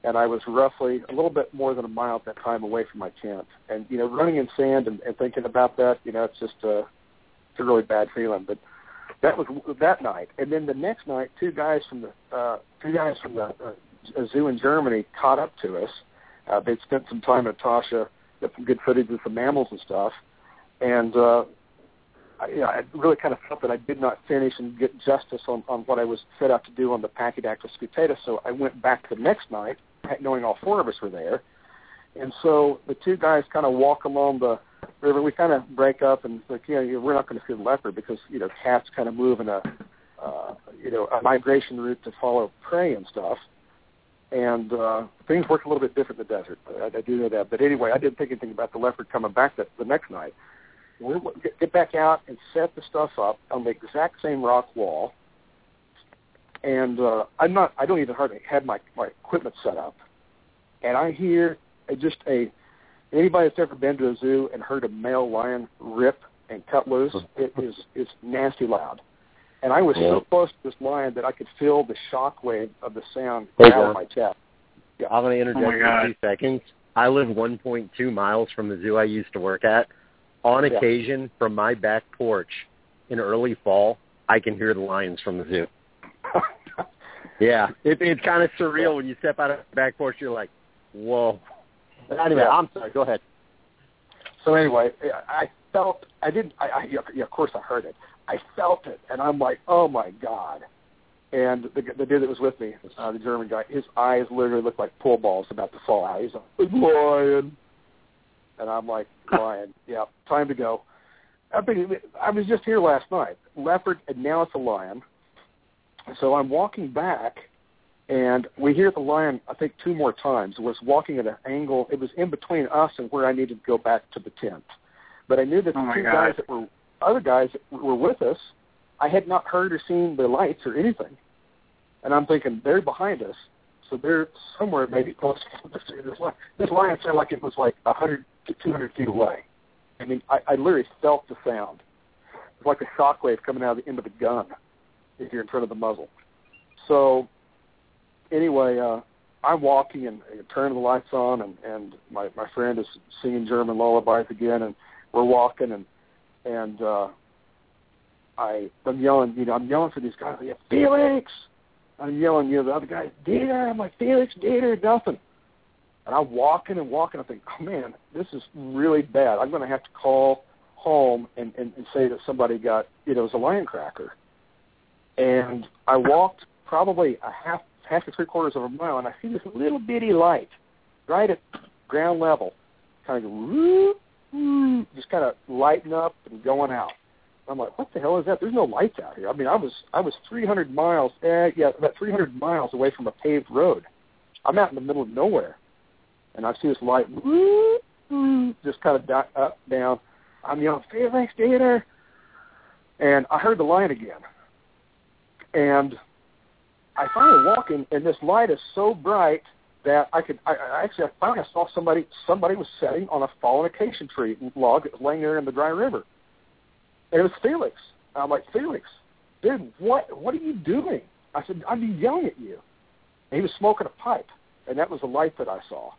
and 0.05 0.16
I 0.16 0.26
was 0.26 0.40
roughly 0.47 1.02
a 1.09 1.12
little 1.12 1.30
bit 1.30 1.52
more 1.52 1.74
than 1.74 1.84
a 1.84 1.89
mile 1.89 2.16
at 2.16 2.24
that 2.24 2.43
time 2.43 2.62
away 2.62 2.84
from 2.90 3.01
my 3.01 3.10
tent. 3.20 3.47
And 3.68 3.86
you 3.89 3.98
know, 3.98 4.09
running 4.09 4.36
in 4.36 4.48
sand 4.56 4.86
and, 4.86 5.01
and 5.01 5.16
thinking 5.18 5.44
about 5.44 5.76
that, 5.76 5.98
you 6.05 6.12
know, 6.12 6.24
it's 6.24 6.39
just 6.40 6.55
uh, 6.64 6.78
it's 6.78 7.60
a 7.60 7.64
really 7.64 7.82
bad 7.82 8.09
feeling. 8.14 8.44
But 8.47 8.59
that 9.22 9.38
was 9.38 9.46
that 9.80 10.02
night, 10.02 10.28
and 10.38 10.52
then 10.52 10.66
the 10.66 10.74
next 10.74 11.06
night, 11.06 11.30
two 11.38 11.52
guys 11.52 11.80
from 11.88 12.02
the 12.02 12.36
uh, 12.36 12.58
two 12.82 12.92
guys 12.92 13.16
from 13.22 13.34
the 13.34 13.44
uh, 13.44 14.26
zoo 14.32 14.48
in 14.48 14.58
Germany 14.58 15.04
caught 15.18 15.38
up 15.38 15.52
to 15.62 15.78
us. 15.78 15.90
Uh, 16.50 16.60
they'd 16.60 16.80
spent 16.82 17.04
some 17.08 17.20
time 17.20 17.46
at 17.46 17.58
Etosha 17.58 18.08
got 18.42 18.52
some 18.54 18.64
good 18.64 18.78
footage 18.84 19.08
of 19.08 19.20
some 19.24 19.34
mammals 19.34 19.68
and 19.70 19.80
stuff. 19.80 20.12
And 20.82 21.16
uh, 21.16 21.44
I, 22.40 22.48
you 22.48 22.56
know, 22.56 22.66
I 22.66 22.82
really 22.92 23.16
kind 23.16 23.32
of 23.32 23.40
felt 23.48 23.62
that 23.62 23.70
I 23.70 23.78
did 23.78 24.00
not 24.00 24.18
finish 24.28 24.52
and 24.58 24.78
get 24.78 24.98
justice 24.98 25.42
on, 25.48 25.62
on 25.68 25.82
what 25.82 25.98
I 25.98 26.04
was 26.04 26.20
set 26.38 26.50
out 26.50 26.64
to 26.64 26.70
do 26.72 26.92
on 26.92 27.00
the 27.00 27.08
Pachydactylus 27.08 27.70
scutata. 27.80 28.16
So 28.26 28.42
I 28.44 28.50
went 28.50 28.82
back 28.82 29.08
the 29.08 29.16
next 29.16 29.50
night, 29.50 29.78
knowing 30.20 30.44
all 30.44 30.58
four 30.62 30.80
of 30.80 30.88
us 30.88 30.96
were 31.00 31.08
there. 31.08 31.42
And 32.20 32.32
so 32.42 32.80
the 32.86 32.94
two 32.94 33.16
guys 33.16 33.44
kind 33.50 33.64
of 33.64 33.72
walk 33.72 34.04
along 34.04 34.40
the 34.40 34.58
river. 35.00 35.22
We 35.22 35.32
kind 35.32 35.52
of 35.52 35.68
break 35.76 36.02
up 36.02 36.24
and 36.24 36.40
like, 36.48 36.62
you 36.68 36.80
know, 36.80 37.00
we're 37.00 37.14
not 37.14 37.28
going 37.28 37.40
to 37.40 37.46
see 37.46 37.54
the 37.54 37.62
leopard 37.62 37.94
because 37.94 38.18
you 38.28 38.38
know 38.38 38.48
cats 38.62 38.88
kind 38.94 39.09
of 39.09 39.14
move 39.14 39.40
in 39.40 39.48
a 39.48 39.62
uh, 40.22 40.54
you 40.82 40.90
know 40.90 41.06
a 41.06 41.22
migration 41.22 41.80
route 41.80 42.02
to 42.04 42.12
follow 42.20 42.50
prey 42.62 42.94
and 42.94 43.06
stuff. 43.10 43.38
And 44.30 44.72
uh, 44.72 45.06
things 45.28 45.46
work 45.48 45.66
a 45.66 45.68
little 45.68 45.80
bit 45.80 45.94
different 45.94 46.18
in 46.18 46.26
the 46.26 46.34
desert. 46.34 46.59
I, 46.80 46.98
I 46.98 47.00
do 47.02 47.16
know 47.16 47.28
that. 47.28 47.50
But 47.50 47.60
anyway, 47.60 47.90
I 47.94 47.98
didn't 47.98 48.16
think 48.16 48.30
anything 48.30 48.52
about 48.52 48.72
the 48.72 48.78
leopard 48.78 49.10
coming 49.10 49.30
back 49.30 49.56
that, 49.56 49.68
the 49.78 49.84
next 49.84 50.10
night. 50.10 50.34
We 51.00 51.14
get, 51.42 51.59
get 51.60 51.72
back 51.72 51.94
out 51.94 52.22
and 52.28 52.38
set 52.54 52.74
the 52.74 52.82
stuff 52.88 53.10
up 53.18 53.38
on 53.50 53.64
the 53.64 53.70
exact 53.70 54.22
same 54.22 54.42
rock 54.42 54.74
wall. 54.74 55.12
And 56.64 56.98
uh, 56.98 57.24
I'm 57.38 57.52
not. 57.52 57.74
I 57.76 57.84
don't 57.84 57.98
even 57.98 58.14
hardly 58.14 58.40
have 58.48 58.64
my 58.64 58.78
my 58.96 59.09
equipment 59.09 59.54
set 59.62 59.76
up. 59.76 59.96
And 60.82 60.96
I 60.96 61.12
hear 61.12 61.59
just 61.98 62.16
a 62.26 62.50
anybody 63.12 63.48
that's 63.48 63.59
ever 63.59 63.74
been 63.74 63.97
to 63.98 64.10
a 64.10 64.16
zoo 64.16 64.48
and 64.52 64.62
heard 64.62 64.84
a 64.84 64.89
male 64.89 65.28
lion 65.30 65.68
rip 65.80 66.20
and 66.51 66.66
cut 66.66 66.89
loose, 66.89 67.14
it 67.36 67.52
is 67.59 67.74
it's 67.94 68.10
nasty 68.22 68.66
loud. 68.66 69.01
And 69.62 69.72
I 69.72 69.80
was 69.80 69.97
Yeah. 69.97 70.10
so 70.10 70.20
close 70.22 70.51
to 70.51 70.56
this 70.64 70.74
lion 70.80 71.14
that 71.14 71.24
I 71.24 71.32
could 71.32 71.47
feel 71.59 71.84
the 71.84 71.94
shock 72.10 72.43
wave 72.43 72.70
of 72.82 72.94
the 72.94 73.02
sound 73.14 73.48
Hey, 73.59 73.72
out 73.72 73.84
of 73.84 73.94
my 73.94 74.05
chest. 74.05 74.36
Yeah. 74.98 75.06
I'm 75.10 75.22
going 75.22 75.36
to 75.36 75.40
interject 75.40 75.64
Oh 75.64 75.70
my 75.70 75.72
for 75.76 75.78
God. 75.78 76.06
two 76.06 76.14
seconds. 76.20 76.60
I 76.97 77.09
live 77.09 77.28
1.2 77.28 78.12
miles 78.12 78.51
from 78.55 78.68
the 78.68 78.76
zoo 78.78 78.97
I 78.97 79.05
used 79.05 79.32
to 79.32 79.40
work 79.40 79.64
at. 79.64 79.89
On 80.44 80.64
Yeah. 80.64 80.76
occasion, 80.76 81.30
from 81.39 81.55
my 81.55 81.74
back 81.74 82.02
porch 82.12 82.66
in 83.09 83.20
early 83.20 83.55
fall, 83.62 83.98
I 84.28 84.40
can 84.40 84.56
hear 84.56 84.74
the 84.74 84.80
lions 84.80 85.20
from 85.20 85.39
the 85.39 85.44
zoo. 85.44 85.66
Yeah, 87.39 87.70
it, 87.82 88.01
it's 88.01 88.20
kind 88.20 88.43
of 88.44 88.51
surreal 88.52 88.94
when 88.94 89.06
you 89.06 89.16
step 89.18 89.40
out 89.40 89.51
of 89.51 89.59
the 89.68 89.74
back 89.74 89.98
porch. 89.98 90.16
You're 90.20 90.30
like, 90.30 90.51
whoa. 90.93 91.40
But 92.16 92.24
anyway. 92.24 92.43
I'm 92.43 92.68
sorry. 92.74 92.90
Go 92.90 93.02
ahead. 93.02 93.20
So 94.44 94.55
anyway, 94.55 94.90
I 95.28 95.48
felt 95.72 96.05
I 96.22 96.30
didn't. 96.30 96.52
I, 96.59 96.68
I 96.68 96.89
yeah, 97.14 97.22
of 97.22 97.30
course 97.30 97.51
I 97.55 97.60
heard 97.60 97.84
it. 97.84 97.94
I 98.28 98.36
felt 98.56 98.86
it, 98.86 99.01
and 99.10 99.20
I'm 99.20 99.39
like, 99.39 99.60
oh 99.68 99.89
my 99.89 100.10
god. 100.10 100.62
And 101.32 101.64
the 101.74 101.82
the 101.97 102.05
dude 102.05 102.22
that 102.22 102.28
was 102.28 102.40
with 102.40 102.59
me, 102.60 102.74
uh, 102.98 103.12
the 103.12 103.18
German 103.18 103.48
guy, 103.48 103.64
his 103.68 103.84
eyes 103.97 104.26
literally 104.30 104.62
looked 104.62 104.78
like 104.78 104.97
pool 104.98 105.16
balls 105.16 105.47
about 105.51 105.72
to 105.72 105.78
fall 105.86 106.05
out. 106.05 106.20
He's 106.20 106.32
like, 106.34 106.72
lion, 106.72 107.56
and 108.59 108.68
I'm 108.68 108.86
like, 108.86 109.06
lion, 109.32 109.72
yeah, 109.86 110.05
time 110.28 110.48
to 110.48 110.55
go. 110.55 110.82
I 111.55 111.60
mean, 111.60 111.97
I 112.20 112.30
was 112.30 112.47
just 112.47 112.64
here 112.64 112.80
last 112.80 113.10
night, 113.10 113.36
leopard, 113.56 114.01
and 114.09 114.22
now 114.22 114.43
it's 114.43 114.55
a 114.55 114.59
lion. 114.59 115.02
So 116.20 116.34
I'm 116.34 116.48
walking 116.48 116.90
back, 116.90 117.36
and 118.08 118.46
we 118.58 118.74
hear 118.74 118.90
the 118.90 119.00
lion. 119.00 119.40
I 119.48 119.54
think 119.54 119.72
two 119.82 119.94
more 119.94 120.12
times. 120.12 120.56
Was 120.58 120.76
walking 120.82 121.18
at 121.18 121.26
an 121.26 121.36
angle. 121.46 121.88
It 121.90 121.98
was 121.98 122.10
in 122.16 122.30
between 122.30 122.66
us 122.68 122.90
and 122.98 123.10
where 123.10 123.26
I 123.26 123.32
needed 123.32 123.60
to 123.60 123.66
go 123.66 123.78
back 123.78 124.10
to 124.12 124.20
the 124.20 124.30
tent. 124.40 124.64
But 125.28 125.38
I 125.38 125.44
knew 125.44 125.62
that 125.62 125.74
the 125.74 125.80
Oh, 125.80 125.92
two 125.94 126.02
God. 126.02 126.12
guys 126.12 126.34
that 126.36 126.48
were 126.48 126.66
other 127.00 127.20
guys 127.20 127.48
that 127.52 127.82
were 127.82 127.94
with 127.94 128.20
us, 128.22 128.38
I 129.00 129.08
had 129.08 129.26
not 129.26 129.46
heard 129.46 129.72
or 129.72 129.80
seen 129.88 130.16
the 130.16 130.28
lights 130.28 130.60
or 130.66 130.76
anything. 130.76 131.16
And 132.04 132.12
I'm 132.12 132.26
thinking 132.26 132.60
they're 132.64 132.82
behind 132.82 133.22
us, 133.22 133.36
so 133.88 133.96
they're 133.96 134.28
somewhere 134.58 134.86
maybe 134.88 135.14
close 135.14 135.38
to 135.62 135.68
this 135.68 136.18
lion. 136.20 136.34
This 136.58 136.70
lion 136.70 136.98
sounded 137.02 137.16
like 137.16 137.32
it 137.32 137.42
was 137.42 137.54
like 137.56 137.76
a 137.86 137.92
hundred 137.92 138.24
to 138.46 138.54
two 138.62 138.72
hundred 138.72 138.92
feet 138.94 139.08
away. 139.08 139.44
I 140.00 140.04
mean, 140.04 140.20
I, 140.28 140.38
I 140.48 140.54
literally 140.56 140.86
felt 141.00 141.28
the 141.28 141.36
sound. 141.46 141.82
It's 142.58 142.66
like 142.66 142.80
a 142.80 143.00
shockwave 143.00 143.42
coming 143.42 143.62
out 143.62 143.78
of 143.78 143.84
the 143.84 143.88
end 143.88 143.98
of 144.00 144.06
a 144.06 144.10
gun 144.10 144.46
if 145.18 145.32
you're 145.32 145.42
in 145.42 145.48
front 145.48 145.62
of 145.62 145.68
the 145.68 145.76
muzzle. 145.76 146.08
So 146.88 147.28
anyway, 148.32 148.78
uh, 148.78 149.00
I'm 149.44 149.60
walking 149.60 150.06
and, 150.06 150.20
and 150.30 150.44
turning 150.52 150.74
the 150.74 150.80
lights 150.80 151.12
on, 151.12 151.42
and 151.42 151.56
and 151.64 151.94
my 152.10 152.28
my 152.36 152.46
friend 152.54 152.78
is 152.78 152.86
singing 153.20 153.46
German 153.46 153.78
lullabies 153.78 154.30
again, 154.30 154.62
and 154.62 154.74
we're 155.12 155.24
walking, 155.24 155.72
and 155.72 155.84
and 156.44 156.80
uh, 156.80 157.09
I 158.38 158.70
I'm 158.86 159.00
yelling, 159.00 159.34
you 159.36 159.44
know, 159.44 159.54
I'm 159.54 159.68
yelling 159.68 159.92
for 159.92 160.00
these 160.00 160.16
guys, 160.18 160.38
yeah, 160.42 160.54
Felix. 160.70 161.30
I'm 161.98 162.18
yelling, 162.18 162.48
you 162.48 162.56
know, 162.56 162.64
the 162.64 162.72
other 162.72 162.86
guy, 162.86 163.10
Dieter. 163.24 163.70
I'm 163.70 163.78
like, 163.78 163.96
Felix, 163.98 164.34
Dieter, 164.42 164.82
nothing. 164.82 165.18
And 166.06 166.14
I'm 166.14 166.32
walking 166.32 166.78
and 166.78 166.90
walking. 166.90 167.20
I 167.20 167.22
think, 167.22 167.42
oh 167.48 167.62
man, 167.62 167.94
this 168.12 168.26
is 168.32 168.42
really 168.56 169.02
bad. 169.02 169.38
I'm 169.38 169.50
going 169.50 169.62
to 169.62 169.68
have 169.68 169.84
to 169.84 169.90
call 169.90 170.44
home 170.74 171.28
and, 171.36 171.52
and, 171.56 171.72
and 171.76 171.86
say 171.94 172.09
that 172.09 172.18
somebody 172.26 172.59
got, 172.59 172.88
you 173.06 173.14
know, 173.14 173.20
it 173.20 173.24
was 173.24 173.34
a 173.34 173.36
lion 173.36 173.66
cracker. 173.66 174.14
And 175.16 175.66
I 175.86 175.96
walked 175.96 176.44
probably 176.66 177.18
a 177.22 177.30
half, 177.30 177.60
half 177.93 178.05
to 178.06 178.12
three 178.12 178.27
quarters 178.27 178.56
of 178.56 178.62
a 178.62 178.69
mile, 178.69 178.98
and 178.98 179.06
I 179.06 179.14
see 179.20 179.28
this 179.28 179.43
little 179.55 179.78
bitty 179.78 180.12
light 180.12 180.48
right 181.06 181.31
at 181.31 181.40
ground 181.89 182.20
level, 182.20 182.55
kind 183.06 183.24
of 183.24 183.31
woo, 183.31 183.94
woo, 184.32 184.86
just 184.97 185.10
kind 185.10 185.24
of 185.24 185.35
lighting 185.47 185.93
up 185.93 186.14
and 186.31 186.43
going 186.43 186.70
out. 186.70 186.93
I'm 187.48 187.59
like, 187.59 187.77
what 187.78 187.93
the 187.93 188.01
hell 188.01 188.19
is 188.19 188.24
that? 188.27 188.40
There's 188.40 188.55
no 188.55 188.64
lights 188.64 188.98
out 188.98 189.16
here. 189.16 189.28
I 189.28 189.32
mean, 189.32 189.47
I 189.47 189.56
was 189.56 189.73
I 189.93 190.01
was 190.01 190.14
300 190.28 190.73
miles, 190.73 191.12
eh, 191.23 191.51
yeah, 191.55 191.70
about 191.77 191.97
300 191.98 192.35
miles 192.40 192.73
away 192.73 192.90
from 192.97 193.06
a 193.06 193.12
paved 193.12 193.51
road. 193.51 193.85
I'm 194.44 194.59
out 194.59 194.70
in 194.70 194.74
the 194.74 194.81
middle 194.81 195.02
of 195.02 195.09
nowhere, 195.09 195.56
and 196.35 196.47
I 196.47 196.55
see 196.62 196.69
this 196.69 196.78
light, 196.81 197.06
woo, 197.10 197.78
woo, 198.10 198.55
just 198.64 198.81
kind 198.81 198.97
of 198.97 199.06
di- 199.06 199.28
up, 199.36 199.59
down. 199.69 200.01
I'm 200.44 200.62
yelling, 200.62 200.82
Felix 200.90 201.32
Dieter, 201.39 201.82
and 203.01 203.27
I 203.31 203.39
heard 203.39 203.59
the 203.59 203.64
light 203.64 203.90
again, 203.90 204.20
and 205.55 205.97
I 206.97 207.06
finally 207.14 207.44
walking, 207.44 207.86
and 207.90 208.05
this 208.05 208.16
light 208.23 208.51
is 208.51 208.59
so 208.74 208.94
bright 208.94 209.43
that 209.85 210.09
I 210.12 210.23
could. 210.23 210.39
I, 210.47 210.55
I 210.55 210.85
actually, 210.85 211.05
I 211.05 211.10
finally 211.20 211.47
saw 211.52 211.66
somebody. 211.74 212.06
Somebody 212.27 212.55
was 212.55 212.66
sitting 212.81 213.09
on 213.09 213.23
a 213.23 213.28
fallen 213.40 213.66
acacia 213.66 214.06
tree 214.06 214.36
log 214.55 214.85
that 214.85 214.93
was 214.93 215.01
laying 215.01 215.20
there 215.20 215.39
in 215.39 215.44
the 215.44 215.52
dry 215.52 215.69
river. 215.69 216.05
And 217.10 217.20
it 217.20 217.23
was 217.23 217.32
Felix. 217.43 217.77
I'm 218.14 218.31
like, 218.31 218.44
Felix, 218.52 218.86
dude, 219.43 219.73
what 219.78 220.16
what 220.16 220.35
are 220.35 220.39
you 220.39 220.55
doing? 220.55 221.01
I 221.35 221.44
said, 221.47 221.62
I'd 221.69 221.81
be 221.81 221.86
yelling 221.86 222.27
at 222.27 222.39
you. 222.39 222.59
And 223.31 223.39
he 223.39 223.43
was 223.43 223.51
smoking 223.59 223.86
a 223.86 224.02
pipe, 224.02 224.27
and 224.69 224.78
that 224.78 224.90
was 224.90 225.01
the 225.01 225.06
light 225.06 225.36
that 225.39 225.48
I 225.48 225.60
saw. 225.69 225.90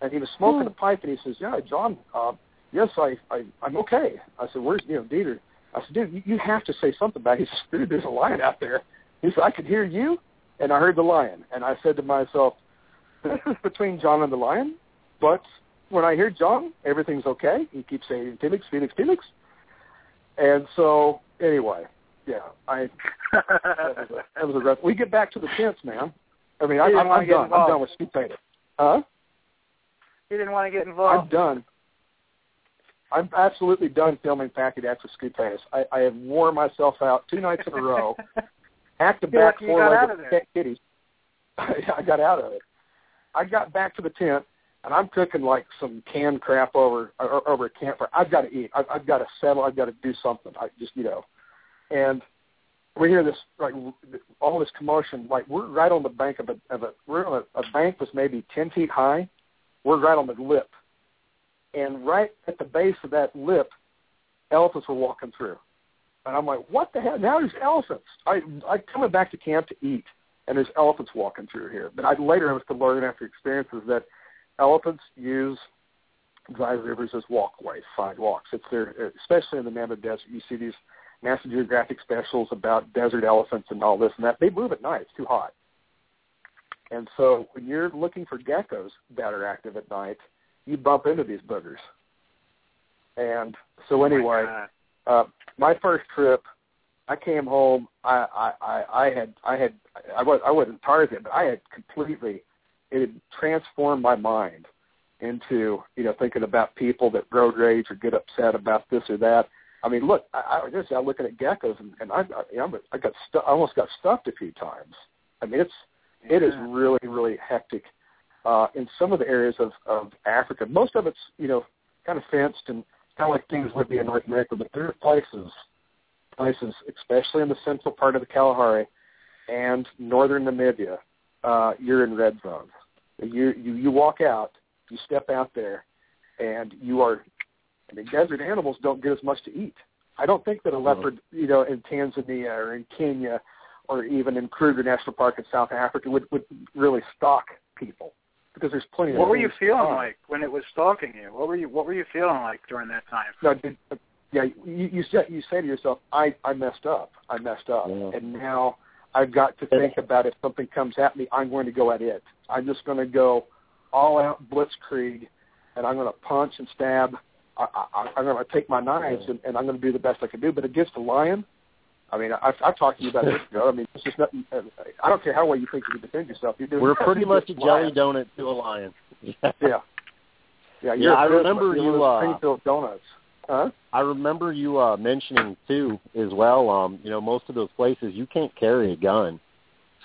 And 0.00 0.12
he 0.12 0.18
was 0.18 0.28
smoking 0.36 0.66
a 0.66 0.70
pipe, 0.70 1.00
and 1.02 1.16
he 1.16 1.18
says, 1.24 1.36
Yeah, 1.40 1.58
Jon, 1.68 1.98
uh, 2.14 2.32
yes, 2.72 2.88
I, 2.96 3.16
I 3.30 3.44
I'm 3.62 3.76
okay. 3.78 4.20
I 4.38 4.46
said, 4.52 4.62
Where's 4.62 4.82
you 4.86 4.96
know 4.96 5.02
Dieter? 5.02 5.38
I 5.74 5.80
said, 5.80 5.94
Dude, 5.94 6.12
you, 6.12 6.22
you 6.24 6.38
have 6.38 6.64
to 6.64 6.72
say 6.80 6.92
something 6.98 7.20
about 7.20 7.40
it. 7.40 7.40
He 7.40 7.44
says, 7.46 7.58
Dude, 7.70 7.88
there's 7.88 8.04
a 8.04 8.08
lion 8.08 8.40
out 8.40 8.60
there. 8.60 8.82
He 9.22 9.30
said, 9.30 9.44
I 9.44 9.50
could 9.50 9.66
hear 9.66 9.84
you, 9.84 10.18
and 10.60 10.72
I 10.72 10.78
heard 10.78 10.96
the 10.96 11.02
lion. 11.02 11.44
And 11.54 11.64
I 11.64 11.76
said 11.82 11.96
to 11.96 12.02
myself, 12.02 12.54
This 13.22 13.38
is 13.46 13.56
between 13.62 14.00
Jon 14.00 14.22
and 14.22 14.32
the 14.32 14.36
lion, 14.36 14.74
but 15.20 15.42
when 15.88 16.04
I 16.04 16.14
hear 16.14 16.30
Jon, 16.30 16.72
everything's 16.84 17.26
okay. 17.26 17.66
He 17.70 17.82
keeps 17.84 18.06
saying 18.08 18.38
Felix, 18.40 18.64
Felix, 18.70 18.92
Felix. 18.96 19.24
And 20.38 20.66
so, 20.74 21.20
anyway, 21.40 21.84
yeah, 22.26 22.38
I 22.66 22.88
that 23.32 23.44
was 23.96 24.08
a, 24.10 24.24
that 24.34 24.46
was 24.46 24.56
a 24.56 24.58
rough. 24.60 24.78
We 24.82 24.94
get 24.94 25.10
back 25.10 25.30
to 25.32 25.38
the 25.38 25.48
tents, 25.56 25.80
man. 25.84 26.12
I 26.60 26.66
mean, 26.66 26.80
I, 26.80 26.86
I'm, 26.86 27.10
I'm 27.10 27.28
done. 27.28 27.52
I'm 27.52 27.68
done 27.68 27.80
with 27.80 27.90
scutatus. 27.98 28.36
Huh? 28.78 29.02
He 30.30 30.36
didn't 30.36 30.52
want 30.52 30.72
to 30.72 30.76
get 30.76 30.86
involved. 30.86 31.24
I'm 31.24 31.28
done. 31.28 31.64
I'm 33.12 33.28
absolutely 33.36 33.88
done 33.88 34.18
filming 34.22 34.48
Pachydactylus 34.48 35.10
scutatus. 35.20 35.58
I, 35.72 35.84
I 35.92 36.00
have 36.00 36.14
worn 36.16 36.54
myself 36.54 36.94
out 37.02 37.28
two 37.28 37.40
nights 37.40 37.64
in 37.66 37.74
a 37.74 37.82
row. 37.82 38.16
Back 39.02 39.20
to 39.22 39.26
back 39.26 39.54
lucky 39.60 39.64
you 39.64 39.76
got 39.76 39.92
out 39.92 40.10
of 40.10 40.16
four-legged 40.18 40.30
cat 40.30 40.48
kitties. 40.54 40.78
I 41.58 42.02
got 42.06 42.20
out 42.20 42.38
of 42.38 42.52
it. 42.52 42.62
I 43.34 43.44
got 43.44 43.72
back 43.72 43.96
to 43.96 44.02
the 44.02 44.10
tent, 44.10 44.44
and 44.84 44.94
I'm 44.94 45.08
cooking 45.08 45.42
like 45.42 45.66
some 45.80 46.04
canned 46.10 46.40
crap 46.40 46.76
over 46.76 47.12
or, 47.18 47.48
over 47.48 47.66
a 47.66 47.70
campfire. 47.70 48.06
I've 48.12 48.30
got 48.30 48.42
to 48.42 48.52
eat. 48.52 48.70
I've, 48.76 48.84
I've 48.88 49.04
got 49.04 49.18
to 49.18 49.26
settle. 49.40 49.64
I've 49.64 49.74
got 49.74 49.86
to 49.86 49.94
do 50.04 50.14
something. 50.22 50.52
I 50.60 50.68
just 50.78 50.92
you 50.94 51.02
know, 51.02 51.24
and 51.90 52.22
we 52.96 53.08
hear 53.08 53.24
this 53.24 53.34
like 53.58 53.74
all 54.40 54.60
this 54.60 54.70
commotion. 54.78 55.26
Like 55.28 55.48
we're 55.48 55.66
right 55.66 55.90
on 55.90 56.04
the 56.04 56.08
bank 56.08 56.38
of 56.38 56.48
a 56.48 56.56
of 56.72 56.84
a 56.84 56.92
we're 57.08 57.26
on 57.26 57.42
a, 57.56 57.58
a 57.58 57.64
bank 57.72 57.96
that's 57.98 58.14
maybe 58.14 58.44
ten 58.54 58.70
feet 58.70 58.90
high. 58.90 59.28
We're 59.82 59.98
right 59.98 60.16
on 60.16 60.28
the 60.28 60.34
lip, 60.34 60.70
and 61.74 62.06
right 62.06 62.30
at 62.46 62.56
the 62.56 62.64
base 62.64 62.94
of 63.02 63.10
that 63.10 63.34
lip, 63.34 63.68
elephants 64.52 64.86
were 64.86 64.94
walking 64.94 65.32
through. 65.36 65.58
And 66.24 66.36
I'm 66.36 66.46
like, 66.46 66.60
what 66.70 66.92
the 66.92 67.00
hell? 67.00 67.18
Now 67.18 67.40
there's 67.40 67.52
elephants. 67.60 68.04
I 68.26 68.40
I 68.68 68.78
coming 68.78 69.10
back 69.10 69.30
to 69.32 69.36
camp 69.36 69.66
to 69.68 69.76
eat, 69.86 70.04
and 70.46 70.56
there's 70.56 70.68
elephants 70.76 71.12
walking 71.14 71.48
through 71.50 71.70
here. 71.70 71.90
But 71.94 72.04
I 72.04 72.14
later 72.14 72.50
I 72.50 72.52
was 72.52 72.62
to 72.68 72.74
learn 72.74 73.04
after 73.04 73.24
experiences 73.24 73.82
that 73.88 74.04
elephants 74.58 75.02
use 75.16 75.58
dry 76.54 76.72
rivers 76.72 77.10
as 77.16 77.22
walkways, 77.28 77.82
sidewalks. 77.96 78.50
It's 78.52 78.64
their, 78.70 79.12
especially 79.20 79.58
in 79.58 79.64
the 79.64 79.70
Namib 79.70 80.02
Desert. 80.02 80.26
You 80.30 80.40
see 80.48 80.56
these 80.56 80.74
National 81.22 81.54
Geographic 81.54 81.98
specials 82.00 82.48
about 82.50 82.92
desert 82.92 83.24
elephants 83.24 83.68
and 83.70 83.82
all 83.82 83.98
this 83.98 84.12
and 84.16 84.26
that. 84.26 84.38
They 84.40 84.50
move 84.50 84.72
at 84.72 84.82
night. 84.82 85.02
It's 85.02 85.10
too 85.16 85.24
hot. 85.24 85.54
And 86.90 87.08
so 87.16 87.48
when 87.52 87.66
you're 87.66 87.90
looking 87.90 88.26
for 88.26 88.38
geckos 88.38 88.90
that 89.16 89.32
are 89.32 89.46
active 89.46 89.76
at 89.76 89.88
night, 89.90 90.18
you 90.66 90.76
bump 90.76 91.06
into 91.06 91.24
these 91.24 91.40
boogers. 91.40 91.78
And 93.16 93.56
so 93.88 94.02
oh 94.02 94.04
anyway, 94.04 94.44
Oh 94.46 94.66
uh, 95.06 95.24
my 95.58 95.74
first 95.80 96.04
trip, 96.14 96.42
I 97.08 97.16
came 97.16 97.46
home. 97.46 97.88
I 98.04 98.26
I 98.34 98.52
I, 98.60 98.84
I 98.92 99.10
had 99.10 99.34
I 99.44 99.56
had 99.56 99.74
I 100.16 100.22
was 100.22 100.40
I 100.46 100.50
wasn't 100.50 100.80
Tarzan, 100.82 101.18
but 101.22 101.32
I 101.32 101.44
had 101.44 101.60
completely 101.72 102.42
it 102.90 103.00
had 103.00 103.20
transformed 103.38 104.02
my 104.02 104.14
mind 104.14 104.66
into 105.20 105.82
you 105.96 106.04
know 106.04 106.14
thinking 106.18 106.42
about 106.42 106.74
people 106.76 107.10
that 107.10 107.24
road 107.32 107.56
rage 107.56 107.86
or 107.90 107.96
get 107.96 108.14
upset 108.14 108.54
about 108.54 108.88
this 108.90 109.02
or 109.08 109.16
that. 109.18 109.48
I 109.84 109.88
mean, 109.88 110.06
look, 110.06 110.26
I, 110.32 110.60
I 110.62 110.64
was 110.64 110.72
just 110.72 110.92
out 110.92 111.04
looking 111.04 111.26
at 111.26 111.36
geckos, 111.36 111.78
and, 111.80 111.92
and 112.00 112.12
I, 112.12 112.20
I, 112.20 112.66
I 112.92 112.98
got 112.98 113.12
stu- 113.28 113.40
I 113.40 113.50
almost 113.50 113.74
got 113.74 113.88
stuffed 113.98 114.28
a 114.28 114.32
few 114.32 114.52
times. 114.52 114.94
I 115.40 115.46
mean, 115.46 115.60
it's 115.60 115.72
it 116.22 116.42
is 116.42 116.54
really 116.68 117.00
really 117.02 117.36
hectic 117.36 117.84
uh, 118.44 118.68
in 118.74 118.88
some 118.98 119.12
of 119.12 119.18
the 119.18 119.28
areas 119.28 119.56
of 119.58 119.72
of 119.86 120.12
Africa. 120.24 120.66
Most 120.66 120.94
of 120.94 121.06
it's 121.06 121.18
you 121.38 121.48
know 121.48 121.64
kind 122.06 122.18
of 122.18 122.24
fenced 122.30 122.62
and 122.68 122.84
kind 123.22 123.30
of 123.30 123.40
like 123.40 123.48
things 123.48 123.70
would 123.74 123.88
be 123.88 123.98
in 123.98 124.06
North 124.06 124.26
America, 124.26 124.56
but 124.56 124.68
there 124.74 124.84
are 124.84 124.94
places 125.00 125.50
places, 126.36 126.74
especially 126.96 127.42
in 127.42 127.48
the 127.48 127.56
central 127.64 127.92
part 127.92 128.16
of 128.16 128.22
the 128.22 128.26
Kalahari 128.26 128.86
and 129.48 129.86
northern 129.98 130.44
Namibia, 130.44 130.96
uh, 131.44 131.74
you're 131.78 132.04
in 132.04 132.16
red 132.16 132.38
zone. 132.42 132.68
You 133.22 133.52
you 133.52 133.74
you 133.74 133.90
walk 133.90 134.20
out, 134.20 134.52
you 134.90 134.98
step 135.04 135.30
out 135.30 135.50
there, 135.54 135.84
and 136.38 136.74
you 136.80 137.02
are. 137.02 137.22
I 137.90 137.94
mean, 137.94 138.06
desert 138.10 138.40
animals 138.40 138.76
don't 138.82 139.02
get 139.02 139.12
as 139.12 139.22
much 139.22 139.42
to 139.44 139.54
eat. 139.54 139.74
I 140.16 140.24
don't 140.24 140.44
think 140.44 140.62
that 140.62 140.72
a 140.72 140.78
leopard, 140.78 141.20
you 141.30 141.46
know, 141.46 141.62
in 141.62 141.82
Tanzania 141.82 142.56
or 142.56 142.74
in 142.74 142.86
Kenya, 142.96 143.40
or 143.88 144.04
even 144.04 144.36
in 144.36 144.48
Kruger 144.48 144.82
National 144.82 145.12
Park 145.12 145.34
in 145.38 145.44
South 145.52 145.70
Africa, 145.72 146.10
would 146.10 146.26
would 146.32 146.44
really 146.74 147.02
stalk 147.16 147.44
people 147.76 148.14
because 148.54 148.70
there's 148.70 148.84
plenty. 148.94 149.12
What 149.12 149.24
of 149.24 149.28
were 149.30 149.36
you 149.36 149.50
feeling 149.58 149.78
find. 149.78 149.96
like 149.96 150.18
when 150.28 150.42
it 150.42 150.50
was 150.50 150.62
stalking 150.72 151.12
you? 151.14 151.32
What 151.32 151.48
were 151.48 151.56
you 151.56 151.68
What 151.68 151.86
were 151.86 151.94
you 151.94 152.04
feeling 152.12 152.40
like 152.42 152.60
during 152.68 152.88
that 152.88 153.04
time? 153.08 153.26
No, 153.42 153.54
did, 153.54 153.76
uh, 153.90 153.96
yeah, 154.32 154.44
you 154.64 154.88
you 154.92 155.02
say, 155.10 155.24
you 155.28 155.42
say 155.50 155.60
to 155.60 155.66
yourself, 155.66 155.98
I 156.12 156.34
I 156.44 156.52
messed 156.52 156.86
up, 156.86 157.12
I 157.28 157.38
messed 157.38 157.68
up, 157.70 157.86
Yeah. 157.88 158.10
and 158.14 158.32
now 158.32 158.76
I've 159.14 159.32
got 159.32 159.58
to 159.58 159.66
think 159.66 159.94
about 159.98 160.26
if 160.26 160.34
something 160.40 160.66
comes 160.68 160.94
at 160.98 161.16
me, 161.16 161.28
I'm 161.32 161.50
going 161.50 161.66
to 161.66 161.72
go 161.72 161.90
at 161.92 162.00
it. 162.00 162.22
I'm 162.48 162.66
just 162.66 162.84
going 162.84 162.98
to 162.98 163.06
go 163.06 163.44
all 163.92 164.18
out 164.18 164.42
blitzkrieg, 164.50 165.28
and 165.76 165.86
I'm 165.86 165.96
going 165.96 166.06
to 166.10 166.18
punch 166.20 166.54
and 166.58 166.66
stab. 166.74 167.16
I, 167.58 167.66
I, 167.94 168.10
I'm 168.16 168.24
going 168.24 168.42
to 168.42 168.50
take 168.50 168.70
my 168.70 168.80
knives 168.80 169.24
and, 169.28 169.38
and 169.44 169.58
I'm 169.58 169.66
going 169.66 169.78
to 169.78 169.86
do 169.86 169.92
the 169.92 169.98
best 169.98 170.22
I 170.22 170.26
can 170.26 170.40
do. 170.40 170.50
But 170.50 170.64
against 170.64 170.92
a 170.96 171.00
lion, 171.00 171.44
I 172.12 172.18
mean, 172.18 172.30
I've, 172.42 172.54
I've 172.64 172.76
talked 172.76 172.98
to 172.98 173.04
you 173.04 173.10
about 173.10 173.24
this, 173.24 173.40
Joe. 173.52 173.68
I 173.68 173.72
mean, 173.72 173.86
it's 173.94 174.04
just 174.04 174.18
nothing. 174.18 174.44
I 175.02 175.08
don't 175.08 175.24
care 175.24 175.32
how 175.32 175.46
well 175.46 175.58
you 175.58 175.66
think 175.72 175.84
you 175.88 175.94
can 175.98 176.02
defend 176.02 176.28
yourself. 176.28 176.56
You're 176.58 176.68
doing 176.68 176.82
We're 176.82 176.94
pretty 176.94 177.24
much 177.24 177.48
a 177.48 177.54
jelly 177.54 177.90
donut 177.90 178.26
to 178.36 178.48
a 178.48 178.50
lion. 178.50 178.92
Yeah, 179.22 179.52
yeah. 180.82 180.94
Yeah, 180.94 181.12
I 181.12 181.24
remember 181.24 181.74
you, 181.76 182.02
uh, 182.02 182.20
Springfield 182.20 182.62
donuts. 182.64 183.00
Huh? 183.48 183.70
I 183.92 184.00
remember 184.00 184.52
you 184.52 184.78
uh 184.78 184.96
mentioning 184.96 185.56
too 185.66 185.98
as 186.14 186.32
well. 186.32 186.70
Um, 186.70 186.98
you 187.02 187.10
know, 187.10 187.20
most 187.20 187.44
of 187.48 187.54
those 187.54 187.68
places 187.76 188.12
you 188.14 188.26
can't 188.26 188.54
carry 188.56 188.92
a 188.92 188.96
gun, 188.96 189.40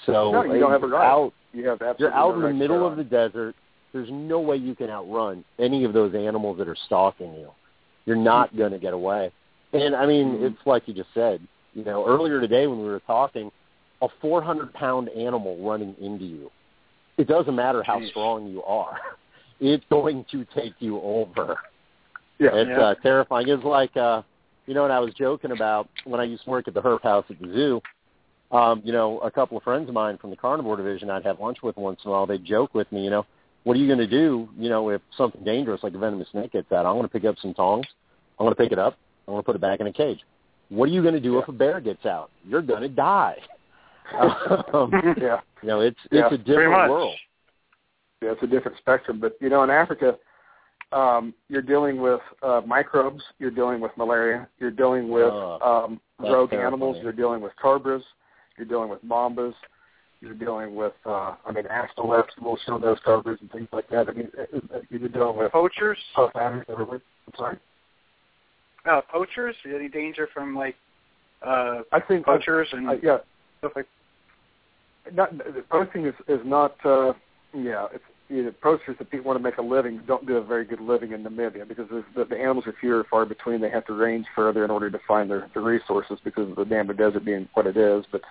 so 0.06 0.32
No, 0.32 0.44
you 0.44 0.60
don't 0.60 0.72
have 0.72 0.84
a 0.84 0.88
right. 0.88 1.06
out. 1.06 1.34
You 1.54 1.68
have 1.68 1.82
absolutely 1.82 2.04
You're 2.06 2.14
out 2.14 2.36
in 2.36 2.42
the 2.42 2.54
middle 2.54 2.86
of 2.88 2.98
the 2.98 3.04
desert. 3.04 3.56
There's 3.94 4.10
no 4.12 4.40
way 4.40 4.56
you 4.58 4.76
can 4.76 4.90
outrun 4.90 5.44
any 5.60 5.84
of 5.84 5.94
those 5.94 6.14
animals 6.16 6.58
that 6.60 6.68
are 6.68 6.78
stalking 6.86 7.34
you. 7.34 7.50
You're 8.06 8.16
not 8.16 8.50
Mm-hmm. 8.50 8.58
going 8.58 8.72
to 8.72 8.80
get 8.80 8.94
away. 8.94 9.32
And 9.74 9.96
I 9.96 10.06
mean, 10.06 10.38
it's 10.42 10.58
like 10.66 10.88
you 10.88 10.94
just 10.94 11.10
said. 11.14 11.42
You 11.78 11.84
know, 11.84 12.08
earlier 12.08 12.42
today 12.42 12.66
when 12.66 12.80
we 12.80 12.86
were 12.88 13.02
talking, 13.02 13.52
a 14.02 14.08
400 14.20 14.74
pound 14.74 15.10
animal 15.10 15.64
running 15.64 15.96
into 16.02 16.26
you. 16.26 16.50
It 17.20 17.28
doesn't 17.28 17.56
matter 17.56 17.84
how 17.84 18.00
Jeez. 18.00 18.10
strong 18.10 18.48
you 18.48 18.64
are. 18.64 18.98
It's 19.60 19.84
going 19.90 20.24
to 20.30 20.46
take 20.54 20.74
you 20.78 21.02
over. 21.02 21.58
Yeah, 22.38 22.50
It's 22.54 22.70
Yeah. 22.70 22.80
uh, 22.80 22.94
terrifying. 23.02 23.48
It's 23.50 23.64
like, 23.64 23.98
uh, 23.98 24.22
you 24.68 24.76
know, 24.76 24.84
what 24.84 24.92
I 24.92 25.00
was 25.00 25.16
joking 25.16 25.52
about 25.52 25.90
when 26.06 26.20
I 26.20 26.26
used 26.26 26.44
to 26.44 26.52
work 26.52 26.68
at 26.68 26.76
the 26.76 26.82
Herp 26.82 27.02
House 27.02 27.26
at 27.32 27.40
the 27.42 27.48
zoo. 27.48 27.82
Um, 28.52 28.84
you 28.86 28.94
know, 28.94 29.18
a 29.22 29.32
couple 29.32 29.58
of 29.58 29.64
friends 29.64 29.88
of 29.90 29.96
mine 29.96 30.20
from 30.20 30.30
the 30.30 30.36
carnivore 30.36 30.78
division 30.78 31.10
I'd 31.10 31.26
have 31.26 31.40
lunch 31.40 31.64
with 31.64 31.76
once 31.76 32.00
in 32.06 32.10
a 32.10 32.12
while. 32.12 32.28
They'd 32.28 32.46
joke 32.46 32.76
with 32.76 32.92
me, 32.92 33.04
you 33.04 33.10
know, 33.10 33.26
what 33.64 33.76
are 33.76 33.80
you 33.80 33.88
going 33.88 33.98
to 33.98 34.06
do, 34.06 34.48
you 34.60 34.70
know, 34.70 34.90
if 34.90 35.02
something 35.18 35.44
dangerous 35.44 35.82
like 35.82 35.96
a 35.96 35.98
venomous 35.98 36.28
snake 36.32 36.52
gets 36.52 36.72
out? 36.72 36.86
I'm 36.86 36.94
going 36.94 37.02
to 37.02 37.10
pick 37.10 37.26
up 37.26 37.38
some 37.42 37.56
tongs. 37.56 37.88
I'm 38.40 38.46
going 38.46 38.56
to 38.56 38.62
pick 38.62 38.72
it 38.72 38.78
up. 38.78 38.96
I'm 39.28 39.34
going 39.34 39.42
to 39.42 39.46
put 39.46 39.56
it 39.56 39.62
back 39.62 39.80
in 39.80 39.88
a 39.88 39.94
cage. 39.94 40.20
What 40.70 40.90
are 40.90 40.92
you 40.92 41.02
going 41.02 41.14
to 41.14 41.20
do 41.20 41.40
if 41.40 41.48
a 41.48 41.52
bear 41.52 41.80
gets 41.80 42.06
out? 42.06 42.30
You're 42.46 42.62
going 42.62 42.82
to 42.82 42.90
die. 42.90 43.38
um, 44.74 44.92
yeah. 45.18 45.40
you 45.62 45.68
know, 45.68 45.82
it's 45.82 45.98
Yeah, 46.12 46.26
it's 46.26 46.36
a 46.36 46.38
different 46.38 46.90
world. 46.90 47.16
Yeah, 48.22 48.32
it's 48.32 48.44
a 48.44 48.48
different 48.48 48.78
spectrum. 48.78 49.20
But 49.20 49.38
you 49.42 49.50
know, 49.50 49.64
in 49.64 49.70
Africa, 49.70 50.18
um, 50.92 51.34
you're 51.50 51.62
dealing 51.62 52.02
with 52.02 52.22
uh, 52.42 52.62
microbes. 52.66 53.24
You're 53.40 53.52
dealing 53.52 53.80
with 53.82 53.92
malaria. 53.98 54.48
You're 54.60 54.72
dealing 54.72 55.10
with 55.10 55.32
Ugh, 55.32 55.62
um, 55.62 56.02
rogue 56.20 56.50
terrifying. 56.50 56.62
animals. 56.68 56.98
You're 57.02 57.12
dealing 57.12 57.42
with 57.42 57.54
cobras. 57.62 58.04
You're 58.58 58.68
dealing 58.68 58.90
with 58.90 59.04
mambas. 59.04 59.54
You're 60.20 60.34
dealing 60.34 60.74
with, 60.76 60.94
uh, 61.06 61.36
I 61.46 61.52
mean, 61.54 61.66
Aspidelaps 61.68 62.34
will 62.42 62.58
show 62.66 62.80
those 62.80 62.98
cobras 63.06 63.38
and 63.40 63.52
things 63.52 63.68
like 63.72 63.88
that. 63.90 64.10
I 64.10 64.14
mean, 64.14 64.32
it- 64.36 64.50
it- 64.52 64.86
you're 64.90 65.10
dealing 65.10 65.38
with 65.38 65.52
Poachers? 65.52 66.00
puff 66.16 66.36
adders 66.36 66.66
everywhere. 66.70 67.02
I'm 67.28 67.34
sorry. 67.38 67.58
Uh, 68.88 69.02
poachers? 69.02 69.56
Any 69.66 69.90
danger 69.90 70.28
from 70.34 70.56
like 70.56 70.76
uh, 71.42 71.82
I 71.92 72.00
think 72.00 72.26
poachers 72.26 72.68
and 72.72 72.90
I, 72.90 72.98
yeah, 73.04 73.18
stuff 73.60 73.74
like? 73.76 73.88
not 75.14 75.32
poaching 75.70 76.06
is 76.06 76.14
is 76.28 76.42
not 76.44 76.76
uh 76.86 77.14
yeah 77.54 77.88
it's 77.94 78.04
you 78.30 78.44
know, 78.44 78.52
poachers 78.62 78.98
that 78.98 79.10
people 79.10 79.26
want 79.26 79.40
to 79.40 79.44
make 79.44 79.58
a 79.58 79.62
living 79.62 80.02
don't 80.06 80.28
do 80.28 80.38
a 80.38 80.44
very 80.44 80.66
good 80.66 80.82
living 80.82 81.14
in 81.14 81.24
Namibia 81.24 81.66
because 81.68 81.88
the, 81.90 82.26
the, 82.26 82.36
animals 82.36 82.68
are 82.68 82.76
fewer 82.80 82.98
and 82.98 83.08
far 83.08 83.26
between. 83.26 83.62
They 83.62 83.70
have 83.70 83.86
to 83.86 83.94
range 83.94 84.26
further 84.36 84.66
in 84.66 84.72
order 84.72 84.90
to 84.90 85.00
find 85.08 85.30
their, 85.30 85.50
the 85.54 85.62
resources 85.62 86.20
because 86.26 86.50
of 86.50 86.58
the 86.58 86.66
damn 86.66 86.88
desert 86.88 87.24
being 87.24 87.48
what 87.54 87.68
it 87.68 87.78
is. 87.78 88.04
But 88.12 88.22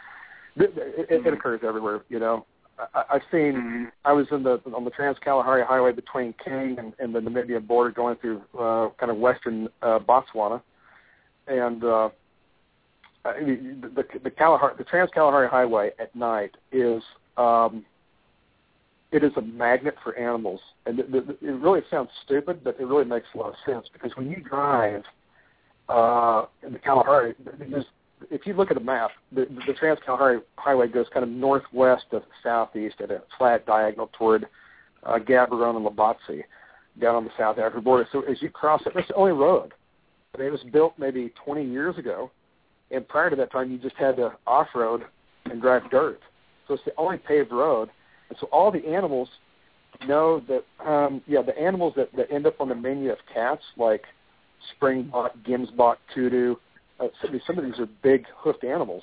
it, 0.56 0.72
it, 0.76 1.10
it 1.10 1.24
Mhm. 1.24 1.32
occurs 1.32 1.60
everywhere. 1.66 2.02
You 2.10 2.18
know, 2.18 2.44
I, 2.78 3.04
I've 3.14 3.22
seen. 3.30 3.54
Mhm. 3.54 3.92
I 4.04 4.12
was 4.12 4.26
in 4.30 4.42
the 4.42 4.60
on 4.74 4.84
the 4.84 4.90
Trans 4.90 5.16
Kalahari 5.18 5.64
Highway 5.64 5.92
between 5.92 6.34
Kang 6.44 6.76
and, 6.78 6.92
and 6.98 7.14
the 7.14 7.20
Namibian 7.20 7.66
border, 7.66 7.90
going 7.90 8.16
through 8.16 8.42
uh, 8.58 8.90
kind 8.98 9.10
of 9.10 9.16
western 9.18 9.68
uh, 9.82 9.98
Botswana, 9.98 10.62
and 11.46 11.82
uh, 11.84 12.08
the, 13.24 13.90
the, 13.94 14.04
the 14.22 14.30
Kalahari, 14.30 14.74
the 14.78 14.84
Trans 14.84 15.10
Kalahari 15.12 15.48
Highway 15.48 15.92
at 15.98 16.14
night 16.14 16.56
is 16.72 17.02
um, 17.36 17.84
it 19.12 19.24
is 19.24 19.32
a 19.36 19.42
magnet 19.42 19.94
for 20.02 20.16
animals, 20.18 20.60
and 20.84 20.98
it, 20.98 21.06
it, 21.14 21.38
it 21.40 21.52
really 21.52 21.80
sounds 21.90 22.10
stupid, 22.24 22.62
but 22.62 22.78
it 22.78 22.84
really 22.84 23.04
makes 23.04 23.26
a 23.34 23.38
lot 23.38 23.48
of 23.48 23.54
sense 23.64 23.86
because 23.92 24.10
when 24.16 24.30
you 24.30 24.42
drive 24.42 25.02
uh, 25.88 26.46
in 26.66 26.72
the 26.72 26.78
Kalahari, 26.78 27.34
there's, 27.58 27.84
if 28.30 28.46
you 28.46 28.54
look 28.54 28.70
at 28.70 28.76
a 28.76 28.80
map, 28.80 29.10
the, 29.32 29.46
the 29.66 29.96
Kalahari 30.04 30.40
Highway 30.56 30.88
goes 30.88 31.06
kind 31.12 31.22
of 31.22 31.28
northwest 31.28 32.04
to 32.10 32.22
southeast 32.42 32.96
at 33.00 33.10
a 33.10 33.22
flat 33.36 33.66
diagonal 33.66 34.10
toward 34.18 34.46
uh, 35.04 35.18
Gaborone 35.18 35.76
and 35.76 35.86
Lobatse 35.86 36.44
down 37.00 37.14
on 37.14 37.24
the 37.24 37.30
South 37.38 37.58
African 37.58 37.82
border. 37.82 38.08
So 38.12 38.22
as 38.22 38.40
you 38.40 38.50
cross 38.50 38.82
it, 38.86 38.92
it's 38.94 39.08
the 39.08 39.14
only 39.14 39.32
road. 39.32 39.74
I 40.34 40.38
mean, 40.38 40.48
it 40.48 40.52
was 40.52 40.64
built 40.72 40.94
maybe 40.98 41.32
20 41.44 41.64
years 41.64 41.96
ago, 41.98 42.30
and 42.90 43.06
prior 43.06 43.30
to 43.30 43.36
that 43.36 43.52
time, 43.52 43.70
you 43.70 43.78
just 43.78 43.96
had 43.96 44.16
to 44.16 44.32
off-road 44.46 45.02
and 45.46 45.60
drive 45.60 45.90
dirt. 45.90 46.20
So 46.66 46.74
it's 46.74 46.84
the 46.84 46.92
only 46.96 47.18
paved 47.18 47.52
road, 47.52 47.90
and 48.28 48.38
so 48.40 48.46
all 48.48 48.70
the 48.70 48.86
animals 48.86 49.28
know 50.06 50.42
that. 50.48 50.64
Um, 50.86 51.22
yeah, 51.26 51.42
the 51.42 51.56
animals 51.58 51.94
that, 51.96 52.14
that 52.16 52.30
end 52.30 52.46
up 52.46 52.60
on 52.60 52.68
the 52.68 52.74
menu 52.74 53.10
of 53.10 53.18
cats, 53.32 53.62
like 53.76 54.04
springbok, 54.74 55.36
gemsbok, 55.46 55.96
kudu. 56.14 56.56
Uh, 56.98 57.08
some, 57.20 57.28
of 57.28 57.32
these- 57.32 57.42
some 57.46 57.58
of 57.58 57.64
these 57.64 57.78
are 57.78 57.88
big 58.02 58.26
hoofed 58.36 58.64
animals. 58.64 59.02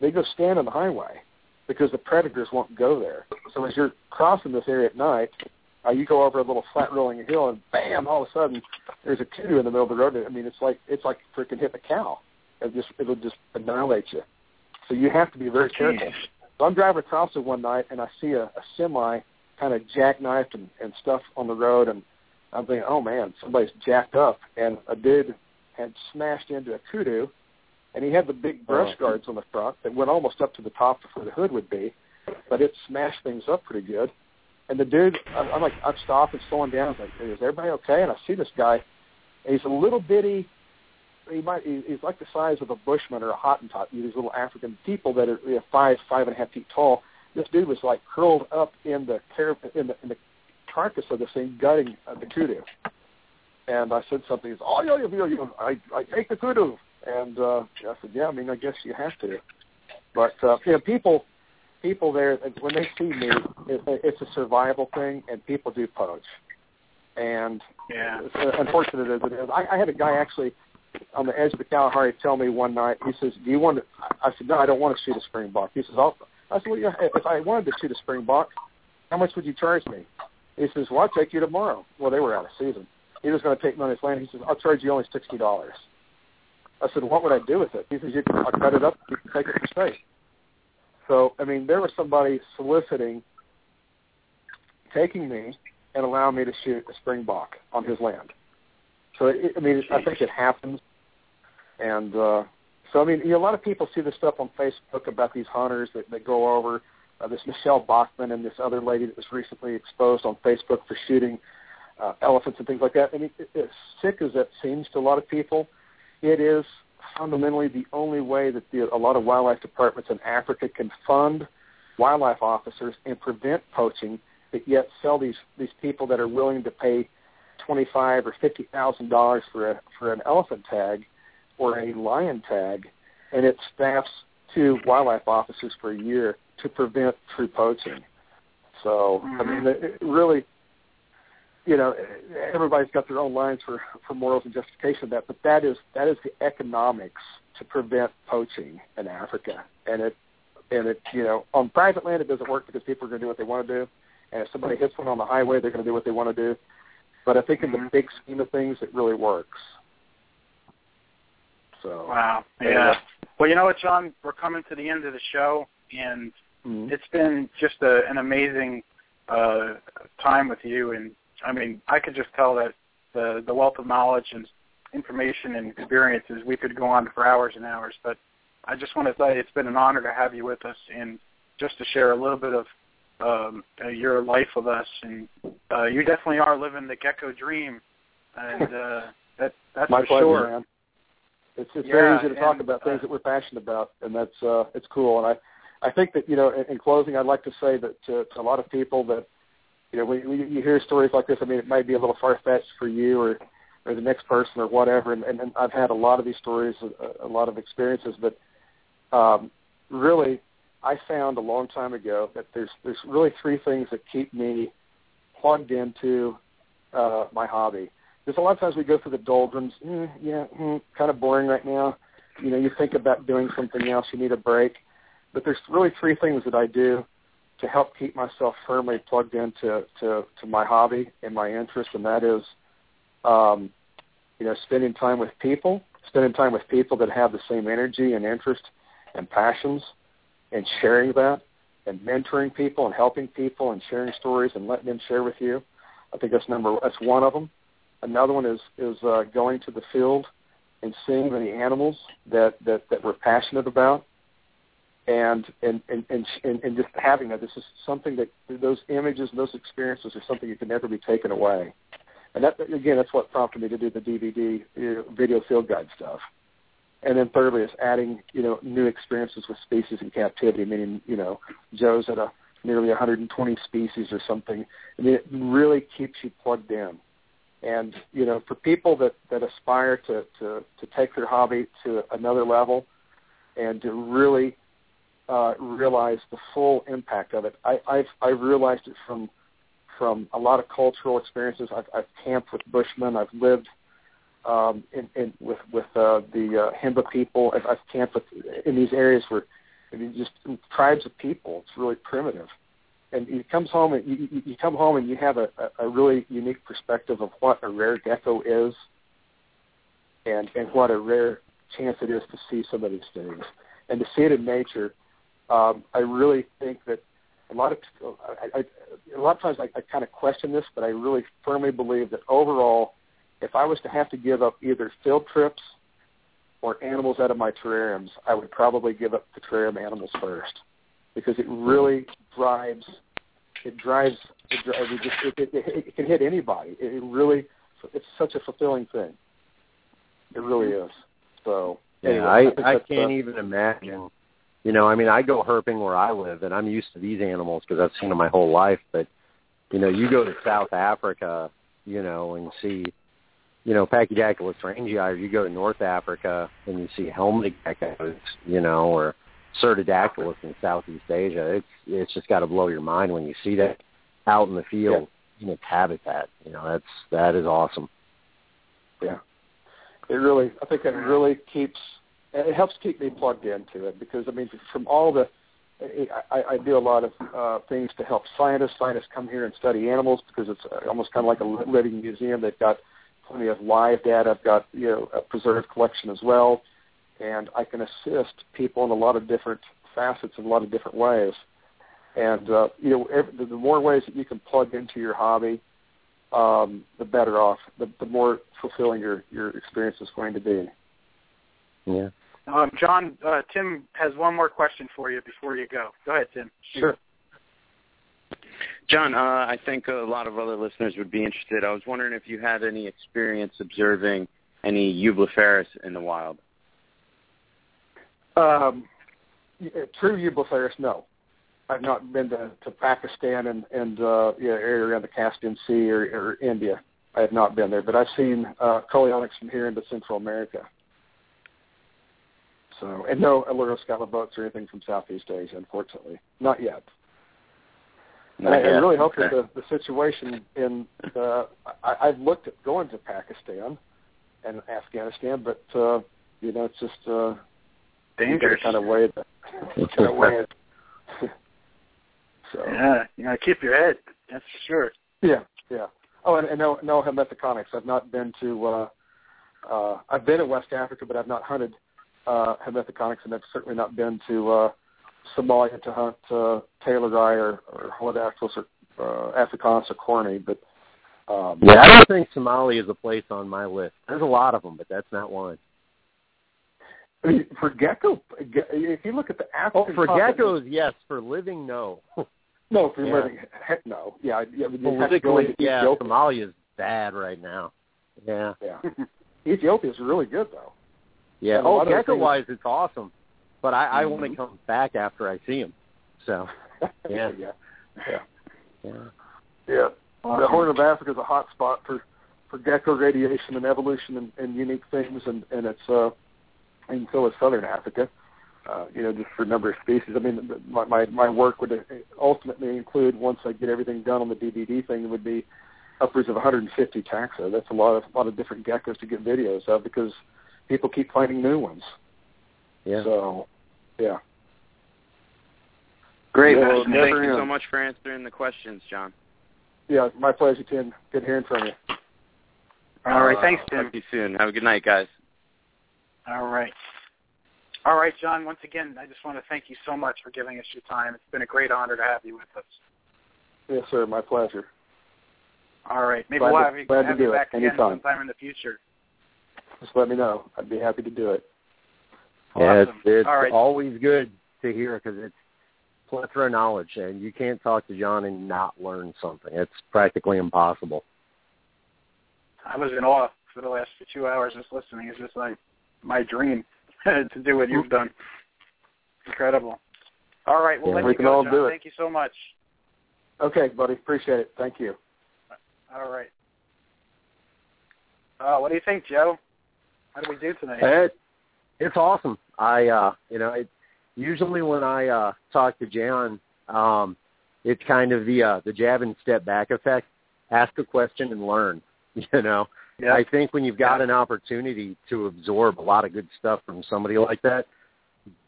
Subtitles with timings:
[0.00, 1.20] They go stand on the highway
[1.66, 3.26] because the predators won't go there.
[3.54, 5.30] So as you're crossing this area at night,
[5.86, 8.06] uh, you go over a little flat rolling hill, and bam!
[8.06, 8.62] All of a sudden,
[9.04, 10.16] there's a kudu in the middle of the road.
[10.16, 12.20] I mean, it's like it's like freaking hitting a cow.
[12.60, 14.22] It just it'll just annihilate you.
[14.88, 15.98] So you have to be very careful.
[16.58, 19.20] So I'm driving across it one night, and I see a, a semi
[19.58, 22.02] kind of jackknifed and, and stuff on the road, and
[22.52, 25.34] I'm thinking, oh man, somebody's jacked up, and a dude
[25.76, 27.28] had smashed into a kudu,
[27.94, 29.00] and he had the big brush Oh.
[29.04, 31.52] guards on the front that went almost up to the top of where the hood
[31.52, 31.92] would be,
[32.48, 34.10] but it smashed things up pretty good.
[34.68, 36.94] And the dude, I'm, I'm like, I'm stopping, slowing down.
[36.94, 38.02] I'm like, is everybody okay?
[38.02, 38.82] And I see this guy.
[39.46, 40.48] He's a little bitty.
[41.30, 41.62] He might.
[41.64, 43.86] he- He's like the size of a bushman or a Hottentot.
[43.92, 47.02] These little African people that are you know, five, five and a half feet tall.
[47.34, 50.16] This dude was like curled up in the car- in the in the
[50.72, 52.60] carcass of this thing gutting uh, the kudu.
[53.66, 54.50] And I said something.
[54.50, 56.76] He's, oh, yeah, yeah, yeah, I, I take the kudu.
[57.06, 59.38] And uh, I said, yeah, I mean, I guess you have to.
[60.14, 61.24] But uh, know, people,
[61.82, 63.28] people there when they see me,
[63.68, 66.22] it, it's a survival thing, and people do poach.
[67.16, 67.60] And
[67.90, 68.20] yeah.
[68.34, 70.52] as unfortunate as it is, I, I had a guy actually
[71.14, 72.98] on the edge of the Kalahari tell me one night.
[73.04, 73.84] He says, "Do you want to?"
[74.22, 76.16] I said, "No, I don't want to shoot a springbok." He says, "I'll."
[76.50, 78.48] I said, "Well, yeah, if I wanted to shoot a springbok,
[79.10, 80.06] how much would you charge me?"
[80.56, 82.86] He says, "Well, I'll take you tomorrow." Well, they were out of season.
[83.24, 84.20] He was going to take me on his land.
[84.20, 85.72] He says, "I'll charge you only sixty dollars."
[86.82, 88.84] I said, "What would I do with it?" He says, "You can I'll cut it
[88.84, 88.98] up.
[89.08, 90.04] You can take it for steak."
[91.08, 93.22] So, I mean, there was somebody soliciting,
[94.92, 95.56] taking me
[95.94, 98.32] and allowing me to shoot a springbok on his land.
[99.18, 100.80] So, it, I mean, I think it happens.
[101.78, 102.44] And uh,
[102.92, 105.32] so, I mean, you know, a lot of people see this stuff on Facebook about
[105.32, 106.82] these hunters that, that go over.
[107.20, 110.96] Uh, this Michelle Bachmann and this other lady that was recently exposed on Facebook for
[111.06, 111.38] shooting
[112.00, 113.10] uh, elephants and things like that.
[113.14, 113.68] I mean, it, as
[114.02, 115.68] sick as that seems to a lot of people,
[116.22, 116.64] it is
[117.16, 121.46] fundamentally the only way that the, a lot of wildlife departments in Africa can fund
[121.98, 124.18] wildlife officers and prevent poaching,
[124.52, 127.08] but yet sell these these people that are willing to pay
[127.64, 131.04] twenty five or fifty thousand dollars for a for an elephant tag
[131.58, 132.86] or a lion tag,
[133.32, 134.10] and it staffs
[134.54, 138.00] two wildlife officers for a year to prevent true poaching.
[138.82, 139.40] So mm-hmm.
[139.40, 140.44] I mean, it really
[141.66, 141.94] you know,
[142.52, 145.76] everybody's got their own lines for for morals and justification of that, but that is
[145.94, 147.22] that is the economics
[147.58, 150.16] to prevent poaching in Africa, and it
[150.70, 153.24] and it you know on private land it doesn't work because people are going to
[153.24, 153.88] do what they want to do,
[154.32, 156.34] and if somebody hits one on the highway, they're going to do what they want
[156.34, 156.58] to do.
[157.24, 157.88] But I think in the mm-hmm.
[157.92, 159.58] big scheme of things, it really works.
[161.82, 162.94] So wow, yeah.
[163.38, 166.30] Well, you know what, Jon, we're coming to the end of the show, and
[166.66, 166.92] mm-hmm.
[166.92, 168.82] it's been just a, an amazing
[169.28, 169.74] uh,
[170.22, 171.12] time with you, and
[171.44, 172.74] I mean, I could just tell that
[173.12, 174.46] the the wealth of knowledge and
[174.92, 177.94] information and experiences, we could go on for hours and hours.
[178.02, 178.16] But
[178.64, 181.18] I just want to say it's been an honor to have you with us and
[181.58, 182.66] just to share a little bit of
[183.20, 184.86] um, uh, your life with us.
[185.02, 185.28] And
[185.70, 187.80] uh, you definitely are living the gecko dream,
[188.36, 189.00] and uh,
[189.38, 190.50] that that's My for pleasure, sure.
[190.50, 190.64] Man.
[191.56, 193.92] It's it's yeah, very easy to talk and, about uh, things that we're passionate about,
[194.02, 195.24] and that's uh, it's cool.
[195.24, 197.94] And I I think that you know, in, in closing, I'd like to say that
[198.06, 199.26] to, to a lot of people that
[199.94, 201.98] you know, when, when you hear stories like this, I mean, it might be a
[202.00, 203.38] little far fetched for you or
[203.86, 205.12] or the next person or whatever.
[205.12, 208.16] And, and, and I've had a lot of these stories, a, a lot of experiences,
[208.20, 208.36] but
[209.16, 209.52] um,
[209.90, 210.40] really,
[210.82, 214.72] I found a long time ago that there's there's really three things that keep me
[215.40, 216.38] plugged into
[216.92, 217.88] uh, my hobby.
[218.24, 219.74] There's a lot of times we go through the doldrums.
[219.86, 221.98] Mm, yeah, mm, kind of boring right now.
[222.42, 224.06] You know, you think about doing something else.
[224.12, 224.74] You need a break.
[225.32, 227.04] But there's really three things that I do
[227.64, 232.04] to help keep myself firmly plugged into to, to my hobby and my interest, and
[232.04, 232.42] that is,
[233.24, 233.70] um,
[234.38, 238.12] you know, spending time with people, spending time with people that have the same energy
[238.12, 238.60] and interest
[239.14, 239.82] and passions,
[240.52, 241.40] and sharing that,
[241.86, 245.62] and mentoring people and helping people and sharing stories and letting them share with you.
[246.12, 247.48] I think that's number that's one of them.
[248.02, 250.26] Another one is is uh, going to the field
[250.82, 251.96] and seeing the animals
[252.30, 254.04] that that that we're passionate about
[255.06, 257.40] and and and and, and just having that.
[257.40, 261.30] This is something that those images those experiences are something that can never be taken
[261.30, 261.72] away.
[262.34, 265.68] And that again, that's what prompted me to do the DVD you know, video field
[265.68, 266.20] guide stuff.
[267.02, 271.16] And then thirdly is adding you know new experiences with species in captivity, meaning you
[271.16, 271.38] know
[271.74, 272.32] Joe's at a
[272.64, 274.64] nearly 120 species or something.
[274.98, 276.98] I mean, it really keeps you plugged in.
[277.62, 282.02] And you know, for people that that aspire to to to take their hobby to
[282.10, 282.86] another level
[283.56, 284.56] and to really
[285.28, 287.54] uh, realize the full impact of it.
[287.64, 289.30] I, I've I've realized it from
[289.98, 291.68] from a lot of cultural experiences.
[291.74, 293.16] I've, I've camped with Bushmen.
[293.16, 293.68] I've lived
[294.44, 297.52] um, in, in with with uh, the uh, Himba people.
[297.54, 298.24] I've, I've camped with
[298.66, 299.44] in these areas where
[299.92, 300.32] I mean, just
[300.74, 301.64] tribes of people.
[301.66, 302.48] It's really primitive.
[303.12, 305.48] And you comes home and you, you, come home and you have a,
[305.78, 308.74] a really unique perspective of what a rare gecko is,
[310.26, 311.40] and and what a rare
[311.78, 313.44] chance it is to see some of these things,
[313.88, 314.94] and to see it in nature
[315.50, 317.02] um, I really think that
[317.50, 317.78] a lot of
[318.28, 318.64] I, I,
[319.16, 322.10] a lot of times I, I kind of question this, but I really firmly believe
[322.10, 322.94] that overall,
[323.40, 325.62] if I was to have to give up either field trips
[326.62, 330.60] or animals out of my terrariums, I would probably give up the terrarium animals first
[331.14, 332.06] because it really
[332.36, 332.84] drives
[333.64, 334.16] it drives
[334.50, 336.76] it, drives, it, just, it, it, it can hit anybody.
[336.80, 337.46] It really
[337.92, 339.12] it's such a fulfilling thing.
[340.34, 340.90] It really is.
[341.44, 344.10] So anyway, yeah, I I, I can't uh, even imagine
[344.64, 347.20] you know, I mean, I go herping where I live, and I'm used to these
[347.20, 348.80] animals because I've seen them my whole life.
[348.92, 349.06] But
[349.70, 351.50] You know, you go to South Africa,
[351.84, 352.84] you know, and see,
[353.64, 358.16] you know, Pachydactylus rangei, or you go to North Africa and you see helmeted geckos,
[358.46, 359.14] you know, or
[359.62, 361.56] Cyrtodactylus in Southeast Asia.
[361.56, 363.82] It's it's just got to blow your mind when you see that
[364.26, 365.08] out in the field
[365.38, 365.46] yeah.
[365.46, 366.28] in its habitat.
[366.44, 367.88] You know, that's that is awesome.
[369.02, 369.18] Yeah,
[370.08, 370.52] it really.
[370.62, 371.78] I think it really keeps.
[372.34, 375.28] It helps keep me plugged into it because I mean, from all the
[376.30, 378.74] I, I do a lot of uh, things to help scientists.
[378.78, 382.40] Scientists come here and study animals because it's almost kind of like a living museum.
[382.40, 382.78] They've got
[383.26, 384.30] plenty of live data.
[384.30, 386.62] I've got you know a preserved collection as well,
[387.20, 389.60] and I can assist people in a lot of different
[389.94, 391.32] facets in a lot of different ways.
[392.16, 395.14] And uh, you know, every, the, the more ways that you can plug into your
[395.14, 395.60] hobby,
[396.32, 397.58] um, the better off.
[397.78, 400.68] The, the more fulfilling your your experience is going to be.
[401.86, 402.10] Yeah.
[402.46, 405.90] Um, Jon, uh, Tim has one more question for you before you go.
[406.04, 406.50] Go ahead, Tim.
[406.74, 406.96] Sure.
[408.88, 411.64] Jon, uh, I think a lot of other listeners would be interested.
[411.64, 414.28] I was wondering if you had any experience observing
[414.62, 416.38] any Eublepharis in the wild.
[418.36, 418.84] Um,
[419.98, 421.04] true Eublepharis, no.
[421.70, 425.90] I've not been to, to Pakistan and, and uh, yeah, area around the Caspian Sea
[425.90, 426.82] or, or India.
[427.14, 430.66] I have not been there, but I've seen uh, Coleonyx from here into Central America.
[432.80, 433.44] So, and no
[434.10, 436.82] boats or anything from Southeast Asia, unfortunately, not yet.
[438.38, 438.72] Not and yet.
[438.74, 439.34] it really helped okay.
[439.34, 440.86] with the, the situation in.
[441.14, 441.44] Uh,
[441.84, 443.78] I, I've looked at going to Pakistan
[444.44, 446.00] and Afghanistan, but uh,
[446.40, 447.34] you know, it's just uh,
[448.18, 448.60] dangerous.
[448.62, 449.14] Kind of way it.
[449.96, 450.50] kind of way it.
[452.52, 453.96] so yeah, you gotta keep your head.
[454.30, 454.92] That's for sure.
[455.22, 455.40] Yeah,
[455.70, 455.86] yeah.
[456.24, 457.66] Oh, and, and no, no Hemitheconyx.
[457.72, 458.66] I've not been to.
[458.66, 458.88] uh
[459.70, 461.74] uh I've been in West Africa, but I've not hunted
[462.26, 464.72] uh, Hemitheconyx, and I've certainly not been to uh,
[465.36, 468.66] Somalia to hunt uh, taylori or, or Holodactylus or
[468.98, 470.58] uh, Africanus or cornii, but
[471.26, 473.94] um, yeah, I don't think Somalia is a place on my list.
[474.08, 475.58] There's a lot of them, but that's not one.
[477.24, 480.92] I mean, for gecko, if you look at the African oh, for geckos, yes.
[481.08, 482.00] For living, no.
[482.70, 483.14] no, for yeah.
[483.14, 484.16] living, heck no.
[484.22, 484.66] Yeah, yeah.
[484.68, 485.84] Politically, yeah.
[485.84, 487.72] Somalia is bad right now.
[488.26, 488.52] Yeah.
[488.62, 488.80] Yeah.
[489.46, 490.72] Ethiopia is really good though.
[491.44, 491.60] Yeah.
[491.62, 493.12] Oh, gecko wise, it's awesome.
[493.60, 494.10] But I, I mm-hmm.
[494.12, 495.72] want to come back after I see him.
[496.26, 496.48] So.
[497.08, 497.30] Yeah.
[497.38, 497.52] yeah.
[497.96, 498.18] Yeah.
[498.82, 498.92] Yeah.
[499.66, 499.88] Yeah.
[500.22, 500.40] Awesome.
[500.40, 502.04] The Horn of Africa is a hot spot for
[502.50, 506.10] for gecko radiation and evolution and, and unique things, and and it's uh,
[506.88, 508.08] and so is Southern Africa.
[508.68, 510.14] Uh, you know, just for a number of species.
[510.14, 511.84] I mean, my my, my work would
[512.20, 515.46] ultimately include once I get everything done on the DVD thing, it would be
[516.02, 517.50] upwards of 150 taxa.
[517.50, 520.12] That's a lot of a lot of different geckos to get videos of because
[520.68, 521.82] people keep finding new ones.
[522.84, 523.02] Yeah.
[523.02, 523.46] So,
[523.98, 524.18] yeah.
[526.32, 526.56] Great.
[526.56, 529.12] Well, thank you so much for answering the questions, Jon.
[529.88, 530.92] Yeah, my pleasure, Tim.
[531.12, 531.72] Good hearing from you.
[533.06, 533.36] All right.
[533.36, 533.84] Uh, Thanks, Tim.
[533.84, 534.34] Talk to you soon.
[534.36, 535.06] Have a good night, guys.
[536.26, 536.72] All right.
[537.84, 538.44] All right, Jon.
[538.46, 541.14] Once again, I just want to thank you so much for giving us your time.
[541.14, 542.64] It's been a great honor to have you with us.
[543.68, 544.06] Yes, sir.
[544.06, 544.64] My pleasure.
[545.88, 546.24] All right.
[546.30, 547.58] Maybe glad we'll to, have you, glad have to you do back it.
[547.58, 547.92] again Anytime.
[547.92, 548.80] sometime in the future
[549.80, 550.50] just let me know.
[550.56, 551.44] I'd be happy to do it.
[552.56, 553.52] Yeah, it's, it's right.
[553.52, 554.30] always good
[554.62, 555.34] to hear because it's
[556.08, 559.50] plethora of knowledge, and you can't talk to Jon and not learn something.
[559.52, 561.04] It's practically impossible.
[562.64, 565.08] I was in awe for the last two hours just listening.
[565.08, 565.56] It's just like
[566.02, 566.64] my dream
[567.04, 568.10] to do what you've done.
[569.26, 569.80] Incredible.
[570.46, 571.52] All right, well, yeah, let we you can go, all Jon.
[571.52, 571.70] do it.
[571.70, 572.32] Thank you so much.
[573.40, 573.94] Okay, buddy.
[573.94, 574.52] Appreciate it.
[574.56, 574.94] Thank you.
[575.94, 576.28] All right.
[578.40, 579.38] Uh, what do you think, Joe?
[580.14, 580.82] How do we do tonight?
[580.82, 581.16] It,
[581.80, 582.38] it's awesome.
[582.58, 583.68] I uh you know, it
[584.16, 587.16] usually when I uh talk to Jon, um
[587.64, 590.06] it's kind of the uh the jab and step back effect.
[590.50, 591.82] Ask a question and learn.
[592.32, 592.68] You know.
[593.00, 593.12] Yeah.
[593.12, 596.80] I think when you've got an opportunity to absorb a lot of good stuff from
[596.88, 597.66] somebody like that,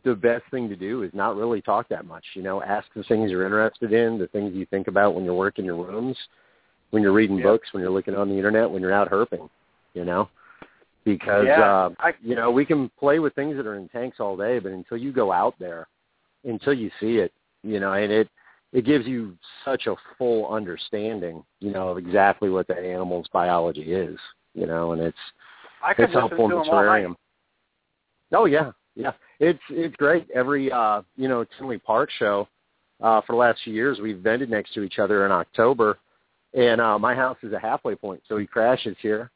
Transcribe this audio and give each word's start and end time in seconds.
the 0.04 0.14
best 0.14 0.44
thing 0.52 0.68
to 0.68 0.76
do 0.76 1.02
is 1.02 1.10
not 1.14 1.34
really 1.34 1.60
talk 1.60 1.88
that 1.88 2.06
much. 2.06 2.24
You 2.34 2.42
know, 2.42 2.62
ask 2.62 2.86
the 2.94 3.02
things 3.02 3.28
you're 3.28 3.44
interested 3.44 3.92
in, 3.92 4.18
the 4.18 4.28
things 4.28 4.54
you 4.54 4.64
think 4.66 4.86
about 4.86 5.16
when 5.16 5.24
you're 5.24 5.34
working 5.34 5.64
your 5.64 5.84
rooms, 5.84 6.16
when 6.90 7.02
you're 7.02 7.12
reading 7.12 7.38
yeah. 7.38 7.44
books, 7.44 7.68
when 7.72 7.82
you're 7.82 7.90
looking 7.90 8.14
on 8.14 8.28
the 8.28 8.36
internet, 8.36 8.70
when 8.70 8.82
you're 8.82 8.92
out 8.92 9.10
herping. 9.10 9.48
You 9.94 10.04
know, 10.04 10.28
because 11.06 11.46
yeah, 11.46 11.62
uh, 11.62 11.90
I, 12.00 12.12
you 12.20 12.34
know 12.34 12.50
we 12.50 12.66
can 12.66 12.90
play 12.98 13.20
with 13.20 13.32
things 13.34 13.56
that 13.56 13.66
are 13.66 13.76
in 13.76 13.88
tanks 13.88 14.18
all 14.18 14.36
day, 14.36 14.58
but 14.58 14.72
until 14.72 14.98
you 14.98 15.12
go 15.12 15.32
out 15.32 15.54
there, 15.58 15.86
until 16.44 16.74
you 16.74 16.90
see 17.00 17.18
it, 17.18 17.32
you 17.62 17.80
know, 17.80 17.94
and 17.94 18.12
it 18.12 18.28
it 18.72 18.84
gives 18.84 19.06
you 19.06 19.38
such 19.64 19.86
a 19.86 19.94
full 20.18 20.52
understanding, 20.52 21.44
you 21.60 21.70
know, 21.70 21.90
of 21.90 21.98
exactly 21.98 22.50
what 22.50 22.66
the 22.66 22.76
animal's 22.76 23.28
biology 23.32 23.92
is, 23.92 24.18
you 24.54 24.66
know, 24.66 24.92
and 24.92 25.00
it's 25.00 25.16
I 25.82 25.94
it's 25.96 26.12
helpful 26.12 26.46
in 26.46 26.50
the 26.50 26.64
terrarium. 26.64 27.14
Oh 28.34 28.46
yeah, 28.46 28.72
yeah, 28.96 29.12
it's 29.38 29.60
it's 29.70 29.94
great. 29.96 30.28
Every 30.34 30.72
uh, 30.72 31.02
you 31.16 31.28
know 31.28 31.46
Tinley 31.56 31.78
Park 31.78 32.10
show 32.18 32.48
uh, 33.00 33.20
for 33.20 33.34
the 33.34 33.38
last 33.38 33.60
few 33.62 33.72
years, 33.72 34.00
we've 34.00 34.18
vended 34.18 34.50
next 34.50 34.74
to 34.74 34.82
each 34.82 34.98
other 34.98 35.24
in 35.24 35.30
October, 35.30 35.98
and 36.52 36.80
uh, 36.80 36.98
my 36.98 37.14
house 37.14 37.38
is 37.44 37.52
a 37.52 37.60
halfway 37.60 37.94
point, 37.94 38.20
so 38.28 38.36
he 38.36 38.46
crashes 38.48 38.96
here 39.00 39.30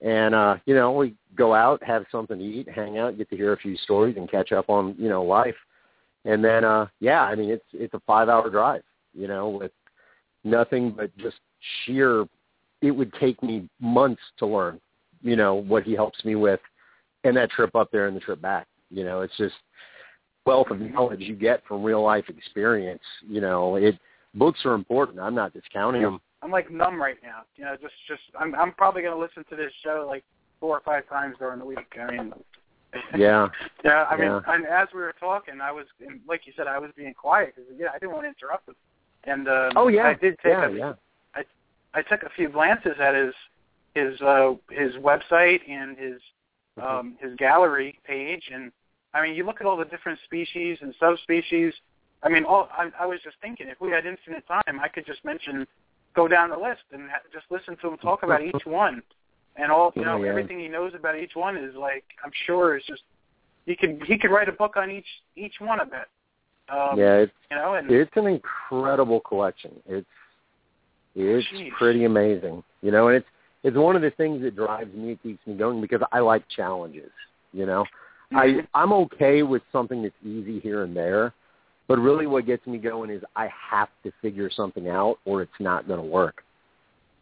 and 0.00 0.34
uh, 0.34 0.56
you 0.66 0.74
know, 0.74 0.92
we 0.92 1.14
go 1.34 1.54
out, 1.54 1.82
have 1.82 2.04
something 2.10 2.38
to 2.38 2.44
eat, 2.44 2.68
hang 2.68 2.98
out, 2.98 3.16
get 3.16 3.30
to 3.30 3.36
hear 3.36 3.52
a 3.52 3.58
few 3.58 3.76
stories 3.76 4.16
and 4.16 4.30
catch 4.30 4.52
up 4.52 4.68
on, 4.68 4.94
you 4.98 5.08
know, 5.08 5.22
life. 5.22 5.54
And 6.24 6.44
then 6.44 6.64
uh 6.64 6.86
yeah, 7.00 7.22
I 7.22 7.34
mean 7.34 7.50
it's 7.50 7.64
it's 7.72 7.94
a 7.94 8.02
five 8.06 8.28
hour 8.28 8.50
drive, 8.50 8.82
you 9.14 9.28
know, 9.28 9.48
with 9.48 9.72
nothing 10.44 10.90
but 10.90 11.16
just 11.16 11.36
sheer. 11.84 12.26
It 12.82 12.90
would 12.90 13.12
take 13.14 13.42
me 13.42 13.68
months 13.80 14.22
to 14.38 14.46
learn, 14.46 14.80
you 15.22 15.36
know, 15.36 15.54
what 15.54 15.82
he 15.82 15.94
helps 15.94 16.24
me 16.24 16.34
with, 16.36 16.60
and 17.24 17.36
that 17.36 17.50
trip 17.50 17.74
up 17.74 17.90
there 17.90 18.06
and 18.06 18.16
the 18.16 18.20
trip 18.20 18.40
back. 18.40 18.66
You 18.90 19.04
know, 19.04 19.22
it's 19.22 19.36
just 19.36 19.54
wealth 20.46 20.70
of 20.70 20.80
knowledge 20.80 21.20
you 21.20 21.34
get 21.34 21.62
from 21.66 21.82
real 21.82 22.02
life 22.02 22.24
experience. 22.28 23.02
You 23.26 23.40
know, 23.40 23.76
it 23.76 23.98
books 24.34 24.60
are 24.64 24.74
important. 24.74 25.20
I'm 25.20 25.34
not 25.34 25.52
discounting 25.52 26.02
them. 26.02 26.20
I'm 26.42 26.50
like 26.50 26.70
numb 26.70 27.00
right 27.00 27.18
now. 27.22 27.42
You 27.56 27.64
know, 27.64 27.76
just 27.80 27.94
just 28.06 28.22
I'm 28.38 28.54
I'm 28.54 28.72
probably 28.72 29.02
going 29.02 29.14
to 29.14 29.20
listen 29.20 29.44
to 29.50 29.56
this 29.56 29.72
show 29.82 30.06
like 30.08 30.24
four 30.60 30.76
or 30.76 30.80
five 30.80 31.08
times 31.08 31.36
during 31.38 31.58
the 31.58 31.64
week. 31.64 31.78
I 32.00 32.10
mean, 32.10 32.32
yeah, 33.16 33.48
yeah. 33.84 34.04
I 34.04 34.16
mean, 34.16 34.28
yeah. 34.28 34.40
and 34.46 34.66
as 34.66 34.88
we 34.94 35.00
were 35.00 35.14
talking, 35.18 35.60
I 35.60 35.72
was 35.72 35.86
and 36.06 36.20
like 36.28 36.46
you 36.46 36.52
said, 36.56 36.66
I 36.66 36.78
was 36.78 36.90
being 36.96 37.14
quiet 37.14 37.54
because 37.56 37.70
yeah, 37.78 37.88
I 37.94 37.98
didn't 37.98 38.12
want 38.12 38.24
to 38.24 38.28
interrupt 38.28 38.68
him. 38.68 38.76
And 39.24 39.48
um, 39.48 39.72
oh 39.76 39.88
yeah, 39.88 40.06
I 40.06 40.14
did 40.14 40.36
take 40.42 40.52
yeah, 40.52 40.68
a, 40.68 40.72
yeah. 40.72 40.92
I 41.34 41.44
I 41.94 42.02
took 42.02 42.22
a 42.22 42.30
few 42.36 42.48
glances 42.48 42.96
at 43.00 43.14
his 43.14 43.34
his 43.94 44.20
uh 44.20 44.54
his 44.70 44.94
website 44.94 45.60
and 45.68 45.96
his 45.96 46.20
um 46.80 47.16
his 47.20 47.34
gallery 47.36 47.98
page 48.06 48.50
and 48.52 48.70
I 49.14 49.22
mean 49.22 49.34
you 49.34 49.44
look 49.44 49.60
at 49.60 49.66
all 49.66 49.76
the 49.76 49.84
different 49.84 50.18
species 50.24 50.78
and 50.80 50.94
subspecies 51.00 51.72
I 52.22 52.28
mean 52.28 52.44
all 52.44 52.68
I 52.72 52.90
I 53.00 53.06
was 53.06 53.20
just 53.24 53.36
thinking 53.40 53.68
if 53.68 53.80
we 53.80 53.90
had 53.90 54.06
infinite 54.06 54.46
time 54.46 54.80
I 54.80 54.88
could 54.88 55.06
just 55.06 55.24
mention 55.24 55.66
go 56.18 56.26
down 56.26 56.50
the 56.50 56.56
list 56.56 56.82
and 56.92 57.08
ha- 57.08 57.22
just 57.32 57.46
listen 57.48 57.76
to 57.80 57.88
him 57.88 57.96
talk 57.98 58.24
about 58.24 58.42
each 58.42 58.64
one 58.64 59.00
and 59.56 59.70
all 59.70 59.92
you 59.94 60.04
know 60.04 60.22
yeah. 60.22 60.30
everything 60.30 60.58
he 60.58 60.66
knows 60.66 60.92
about 60.94 61.16
each 61.16 61.34
one 61.34 61.56
is 61.56 61.74
like 61.76 62.04
I'm 62.24 62.32
sure 62.46 62.76
is 62.76 62.82
just 62.88 63.02
he 63.66 63.76
could 63.76 64.02
he 64.04 64.18
could 64.18 64.32
write 64.32 64.48
a 64.48 64.52
book 64.52 64.76
on 64.76 64.90
each 64.90 65.06
each 65.36 65.54
one 65.60 65.80
of 65.80 65.88
it 65.88 66.08
um 66.70 66.98
yeah, 66.98 67.14
it's 67.18 67.32
you 67.50 67.56
know 67.56 67.74
and 67.74 67.90
it's 67.90 68.10
an 68.16 68.26
incredible 68.26 69.20
collection. 69.20 69.72
It's 69.86 70.06
it's 71.14 71.46
Jeez. 71.48 71.70
pretty 71.78 72.04
amazing, 72.04 72.62
you 72.82 72.90
know, 72.90 73.08
and 73.08 73.16
it's 73.16 73.26
it's 73.62 73.76
one 73.76 73.96
of 73.96 74.02
the 74.02 74.10
things 74.10 74.42
that 74.42 74.54
drives 74.56 74.94
me, 74.94 75.12
it 75.12 75.22
keeps 75.22 75.44
me 75.46 75.54
going 75.54 75.80
because 75.80 76.00
I 76.12 76.20
like 76.20 76.42
challenges. 76.48 77.10
You 77.52 77.66
know. 77.66 77.84
I 78.32 78.66
I'm 78.74 78.92
okay 78.92 79.42
with 79.42 79.62
something 79.72 80.02
that's 80.02 80.14
easy 80.22 80.60
here 80.60 80.82
and 80.82 80.94
there, 80.94 81.32
but 81.88 81.98
really 81.98 82.26
what 82.26 82.46
gets 82.46 82.66
me 82.66 82.78
going 82.78 83.10
is 83.10 83.22
I 83.34 83.48
have 83.70 83.88
to 84.04 84.12
figure 84.22 84.50
something 84.54 84.88
out 84.88 85.18
or 85.24 85.42
it's 85.42 85.50
not 85.58 85.88
going 85.88 86.00
to 86.00 86.06
work. 86.06 86.44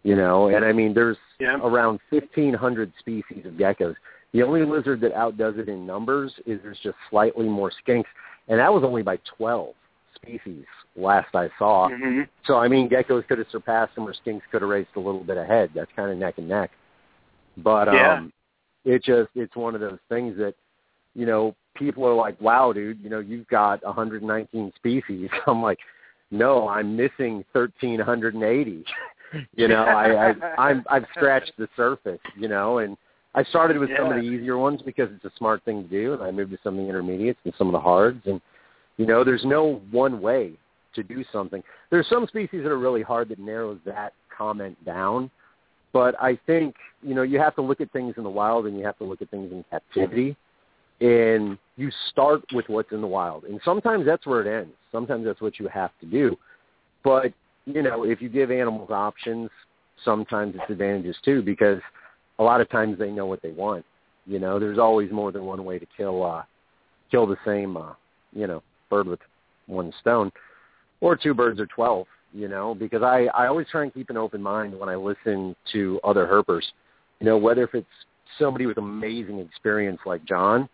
You 0.03 0.15
know, 0.15 0.49
and 0.49 0.65
I 0.65 0.73
mean, 0.73 0.95
there's 0.95 1.17
yeah 1.41 1.59
around 1.63 1.99
1,500 2.11 2.93
species 3.01 3.45
of 3.45 3.55
geckos. 3.55 3.95
The 4.33 4.43
only 4.43 4.65
lizard 4.65 5.01
that 5.01 5.13
outdoes 5.15 5.55
it 5.59 5.69
in 5.69 5.87
numbers 5.87 6.33
is 6.47 6.61
there's 6.63 6.79
just 6.83 6.97
slightly 7.11 7.49
more 7.49 7.73
skinks, 7.85 8.05
and 8.49 8.61
that 8.61 8.73
was 8.73 8.85
only 8.85 9.03
by 9.03 9.19
12 9.37 9.75
species 10.15 10.65
last 10.97 11.35
I 11.35 11.49
saw. 11.59 11.89
hmm 11.89 12.23
So 12.47 12.57
I 12.57 12.69
mean, 12.69 12.89
geckos 12.89 13.27
could 13.27 13.39
have 13.39 13.49
surpassed 13.51 13.95
them, 13.95 14.07
or 14.07 14.15
skinks 14.15 14.43
could 14.53 14.63
have 14.63 14.69
raced 14.71 14.91
a 14.97 15.01
little 15.01 15.25
bit 15.25 15.39
ahead. 15.39 15.71
That's 15.75 15.91
kind 15.97 16.11
of 16.13 16.19
neck 16.19 16.35
and 16.39 16.49
neck. 16.49 16.71
But 17.57 17.89
Yeah. 17.89 18.13
um, 18.15 18.33
it 18.85 19.03
just 19.03 19.31
it's 19.35 19.57
one 19.57 19.75
of 19.75 19.81
those 19.81 19.99
things 20.09 20.37
that 20.39 20.55
you 21.15 21.27
know 21.27 21.55
people 21.79 22.05
are 22.05 22.15
like, 22.15 22.41
"Wow, 22.41 22.73
dude, 22.73 23.01
you 23.01 23.11
know 23.11 23.21
you've 23.21 23.49
got 23.49 23.85
119 23.85 24.73
species." 24.77 25.29
I'm 25.47 25.63
like, 25.63 25.79
"No, 26.31 26.69
I'm 26.69 26.97
missing 26.97 27.45
1,380." 27.53 28.85
you 29.57 29.69
know, 29.69 29.85
I, 29.85 30.31
I 30.31 30.35
I'm 30.59 30.85
I've 30.89 31.05
scratched 31.15 31.53
the 31.59 31.69
surface. 31.77 32.21
You 32.37 32.49
know, 32.49 32.79
and 32.79 32.97
I 33.35 33.45
started 33.45 33.79
with 33.79 33.91
some 33.97 34.11
of 34.11 34.17
the 34.17 34.23
easier 34.23 34.59
ones 34.59 34.81
because 34.85 35.09
it's 35.15 35.25
a 35.25 35.37
smart 35.37 35.65
thing 35.65 35.83
to 35.83 35.89
do, 35.89 36.15
and 36.15 36.23
I 36.23 36.31
moved 36.31 36.53
to 36.53 36.59
some 36.65 36.79
of 36.79 36.85
the 36.85 36.89
intermediates 36.89 37.41
and 37.45 37.53
some 37.59 37.69
of 37.69 37.73
the 37.73 37.81
hards, 37.81 38.23
and 38.27 38.41
you 38.97 39.07
know, 39.07 39.25
there's 39.25 39.45
no 39.45 39.83
one 39.91 40.21
way 40.21 40.53
to 40.95 41.03
do 41.03 41.25
something. 41.33 41.63
There's 41.91 42.09
some 42.09 42.27
species 42.27 42.63
that 42.63 42.71
are 42.71 42.79
really 42.79 43.03
hard 43.03 43.29
that 43.29 43.39
narrows 43.39 43.79
that 43.85 44.15
comment 44.37 44.83
down. 44.85 45.31
But 45.93 46.21
I 46.21 46.39
think, 46.47 46.75
you 47.03 47.15
know, 47.15 47.23
you 47.23 47.39
have 47.39 47.55
to 47.55 47.63
look 47.63 47.81
at 47.81 47.93
things 47.93 48.15
in 48.17 48.25
the 48.25 48.31
wild 48.31 48.67
and 48.67 48.77
you 48.79 48.85
have 48.85 48.99
to 48.99 49.05
look 49.05 49.23
at 49.23 49.31
things 49.31 49.53
in 49.53 49.65
captivity. 49.71 50.37
And 51.01 51.59
you 51.77 51.91
start 52.11 52.43
with 52.53 52.65
what's 52.69 52.93
in 52.93 53.01
the 53.01 53.07
wild. 53.07 53.45
And 53.45 53.61
sometimes 53.65 54.07
that's 54.07 54.27
where 54.27 54.41
it 54.41 54.61
ends. 54.61 54.75
Sometimes 54.91 55.25
that's 55.25 55.41
what 55.41 55.59
you 55.59 55.69
have 55.69 55.91
to 56.01 56.07
do. 56.07 56.37
But, 57.05 57.33
you 57.67 57.83
know, 57.83 58.05
if 58.05 58.23
you 58.23 58.29
give 58.29 58.51
animals 58.51 58.91
options, 58.91 59.51
sometimes 60.05 60.55
it's 60.55 60.71
advantages 60.71 61.17
too 61.25 61.43
because 61.43 61.79
a 62.39 62.43
lot 62.43 62.61
of 62.61 62.71
times 62.71 62.99
they 62.99 63.11
know 63.11 63.27
what 63.27 63.43
they 63.43 63.51
want. 63.51 63.85
You 64.27 64.39
know, 64.39 64.59
there's 64.59 64.79
always 64.79 65.11
more 65.13 65.33
than 65.33 65.45
one 65.45 65.65
way 65.65 65.79
to 65.79 65.87
kill 65.97 66.25
uh 66.25 66.43
kill 67.11 67.27
the 67.27 67.37
same 67.45 67.77
uh, 67.77 67.93
you 68.33 68.47
know, 68.47 68.63
bird 68.91 69.07
with 69.07 69.21
one 69.67 69.93
stone 70.01 70.31
or 71.01 71.17
two 71.17 71.35
birds 71.35 71.61
or 71.61 71.67
12, 71.67 72.07
you 72.33 72.49
know, 72.49 72.75
because 72.75 73.03
I, 73.03 73.27
I 73.35 73.47
always 73.47 73.67
try 73.71 73.83
and 73.83 73.93
keep 73.93 74.11
an 74.11 74.17
open 74.17 74.43
mind 74.43 74.79
when 74.79 74.89
I 74.89 74.97
listen 74.97 75.55
to 75.73 76.01
other 76.05 76.27
herpers, 76.27 76.65
you 77.21 77.27
know, 77.27 77.37
whether 77.37 77.63
if 77.65 77.75
it's 77.75 77.87
somebody 78.39 78.67
with 78.67 78.79
amazing 78.79 79.39
experience 79.39 80.01
like 80.05 80.25
Jon 80.25 80.69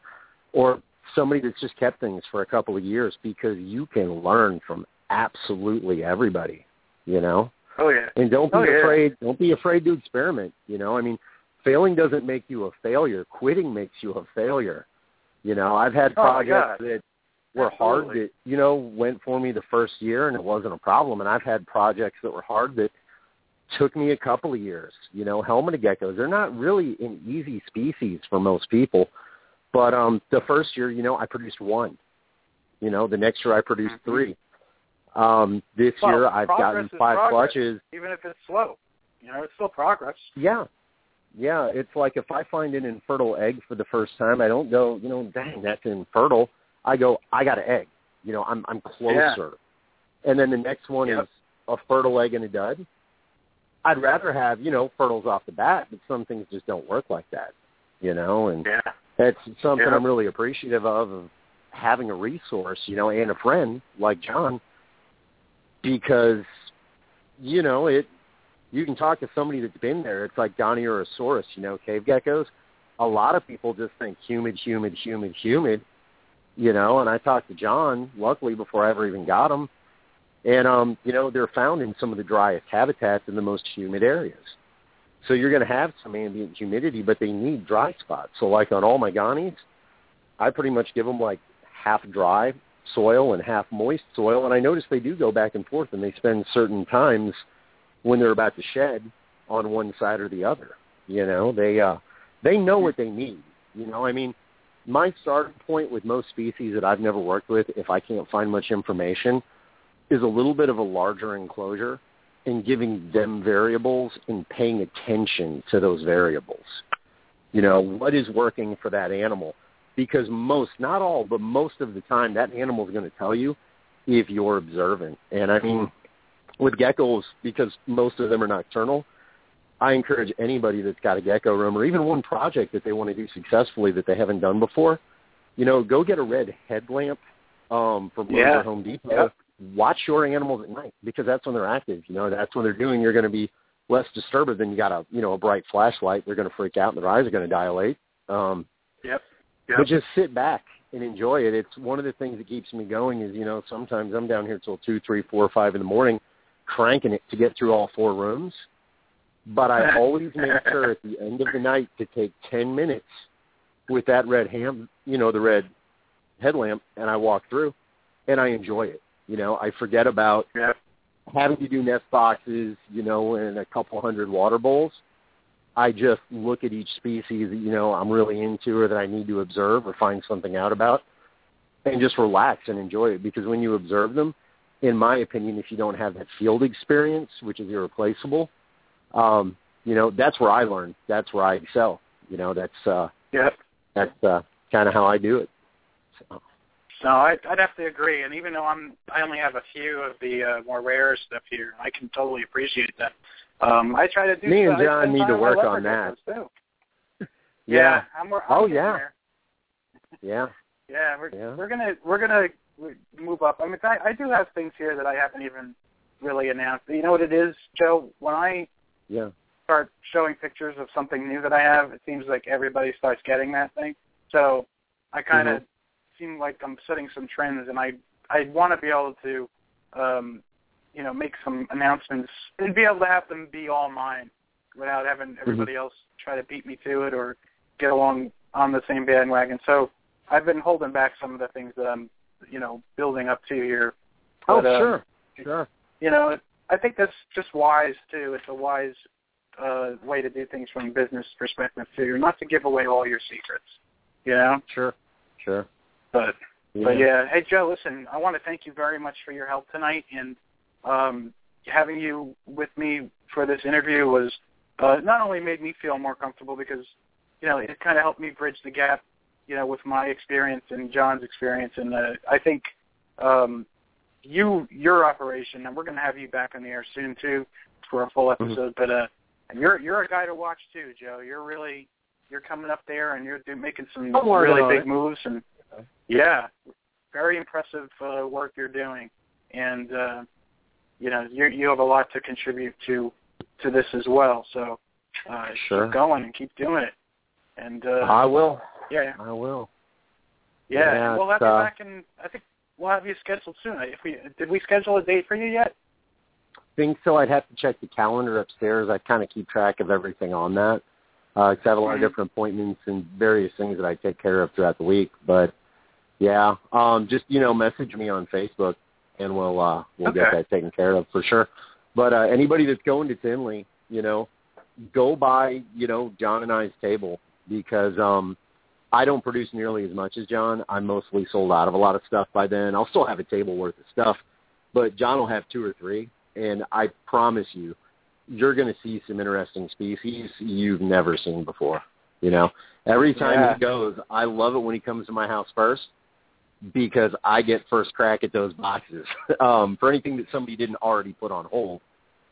or 0.52 0.82
somebody 1.14 1.40
that's 1.40 1.60
just 1.60 1.76
kept 1.76 2.00
things 2.00 2.22
for 2.30 2.42
a 2.42 2.46
couple 2.46 2.76
of 2.76 2.84
years 2.84 3.16
because 3.22 3.58
you 3.58 3.86
can 3.86 4.22
learn 4.22 4.60
from 4.66 4.86
absolutely 5.10 6.04
everybody, 6.04 6.64
you 7.06 7.20
know, 7.20 7.50
oh 7.78 7.88
yeah 7.90 8.08
and 8.16 8.30
don't 8.30 8.52
be 8.52 8.58
Oh, 8.58 8.62
yeah. 8.62 8.78
afraid, 8.78 9.16
don't 9.20 9.38
be 9.38 9.52
afraid 9.52 9.84
to 9.84 9.92
experiment, 9.92 10.52
you 10.66 10.78
know, 10.78 10.96
I 10.96 11.00
mean, 11.00 11.18
failing 11.64 11.94
doesn't 11.94 12.26
make 12.26 12.44
you 12.48 12.66
a 12.66 12.70
failure. 12.82 13.24
Quitting 13.24 13.72
makes 13.72 13.94
you 14.00 14.12
a 14.12 14.24
failure. 14.34 14.86
You 15.44 15.54
know, 15.54 15.74
I've 15.76 15.94
had 15.94 16.12
Oh, 16.12 16.22
projects 16.22 16.80
God. 16.80 16.86
that 16.86 17.00
were 17.54 17.70
hard 17.70 18.04
Absolutely. 18.04 18.20
that 18.22 18.30
you 18.44 18.56
know 18.56 18.74
went 18.74 19.20
for 19.22 19.38
me 19.38 19.52
the 19.52 19.62
first 19.70 19.94
year 20.00 20.28
and 20.28 20.36
it 20.36 20.42
wasn't 20.42 20.72
a 20.72 20.78
problem 20.78 21.20
and 21.20 21.28
I've 21.28 21.42
had 21.42 21.66
projects 21.66 22.18
that 22.22 22.32
were 22.32 22.42
hard 22.42 22.74
that 22.76 22.90
took 23.78 23.94
me 23.96 24.12
a 24.12 24.16
couple 24.16 24.54
of 24.54 24.60
years 24.60 24.92
you 25.12 25.24
know 25.24 25.42
helmeted 25.42 25.82
geckos 25.82 26.16
they're 26.16 26.28
not 26.28 26.56
really 26.56 26.96
an 27.00 27.20
easy 27.26 27.62
species 27.66 28.20
for 28.30 28.40
most 28.40 28.68
people 28.70 29.08
but 29.72 29.94
um 29.94 30.20
the 30.30 30.40
first 30.46 30.76
year 30.76 30.90
you 30.90 31.02
know 31.02 31.16
I 31.18 31.26
produced 31.26 31.60
one 31.60 31.96
you 32.80 32.90
know 32.90 33.06
the 33.06 33.16
next 33.16 33.44
year 33.44 33.54
I 33.54 33.60
produced 33.60 33.94
Mhm. 33.94 34.04
3 34.04 34.36
um 35.14 35.62
this 35.76 35.94
Well, 36.02 36.12
year 36.12 36.26
I've 36.28 36.48
gotten 36.48 36.88
5 36.90 36.98
progress. 36.98 37.30
clutches 37.30 37.80
even 37.92 38.10
if 38.10 38.24
it's 38.24 38.38
slow. 38.46 38.78
You 39.20 39.30
know, 39.32 39.42
it's 39.44 39.52
still 39.54 39.68
progress. 39.68 40.16
yeah. 40.34 40.64
Yeah, 41.38 41.68
it's 41.72 41.94
like 41.96 42.16
if 42.16 42.30
I 42.30 42.42
find 42.44 42.74
an 42.74 42.84
infertile 42.84 43.36
egg 43.36 43.62
for 43.66 43.74
the 43.74 43.84
first 43.86 44.18
time, 44.18 44.42
I 44.42 44.48
don't 44.48 44.68
go, 44.70 44.96
you 45.02 45.08
know, 45.08 45.30
dang, 45.32 45.62
that's 45.62 45.80
infertile. 45.86 46.50
I 46.84 46.96
go, 46.98 47.20
I 47.32 47.42
got 47.42 47.56
an 47.58 47.64
egg. 47.66 47.88
You 48.22 48.32
know, 48.34 48.44
I'm 48.44 48.64
I'm 48.68 48.80
closer. 48.82 49.52
And 50.24 50.38
then 50.38 50.50
the 50.50 50.58
next 50.58 50.90
one 50.90 51.08
Yep. 51.08 51.22
is 51.22 51.28
a 51.68 51.76
fertile 51.88 52.20
egg 52.20 52.34
and 52.34 52.44
a 52.44 52.48
dud. 52.48 52.84
I'd 53.84 54.02
rather 54.02 54.30
have, 54.32 54.60
you 54.60 54.70
know, 54.70 54.90
fertiles 54.98 55.24
off 55.26 55.46
the 55.46 55.52
bat, 55.52 55.86
but 55.90 56.00
some 56.06 56.24
things 56.26 56.46
just 56.50 56.66
don't 56.66 56.86
work 56.88 57.06
like 57.08 57.24
that. 57.30 57.52
You 58.02 58.14
know, 58.14 58.48
and 58.48 58.66
Yeah. 58.66 58.80
that's 59.16 59.38
something 59.62 59.86
Yeah. 59.86 59.94
I'm 59.94 60.04
really 60.04 60.26
appreciative 60.26 60.84
of, 60.84 61.10
of 61.10 61.30
having 61.70 62.10
a 62.10 62.14
resource, 62.14 62.80
you 62.86 62.96
know, 62.96 63.08
and 63.08 63.30
a 63.30 63.34
friend 63.36 63.80
like 63.98 64.20
Jon, 64.20 64.60
because, 65.82 66.44
you 67.40 67.62
know, 67.62 67.86
it. 67.86 68.06
You 68.72 68.86
can 68.86 68.96
talk 68.96 69.20
to 69.20 69.28
somebody 69.34 69.60
that's 69.60 69.76
been 69.78 70.02
there. 70.02 70.24
It's 70.24 70.38
like 70.38 70.56
Goniosaurus, 70.56 71.44
you 71.54 71.62
know, 71.62 71.78
cave 71.84 72.04
geckos. 72.04 72.46
A 72.98 73.06
lot 73.06 73.34
of 73.34 73.46
people 73.46 73.74
just 73.74 73.92
think 73.98 74.16
humid, 74.26 74.58
humid, 74.58 74.94
humid, 74.94 75.34
humid, 75.40 75.82
you 76.56 76.72
know. 76.72 77.00
And 77.00 77.08
I 77.08 77.18
talked 77.18 77.48
to 77.48 77.54
John, 77.54 78.10
luckily 78.16 78.54
before 78.54 78.86
I 78.86 78.90
ever 78.90 79.06
even 79.06 79.26
got 79.26 79.48
them, 79.48 79.68
and 80.44 80.66
um, 80.66 80.96
you 81.04 81.12
know, 81.12 81.30
they're 81.30 81.48
found 81.48 81.82
in 81.82 81.94
some 82.00 82.12
of 82.12 82.16
the 82.16 82.24
driest 82.24 82.64
habitats 82.70 83.24
in 83.28 83.36
the 83.36 83.42
most 83.42 83.68
humid 83.74 84.02
areas. 84.02 84.38
So 85.28 85.34
you're 85.34 85.50
going 85.50 85.66
to 85.66 85.66
have 85.66 85.92
some 86.02 86.14
ambient 86.14 86.56
humidity, 86.56 87.02
but 87.02 87.18
they 87.20 87.30
need 87.30 87.66
dry 87.66 87.94
spots. 88.00 88.32
So 88.40 88.46
like 88.46 88.72
on 88.72 88.82
all 88.82 88.98
my 88.98 89.10
Ghanies, 89.10 89.56
I 90.38 90.50
pretty 90.50 90.70
much 90.70 90.88
give 90.94 91.06
them 91.06 91.20
like 91.20 91.38
half 91.84 92.02
dry 92.10 92.52
soil 92.94 93.34
and 93.34 93.42
half 93.42 93.66
moist 93.70 94.02
soil, 94.14 94.44
and 94.44 94.52
I 94.52 94.58
notice 94.58 94.84
they 94.90 95.00
do 95.00 95.14
go 95.14 95.30
back 95.30 95.54
and 95.54 95.66
forth, 95.66 95.92
and 95.92 96.02
they 96.02 96.12
spend 96.12 96.44
certain 96.52 96.84
times 96.86 97.32
when 98.02 98.18
they're 98.18 98.30
about 98.30 98.56
to 98.56 98.62
shed 98.74 99.02
on 99.48 99.70
one 99.70 99.94
side 99.98 100.20
or 100.20 100.28
the 100.28 100.44
other. 100.44 100.72
You 101.06 101.26
know, 101.26 101.52
they 101.52 101.80
uh, 101.80 101.96
they 102.42 102.56
know 102.56 102.78
what 102.78 102.96
they 102.96 103.08
need. 103.08 103.42
You 103.74 103.86
know, 103.86 104.04
I 104.04 104.12
mean, 104.12 104.34
my 104.86 105.14
starting 105.22 105.54
point 105.66 105.90
with 105.90 106.04
most 106.04 106.28
species 106.30 106.74
that 106.74 106.84
I've 106.84 107.00
never 107.00 107.18
worked 107.18 107.48
with, 107.48 107.66
if 107.76 107.90
I 107.90 108.00
can't 108.00 108.28
find 108.30 108.50
much 108.50 108.70
information, 108.70 109.42
is 110.10 110.22
a 110.22 110.26
little 110.26 110.54
bit 110.54 110.68
of 110.68 110.78
a 110.78 110.82
larger 110.82 111.36
enclosure 111.36 112.00
and 112.46 112.64
giving 112.64 113.10
them 113.12 113.42
variables 113.42 114.12
and 114.28 114.48
paying 114.48 114.80
attention 114.80 115.62
to 115.70 115.80
those 115.80 116.02
variables. 116.02 116.64
You 117.52 117.62
know, 117.62 117.80
what 117.80 118.14
is 118.14 118.28
working 118.30 118.76
for 118.80 118.90
that 118.90 119.12
animal? 119.12 119.54
Because 119.94 120.26
most, 120.30 120.70
not 120.78 121.02
all, 121.02 121.24
but 121.24 121.40
most 121.40 121.74
of 121.80 121.94
the 121.94 122.00
time, 122.02 122.34
that 122.34 122.52
animal 122.52 122.86
is 122.86 122.92
going 122.92 123.08
to 123.08 123.16
tell 123.18 123.34
you 123.34 123.54
if 124.06 124.30
you're 124.30 124.56
observant. 124.56 125.18
And 125.30 125.52
I 125.52 125.60
mean, 125.60 125.92
with 126.58 126.74
geckos, 126.74 127.22
because 127.42 127.70
most 127.86 128.18
of 128.18 128.30
them 128.30 128.42
are 128.42 128.46
nocturnal, 128.46 129.04
I 129.80 129.92
encourage 129.92 130.32
anybody 130.38 130.80
that's 130.80 131.00
got 131.00 131.16
a 131.16 131.20
gecko 131.20 131.54
room 131.54 131.76
or 131.76 131.84
even 131.84 132.04
one 132.04 132.22
project 132.22 132.72
that 132.72 132.84
they 132.84 132.92
want 132.92 133.10
to 133.10 133.14
do 133.14 133.26
successfully 133.34 133.92
that 133.92 134.06
they 134.06 134.16
haven't 134.16 134.40
done 134.40 134.60
before, 134.60 135.00
you 135.56 135.64
know, 135.64 135.82
go 135.82 136.04
get 136.04 136.18
a 136.18 136.22
red 136.22 136.54
headlamp 136.68 137.18
um, 137.70 138.10
from 138.14 138.30
Yeah. 138.30 138.62
Home 138.62 138.82
Depot. 138.82 139.10
Yep. 139.10 139.34
Watch 139.74 139.98
your 140.06 140.26
animals 140.26 140.62
at 140.64 140.70
night 140.70 140.94
because 141.04 141.26
that's 141.26 141.46
when 141.46 141.54
they're 141.54 141.66
active. 141.66 142.02
You 142.06 142.14
know, 142.14 142.30
that's 142.30 142.54
when 142.54 142.64
they're 142.64 142.72
doing. 142.72 143.00
You're 143.00 143.12
going 143.12 143.24
to 143.24 143.30
be 143.30 143.50
less 143.88 144.06
disturbed 144.14 144.56
than 144.58 144.70
you 144.70 144.76
got 144.76 144.92
a 144.92 145.06
you 145.10 145.20
know 145.20 145.34
a 145.34 145.38
bright 145.38 145.64
flashlight. 145.70 146.24
They're 146.24 146.34
going 146.34 146.48
to 146.48 146.54
freak 146.56 146.76
out 146.76 146.94
and 146.94 147.02
their 147.02 147.10
eyes 147.10 147.26
are 147.26 147.30
going 147.30 147.48
to 147.48 147.54
dilate. 147.54 147.96
Um, 148.28 148.66
yep. 149.04 149.22
yep. 149.68 149.78
But 149.78 149.86
just 149.86 150.04
sit 150.14 150.34
back 150.34 150.64
and 150.92 151.02
enjoy 151.02 151.42
it. 151.42 151.54
It's 151.54 151.76
one 151.76 151.98
of 151.98 152.04
the 152.04 152.12
things 152.12 152.38
that 152.38 152.48
keeps 152.48 152.72
me 152.72 152.84
going. 152.84 153.22
Is 153.22 153.34
you 153.34 153.44
know 153.44 153.62
sometimes 153.68 154.14
I'm 154.14 154.26
down 154.26 154.46
here 154.46 154.58
till 154.58 154.78
two, 154.78 155.00
three, 155.06 155.22
four, 155.22 155.48
five 155.48 155.74
in 155.74 155.80
the 155.80 155.86
morning, 155.86 156.20
cranking 156.66 157.12
it 157.12 157.22
to 157.30 157.36
get 157.36 157.56
through 157.56 157.72
all 157.72 157.90
four 157.94 158.14
rooms. 158.14 158.52
But 159.48 159.70
I 159.70 159.96
always 159.98 160.32
make 160.34 160.52
sure 160.70 160.92
at 160.92 161.02
the 161.02 161.16
end 161.20 161.40
of 161.40 161.48
the 161.52 161.58
night 161.58 161.88
to 161.98 162.06
take 162.14 162.32
ten 162.50 162.74
minutes 162.74 163.04
with 163.88 164.06
that 164.06 164.26
red 164.26 164.48
ham, 164.48 164.88
you 165.04 165.18
know, 165.18 165.32
the 165.32 165.40
red 165.40 165.68
headlamp, 166.40 166.82
and 166.96 167.10
I 167.10 167.16
walk 167.16 167.42
through, 167.50 167.74
and 168.28 168.40
I 168.40 168.48
enjoy 168.48 168.86
it. 168.86 169.02
You 169.32 169.38
know, 169.38 169.56
I 169.56 169.70
forget 169.78 170.06
about 170.06 170.46
yep. 170.54 170.76
having 171.32 171.56
to 171.56 171.66
do 171.66 171.82
nest 171.82 172.04
boxes, 172.10 172.76
you 172.90 173.02
know, 173.02 173.36
and 173.36 173.56
a 173.56 173.64
couple 173.64 173.98
hundred 173.98 174.28
water 174.28 174.58
bowls. 174.58 174.92
I 175.74 175.90
just 175.90 176.20
look 176.30 176.64
at 176.64 176.74
each 176.74 176.90
species 176.96 177.48
that, 177.48 177.56
you 177.56 177.72
know, 177.72 177.94
I'm 177.94 178.10
really 178.10 178.42
into 178.42 178.78
or 178.78 178.88
that 178.88 178.94
I 178.98 179.06
need 179.06 179.26
to 179.28 179.40
observe 179.40 179.86
or 179.86 179.96
find 179.98 180.22
something 180.28 180.54
out 180.54 180.70
about 180.70 181.00
and 181.86 181.98
just 181.98 182.18
relax 182.18 182.60
and 182.66 182.78
enjoy 182.78 183.12
it 183.12 183.22
because 183.22 183.46
when 183.46 183.62
you 183.62 183.72
observe 183.72 184.12
them, 184.12 184.34
in 184.82 184.94
my 184.94 185.16
opinion, 185.16 185.56
if 185.56 185.70
you 185.70 185.78
don't 185.78 185.96
have 185.96 186.12
that 186.12 186.26
field 186.38 186.62
experience, 186.62 187.30
which 187.40 187.58
is 187.58 187.70
irreplaceable, 187.70 188.50
um, 189.14 189.56
you 189.84 189.94
know, 189.94 190.10
that's 190.10 190.40
where 190.40 190.50
I 190.50 190.64
learn. 190.64 190.94
That's 191.08 191.32
where 191.32 191.44
I 191.46 191.54
excel. 191.54 192.02
You 192.28 192.36
know, 192.36 192.52
that's 192.52 192.86
uh 192.86 193.08
that's 193.94 194.24
uh 194.24 194.42
kind 194.70 194.88
of 194.88 194.92
how 194.92 195.06
I 195.06 195.16
do 195.16 195.38
it. 195.38 195.48
So. 196.18 196.42
No, 197.04 197.10
I'd, 197.10 197.44
I'd 197.48 197.58
have 197.58 197.74
to 197.76 197.86
agree. 197.86 198.22
And 198.22 198.34
even 198.34 198.52
though 198.52 198.64
I'm, 198.64 198.94
I 199.14 199.22
only 199.22 199.38
have 199.38 199.56
a 199.56 199.62
few 199.72 200.00
of 200.00 200.12
the 200.20 200.42
uh, 200.42 200.62
more 200.64 200.82
rare 200.82 201.16
stuff 201.26 201.42
here, 201.50 201.74
I 201.80 201.90
can 201.90 202.08
totally 202.14 202.42
appreciate 202.42 202.94
that. 202.98 203.12
Um, 203.60 203.94
I 203.96 204.06
try 204.06 204.26
to 204.26 204.36
do. 204.36 204.42
That. 204.42 204.50
Me 204.50 204.66
and 204.66 204.78
Jon 204.78 205.12
need 205.12 205.26
to 205.26 205.36
work 205.36 205.58
on 205.58 205.82
that. 205.84 206.16
Too. 206.26 206.48
Yeah. 207.64 207.78
yeah. 207.78 208.02
I'm, 208.20 208.34
I'm 208.34 208.40
oh 208.48 208.66
yeah. 208.66 208.98
Yeah. 210.20 210.48
Yeah, 210.90 211.16
we're 211.16 211.30
yeah. 211.32 211.54
we're 211.54 211.68
gonna 211.68 211.92
we're 212.04 212.18
gonna 212.18 212.48
move 213.18 213.42
up. 213.42 213.60
I 213.62 213.66
mean, 213.66 213.78
I, 213.84 213.98
I 214.06 214.12
do 214.12 214.28
have 214.30 214.48
things 214.54 214.72
here 214.76 214.96
that 214.96 215.06
I 215.06 215.14
haven't 215.14 215.42
even 215.42 215.74
really 216.20 216.48
announced. 216.48 216.84
You 216.88 217.02
know 217.02 217.12
what 217.12 217.20
it 217.20 217.32
is, 217.32 217.54
Joe? 217.78 218.10
When 218.18 218.34
I 218.34 218.66
yeah 219.08 219.28
start 219.64 219.92
showing 220.12 220.34
pictures 220.34 220.74
of 220.78 220.88
something 220.94 221.28
new 221.28 221.40
that 221.40 221.52
I 221.52 221.60
have, 221.60 221.92
it 221.92 222.00
seems 222.04 222.24
like 222.28 222.46
everybody 222.48 222.92
starts 222.98 223.22
getting 223.24 223.52
that 223.52 223.72
thing. 223.74 223.94
So 224.30 224.66
I 225.12 225.22
kind 225.22 225.48
of 225.48 225.56
mm-hmm. 225.56 225.64
Seem 226.18 226.38
like 226.38 226.56
I'm 226.62 226.76
setting 226.86 227.08
some 227.14 227.26
trends, 227.28 227.68
and 227.68 227.78
I 227.78 227.92
I 228.30 228.44
want 228.52 228.72
to 228.72 228.76
be 228.78 228.88
able 228.88 229.14
to, 229.22 229.48
um, 229.92 230.42
you 230.94 231.02
know, 231.02 231.12
make 231.12 231.34
some 231.44 231.66
announcements 231.70 232.30
and 232.58 232.74
be 232.74 232.82
able 232.84 233.00
to 233.00 233.06
have 233.06 233.28
them 233.28 233.48
be 233.52 233.68
all 233.68 233.90
mine 233.90 234.30
without 234.78 235.04
having 235.04 235.28
Mm-hmm. 235.28 235.40
everybody 235.42 235.76
else 235.76 235.92
try 236.22 236.36
to 236.36 236.42
beat 236.44 236.64
me 236.64 236.78
to 236.84 237.02
it 237.02 237.12
or 237.14 237.36
get 237.78 237.90
along 237.90 238.32
on 238.54 238.72
the 238.72 238.80
same 238.88 239.04
bandwagon. 239.04 239.58
So 239.66 239.90
I've 240.30 240.46
been 240.46 240.60
holding 240.60 240.92
back 240.92 241.12
some 241.20 241.34
of 241.34 241.40
the 241.40 241.48
things 241.48 241.72
that 241.76 241.86
I'm, 241.86 242.08
you 242.50 242.58
know, 242.60 242.82
building 242.96 243.28
up 243.28 243.40
to 243.48 243.54
here. 243.54 243.94
Oh, 244.48 244.62
But, 244.62 244.66
uh, 244.66 244.78
sure, 244.78 245.04
sure. 245.42 245.68
You 246.00 246.10
know, 246.10 246.38
I 246.70 246.76
think 246.78 246.96
that's 246.96 247.12
just 247.34 247.52
wise 247.54 247.94
too. 248.10 248.34
It's 248.34 248.44
a 248.48 248.54
wise 248.54 248.94
uh, 249.62 249.92
way 250.04 250.22
to 250.22 250.30
do 250.30 250.46
things 250.46 250.68
from 250.72 250.88
a 250.88 250.90
business 250.90 251.26
perspective 251.38 251.86
too, 251.96 252.16
not 252.18 252.38
to 252.38 252.46
give 252.46 252.64
away 252.64 252.86
all 252.86 253.06
your 253.06 253.20
secrets. 253.30 253.64
You 254.24 254.34
know, 254.34 254.62
Sure, 254.74 254.94
sure. 255.44 255.66
But 256.12 256.36
Yeah. 256.74 256.84
but 256.84 256.98
yeah, 256.98 257.26
hey 257.28 257.42
Joe, 257.42 257.68
listen, 257.68 258.06
I 258.10 258.18
want 258.18 258.36
to 258.36 258.40
thank 258.44 258.64
you 258.66 258.72
very 258.72 258.98
much 258.98 259.16
for 259.24 259.32
your 259.32 259.46
help 259.46 259.70
tonight, 259.70 260.04
and 260.10 260.36
um, 260.84 261.34
having 261.66 261.98
you 261.98 262.34
with 262.46 262.70
me 262.76 263.10
for 263.32 263.46
this 263.46 263.60
interview 263.64 264.06
was 264.06 264.32
uh, 264.78 265.00
not 265.02 265.20
only 265.20 265.40
made 265.40 265.60
me 265.60 265.74
feel 265.82 265.98
more 265.98 266.14
comfortable 266.14 266.56
because 266.56 266.84
you 267.40 267.48
know 267.48 267.58
it 267.58 267.78
kind 267.80 267.98
of 267.98 268.02
helped 268.02 268.20
me 268.20 268.30
bridge 268.30 268.56
the 268.64 268.70
gap, 268.70 269.02
you 269.46 269.54
know, 269.54 269.66
with 269.66 269.84
my 269.84 270.06
experience 270.06 270.64
and 270.70 270.92
Jon's 270.92 271.22
experience, 271.22 271.72
and 271.76 271.94
uh, 271.94 272.12
I 272.30 272.38
think 272.38 272.62
um, 273.18 273.66
you 274.22 274.66
your 274.70 275.04
operation, 275.04 275.66
and 275.66 275.76
we're 275.76 275.84
going 275.84 275.96
to 275.96 276.02
have 276.02 276.16
you 276.16 276.28
back 276.28 276.54
on 276.54 276.62
the 276.62 276.70
air 276.70 276.86
soon 276.94 277.14
too 277.20 277.46
for 277.90 278.04
a 278.04 278.10
full 278.10 278.32
episode, 278.32 278.72
but 278.76 278.90
uh, 278.90 279.06
you're 279.54 279.78
you're 279.78 280.02
a 280.02 280.08
guy 280.08 280.24
to 280.24 280.34
watch 280.34 280.58
too, 280.72 280.92
Joe. 280.98 281.20
You're 281.20 281.44
really 281.44 281.88
you're 282.30 282.40
coming 282.40 282.70
up 282.70 282.80
there 282.88 283.14
and 283.14 283.24
you're 283.24 283.40
making 283.54 283.86
some 283.92 284.10
really 284.12 284.74
big 284.74 284.86
it. 284.86 284.88
moves 284.88 285.18
and 285.24 285.42
yeah, 286.08 286.46
very 287.12 287.36
impressive 287.36 287.88
uh, 288.00 288.26
work 288.26 288.52
you're 288.56 288.68
doing, 288.68 289.10
and 289.52 289.92
uh, 289.92 290.22
you 290.98 291.10
know 291.10 291.26
you 291.30 291.46
you 291.46 291.68
have 291.68 291.78
a 291.78 291.84
lot 291.84 292.08
to 292.12 292.20
contribute 292.20 292.74
to 292.86 293.12
to 293.62 293.70
this 293.70 293.86
as 293.94 294.04
well. 294.08 294.46
So 294.52 294.78
uh, 295.30 295.48
Sure. 295.68 295.86
keep 295.86 295.92
going 295.94 296.24
and 296.24 296.34
keep 296.34 296.54
doing 296.56 296.84
it. 296.84 296.94
And 297.56 297.84
uh, 297.86 298.06
I 298.08 298.24
will. 298.24 298.60
yeah, 298.90 299.12
I 299.20 299.30
will. 299.32 299.68
yeah, 300.68 300.94
Yeah, 300.94 301.16
we'll 301.16 301.28
have 301.28 301.40
you 301.42 301.46
uh, 301.46 301.62
back, 301.62 301.80
and 301.80 302.02
I 302.22 302.28
think 302.28 302.44
we'll 302.78 302.90
have 302.90 303.06
you 303.06 303.14
scheduled 303.20 303.56
soon. 303.62 303.76
If 303.80 303.98
we 304.04 304.16
did 304.38 304.50
we 304.50 304.58
schedule 304.60 304.96
a 304.96 305.02
date 305.02 305.26
for 305.28 305.34
you 305.36 305.46
yet? 305.46 305.74
think 306.76 306.96
so. 307.04 307.16
I'd 307.16 307.28
have 307.28 307.46
to 307.48 307.54
check 307.56 307.78
the 307.80 307.86
calendar 307.88 308.40
upstairs. 308.40 308.88
I 308.88 308.96
kind 308.98 309.22
of 309.22 309.28
keep 309.28 309.46
track 309.48 309.80
of 309.80 309.90
everything 309.90 310.32
on 310.32 310.54
that. 310.54 310.82
Uh, 311.36 311.54
'cause 311.54 311.66
I 311.66 311.68
have 311.70 311.78
a 311.78 311.80
lot 311.80 311.92
Mhm. 311.92 311.94
of 311.96 312.00
different 312.10 312.30
appointments 312.32 312.80
and 312.86 313.04
various 313.18 313.52
things 313.54 313.76
that 313.78 313.86
I 313.86 313.94
take 313.94 314.18
care 314.18 314.42
of 314.42 314.50
throughout 314.52 314.78
the 314.78 314.84
week. 314.84 315.10
But 315.26 315.52
yeah, 316.22 316.54
um, 316.72 317.08
just 317.10 317.24
you 317.26 317.40
know, 317.40 317.52
message 317.52 317.94
me 317.94 318.08
on 318.08 318.26
Facebook 318.26 318.76
and 319.18 319.34
we'll 319.34 319.58
uh, 319.58 319.82
we'll 319.98 320.12
get 320.12 320.26
that 320.32 320.48
taken 320.50 320.70
care 320.70 320.94
of 320.94 321.06
for 321.10 321.20
sure. 321.20 321.48
But 321.96 322.12
uh, 322.12 322.20
anybody 322.20 322.64
that's 322.64 322.80
going 322.86 323.08
to 323.08 323.16
Tinley, 323.16 323.66
you 323.90 324.02
know, 324.02 324.28
go 324.94 325.16
by 325.16 325.62
you 325.74 325.88
know 325.88 326.12
Jon 326.20 326.44
and 326.44 326.52
I's 326.52 326.70
table 326.80 327.18
because 327.48 327.98
um, 327.98 328.36
I 328.92 329.04
don't 329.04 329.20
produce 329.20 329.48
nearly 329.52 329.84
as 329.84 329.90
much 329.90 330.16
as 330.16 330.28
Jon. 330.28 330.64
I'm 330.68 330.86
mostly 330.86 331.26
sold 331.32 331.50
out 331.50 331.66
of 331.66 331.74
a 331.74 331.76
lot 331.76 331.96
of 331.96 332.02
stuff 332.06 332.28
by 332.32 332.46
then. 332.46 332.76
I'll 332.76 332.88
still 332.88 333.04
have 333.04 333.18
a 333.18 333.24
table 333.24 333.56
worth 333.56 333.76
of 333.78 333.84
stuff, 333.90 334.16
but 334.72 334.94
Jon 334.94 335.18
will 335.18 335.26
have 335.26 335.42
two 335.48 335.64
or 335.64 335.74
three, 335.76 336.08
and 336.36 336.62
I 336.70 336.88
promise 337.04 337.48
you, 337.52 337.74
you're 338.28 338.54
going 338.54 338.68
to 338.68 338.76
see 338.80 339.02
some 339.08 339.18
interesting 339.18 339.68
species 339.72 340.30
you've 340.38 340.80
never 340.80 341.16
seen 341.16 341.42
before. 341.42 341.82
You 342.20 342.30
know, 342.30 342.50
every 342.86 343.12
time 343.12 343.40
Yeah. 343.40 343.54
he 343.54 343.60
goes, 343.60 343.98
I 344.08 344.22
love 344.22 344.54
it 344.54 344.60
when 344.60 344.74
he 344.74 344.80
comes 344.80 345.06
to 345.06 345.12
my 345.12 345.26
house 345.26 345.48
first 345.56 345.82
because 346.72 347.12
I 347.24 347.42
get 347.42 347.62
first 347.68 347.92
crack 347.94 348.22
at 348.24 348.32
those 348.32 348.52
boxes 348.54 349.04
um, 349.40 349.76
for 349.78 349.88
anything 349.88 350.16
that 350.18 350.26
somebody 350.30 350.56
didn't 350.56 350.76
already 350.76 351.12
put 351.12 351.32
on 351.32 351.46
hold. 351.46 351.80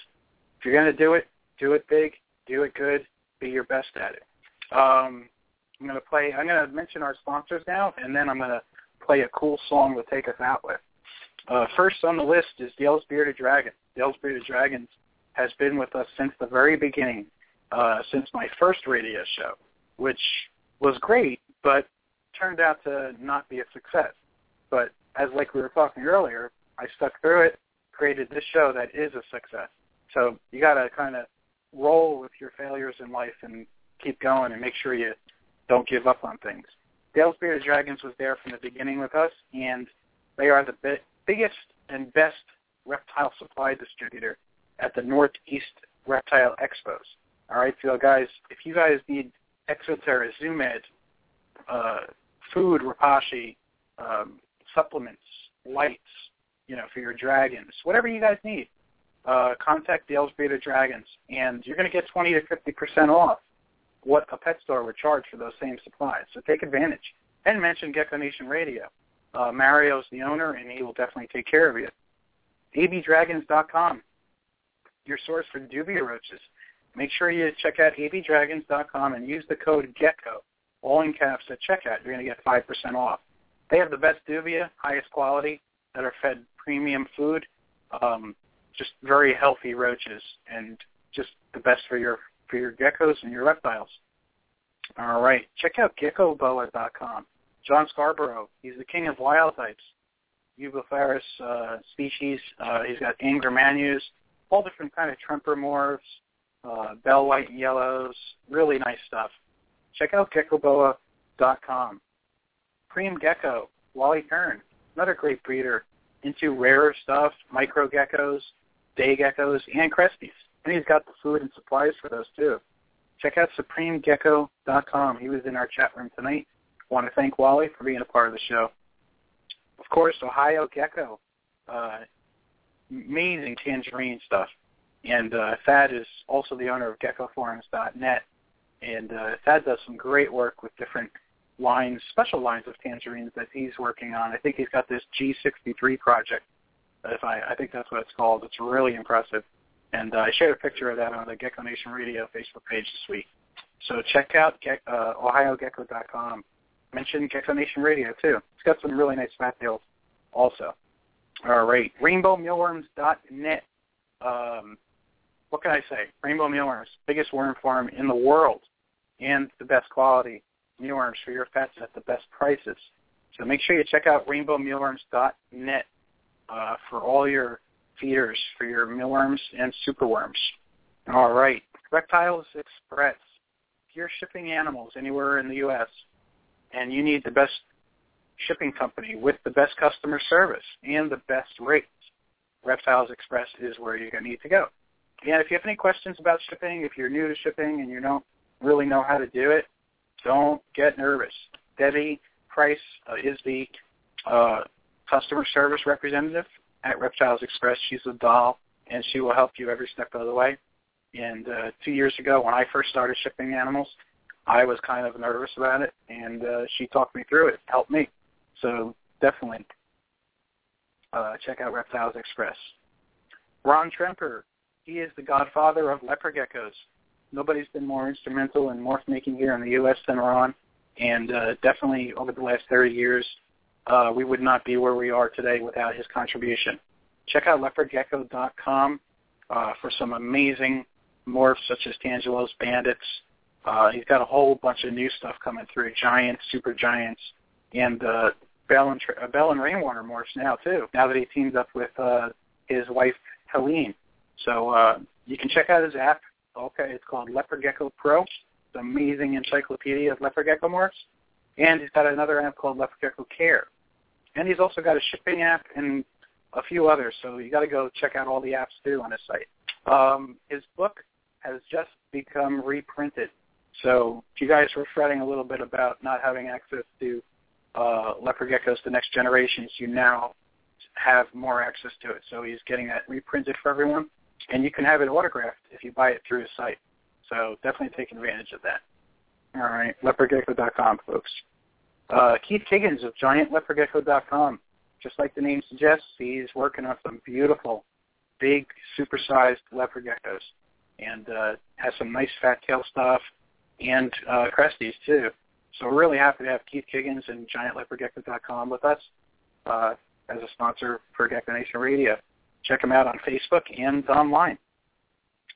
if 0.59 0.65
you're 0.65 0.75
going 0.75 0.87
to 0.87 0.93
do 0.93 1.15
it, 1.15 1.27
do 1.59 1.73
it 1.73 1.85
big, 1.89 2.13
do 2.47 2.63
it 2.63 2.73
good, 2.75 3.05
be 3.41 3.49
your 3.49 3.65
best 3.65 3.89
at 3.97 4.13
it. 4.13 4.23
Um, 4.73 5.29
I'm 5.81 5.87
going 5.87 6.01
to 6.01 6.07
play. 6.09 6.33
I'm 6.37 6.47
going 6.47 6.67
to 6.69 6.75
mention 6.75 7.03
our 7.03 7.15
sponsors 7.21 7.63
now, 7.67 7.95
and 7.97 8.15
then 8.15 8.29
I'm 8.29 8.39
going 8.39 8.51
to 8.51 8.63
play 9.05 9.21
a 9.21 9.29
cool 9.29 9.59
song 9.69 9.97
to 9.97 10.15
take 10.15 10.29
us 10.29 10.41
out 10.41 10.65
with. 10.65 10.81
Uh, 11.49 11.67
first 11.77 12.05
on 12.05 12.17
the 12.17 12.23
list 12.23 12.49
is 12.59 12.73
Dale's 12.79 13.03
Bearded 13.09 13.37
Dragon. 13.37 13.73
Dale's 13.97 14.17
Bearded 14.23 14.45
Dragons 14.45 14.89
has 15.33 15.51
been 15.59 15.77
with 15.77 15.95
us 15.95 16.07
since 16.17 16.33
the 16.41 16.47
very 16.47 16.77
beginning, 16.77 17.27
uh, 17.73 17.99
since 18.11 18.29
my 18.33 18.47
first 18.59 18.87
radio 18.87 19.23
show, 19.37 19.53
which 19.97 20.21
was 20.81 20.97
great, 21.01 21.41
but 21.63 21.87
turned 22.39 22.61
out 22.61 22.83
to 22.85 23.13
not 23.21 23.49
be 23.49 23.61
a 23.61 23.65
success. 23.73 24.13
But 24.71 24.91
as 25.17 25.29
like 25.35 25.55
we 25.55 25.61
were 25.61 25.71
talking 25.71 26.05
earlier, 26.05 26.51
I 26.79 26.87
stuck 26.97 27.21
through 27.21 27.43
it, 27.43 27.59
created 27.93 28.29
this 28.31 28.45
show 28.53 28.73
that 28.75 28.95
is 28.95 29.13
a 29.15 29.23
success. 29.31 29.69
So 30.13 30.39
you 30.51 30.61
got 30.61 30.75
to 30.75 30.89
kind 30.97 31.15
of 31.17 31.27
roll 31.73 32.21
with 32.21 32.33
your 32.41 32.53
failures 32.57 32.95
in 33.05 33.13
life 33.13 33.35
and 33.43 33.67
keep 34.03 34.21
going 34.21 34.53
and 34.53 34.61
make 34.61 34.75
sure 34.83 34.95
you 34.95 35.13
don't 35.69 35.89
give 35.89 36.07
up 36.07 36.25
on 36.25 36.39
things. 36.39 36.67
Dale's 37.15 37.37
Bearded 37.41 37.65
Dragons 37.65 38.03
was 38.03 38.13
there 38.19 38.37
from 38.43 38.53
the 38.53 38.59
beginning 38.61 38.99
with 38.99 39.15
us, 39.15 39.31
and 39.53 39.87
they 40.37 40.49
are 40.49 40.65
the 40.65 40.75
bi- 40.83 41.01
biggest 41.27 41.55
and 41.89 42.13
best 42.13 42.35
reptile 42.85 43.33
supply 43.39 43.75
distributor 43.75 44.37
at 44.81 44.95
the 44.95 45.03
Northeast 45.03 45.65
Reptile 46.07 46.55
Expos. 46.63 46.99
All 47.51 47.61
right, 47.61 47.75
so 47.83 47.97
guys, 47.97 48.27
if 48.51 48.59
you 48.65 48.75
guys 48.75 48.99
need 49.09 49.31
Exo 49.69 50.03
Terra, 50.05 50.29
Zoo 50.41 50.53
Med, 50.53 50.81
uh, 51.69 52.01
food, 52.53 52.83
Repashy, 52.83 53.57
um, 53.99 54.41
supplements, 54.75 55.23
lights, 55.67 56.01
you 56.67 56.77
know, 56.77 56.85
for 56.93 57.01
your 57.01 57.15
dragons, 57.15 57.73
whatever 57.85 58.09
you 58.09 58.21
guys 58.21 58.39
need, 58.45 58.69
uh, 59.25 59.55
contact 59.65 60.09
Dale's 60.09 60.31
Bearded 60.37 60.63
Dragons, 60.63 61.07
and 61.31 61.65
you're 61.65 61.77
going 61.77 61.91
to 61.91 61.93
get 61.93 62.07
20 62.09 62.33
to 62.33 62.41
50% 62.43 63.09
off 63.09 63.39
what 64.05 64.27
a 64.33 64.37
pet 64.37 64.59
store 64.63 64.85
would 64.85 64.97
charge 64.97 65.25
for 65.31 65.37
those 65.37 65.53
same 65.61 65.77
supplies. 65.83 66.25
So 66.33 66.41
take 66.47 66.63
advantage. 66.63 67.15
And 67.47 67.61
mention 67.61 67.93
Gecko 67.93 68.17
Nation 68.17 68.47
Radio. 68.47 68.85
Uh, 69.35 69.53
Mario's 69.53 70.05
the 70.11 70.23
owner, 70.23 70.53
and 70.53 70.71
he 70.71 70.83
will 70.83 70.93
definitely 70.93 71.29
take 71.33 71.47
care 71.47 71.69
of 71.69 71.77
you. 71.77 71.89
abdragons.com, 72.77 74.03
your 75.05 75.19
source 75.27 75.45
for 75.53 75.61
dubia 75.61 76.07
roaches. 76.07 76.41
Make 76.97 77.11
sure 77.11 77.31
you 77.31 77.51
check 77.61 77.81
out 77.81 77.95
abdragons.com 77.99 79.15
and 79.15 79.29
use 79.29 79.45
the 79.49 79.57
code 79.57 79.95
GECKO, 80.01 80.43
all 80.83 81.03
in 81.03 81.13
caps, 81.13 81.45
at 81.51 81.59
checkout. 81.69 81.99
You're 82.05 82.15
going 82.15 82.25
to 82.25 82.31
get 82.31 82.45
5% 82.45 82.95
off. 82.95 83.21
They 83.71 83.79
have 83.79 83.91
the 83.91 83.97
best 83.97 84.21
dubia, 84.29 84.71
highest 84.77 85.11
quality, 85.11 85.61
that 85.95 86.05
are 86.05 86.15
fed 86.23 86.45
premium 86.57 87.07
food, 87.17 87.45
um, 88.01 88.35
just 88.77 88.91
very 89.03 89.35
healthy 89.35 89.75
roaches, 89.75 90.23
and 90.53 90.79
just 91.13 91.31
the 91.53 91.61
best 91.61 91.83
for 91.89 91.97
your 91.97 92.19
for 92.49 92.57
your 92.57 92.73
geckos 92.73 93.17
and 93.23 93.33
your 93.33 93.45
reptiles. 93.45 93.89
All 94.99 95.21
right, 95.21 95.47
check 95.57 95.79
out 95.79 95.97
geckoboa.com. 95.97 97.27
John 97.67 97.87
Scarborough, 97.89 98.49
he's 98.63 98.75
the 98.77 98.85
king 98.85 99.09
of 99.09 99.19
wild 99.19 99.57
types, 99.57 99.83
Eublepharis 100.61 101.21
uh, 101.43 101.79
species. 101.93 102.39
Uh, 102.61 102.83
he's 102.83 102.99
got 102.99 103.19
angramainyu, 103.21 103.99
all 104.51 104.63
different 104.63 104.95
kind 104.95 105.11
of 105.11 105.17
tremper 105.19 105.99
uh, 106.65 106.95
bell 107.03 107.27
white 107.27 107.49
and 107.49 107.59
yellows, 107.59 108.15
really 108.51 108.79
nice 108.79 108.99
stuff. 109.07 109.31
Check 109.99 110.15
out 110.15 110.31
geckoboa.com. 110.33 112.01
Supreme 112.89 113.19
Gecko, 113.19 113.71
Wally 113.95 114.23
Kern, 114.23 114.61
another 114.95 115.15
great 115.15 115.43
breeder 115.43 115.85
into 116.23 116.53
rarer 116.53 116.95
stuff, 117.03 117.33
micro 117.53 117.89
geckos, 117.89 118.41
day 118.97 119.17
geckos, 119.17 119.61
and 119.75 119.93
cresties. 119.93 120.31
And 120.65 120.75
he's 120.75 120.85
got 120.87 121.05
the 121.07 121.13
food 121.23 121.43
and 121.43 121.51
supplies 121.55 121.93
for 122.01 122.09
those 122.09 122.27
too. 122.37 122.61
Check 123.21 123.39
out 123.39 123.49
supremegecko.com. 123.59 125.19
He 125.19 125.29
was 125.29 125.41
in 125.47 125.57
our 125.57 125.67
chat 125.67 125.97
room 125.97 126.11
tonight. 126.17 126.47
I 126.91 126.95
want 126.95 127.07
to 127.07 127.13
thank 127.15 127.39
Wally 127.39 127.69
for 127.77 127.85
being 127.85 128.01
a 128.01 128.05
part 128.05 128.29
of 128.29 128.35
the 128.35 128.41
show. 128.49 128.71
Of 129.79 129.89
course, 129.91 130.15
Ohio 130.23 130.69
Gecko. 130.73 131.19
Uh, 131.69 132.01
amazing 132.91 133.57
tangerine 133.65 134.21
stuff. 134.27 134.49
And 135.05 135.35
uh, 135.35 135.57
Thad 135.67 135.93
is 135.93 136.07
also 136.29 136.57
the 136.57 136.69
owner 136.69 136.91
of 136.91 136.99
GeckoForums.net. 136.99 138.23
And 138.83 139.13
uh, 139.13 139.31
Thad 139.45 139.65
does 139.65 139.79
some 139.87 139.97
great 139.97 140.33
work 140.33 140.63
with 140.63 140.73
different 140.77 141.11
lines, 141.59 142.01
special 142.11 142.41
lines 142.41 142.65
of 142.67 142.75
tangerines 142.83 143.31
that 143.37 143.49
he's 143.53 143.73
working 143.79 144.15
on. 144.15 144.33
I 144.33 144.39
think 144.39 144.57
he's 144.57 144.69
got 144.73 144.89
this 144.89 145.03
G63 145.21 145.99
project. 145.99 146.43
If 147.07 147.23
I, 147.23 147.41
I 147.51 147.55
think 147.55 147.71
that's 147.73 147.91
what 147.93 148.01
it's 148.01 148.13
called. 148.17 148.45
It's 148.45 148.59
really 148.61 148.95
impressive. 148.95 149.45
And 149.95 150.15
uh, 150.15 150.19
I 150.19 150.31
shared 150.37 150.53
a 150.53 150.57
picture 150.57 150.91
of 150.91 150.97
that 150.97 151.13
on 151.13 151.27
the 151.29 151.37
Gecko 151.37 151.63
Nation 151.63 151.93
Radio 151.93 152.29
Facebook 152.35 152.65
page 152.69 152.85
this 152.85 153.09
week. 153.09 153.27
So 153.87 154.03
check 154.13 154.35
out 154.35 154.61
Ge- 154.61 154.81
uh, 154.89 155.13
OhioGecko.com. 155.23 156.45
Mention 156.93 157.29
Gecko 157.29 157.53
Nation 157.53 157.83
Radio 157.83 158.13
too. 158.21 158.37
It's 158.37 158.63
got 158.65 158.77
some 158.83 158.99
really 158.99 159.15
nice 159.15 159.31
fat 159.39 159.55
deals 159.61 159.81
also. 160.33 160.75
All 161.47 161.65
right, 161.65 161.93
RainbowMealworms.net. 162.03 163.63
Um, 164.21 164.79
what 165.51 165.63
can 165.63 165.71
I 165.71 165.81
say? 165.89 166.07
Rainbow 166.23 166.49
Mealworms, 166.49 166.89
biggest 167.07 167.33
worm 167.33 167.55
farm 167.63 167.89
in 167.97 168.09
the 168.09 168.15
world, 168.15 168.63
and 169.21 169.49
the 169.61 169.65
best 169.65 169.89
quality 169.91 170.43
mealworms 170.81 171.19
for 171.25 171.31
your 171.31 171.47
pets 171.47 171.73
at 171.81 171.95
the 171.95 172.01
best 172.03 172.25
prices. 172.37 172.77
So 173.39 173.45
make 173.45 173.61
sure 173.61 173.77
you 173.77 173.85
check 173.85 174.09
out 174.09 174.27
RainbowMealworms.net 174.27 175.87
uh, 176.49 176.77
for 176.91 177.01
all 177.01 177.29
your 177.29 177.61
feeders 178.01 178.39
for 178.57 178.65
your 178.65 178.87
mealworms 178.87 179.41
and 179.59 179.73
superworms. 179.87 180.39
All 181.13 181.33
right, 181.33 181.63
Reptiles 181.91 182.47
Express. 182.55 183.17
If 183.89 183.97
you're 183.97 184.11
shipping 184.19 184.53
animals 184.53 184.93
anywhere 184.97 185.39
in 185.39 185.49
the 185.49 185.57
U.S. 185.57 185.89
and 186.73 186.93
you 186.93 187.03
need 187.03 187.23
the 187.25 187.31
best 187.31 187.53
shipping 188.47 188.73
company 188.73 189.15
with 189.17 189.37
the 189.45 189.51
best 189.51 189.77
customer 189.77 190.21
service 190.29 190.65
and 190.83 191.11
the 191.11 191.21
best 191.29 191.51
rates, 191.61 191.87
Reptiles 192.65 193.11
Express 193.11 193.47
is 193.61 193.79
where 193.79 193.97
you're 193.97 194.11
going 194.11 194.25
to 194.25 194.31
need 194.31 194.41
to 194.43 194.49
go. 194.49 194.67
And 195.27 195.41
if 195.41 195.51
you 195.51 195.57
have 195.57 195.67
any 195.67 195.77
questions 195.77 196.17
about 196.19 196.41
shipping, 196.51 196.83
if 196.83 196.93
you're 196.97 197.09
new 197.09 197.29
to 197.29 197.35
shipping 197.37 197.81
and 197.81 197.91
you 197.91 198.01
don't 198.01 198.25
really 198.63 198.87
know 198.87 199.03
how 199.03 199.19
to 199.19 199.27
do 199.29 199.51
it, 199.53 199.67
don't 200.25 200.61
get 200.75 200.99
nervous. 200.99 201.33
Debbie 201.79 202.21
Price 202.49 202.79
uh, 203.11 203.15
is 203.23 203.39
the 203.45 203.69
uh, 204.27 204.61
customer 205.09 205.47
service 205.53 205.83
representative 205.87 206.47
at 206.85 207.01
Reptiles 207.01 207.43
Express. 207.43 207.77
She's 207.89 208.01
a 208.07 208.13
doll, 208.15 208.59
and 208.87 209.05
she 209.13 209.21
will 209.21 209.35
help 209.35 209.53
you 209.57 209.71
every 209.71 209.89
step 209.93 210.15
of 210.15 210.27
the 210.27 210.35
way. 210.35 210.57
And 211.15 211.49
uh, 211.49 211.71
two 211.85 211.93
years 211.93 212.15
ago, 212.19 212.43
when 212.43 212.55
I 212.55 212.65
first 212.73 212.91
started 212.91 213.17
shipping 213.23 213.55
animals, 213.55 213.89
I 214.47 214.65
was 214.65 214.79
kind 214.87 215.07
of 215.07 215.19
nervous 215.19 215.51
about 215.57 215.81
it, 215.81 215.95
and 216.09 216.45
uh, 216.45 216.63
she 216.77 216.87
talked 216.89 217.15
me 217.15 217.25
through 217.29 217.49
it, 217.49 217.61
helped 217.67 217.91
me. 217.91 218.09
So 218.61 218.95
definitely 219.21 219.65
uh, 221.13 221.35
check 221.45 221.61
out 221.61 221.73
Reptiles 221.73 222.15
Express. 222.17 222.57
Ron 223.65 223.91
Tremper, 223.91 224.43
he 224.83 224.95
is 224.95 225.11
the 225.17 225.23
godfather 225.23 225.91
of 225.91 226.03
leopard 226.03 226.37
geckos. 226.37 226.73
Nobody's 227.33 227.69
been 227.73 227.87
more 227.87 228.09
instrumental 228.09 228.71
in 228.71 228.79
morph 228.79 229.07
making 229.09 229.37
here 229.37 229.55
in 229.55 229.63
the 229.63 229.71
U.S. 229.71 229.97
than 230.07 230.19
Ron, 230.19 230.55
and 230.99 231.33
uh, 231.33 231.55
definitely 231.63 232.13
over 232.15 232.33
the 232.33 232.43
last 232.43 232.65
30 232.69 232.91
years, 232.91 233.27
uh, 233.87 234.13
we 234.15 234.25
would 234.25 234.41
not 234.41 234.65
be 234.65 234.77
where 234.77 234.95
we 234.95 235.11
are 235.11 235.29
today 235.29 235.61
without 235.61 235.95
his 235.95 236.07
contribution. 236.13 236.79
Check 237.27 237.47
out 237.47 237.61
leopardgecko.com 237.61 239.01
uh, 239.51 239.73
for 239.81 239.91
some 239.99 240.13
amazing 240.13 240.85
morphs 241.27 241.57
such 241.69 241.87
as 241.87 241.95
Tangelos, 242.05 242.49
Bandits. 242.61 243.01
Uh, 243.65 243.91
he's 243.91 244.05
got 244.05 244.21
a 244.21 244.25
whole 244.25 244.57
bunch 244.57 244.85
of 244.85 244.93
new 244.93 245.09
stuff 245.19 245.37
coming 245.43 245.65
through, 245.73 245.93
Giants, 246.01 246.43
Super 246.51 246.75
Giants, 246.75 247.21
and 247.73 248.03
uh, 248.05 248.31
Bell 248.69 248.91
and, 248.91 249.01
uh, 249.23 249.27
Bell 249.29 249.53
and 249.53 249.61
Rainwater 249.61 250.03
morphs 250.03 250.37
now 250.37 250.57
too, 250.57 250.87
now 250.95 251.07
that 251.07 251.17
he 251.17 251.25
teamed 251.27 251.57
up 251.57 251.69
with 251.75 251.91
uh, 251.99 252.29
his 252.67 252.89
wife, 252.89 253.15
Helene. 253.47 253.95
So 254.45 254.71
uh, 254.71 254.99
you 255.27 255.39
can 255.39 255.49
check 255.49 255.71
out 255.71 255.85
his 255.85 255.95
app. 255.95 256.21
Okay, 256.57 256.91
it's 256.91 257.05
called 257.09 257.31
Leopard 257.31 257.63
Gecko 257.63 257.93
Pro. 257.97 258.23
It's 258.23 258.31
an 258.75 258.81
amazing 258.81 259.35
encyclopedia 259.35 260.13
of 260.13 260.21
leopard 260.21 260.47
gecko 260.47 260.69
morphs. 260.69 260.91
And 261.59 261.81
he's 261.81 261.91
got 261.91 262.07
another 262.07 262.41
app 262.41 262.57
called 262.57 262.79
Leopard 262.79 262.99
Gecko 263.01 263.27
Care. 263.37 263.69
And 264.37 264.49
he's 264.49 264.59
also 264.59 264.81
got 264.81 264.97
a 264.97 265.01
shipping 265.11 265.43
app 265.43 265.65
and 265.77 266.05
a 266.55 266.63
few 266.63 266.89
others, 266.89 267.15
so 267.23 267.39
you 267.39 267.51
got 267.51 267.61
to 267.61 267.67
go 267.67 267.91
check 267.95 268.17
out 268.17 268.27
all 268.27 268.41
the 268.41 268.53
apps 268.53 268.75
too 268.85 269.03
on 269.03 269.11
his 269.11 269.21
site. 269.27 269.49
Um, 269.87 270.37
his 270.49 270.63
book 270.77 271.01
has 271.41 271.61
just 271.71 271.91
become 272.13 272.65
reprinted. 272.65 273.31
So 273.83 274.23
if 274.35 274.41
you 274.41 274.49
guys 274.49 274.69
were 274.77 274.87
fretting 274.95 275.21
a 275.21 275.27
little 275.27 275.45
bit 275.45 275.61
about 275.61 276.03
not 276.03 276.21
having 276.23 276.49
access 276.49 276.85
to 277.01 277.23
uh, 277.75 278.15
Leopard 278.23 278.51
Geckos, 278.51 278.77
the 278.85 278.91
next 278.91 279.13
generations, 279.13 279.71
you 279.79 279.89
now 279.89 280.35
have 280.95 281.27
more 281.35 281.63
access 281.63 281.91
to 282.03 282.11
it. 282.11 282.23
So 282.31 282.43
he's 282.43 282.59
getting 282.67 282.87
that 282.89 283.03
reprinted 283.09 283.57
for 283.63 283.71
everyone, 283.71 284.07
and 284.51 284.63
you 284.63 284.71
can 284.71 284.85
have 284.85 285.01
it 285.01 285.09
autographed 285.09 285.57
if 285.71 285.83
you 285.83 285.93
buy 285.93 286.11
it 286.11 286.23
through 286.27 286.41
his 286.41 286.51
site. 286.57 286.79
So 287.29 287.57
definitely 287.63 287.97
take 287.97 288.13
advantage 288.13 288.53
of 288.53 288.63
that. 288.63 288.81
All 289.57 289.69
right, 289.69 289.95
leopardgecko.com, 290.03 290.99
folks. 291.07 291.31
Uh, 292.11 292.35
Keith 292.47 292.63
Kiggins 292.71 293.05
of 293.05 293.15
GiantLeopardGecko.com. 293.23 294.61
Just 295.03 295.19
like 295.19 295.35
the 295.35 295.41
name 295.41 295.63
suggests, 295.69 296.05
he's 296.19 296.47
working 296.55 296.87
on 296.87 296.97
some 297.03 297.21
beautiful, 297.25 297.85
big, 298.41 298.67
supersized 298.99 299.57
leopard 299.73 300.07
geckos, 300.07 300.41
and 300.99 301.29
uh, 301.29 301.53
has 301.77 301.93
some 301.99 302.13
nice 302.13 302.31
fat 302.41 302.59
tail 302.67 302.83
stuff 302.91 303.21
and 303.81 304.13
uh, 304.29 304.47
cresties 304.57 304.95
too. 305.05 305.29
So 305.79 305.87
we're 305.87 306.01
really 306.01 306.19
happy 306.19 306.45
to 306.45 306.51
have 306.51 306.61
Keith 306.71 306.85
Kiggins 306.93 307.29
and 307.29 307.47
GiantLeopardGecko.com 307.51 308.71
with 308.71 308.85
us 308.85 309.01
uh, 309.67 309.95
as 310.29 310.39
a 310.39 310.47
sponsor 310.53 311.01
for 311.17 311.29
Gecko 311.29 311.53
Nation 311.53 311.81
Radio. 311.81 312.17
Check 312.65 312.81
them 312.81 312.93
out 312.93 313.07
on 313.07 313.19
Facebook 313.27 313.63
and 313.77 314.09
online. 314.09 314.57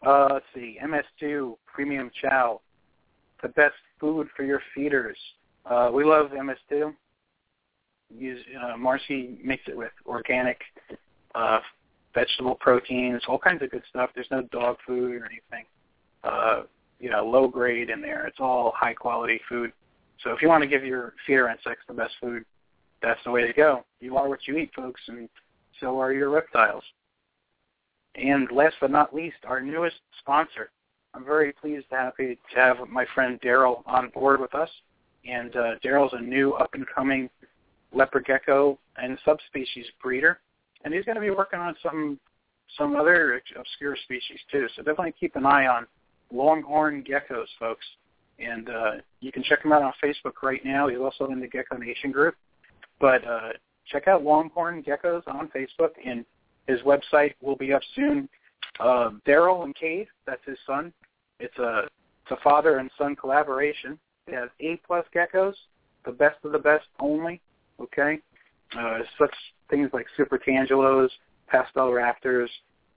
Uh, 0.06 0.28
let's 0.34 0.44
see, 0.54 0.78
MS2 0.84 1.56
Premium 1.66 2.10
Chow, 2.20 2.60
the 3.42 3.48
best 3.48 3.74
food 4.00 4.28
for 4.36 4.44
your 4.44 4.60
feeders. 4.74 5.16
Uh, 5.68 5.90
we 5.92 6.04
love 6.04 6.30
MS2. 6.30 6.94
Use 8.16 8.40
uh, 8.62 8.76
Marcy 8.76 9.38
makes 9.44 9.64
it 9.68 9.76
with 9.76 9.92
organic 10.06 10.60
uh, 11.34 11.60
vegetable 12.14 12.54
proteins, 12.54 13.22
all 13.28 13.38
kinds 13.38 13.62
of 13.62 13.70
good 13.70 13.82
stuff. 13.90 14.10
There's 14.14 14.30
no 14.30 14.42
dog 14.50 14.78
food 14.86 15.12
or 15.12 15.26
anything, 15.26 15.66
uh, 16.24 16.62
you 16.98 17.10
know, 17.10 17.26
low 17.26 17.48
grade 17.48 17.90
in 17.90 18.00
there. 18.00 18.26
It's 18.26 18.40
all 18.40 18.72
high 18.74 18.94
quality 18.94 19.40
food. 19.46 19.72
So 20.24 20.30
if 20.30 20.40
you 20.40 20.48
want 20.48 20.62
to 20.62 20.68
give 20.68 20.84
your 20.84 21.12
feeder 21.26 21.48
insects 21.48 21.84
the 21.86 21.94
best 21.94 22.14
food, 22.20 22.44
that's 23.02 23.20
the 23.24 23.30
way 23.30 23.46
to 23.46 23.52
go. 23.52 23.84
You 24.00 24.16
are 24.16 24.28
what 24.28 24.48
you 24.48 24.56
eat, 24.56 24.70
folks, 24.74 25.00
and 25.08 25.28
so 25.80 26.00
are 26.00 26.12
your 26.12 26.30
reptiles. 26.30 26.82
And 28.14 28.50
last 28.50 28.76
but 28.80 28.90
not 28.90 29.14
least, 29.14 29.36
our 29.44 29.60
newest 29.60 29.96
sponsor. 30.18 30.70
I'm 31.14 31.24
very 31.24 31.52
pleased 31.52 31.86
and 31.90 32.00
happy 32.00 32.38
to 32.54 32.60
have 32.60 32.76
my 32.88 33.06
friend 33.14 33.40
Daryl 33.40 33.82
on 33.86 34.08
board 34.08 34.40
with 34.40 34.54
us. 34.54 34.70
And 35.26 35.54
uh, 35.56 35.74
Daryl's 35.84 36.12
a 36.14 36.20
new 36.20 36.52
up-and-coming 36.52 37.28
leopard 37.92 38.24
gecko 38.26 38.78
and 38.96 39.18
subspecies 39.24 39.86
breeder, 40.02 40.40
and 40.84 40.92
he's 40.92 41.04
going 41.04 41.16
to 41.16 41.20
be 41.20 41.30
working 41.30 41.58
on 41.58 41.74
some 41.82 42.18
some 42.76 42.96
other 42.96 43.40
obscure 43.58 43.96
species 44.04 44.38
too. 44.52 44.66
So 44.76 44.82
definitely 44.82 45.14
keep 45.18 45.36
an 45.36 45.46
eye 45.46 45.66
on 45.66 45.86
longhorn 46.30 47.02
geckos, 47.02 47.46
folks. 47.58 47.86
And 48.38 48.68
uh, 48.68 48.90
you 49.20 49.32
can 49.32 49.42
check 49.42 49.64
him 49.64 49.72
out 49.72 49.82
on 49.82 49.92
Facebook 50.04 50.42
right 50.42 50.64
now. 50.64 50.88
He's 50.88 50.98
also 50.98 51.26
in 51.32 51.40
the 51.40 51.48
Gecko 51.48 51.76
Nation 51.76 52.12
group. 52.12 52.34
But 53.00 53.26
uh, 53.26 53.50
check 53.86 54.06
out 54.06 54.22
Longhorn 54.22 54.82
Geckos 54.82 55.26
on 55.26 55.48
Facebook, 55.48 55.90
and 56.04 56.24
his 56.66 56.80
website 56.80 57.34
will 57.40 57.56
be 57.56 57.72
up 57.72 57.82
soon. 57.96 58.28
Uh, 58.78 59.10
Daryl 59.26 59.64
and 59.64 59.74
Cade, 59.74 60.08
that's 60.26 60.44
his 60.46 60.58
son. 60.66 60.92
It's 61.40 61.56
a 61.58 61.88
it's 62.22 62.38
a 62.38 62.42
father 62.42 62.78
and 62.78 62.90
son 62.98 63.16
collaboration. 63.16 63.98
It 64.28 64.34
has 64.34 64.50
A 64.60 64.80
plus 64.86 65.06
geckos, 65.14 65.54
the 66.04 66.12
best 66.12 66.36
of 66.44 66.52
the 66.52 66.58
best 66.58 66.84
only. 67.00 67.40
Okay, 67.80 68.18
uh, 68.78 68.98
such 69.18 69.34
things 69.70 69.90
like 69.92 70.06
super 70.16 70.38
tangelos, 70.38 71.08
pastel 71.46 71.88
raptors, 71.88 72.48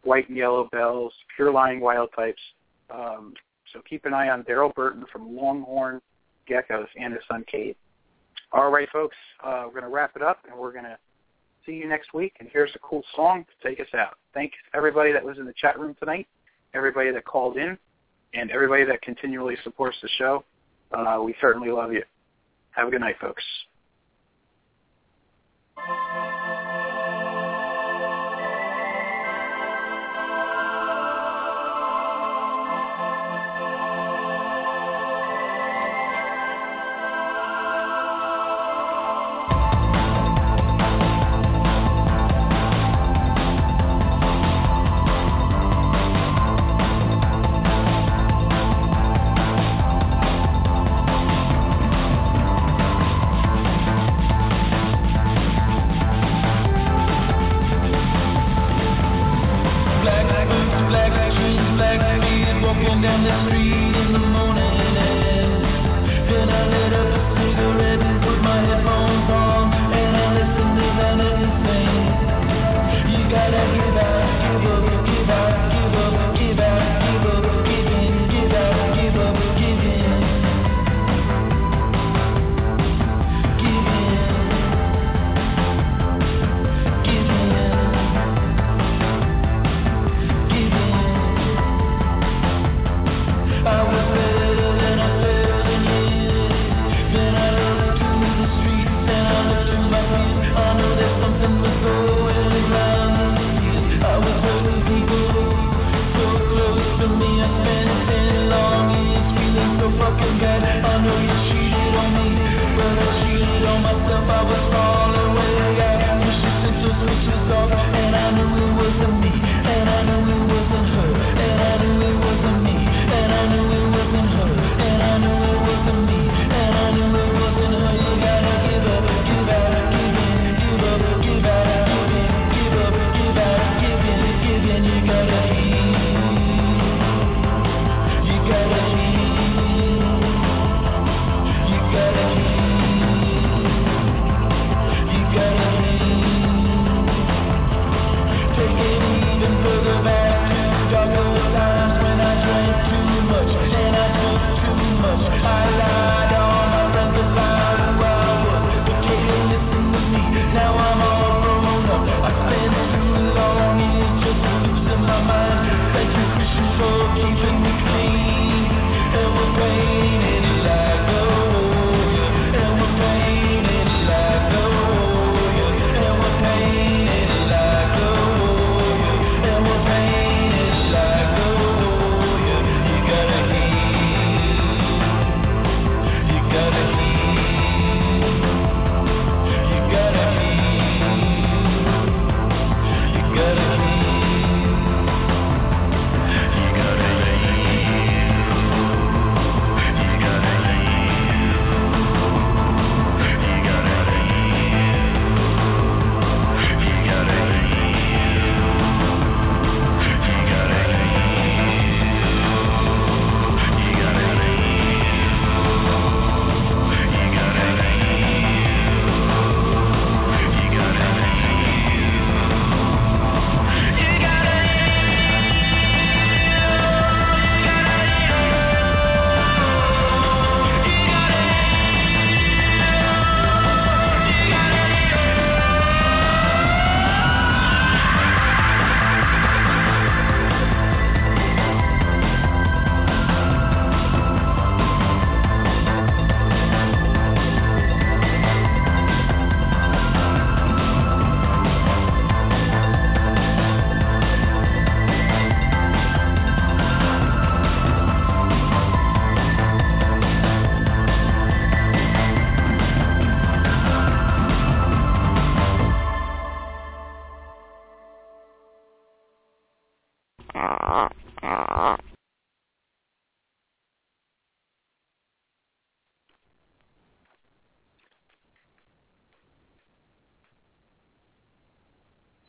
white 0.04 0.28
and 0.28 0.38
yellow 0.38 0.68
bells, 0.72 1.14
pure 1.36 1.52
lying 1.52 1.80
wild 1.80 2.10
types. 2.16 2.42
Um, 2.90 3.34
so 3.72 3.82
keep 3.90 4.06
an 4.06 4.14
eye 4.14 4.30
on 4.30 4.44
Daryl 4.44 4.74
Burton 4.74 5.06
from 5.12 5.36
Longhorn 5.36 6.02
Geckos 6.50 6.88
and 7.00 7.14
his 7.14 7.22
son 7.30 7.46
Cade. 7.50 7.76
All 8.52 8.70
right, 8.70 8.90
folks, 8.92 9.16
uh, 9.44 9.64
we're 9.66 9.80
going 9.80 9.84
to 9.84 9.90
wrap 9.90 10.16
it 10.16 10.22
up, 10.22 10.40
and 10.50 10.60
we're 10.60 10.74
going 10.74 10.84
to 10.84 10.98
see 11.66 11.74
you 11.74 11.88
next 11.88 12.14
week. 12.14 12.34
And 12.40 12.50
here's 12.52 12.72
a 12.76 12.80
cool 12.80 13.04
song 13.16 13.46
to 13.46 13.70
take 13.70 13.80
us 13.80 13.88
out. 13.98 14.18
Thanks 14.34 14.56
everybody 14.74 15.14
that 15.14 15.24
was 15.24 15.38
in 15.38 15.46
the 15.46 15.54
chat 15.54 15.80
room 15.80 15.96
tonight, 16.00 16.28
everybody 16.74 17.12
that 17.12 17.24
called 17.24 17.56
in, 17.56 17.78
and 18.34 18.52
everybody 18.52 18.84
that 18.84 19.02
continually 19.02 19.56
supports 19.64 19.98
the 20.02 20.10
show. 20.18 20.44
Uh, 20.94 21.22
we 21.24 21.36
certainly 21.40 21.70
love 21.70 21.92
you. 21.94 22.04
Have 22.72 22.88
a 22.88 22.92
good 22.92 23.02
night, 23.02 23.16
folks. 23.20 23.44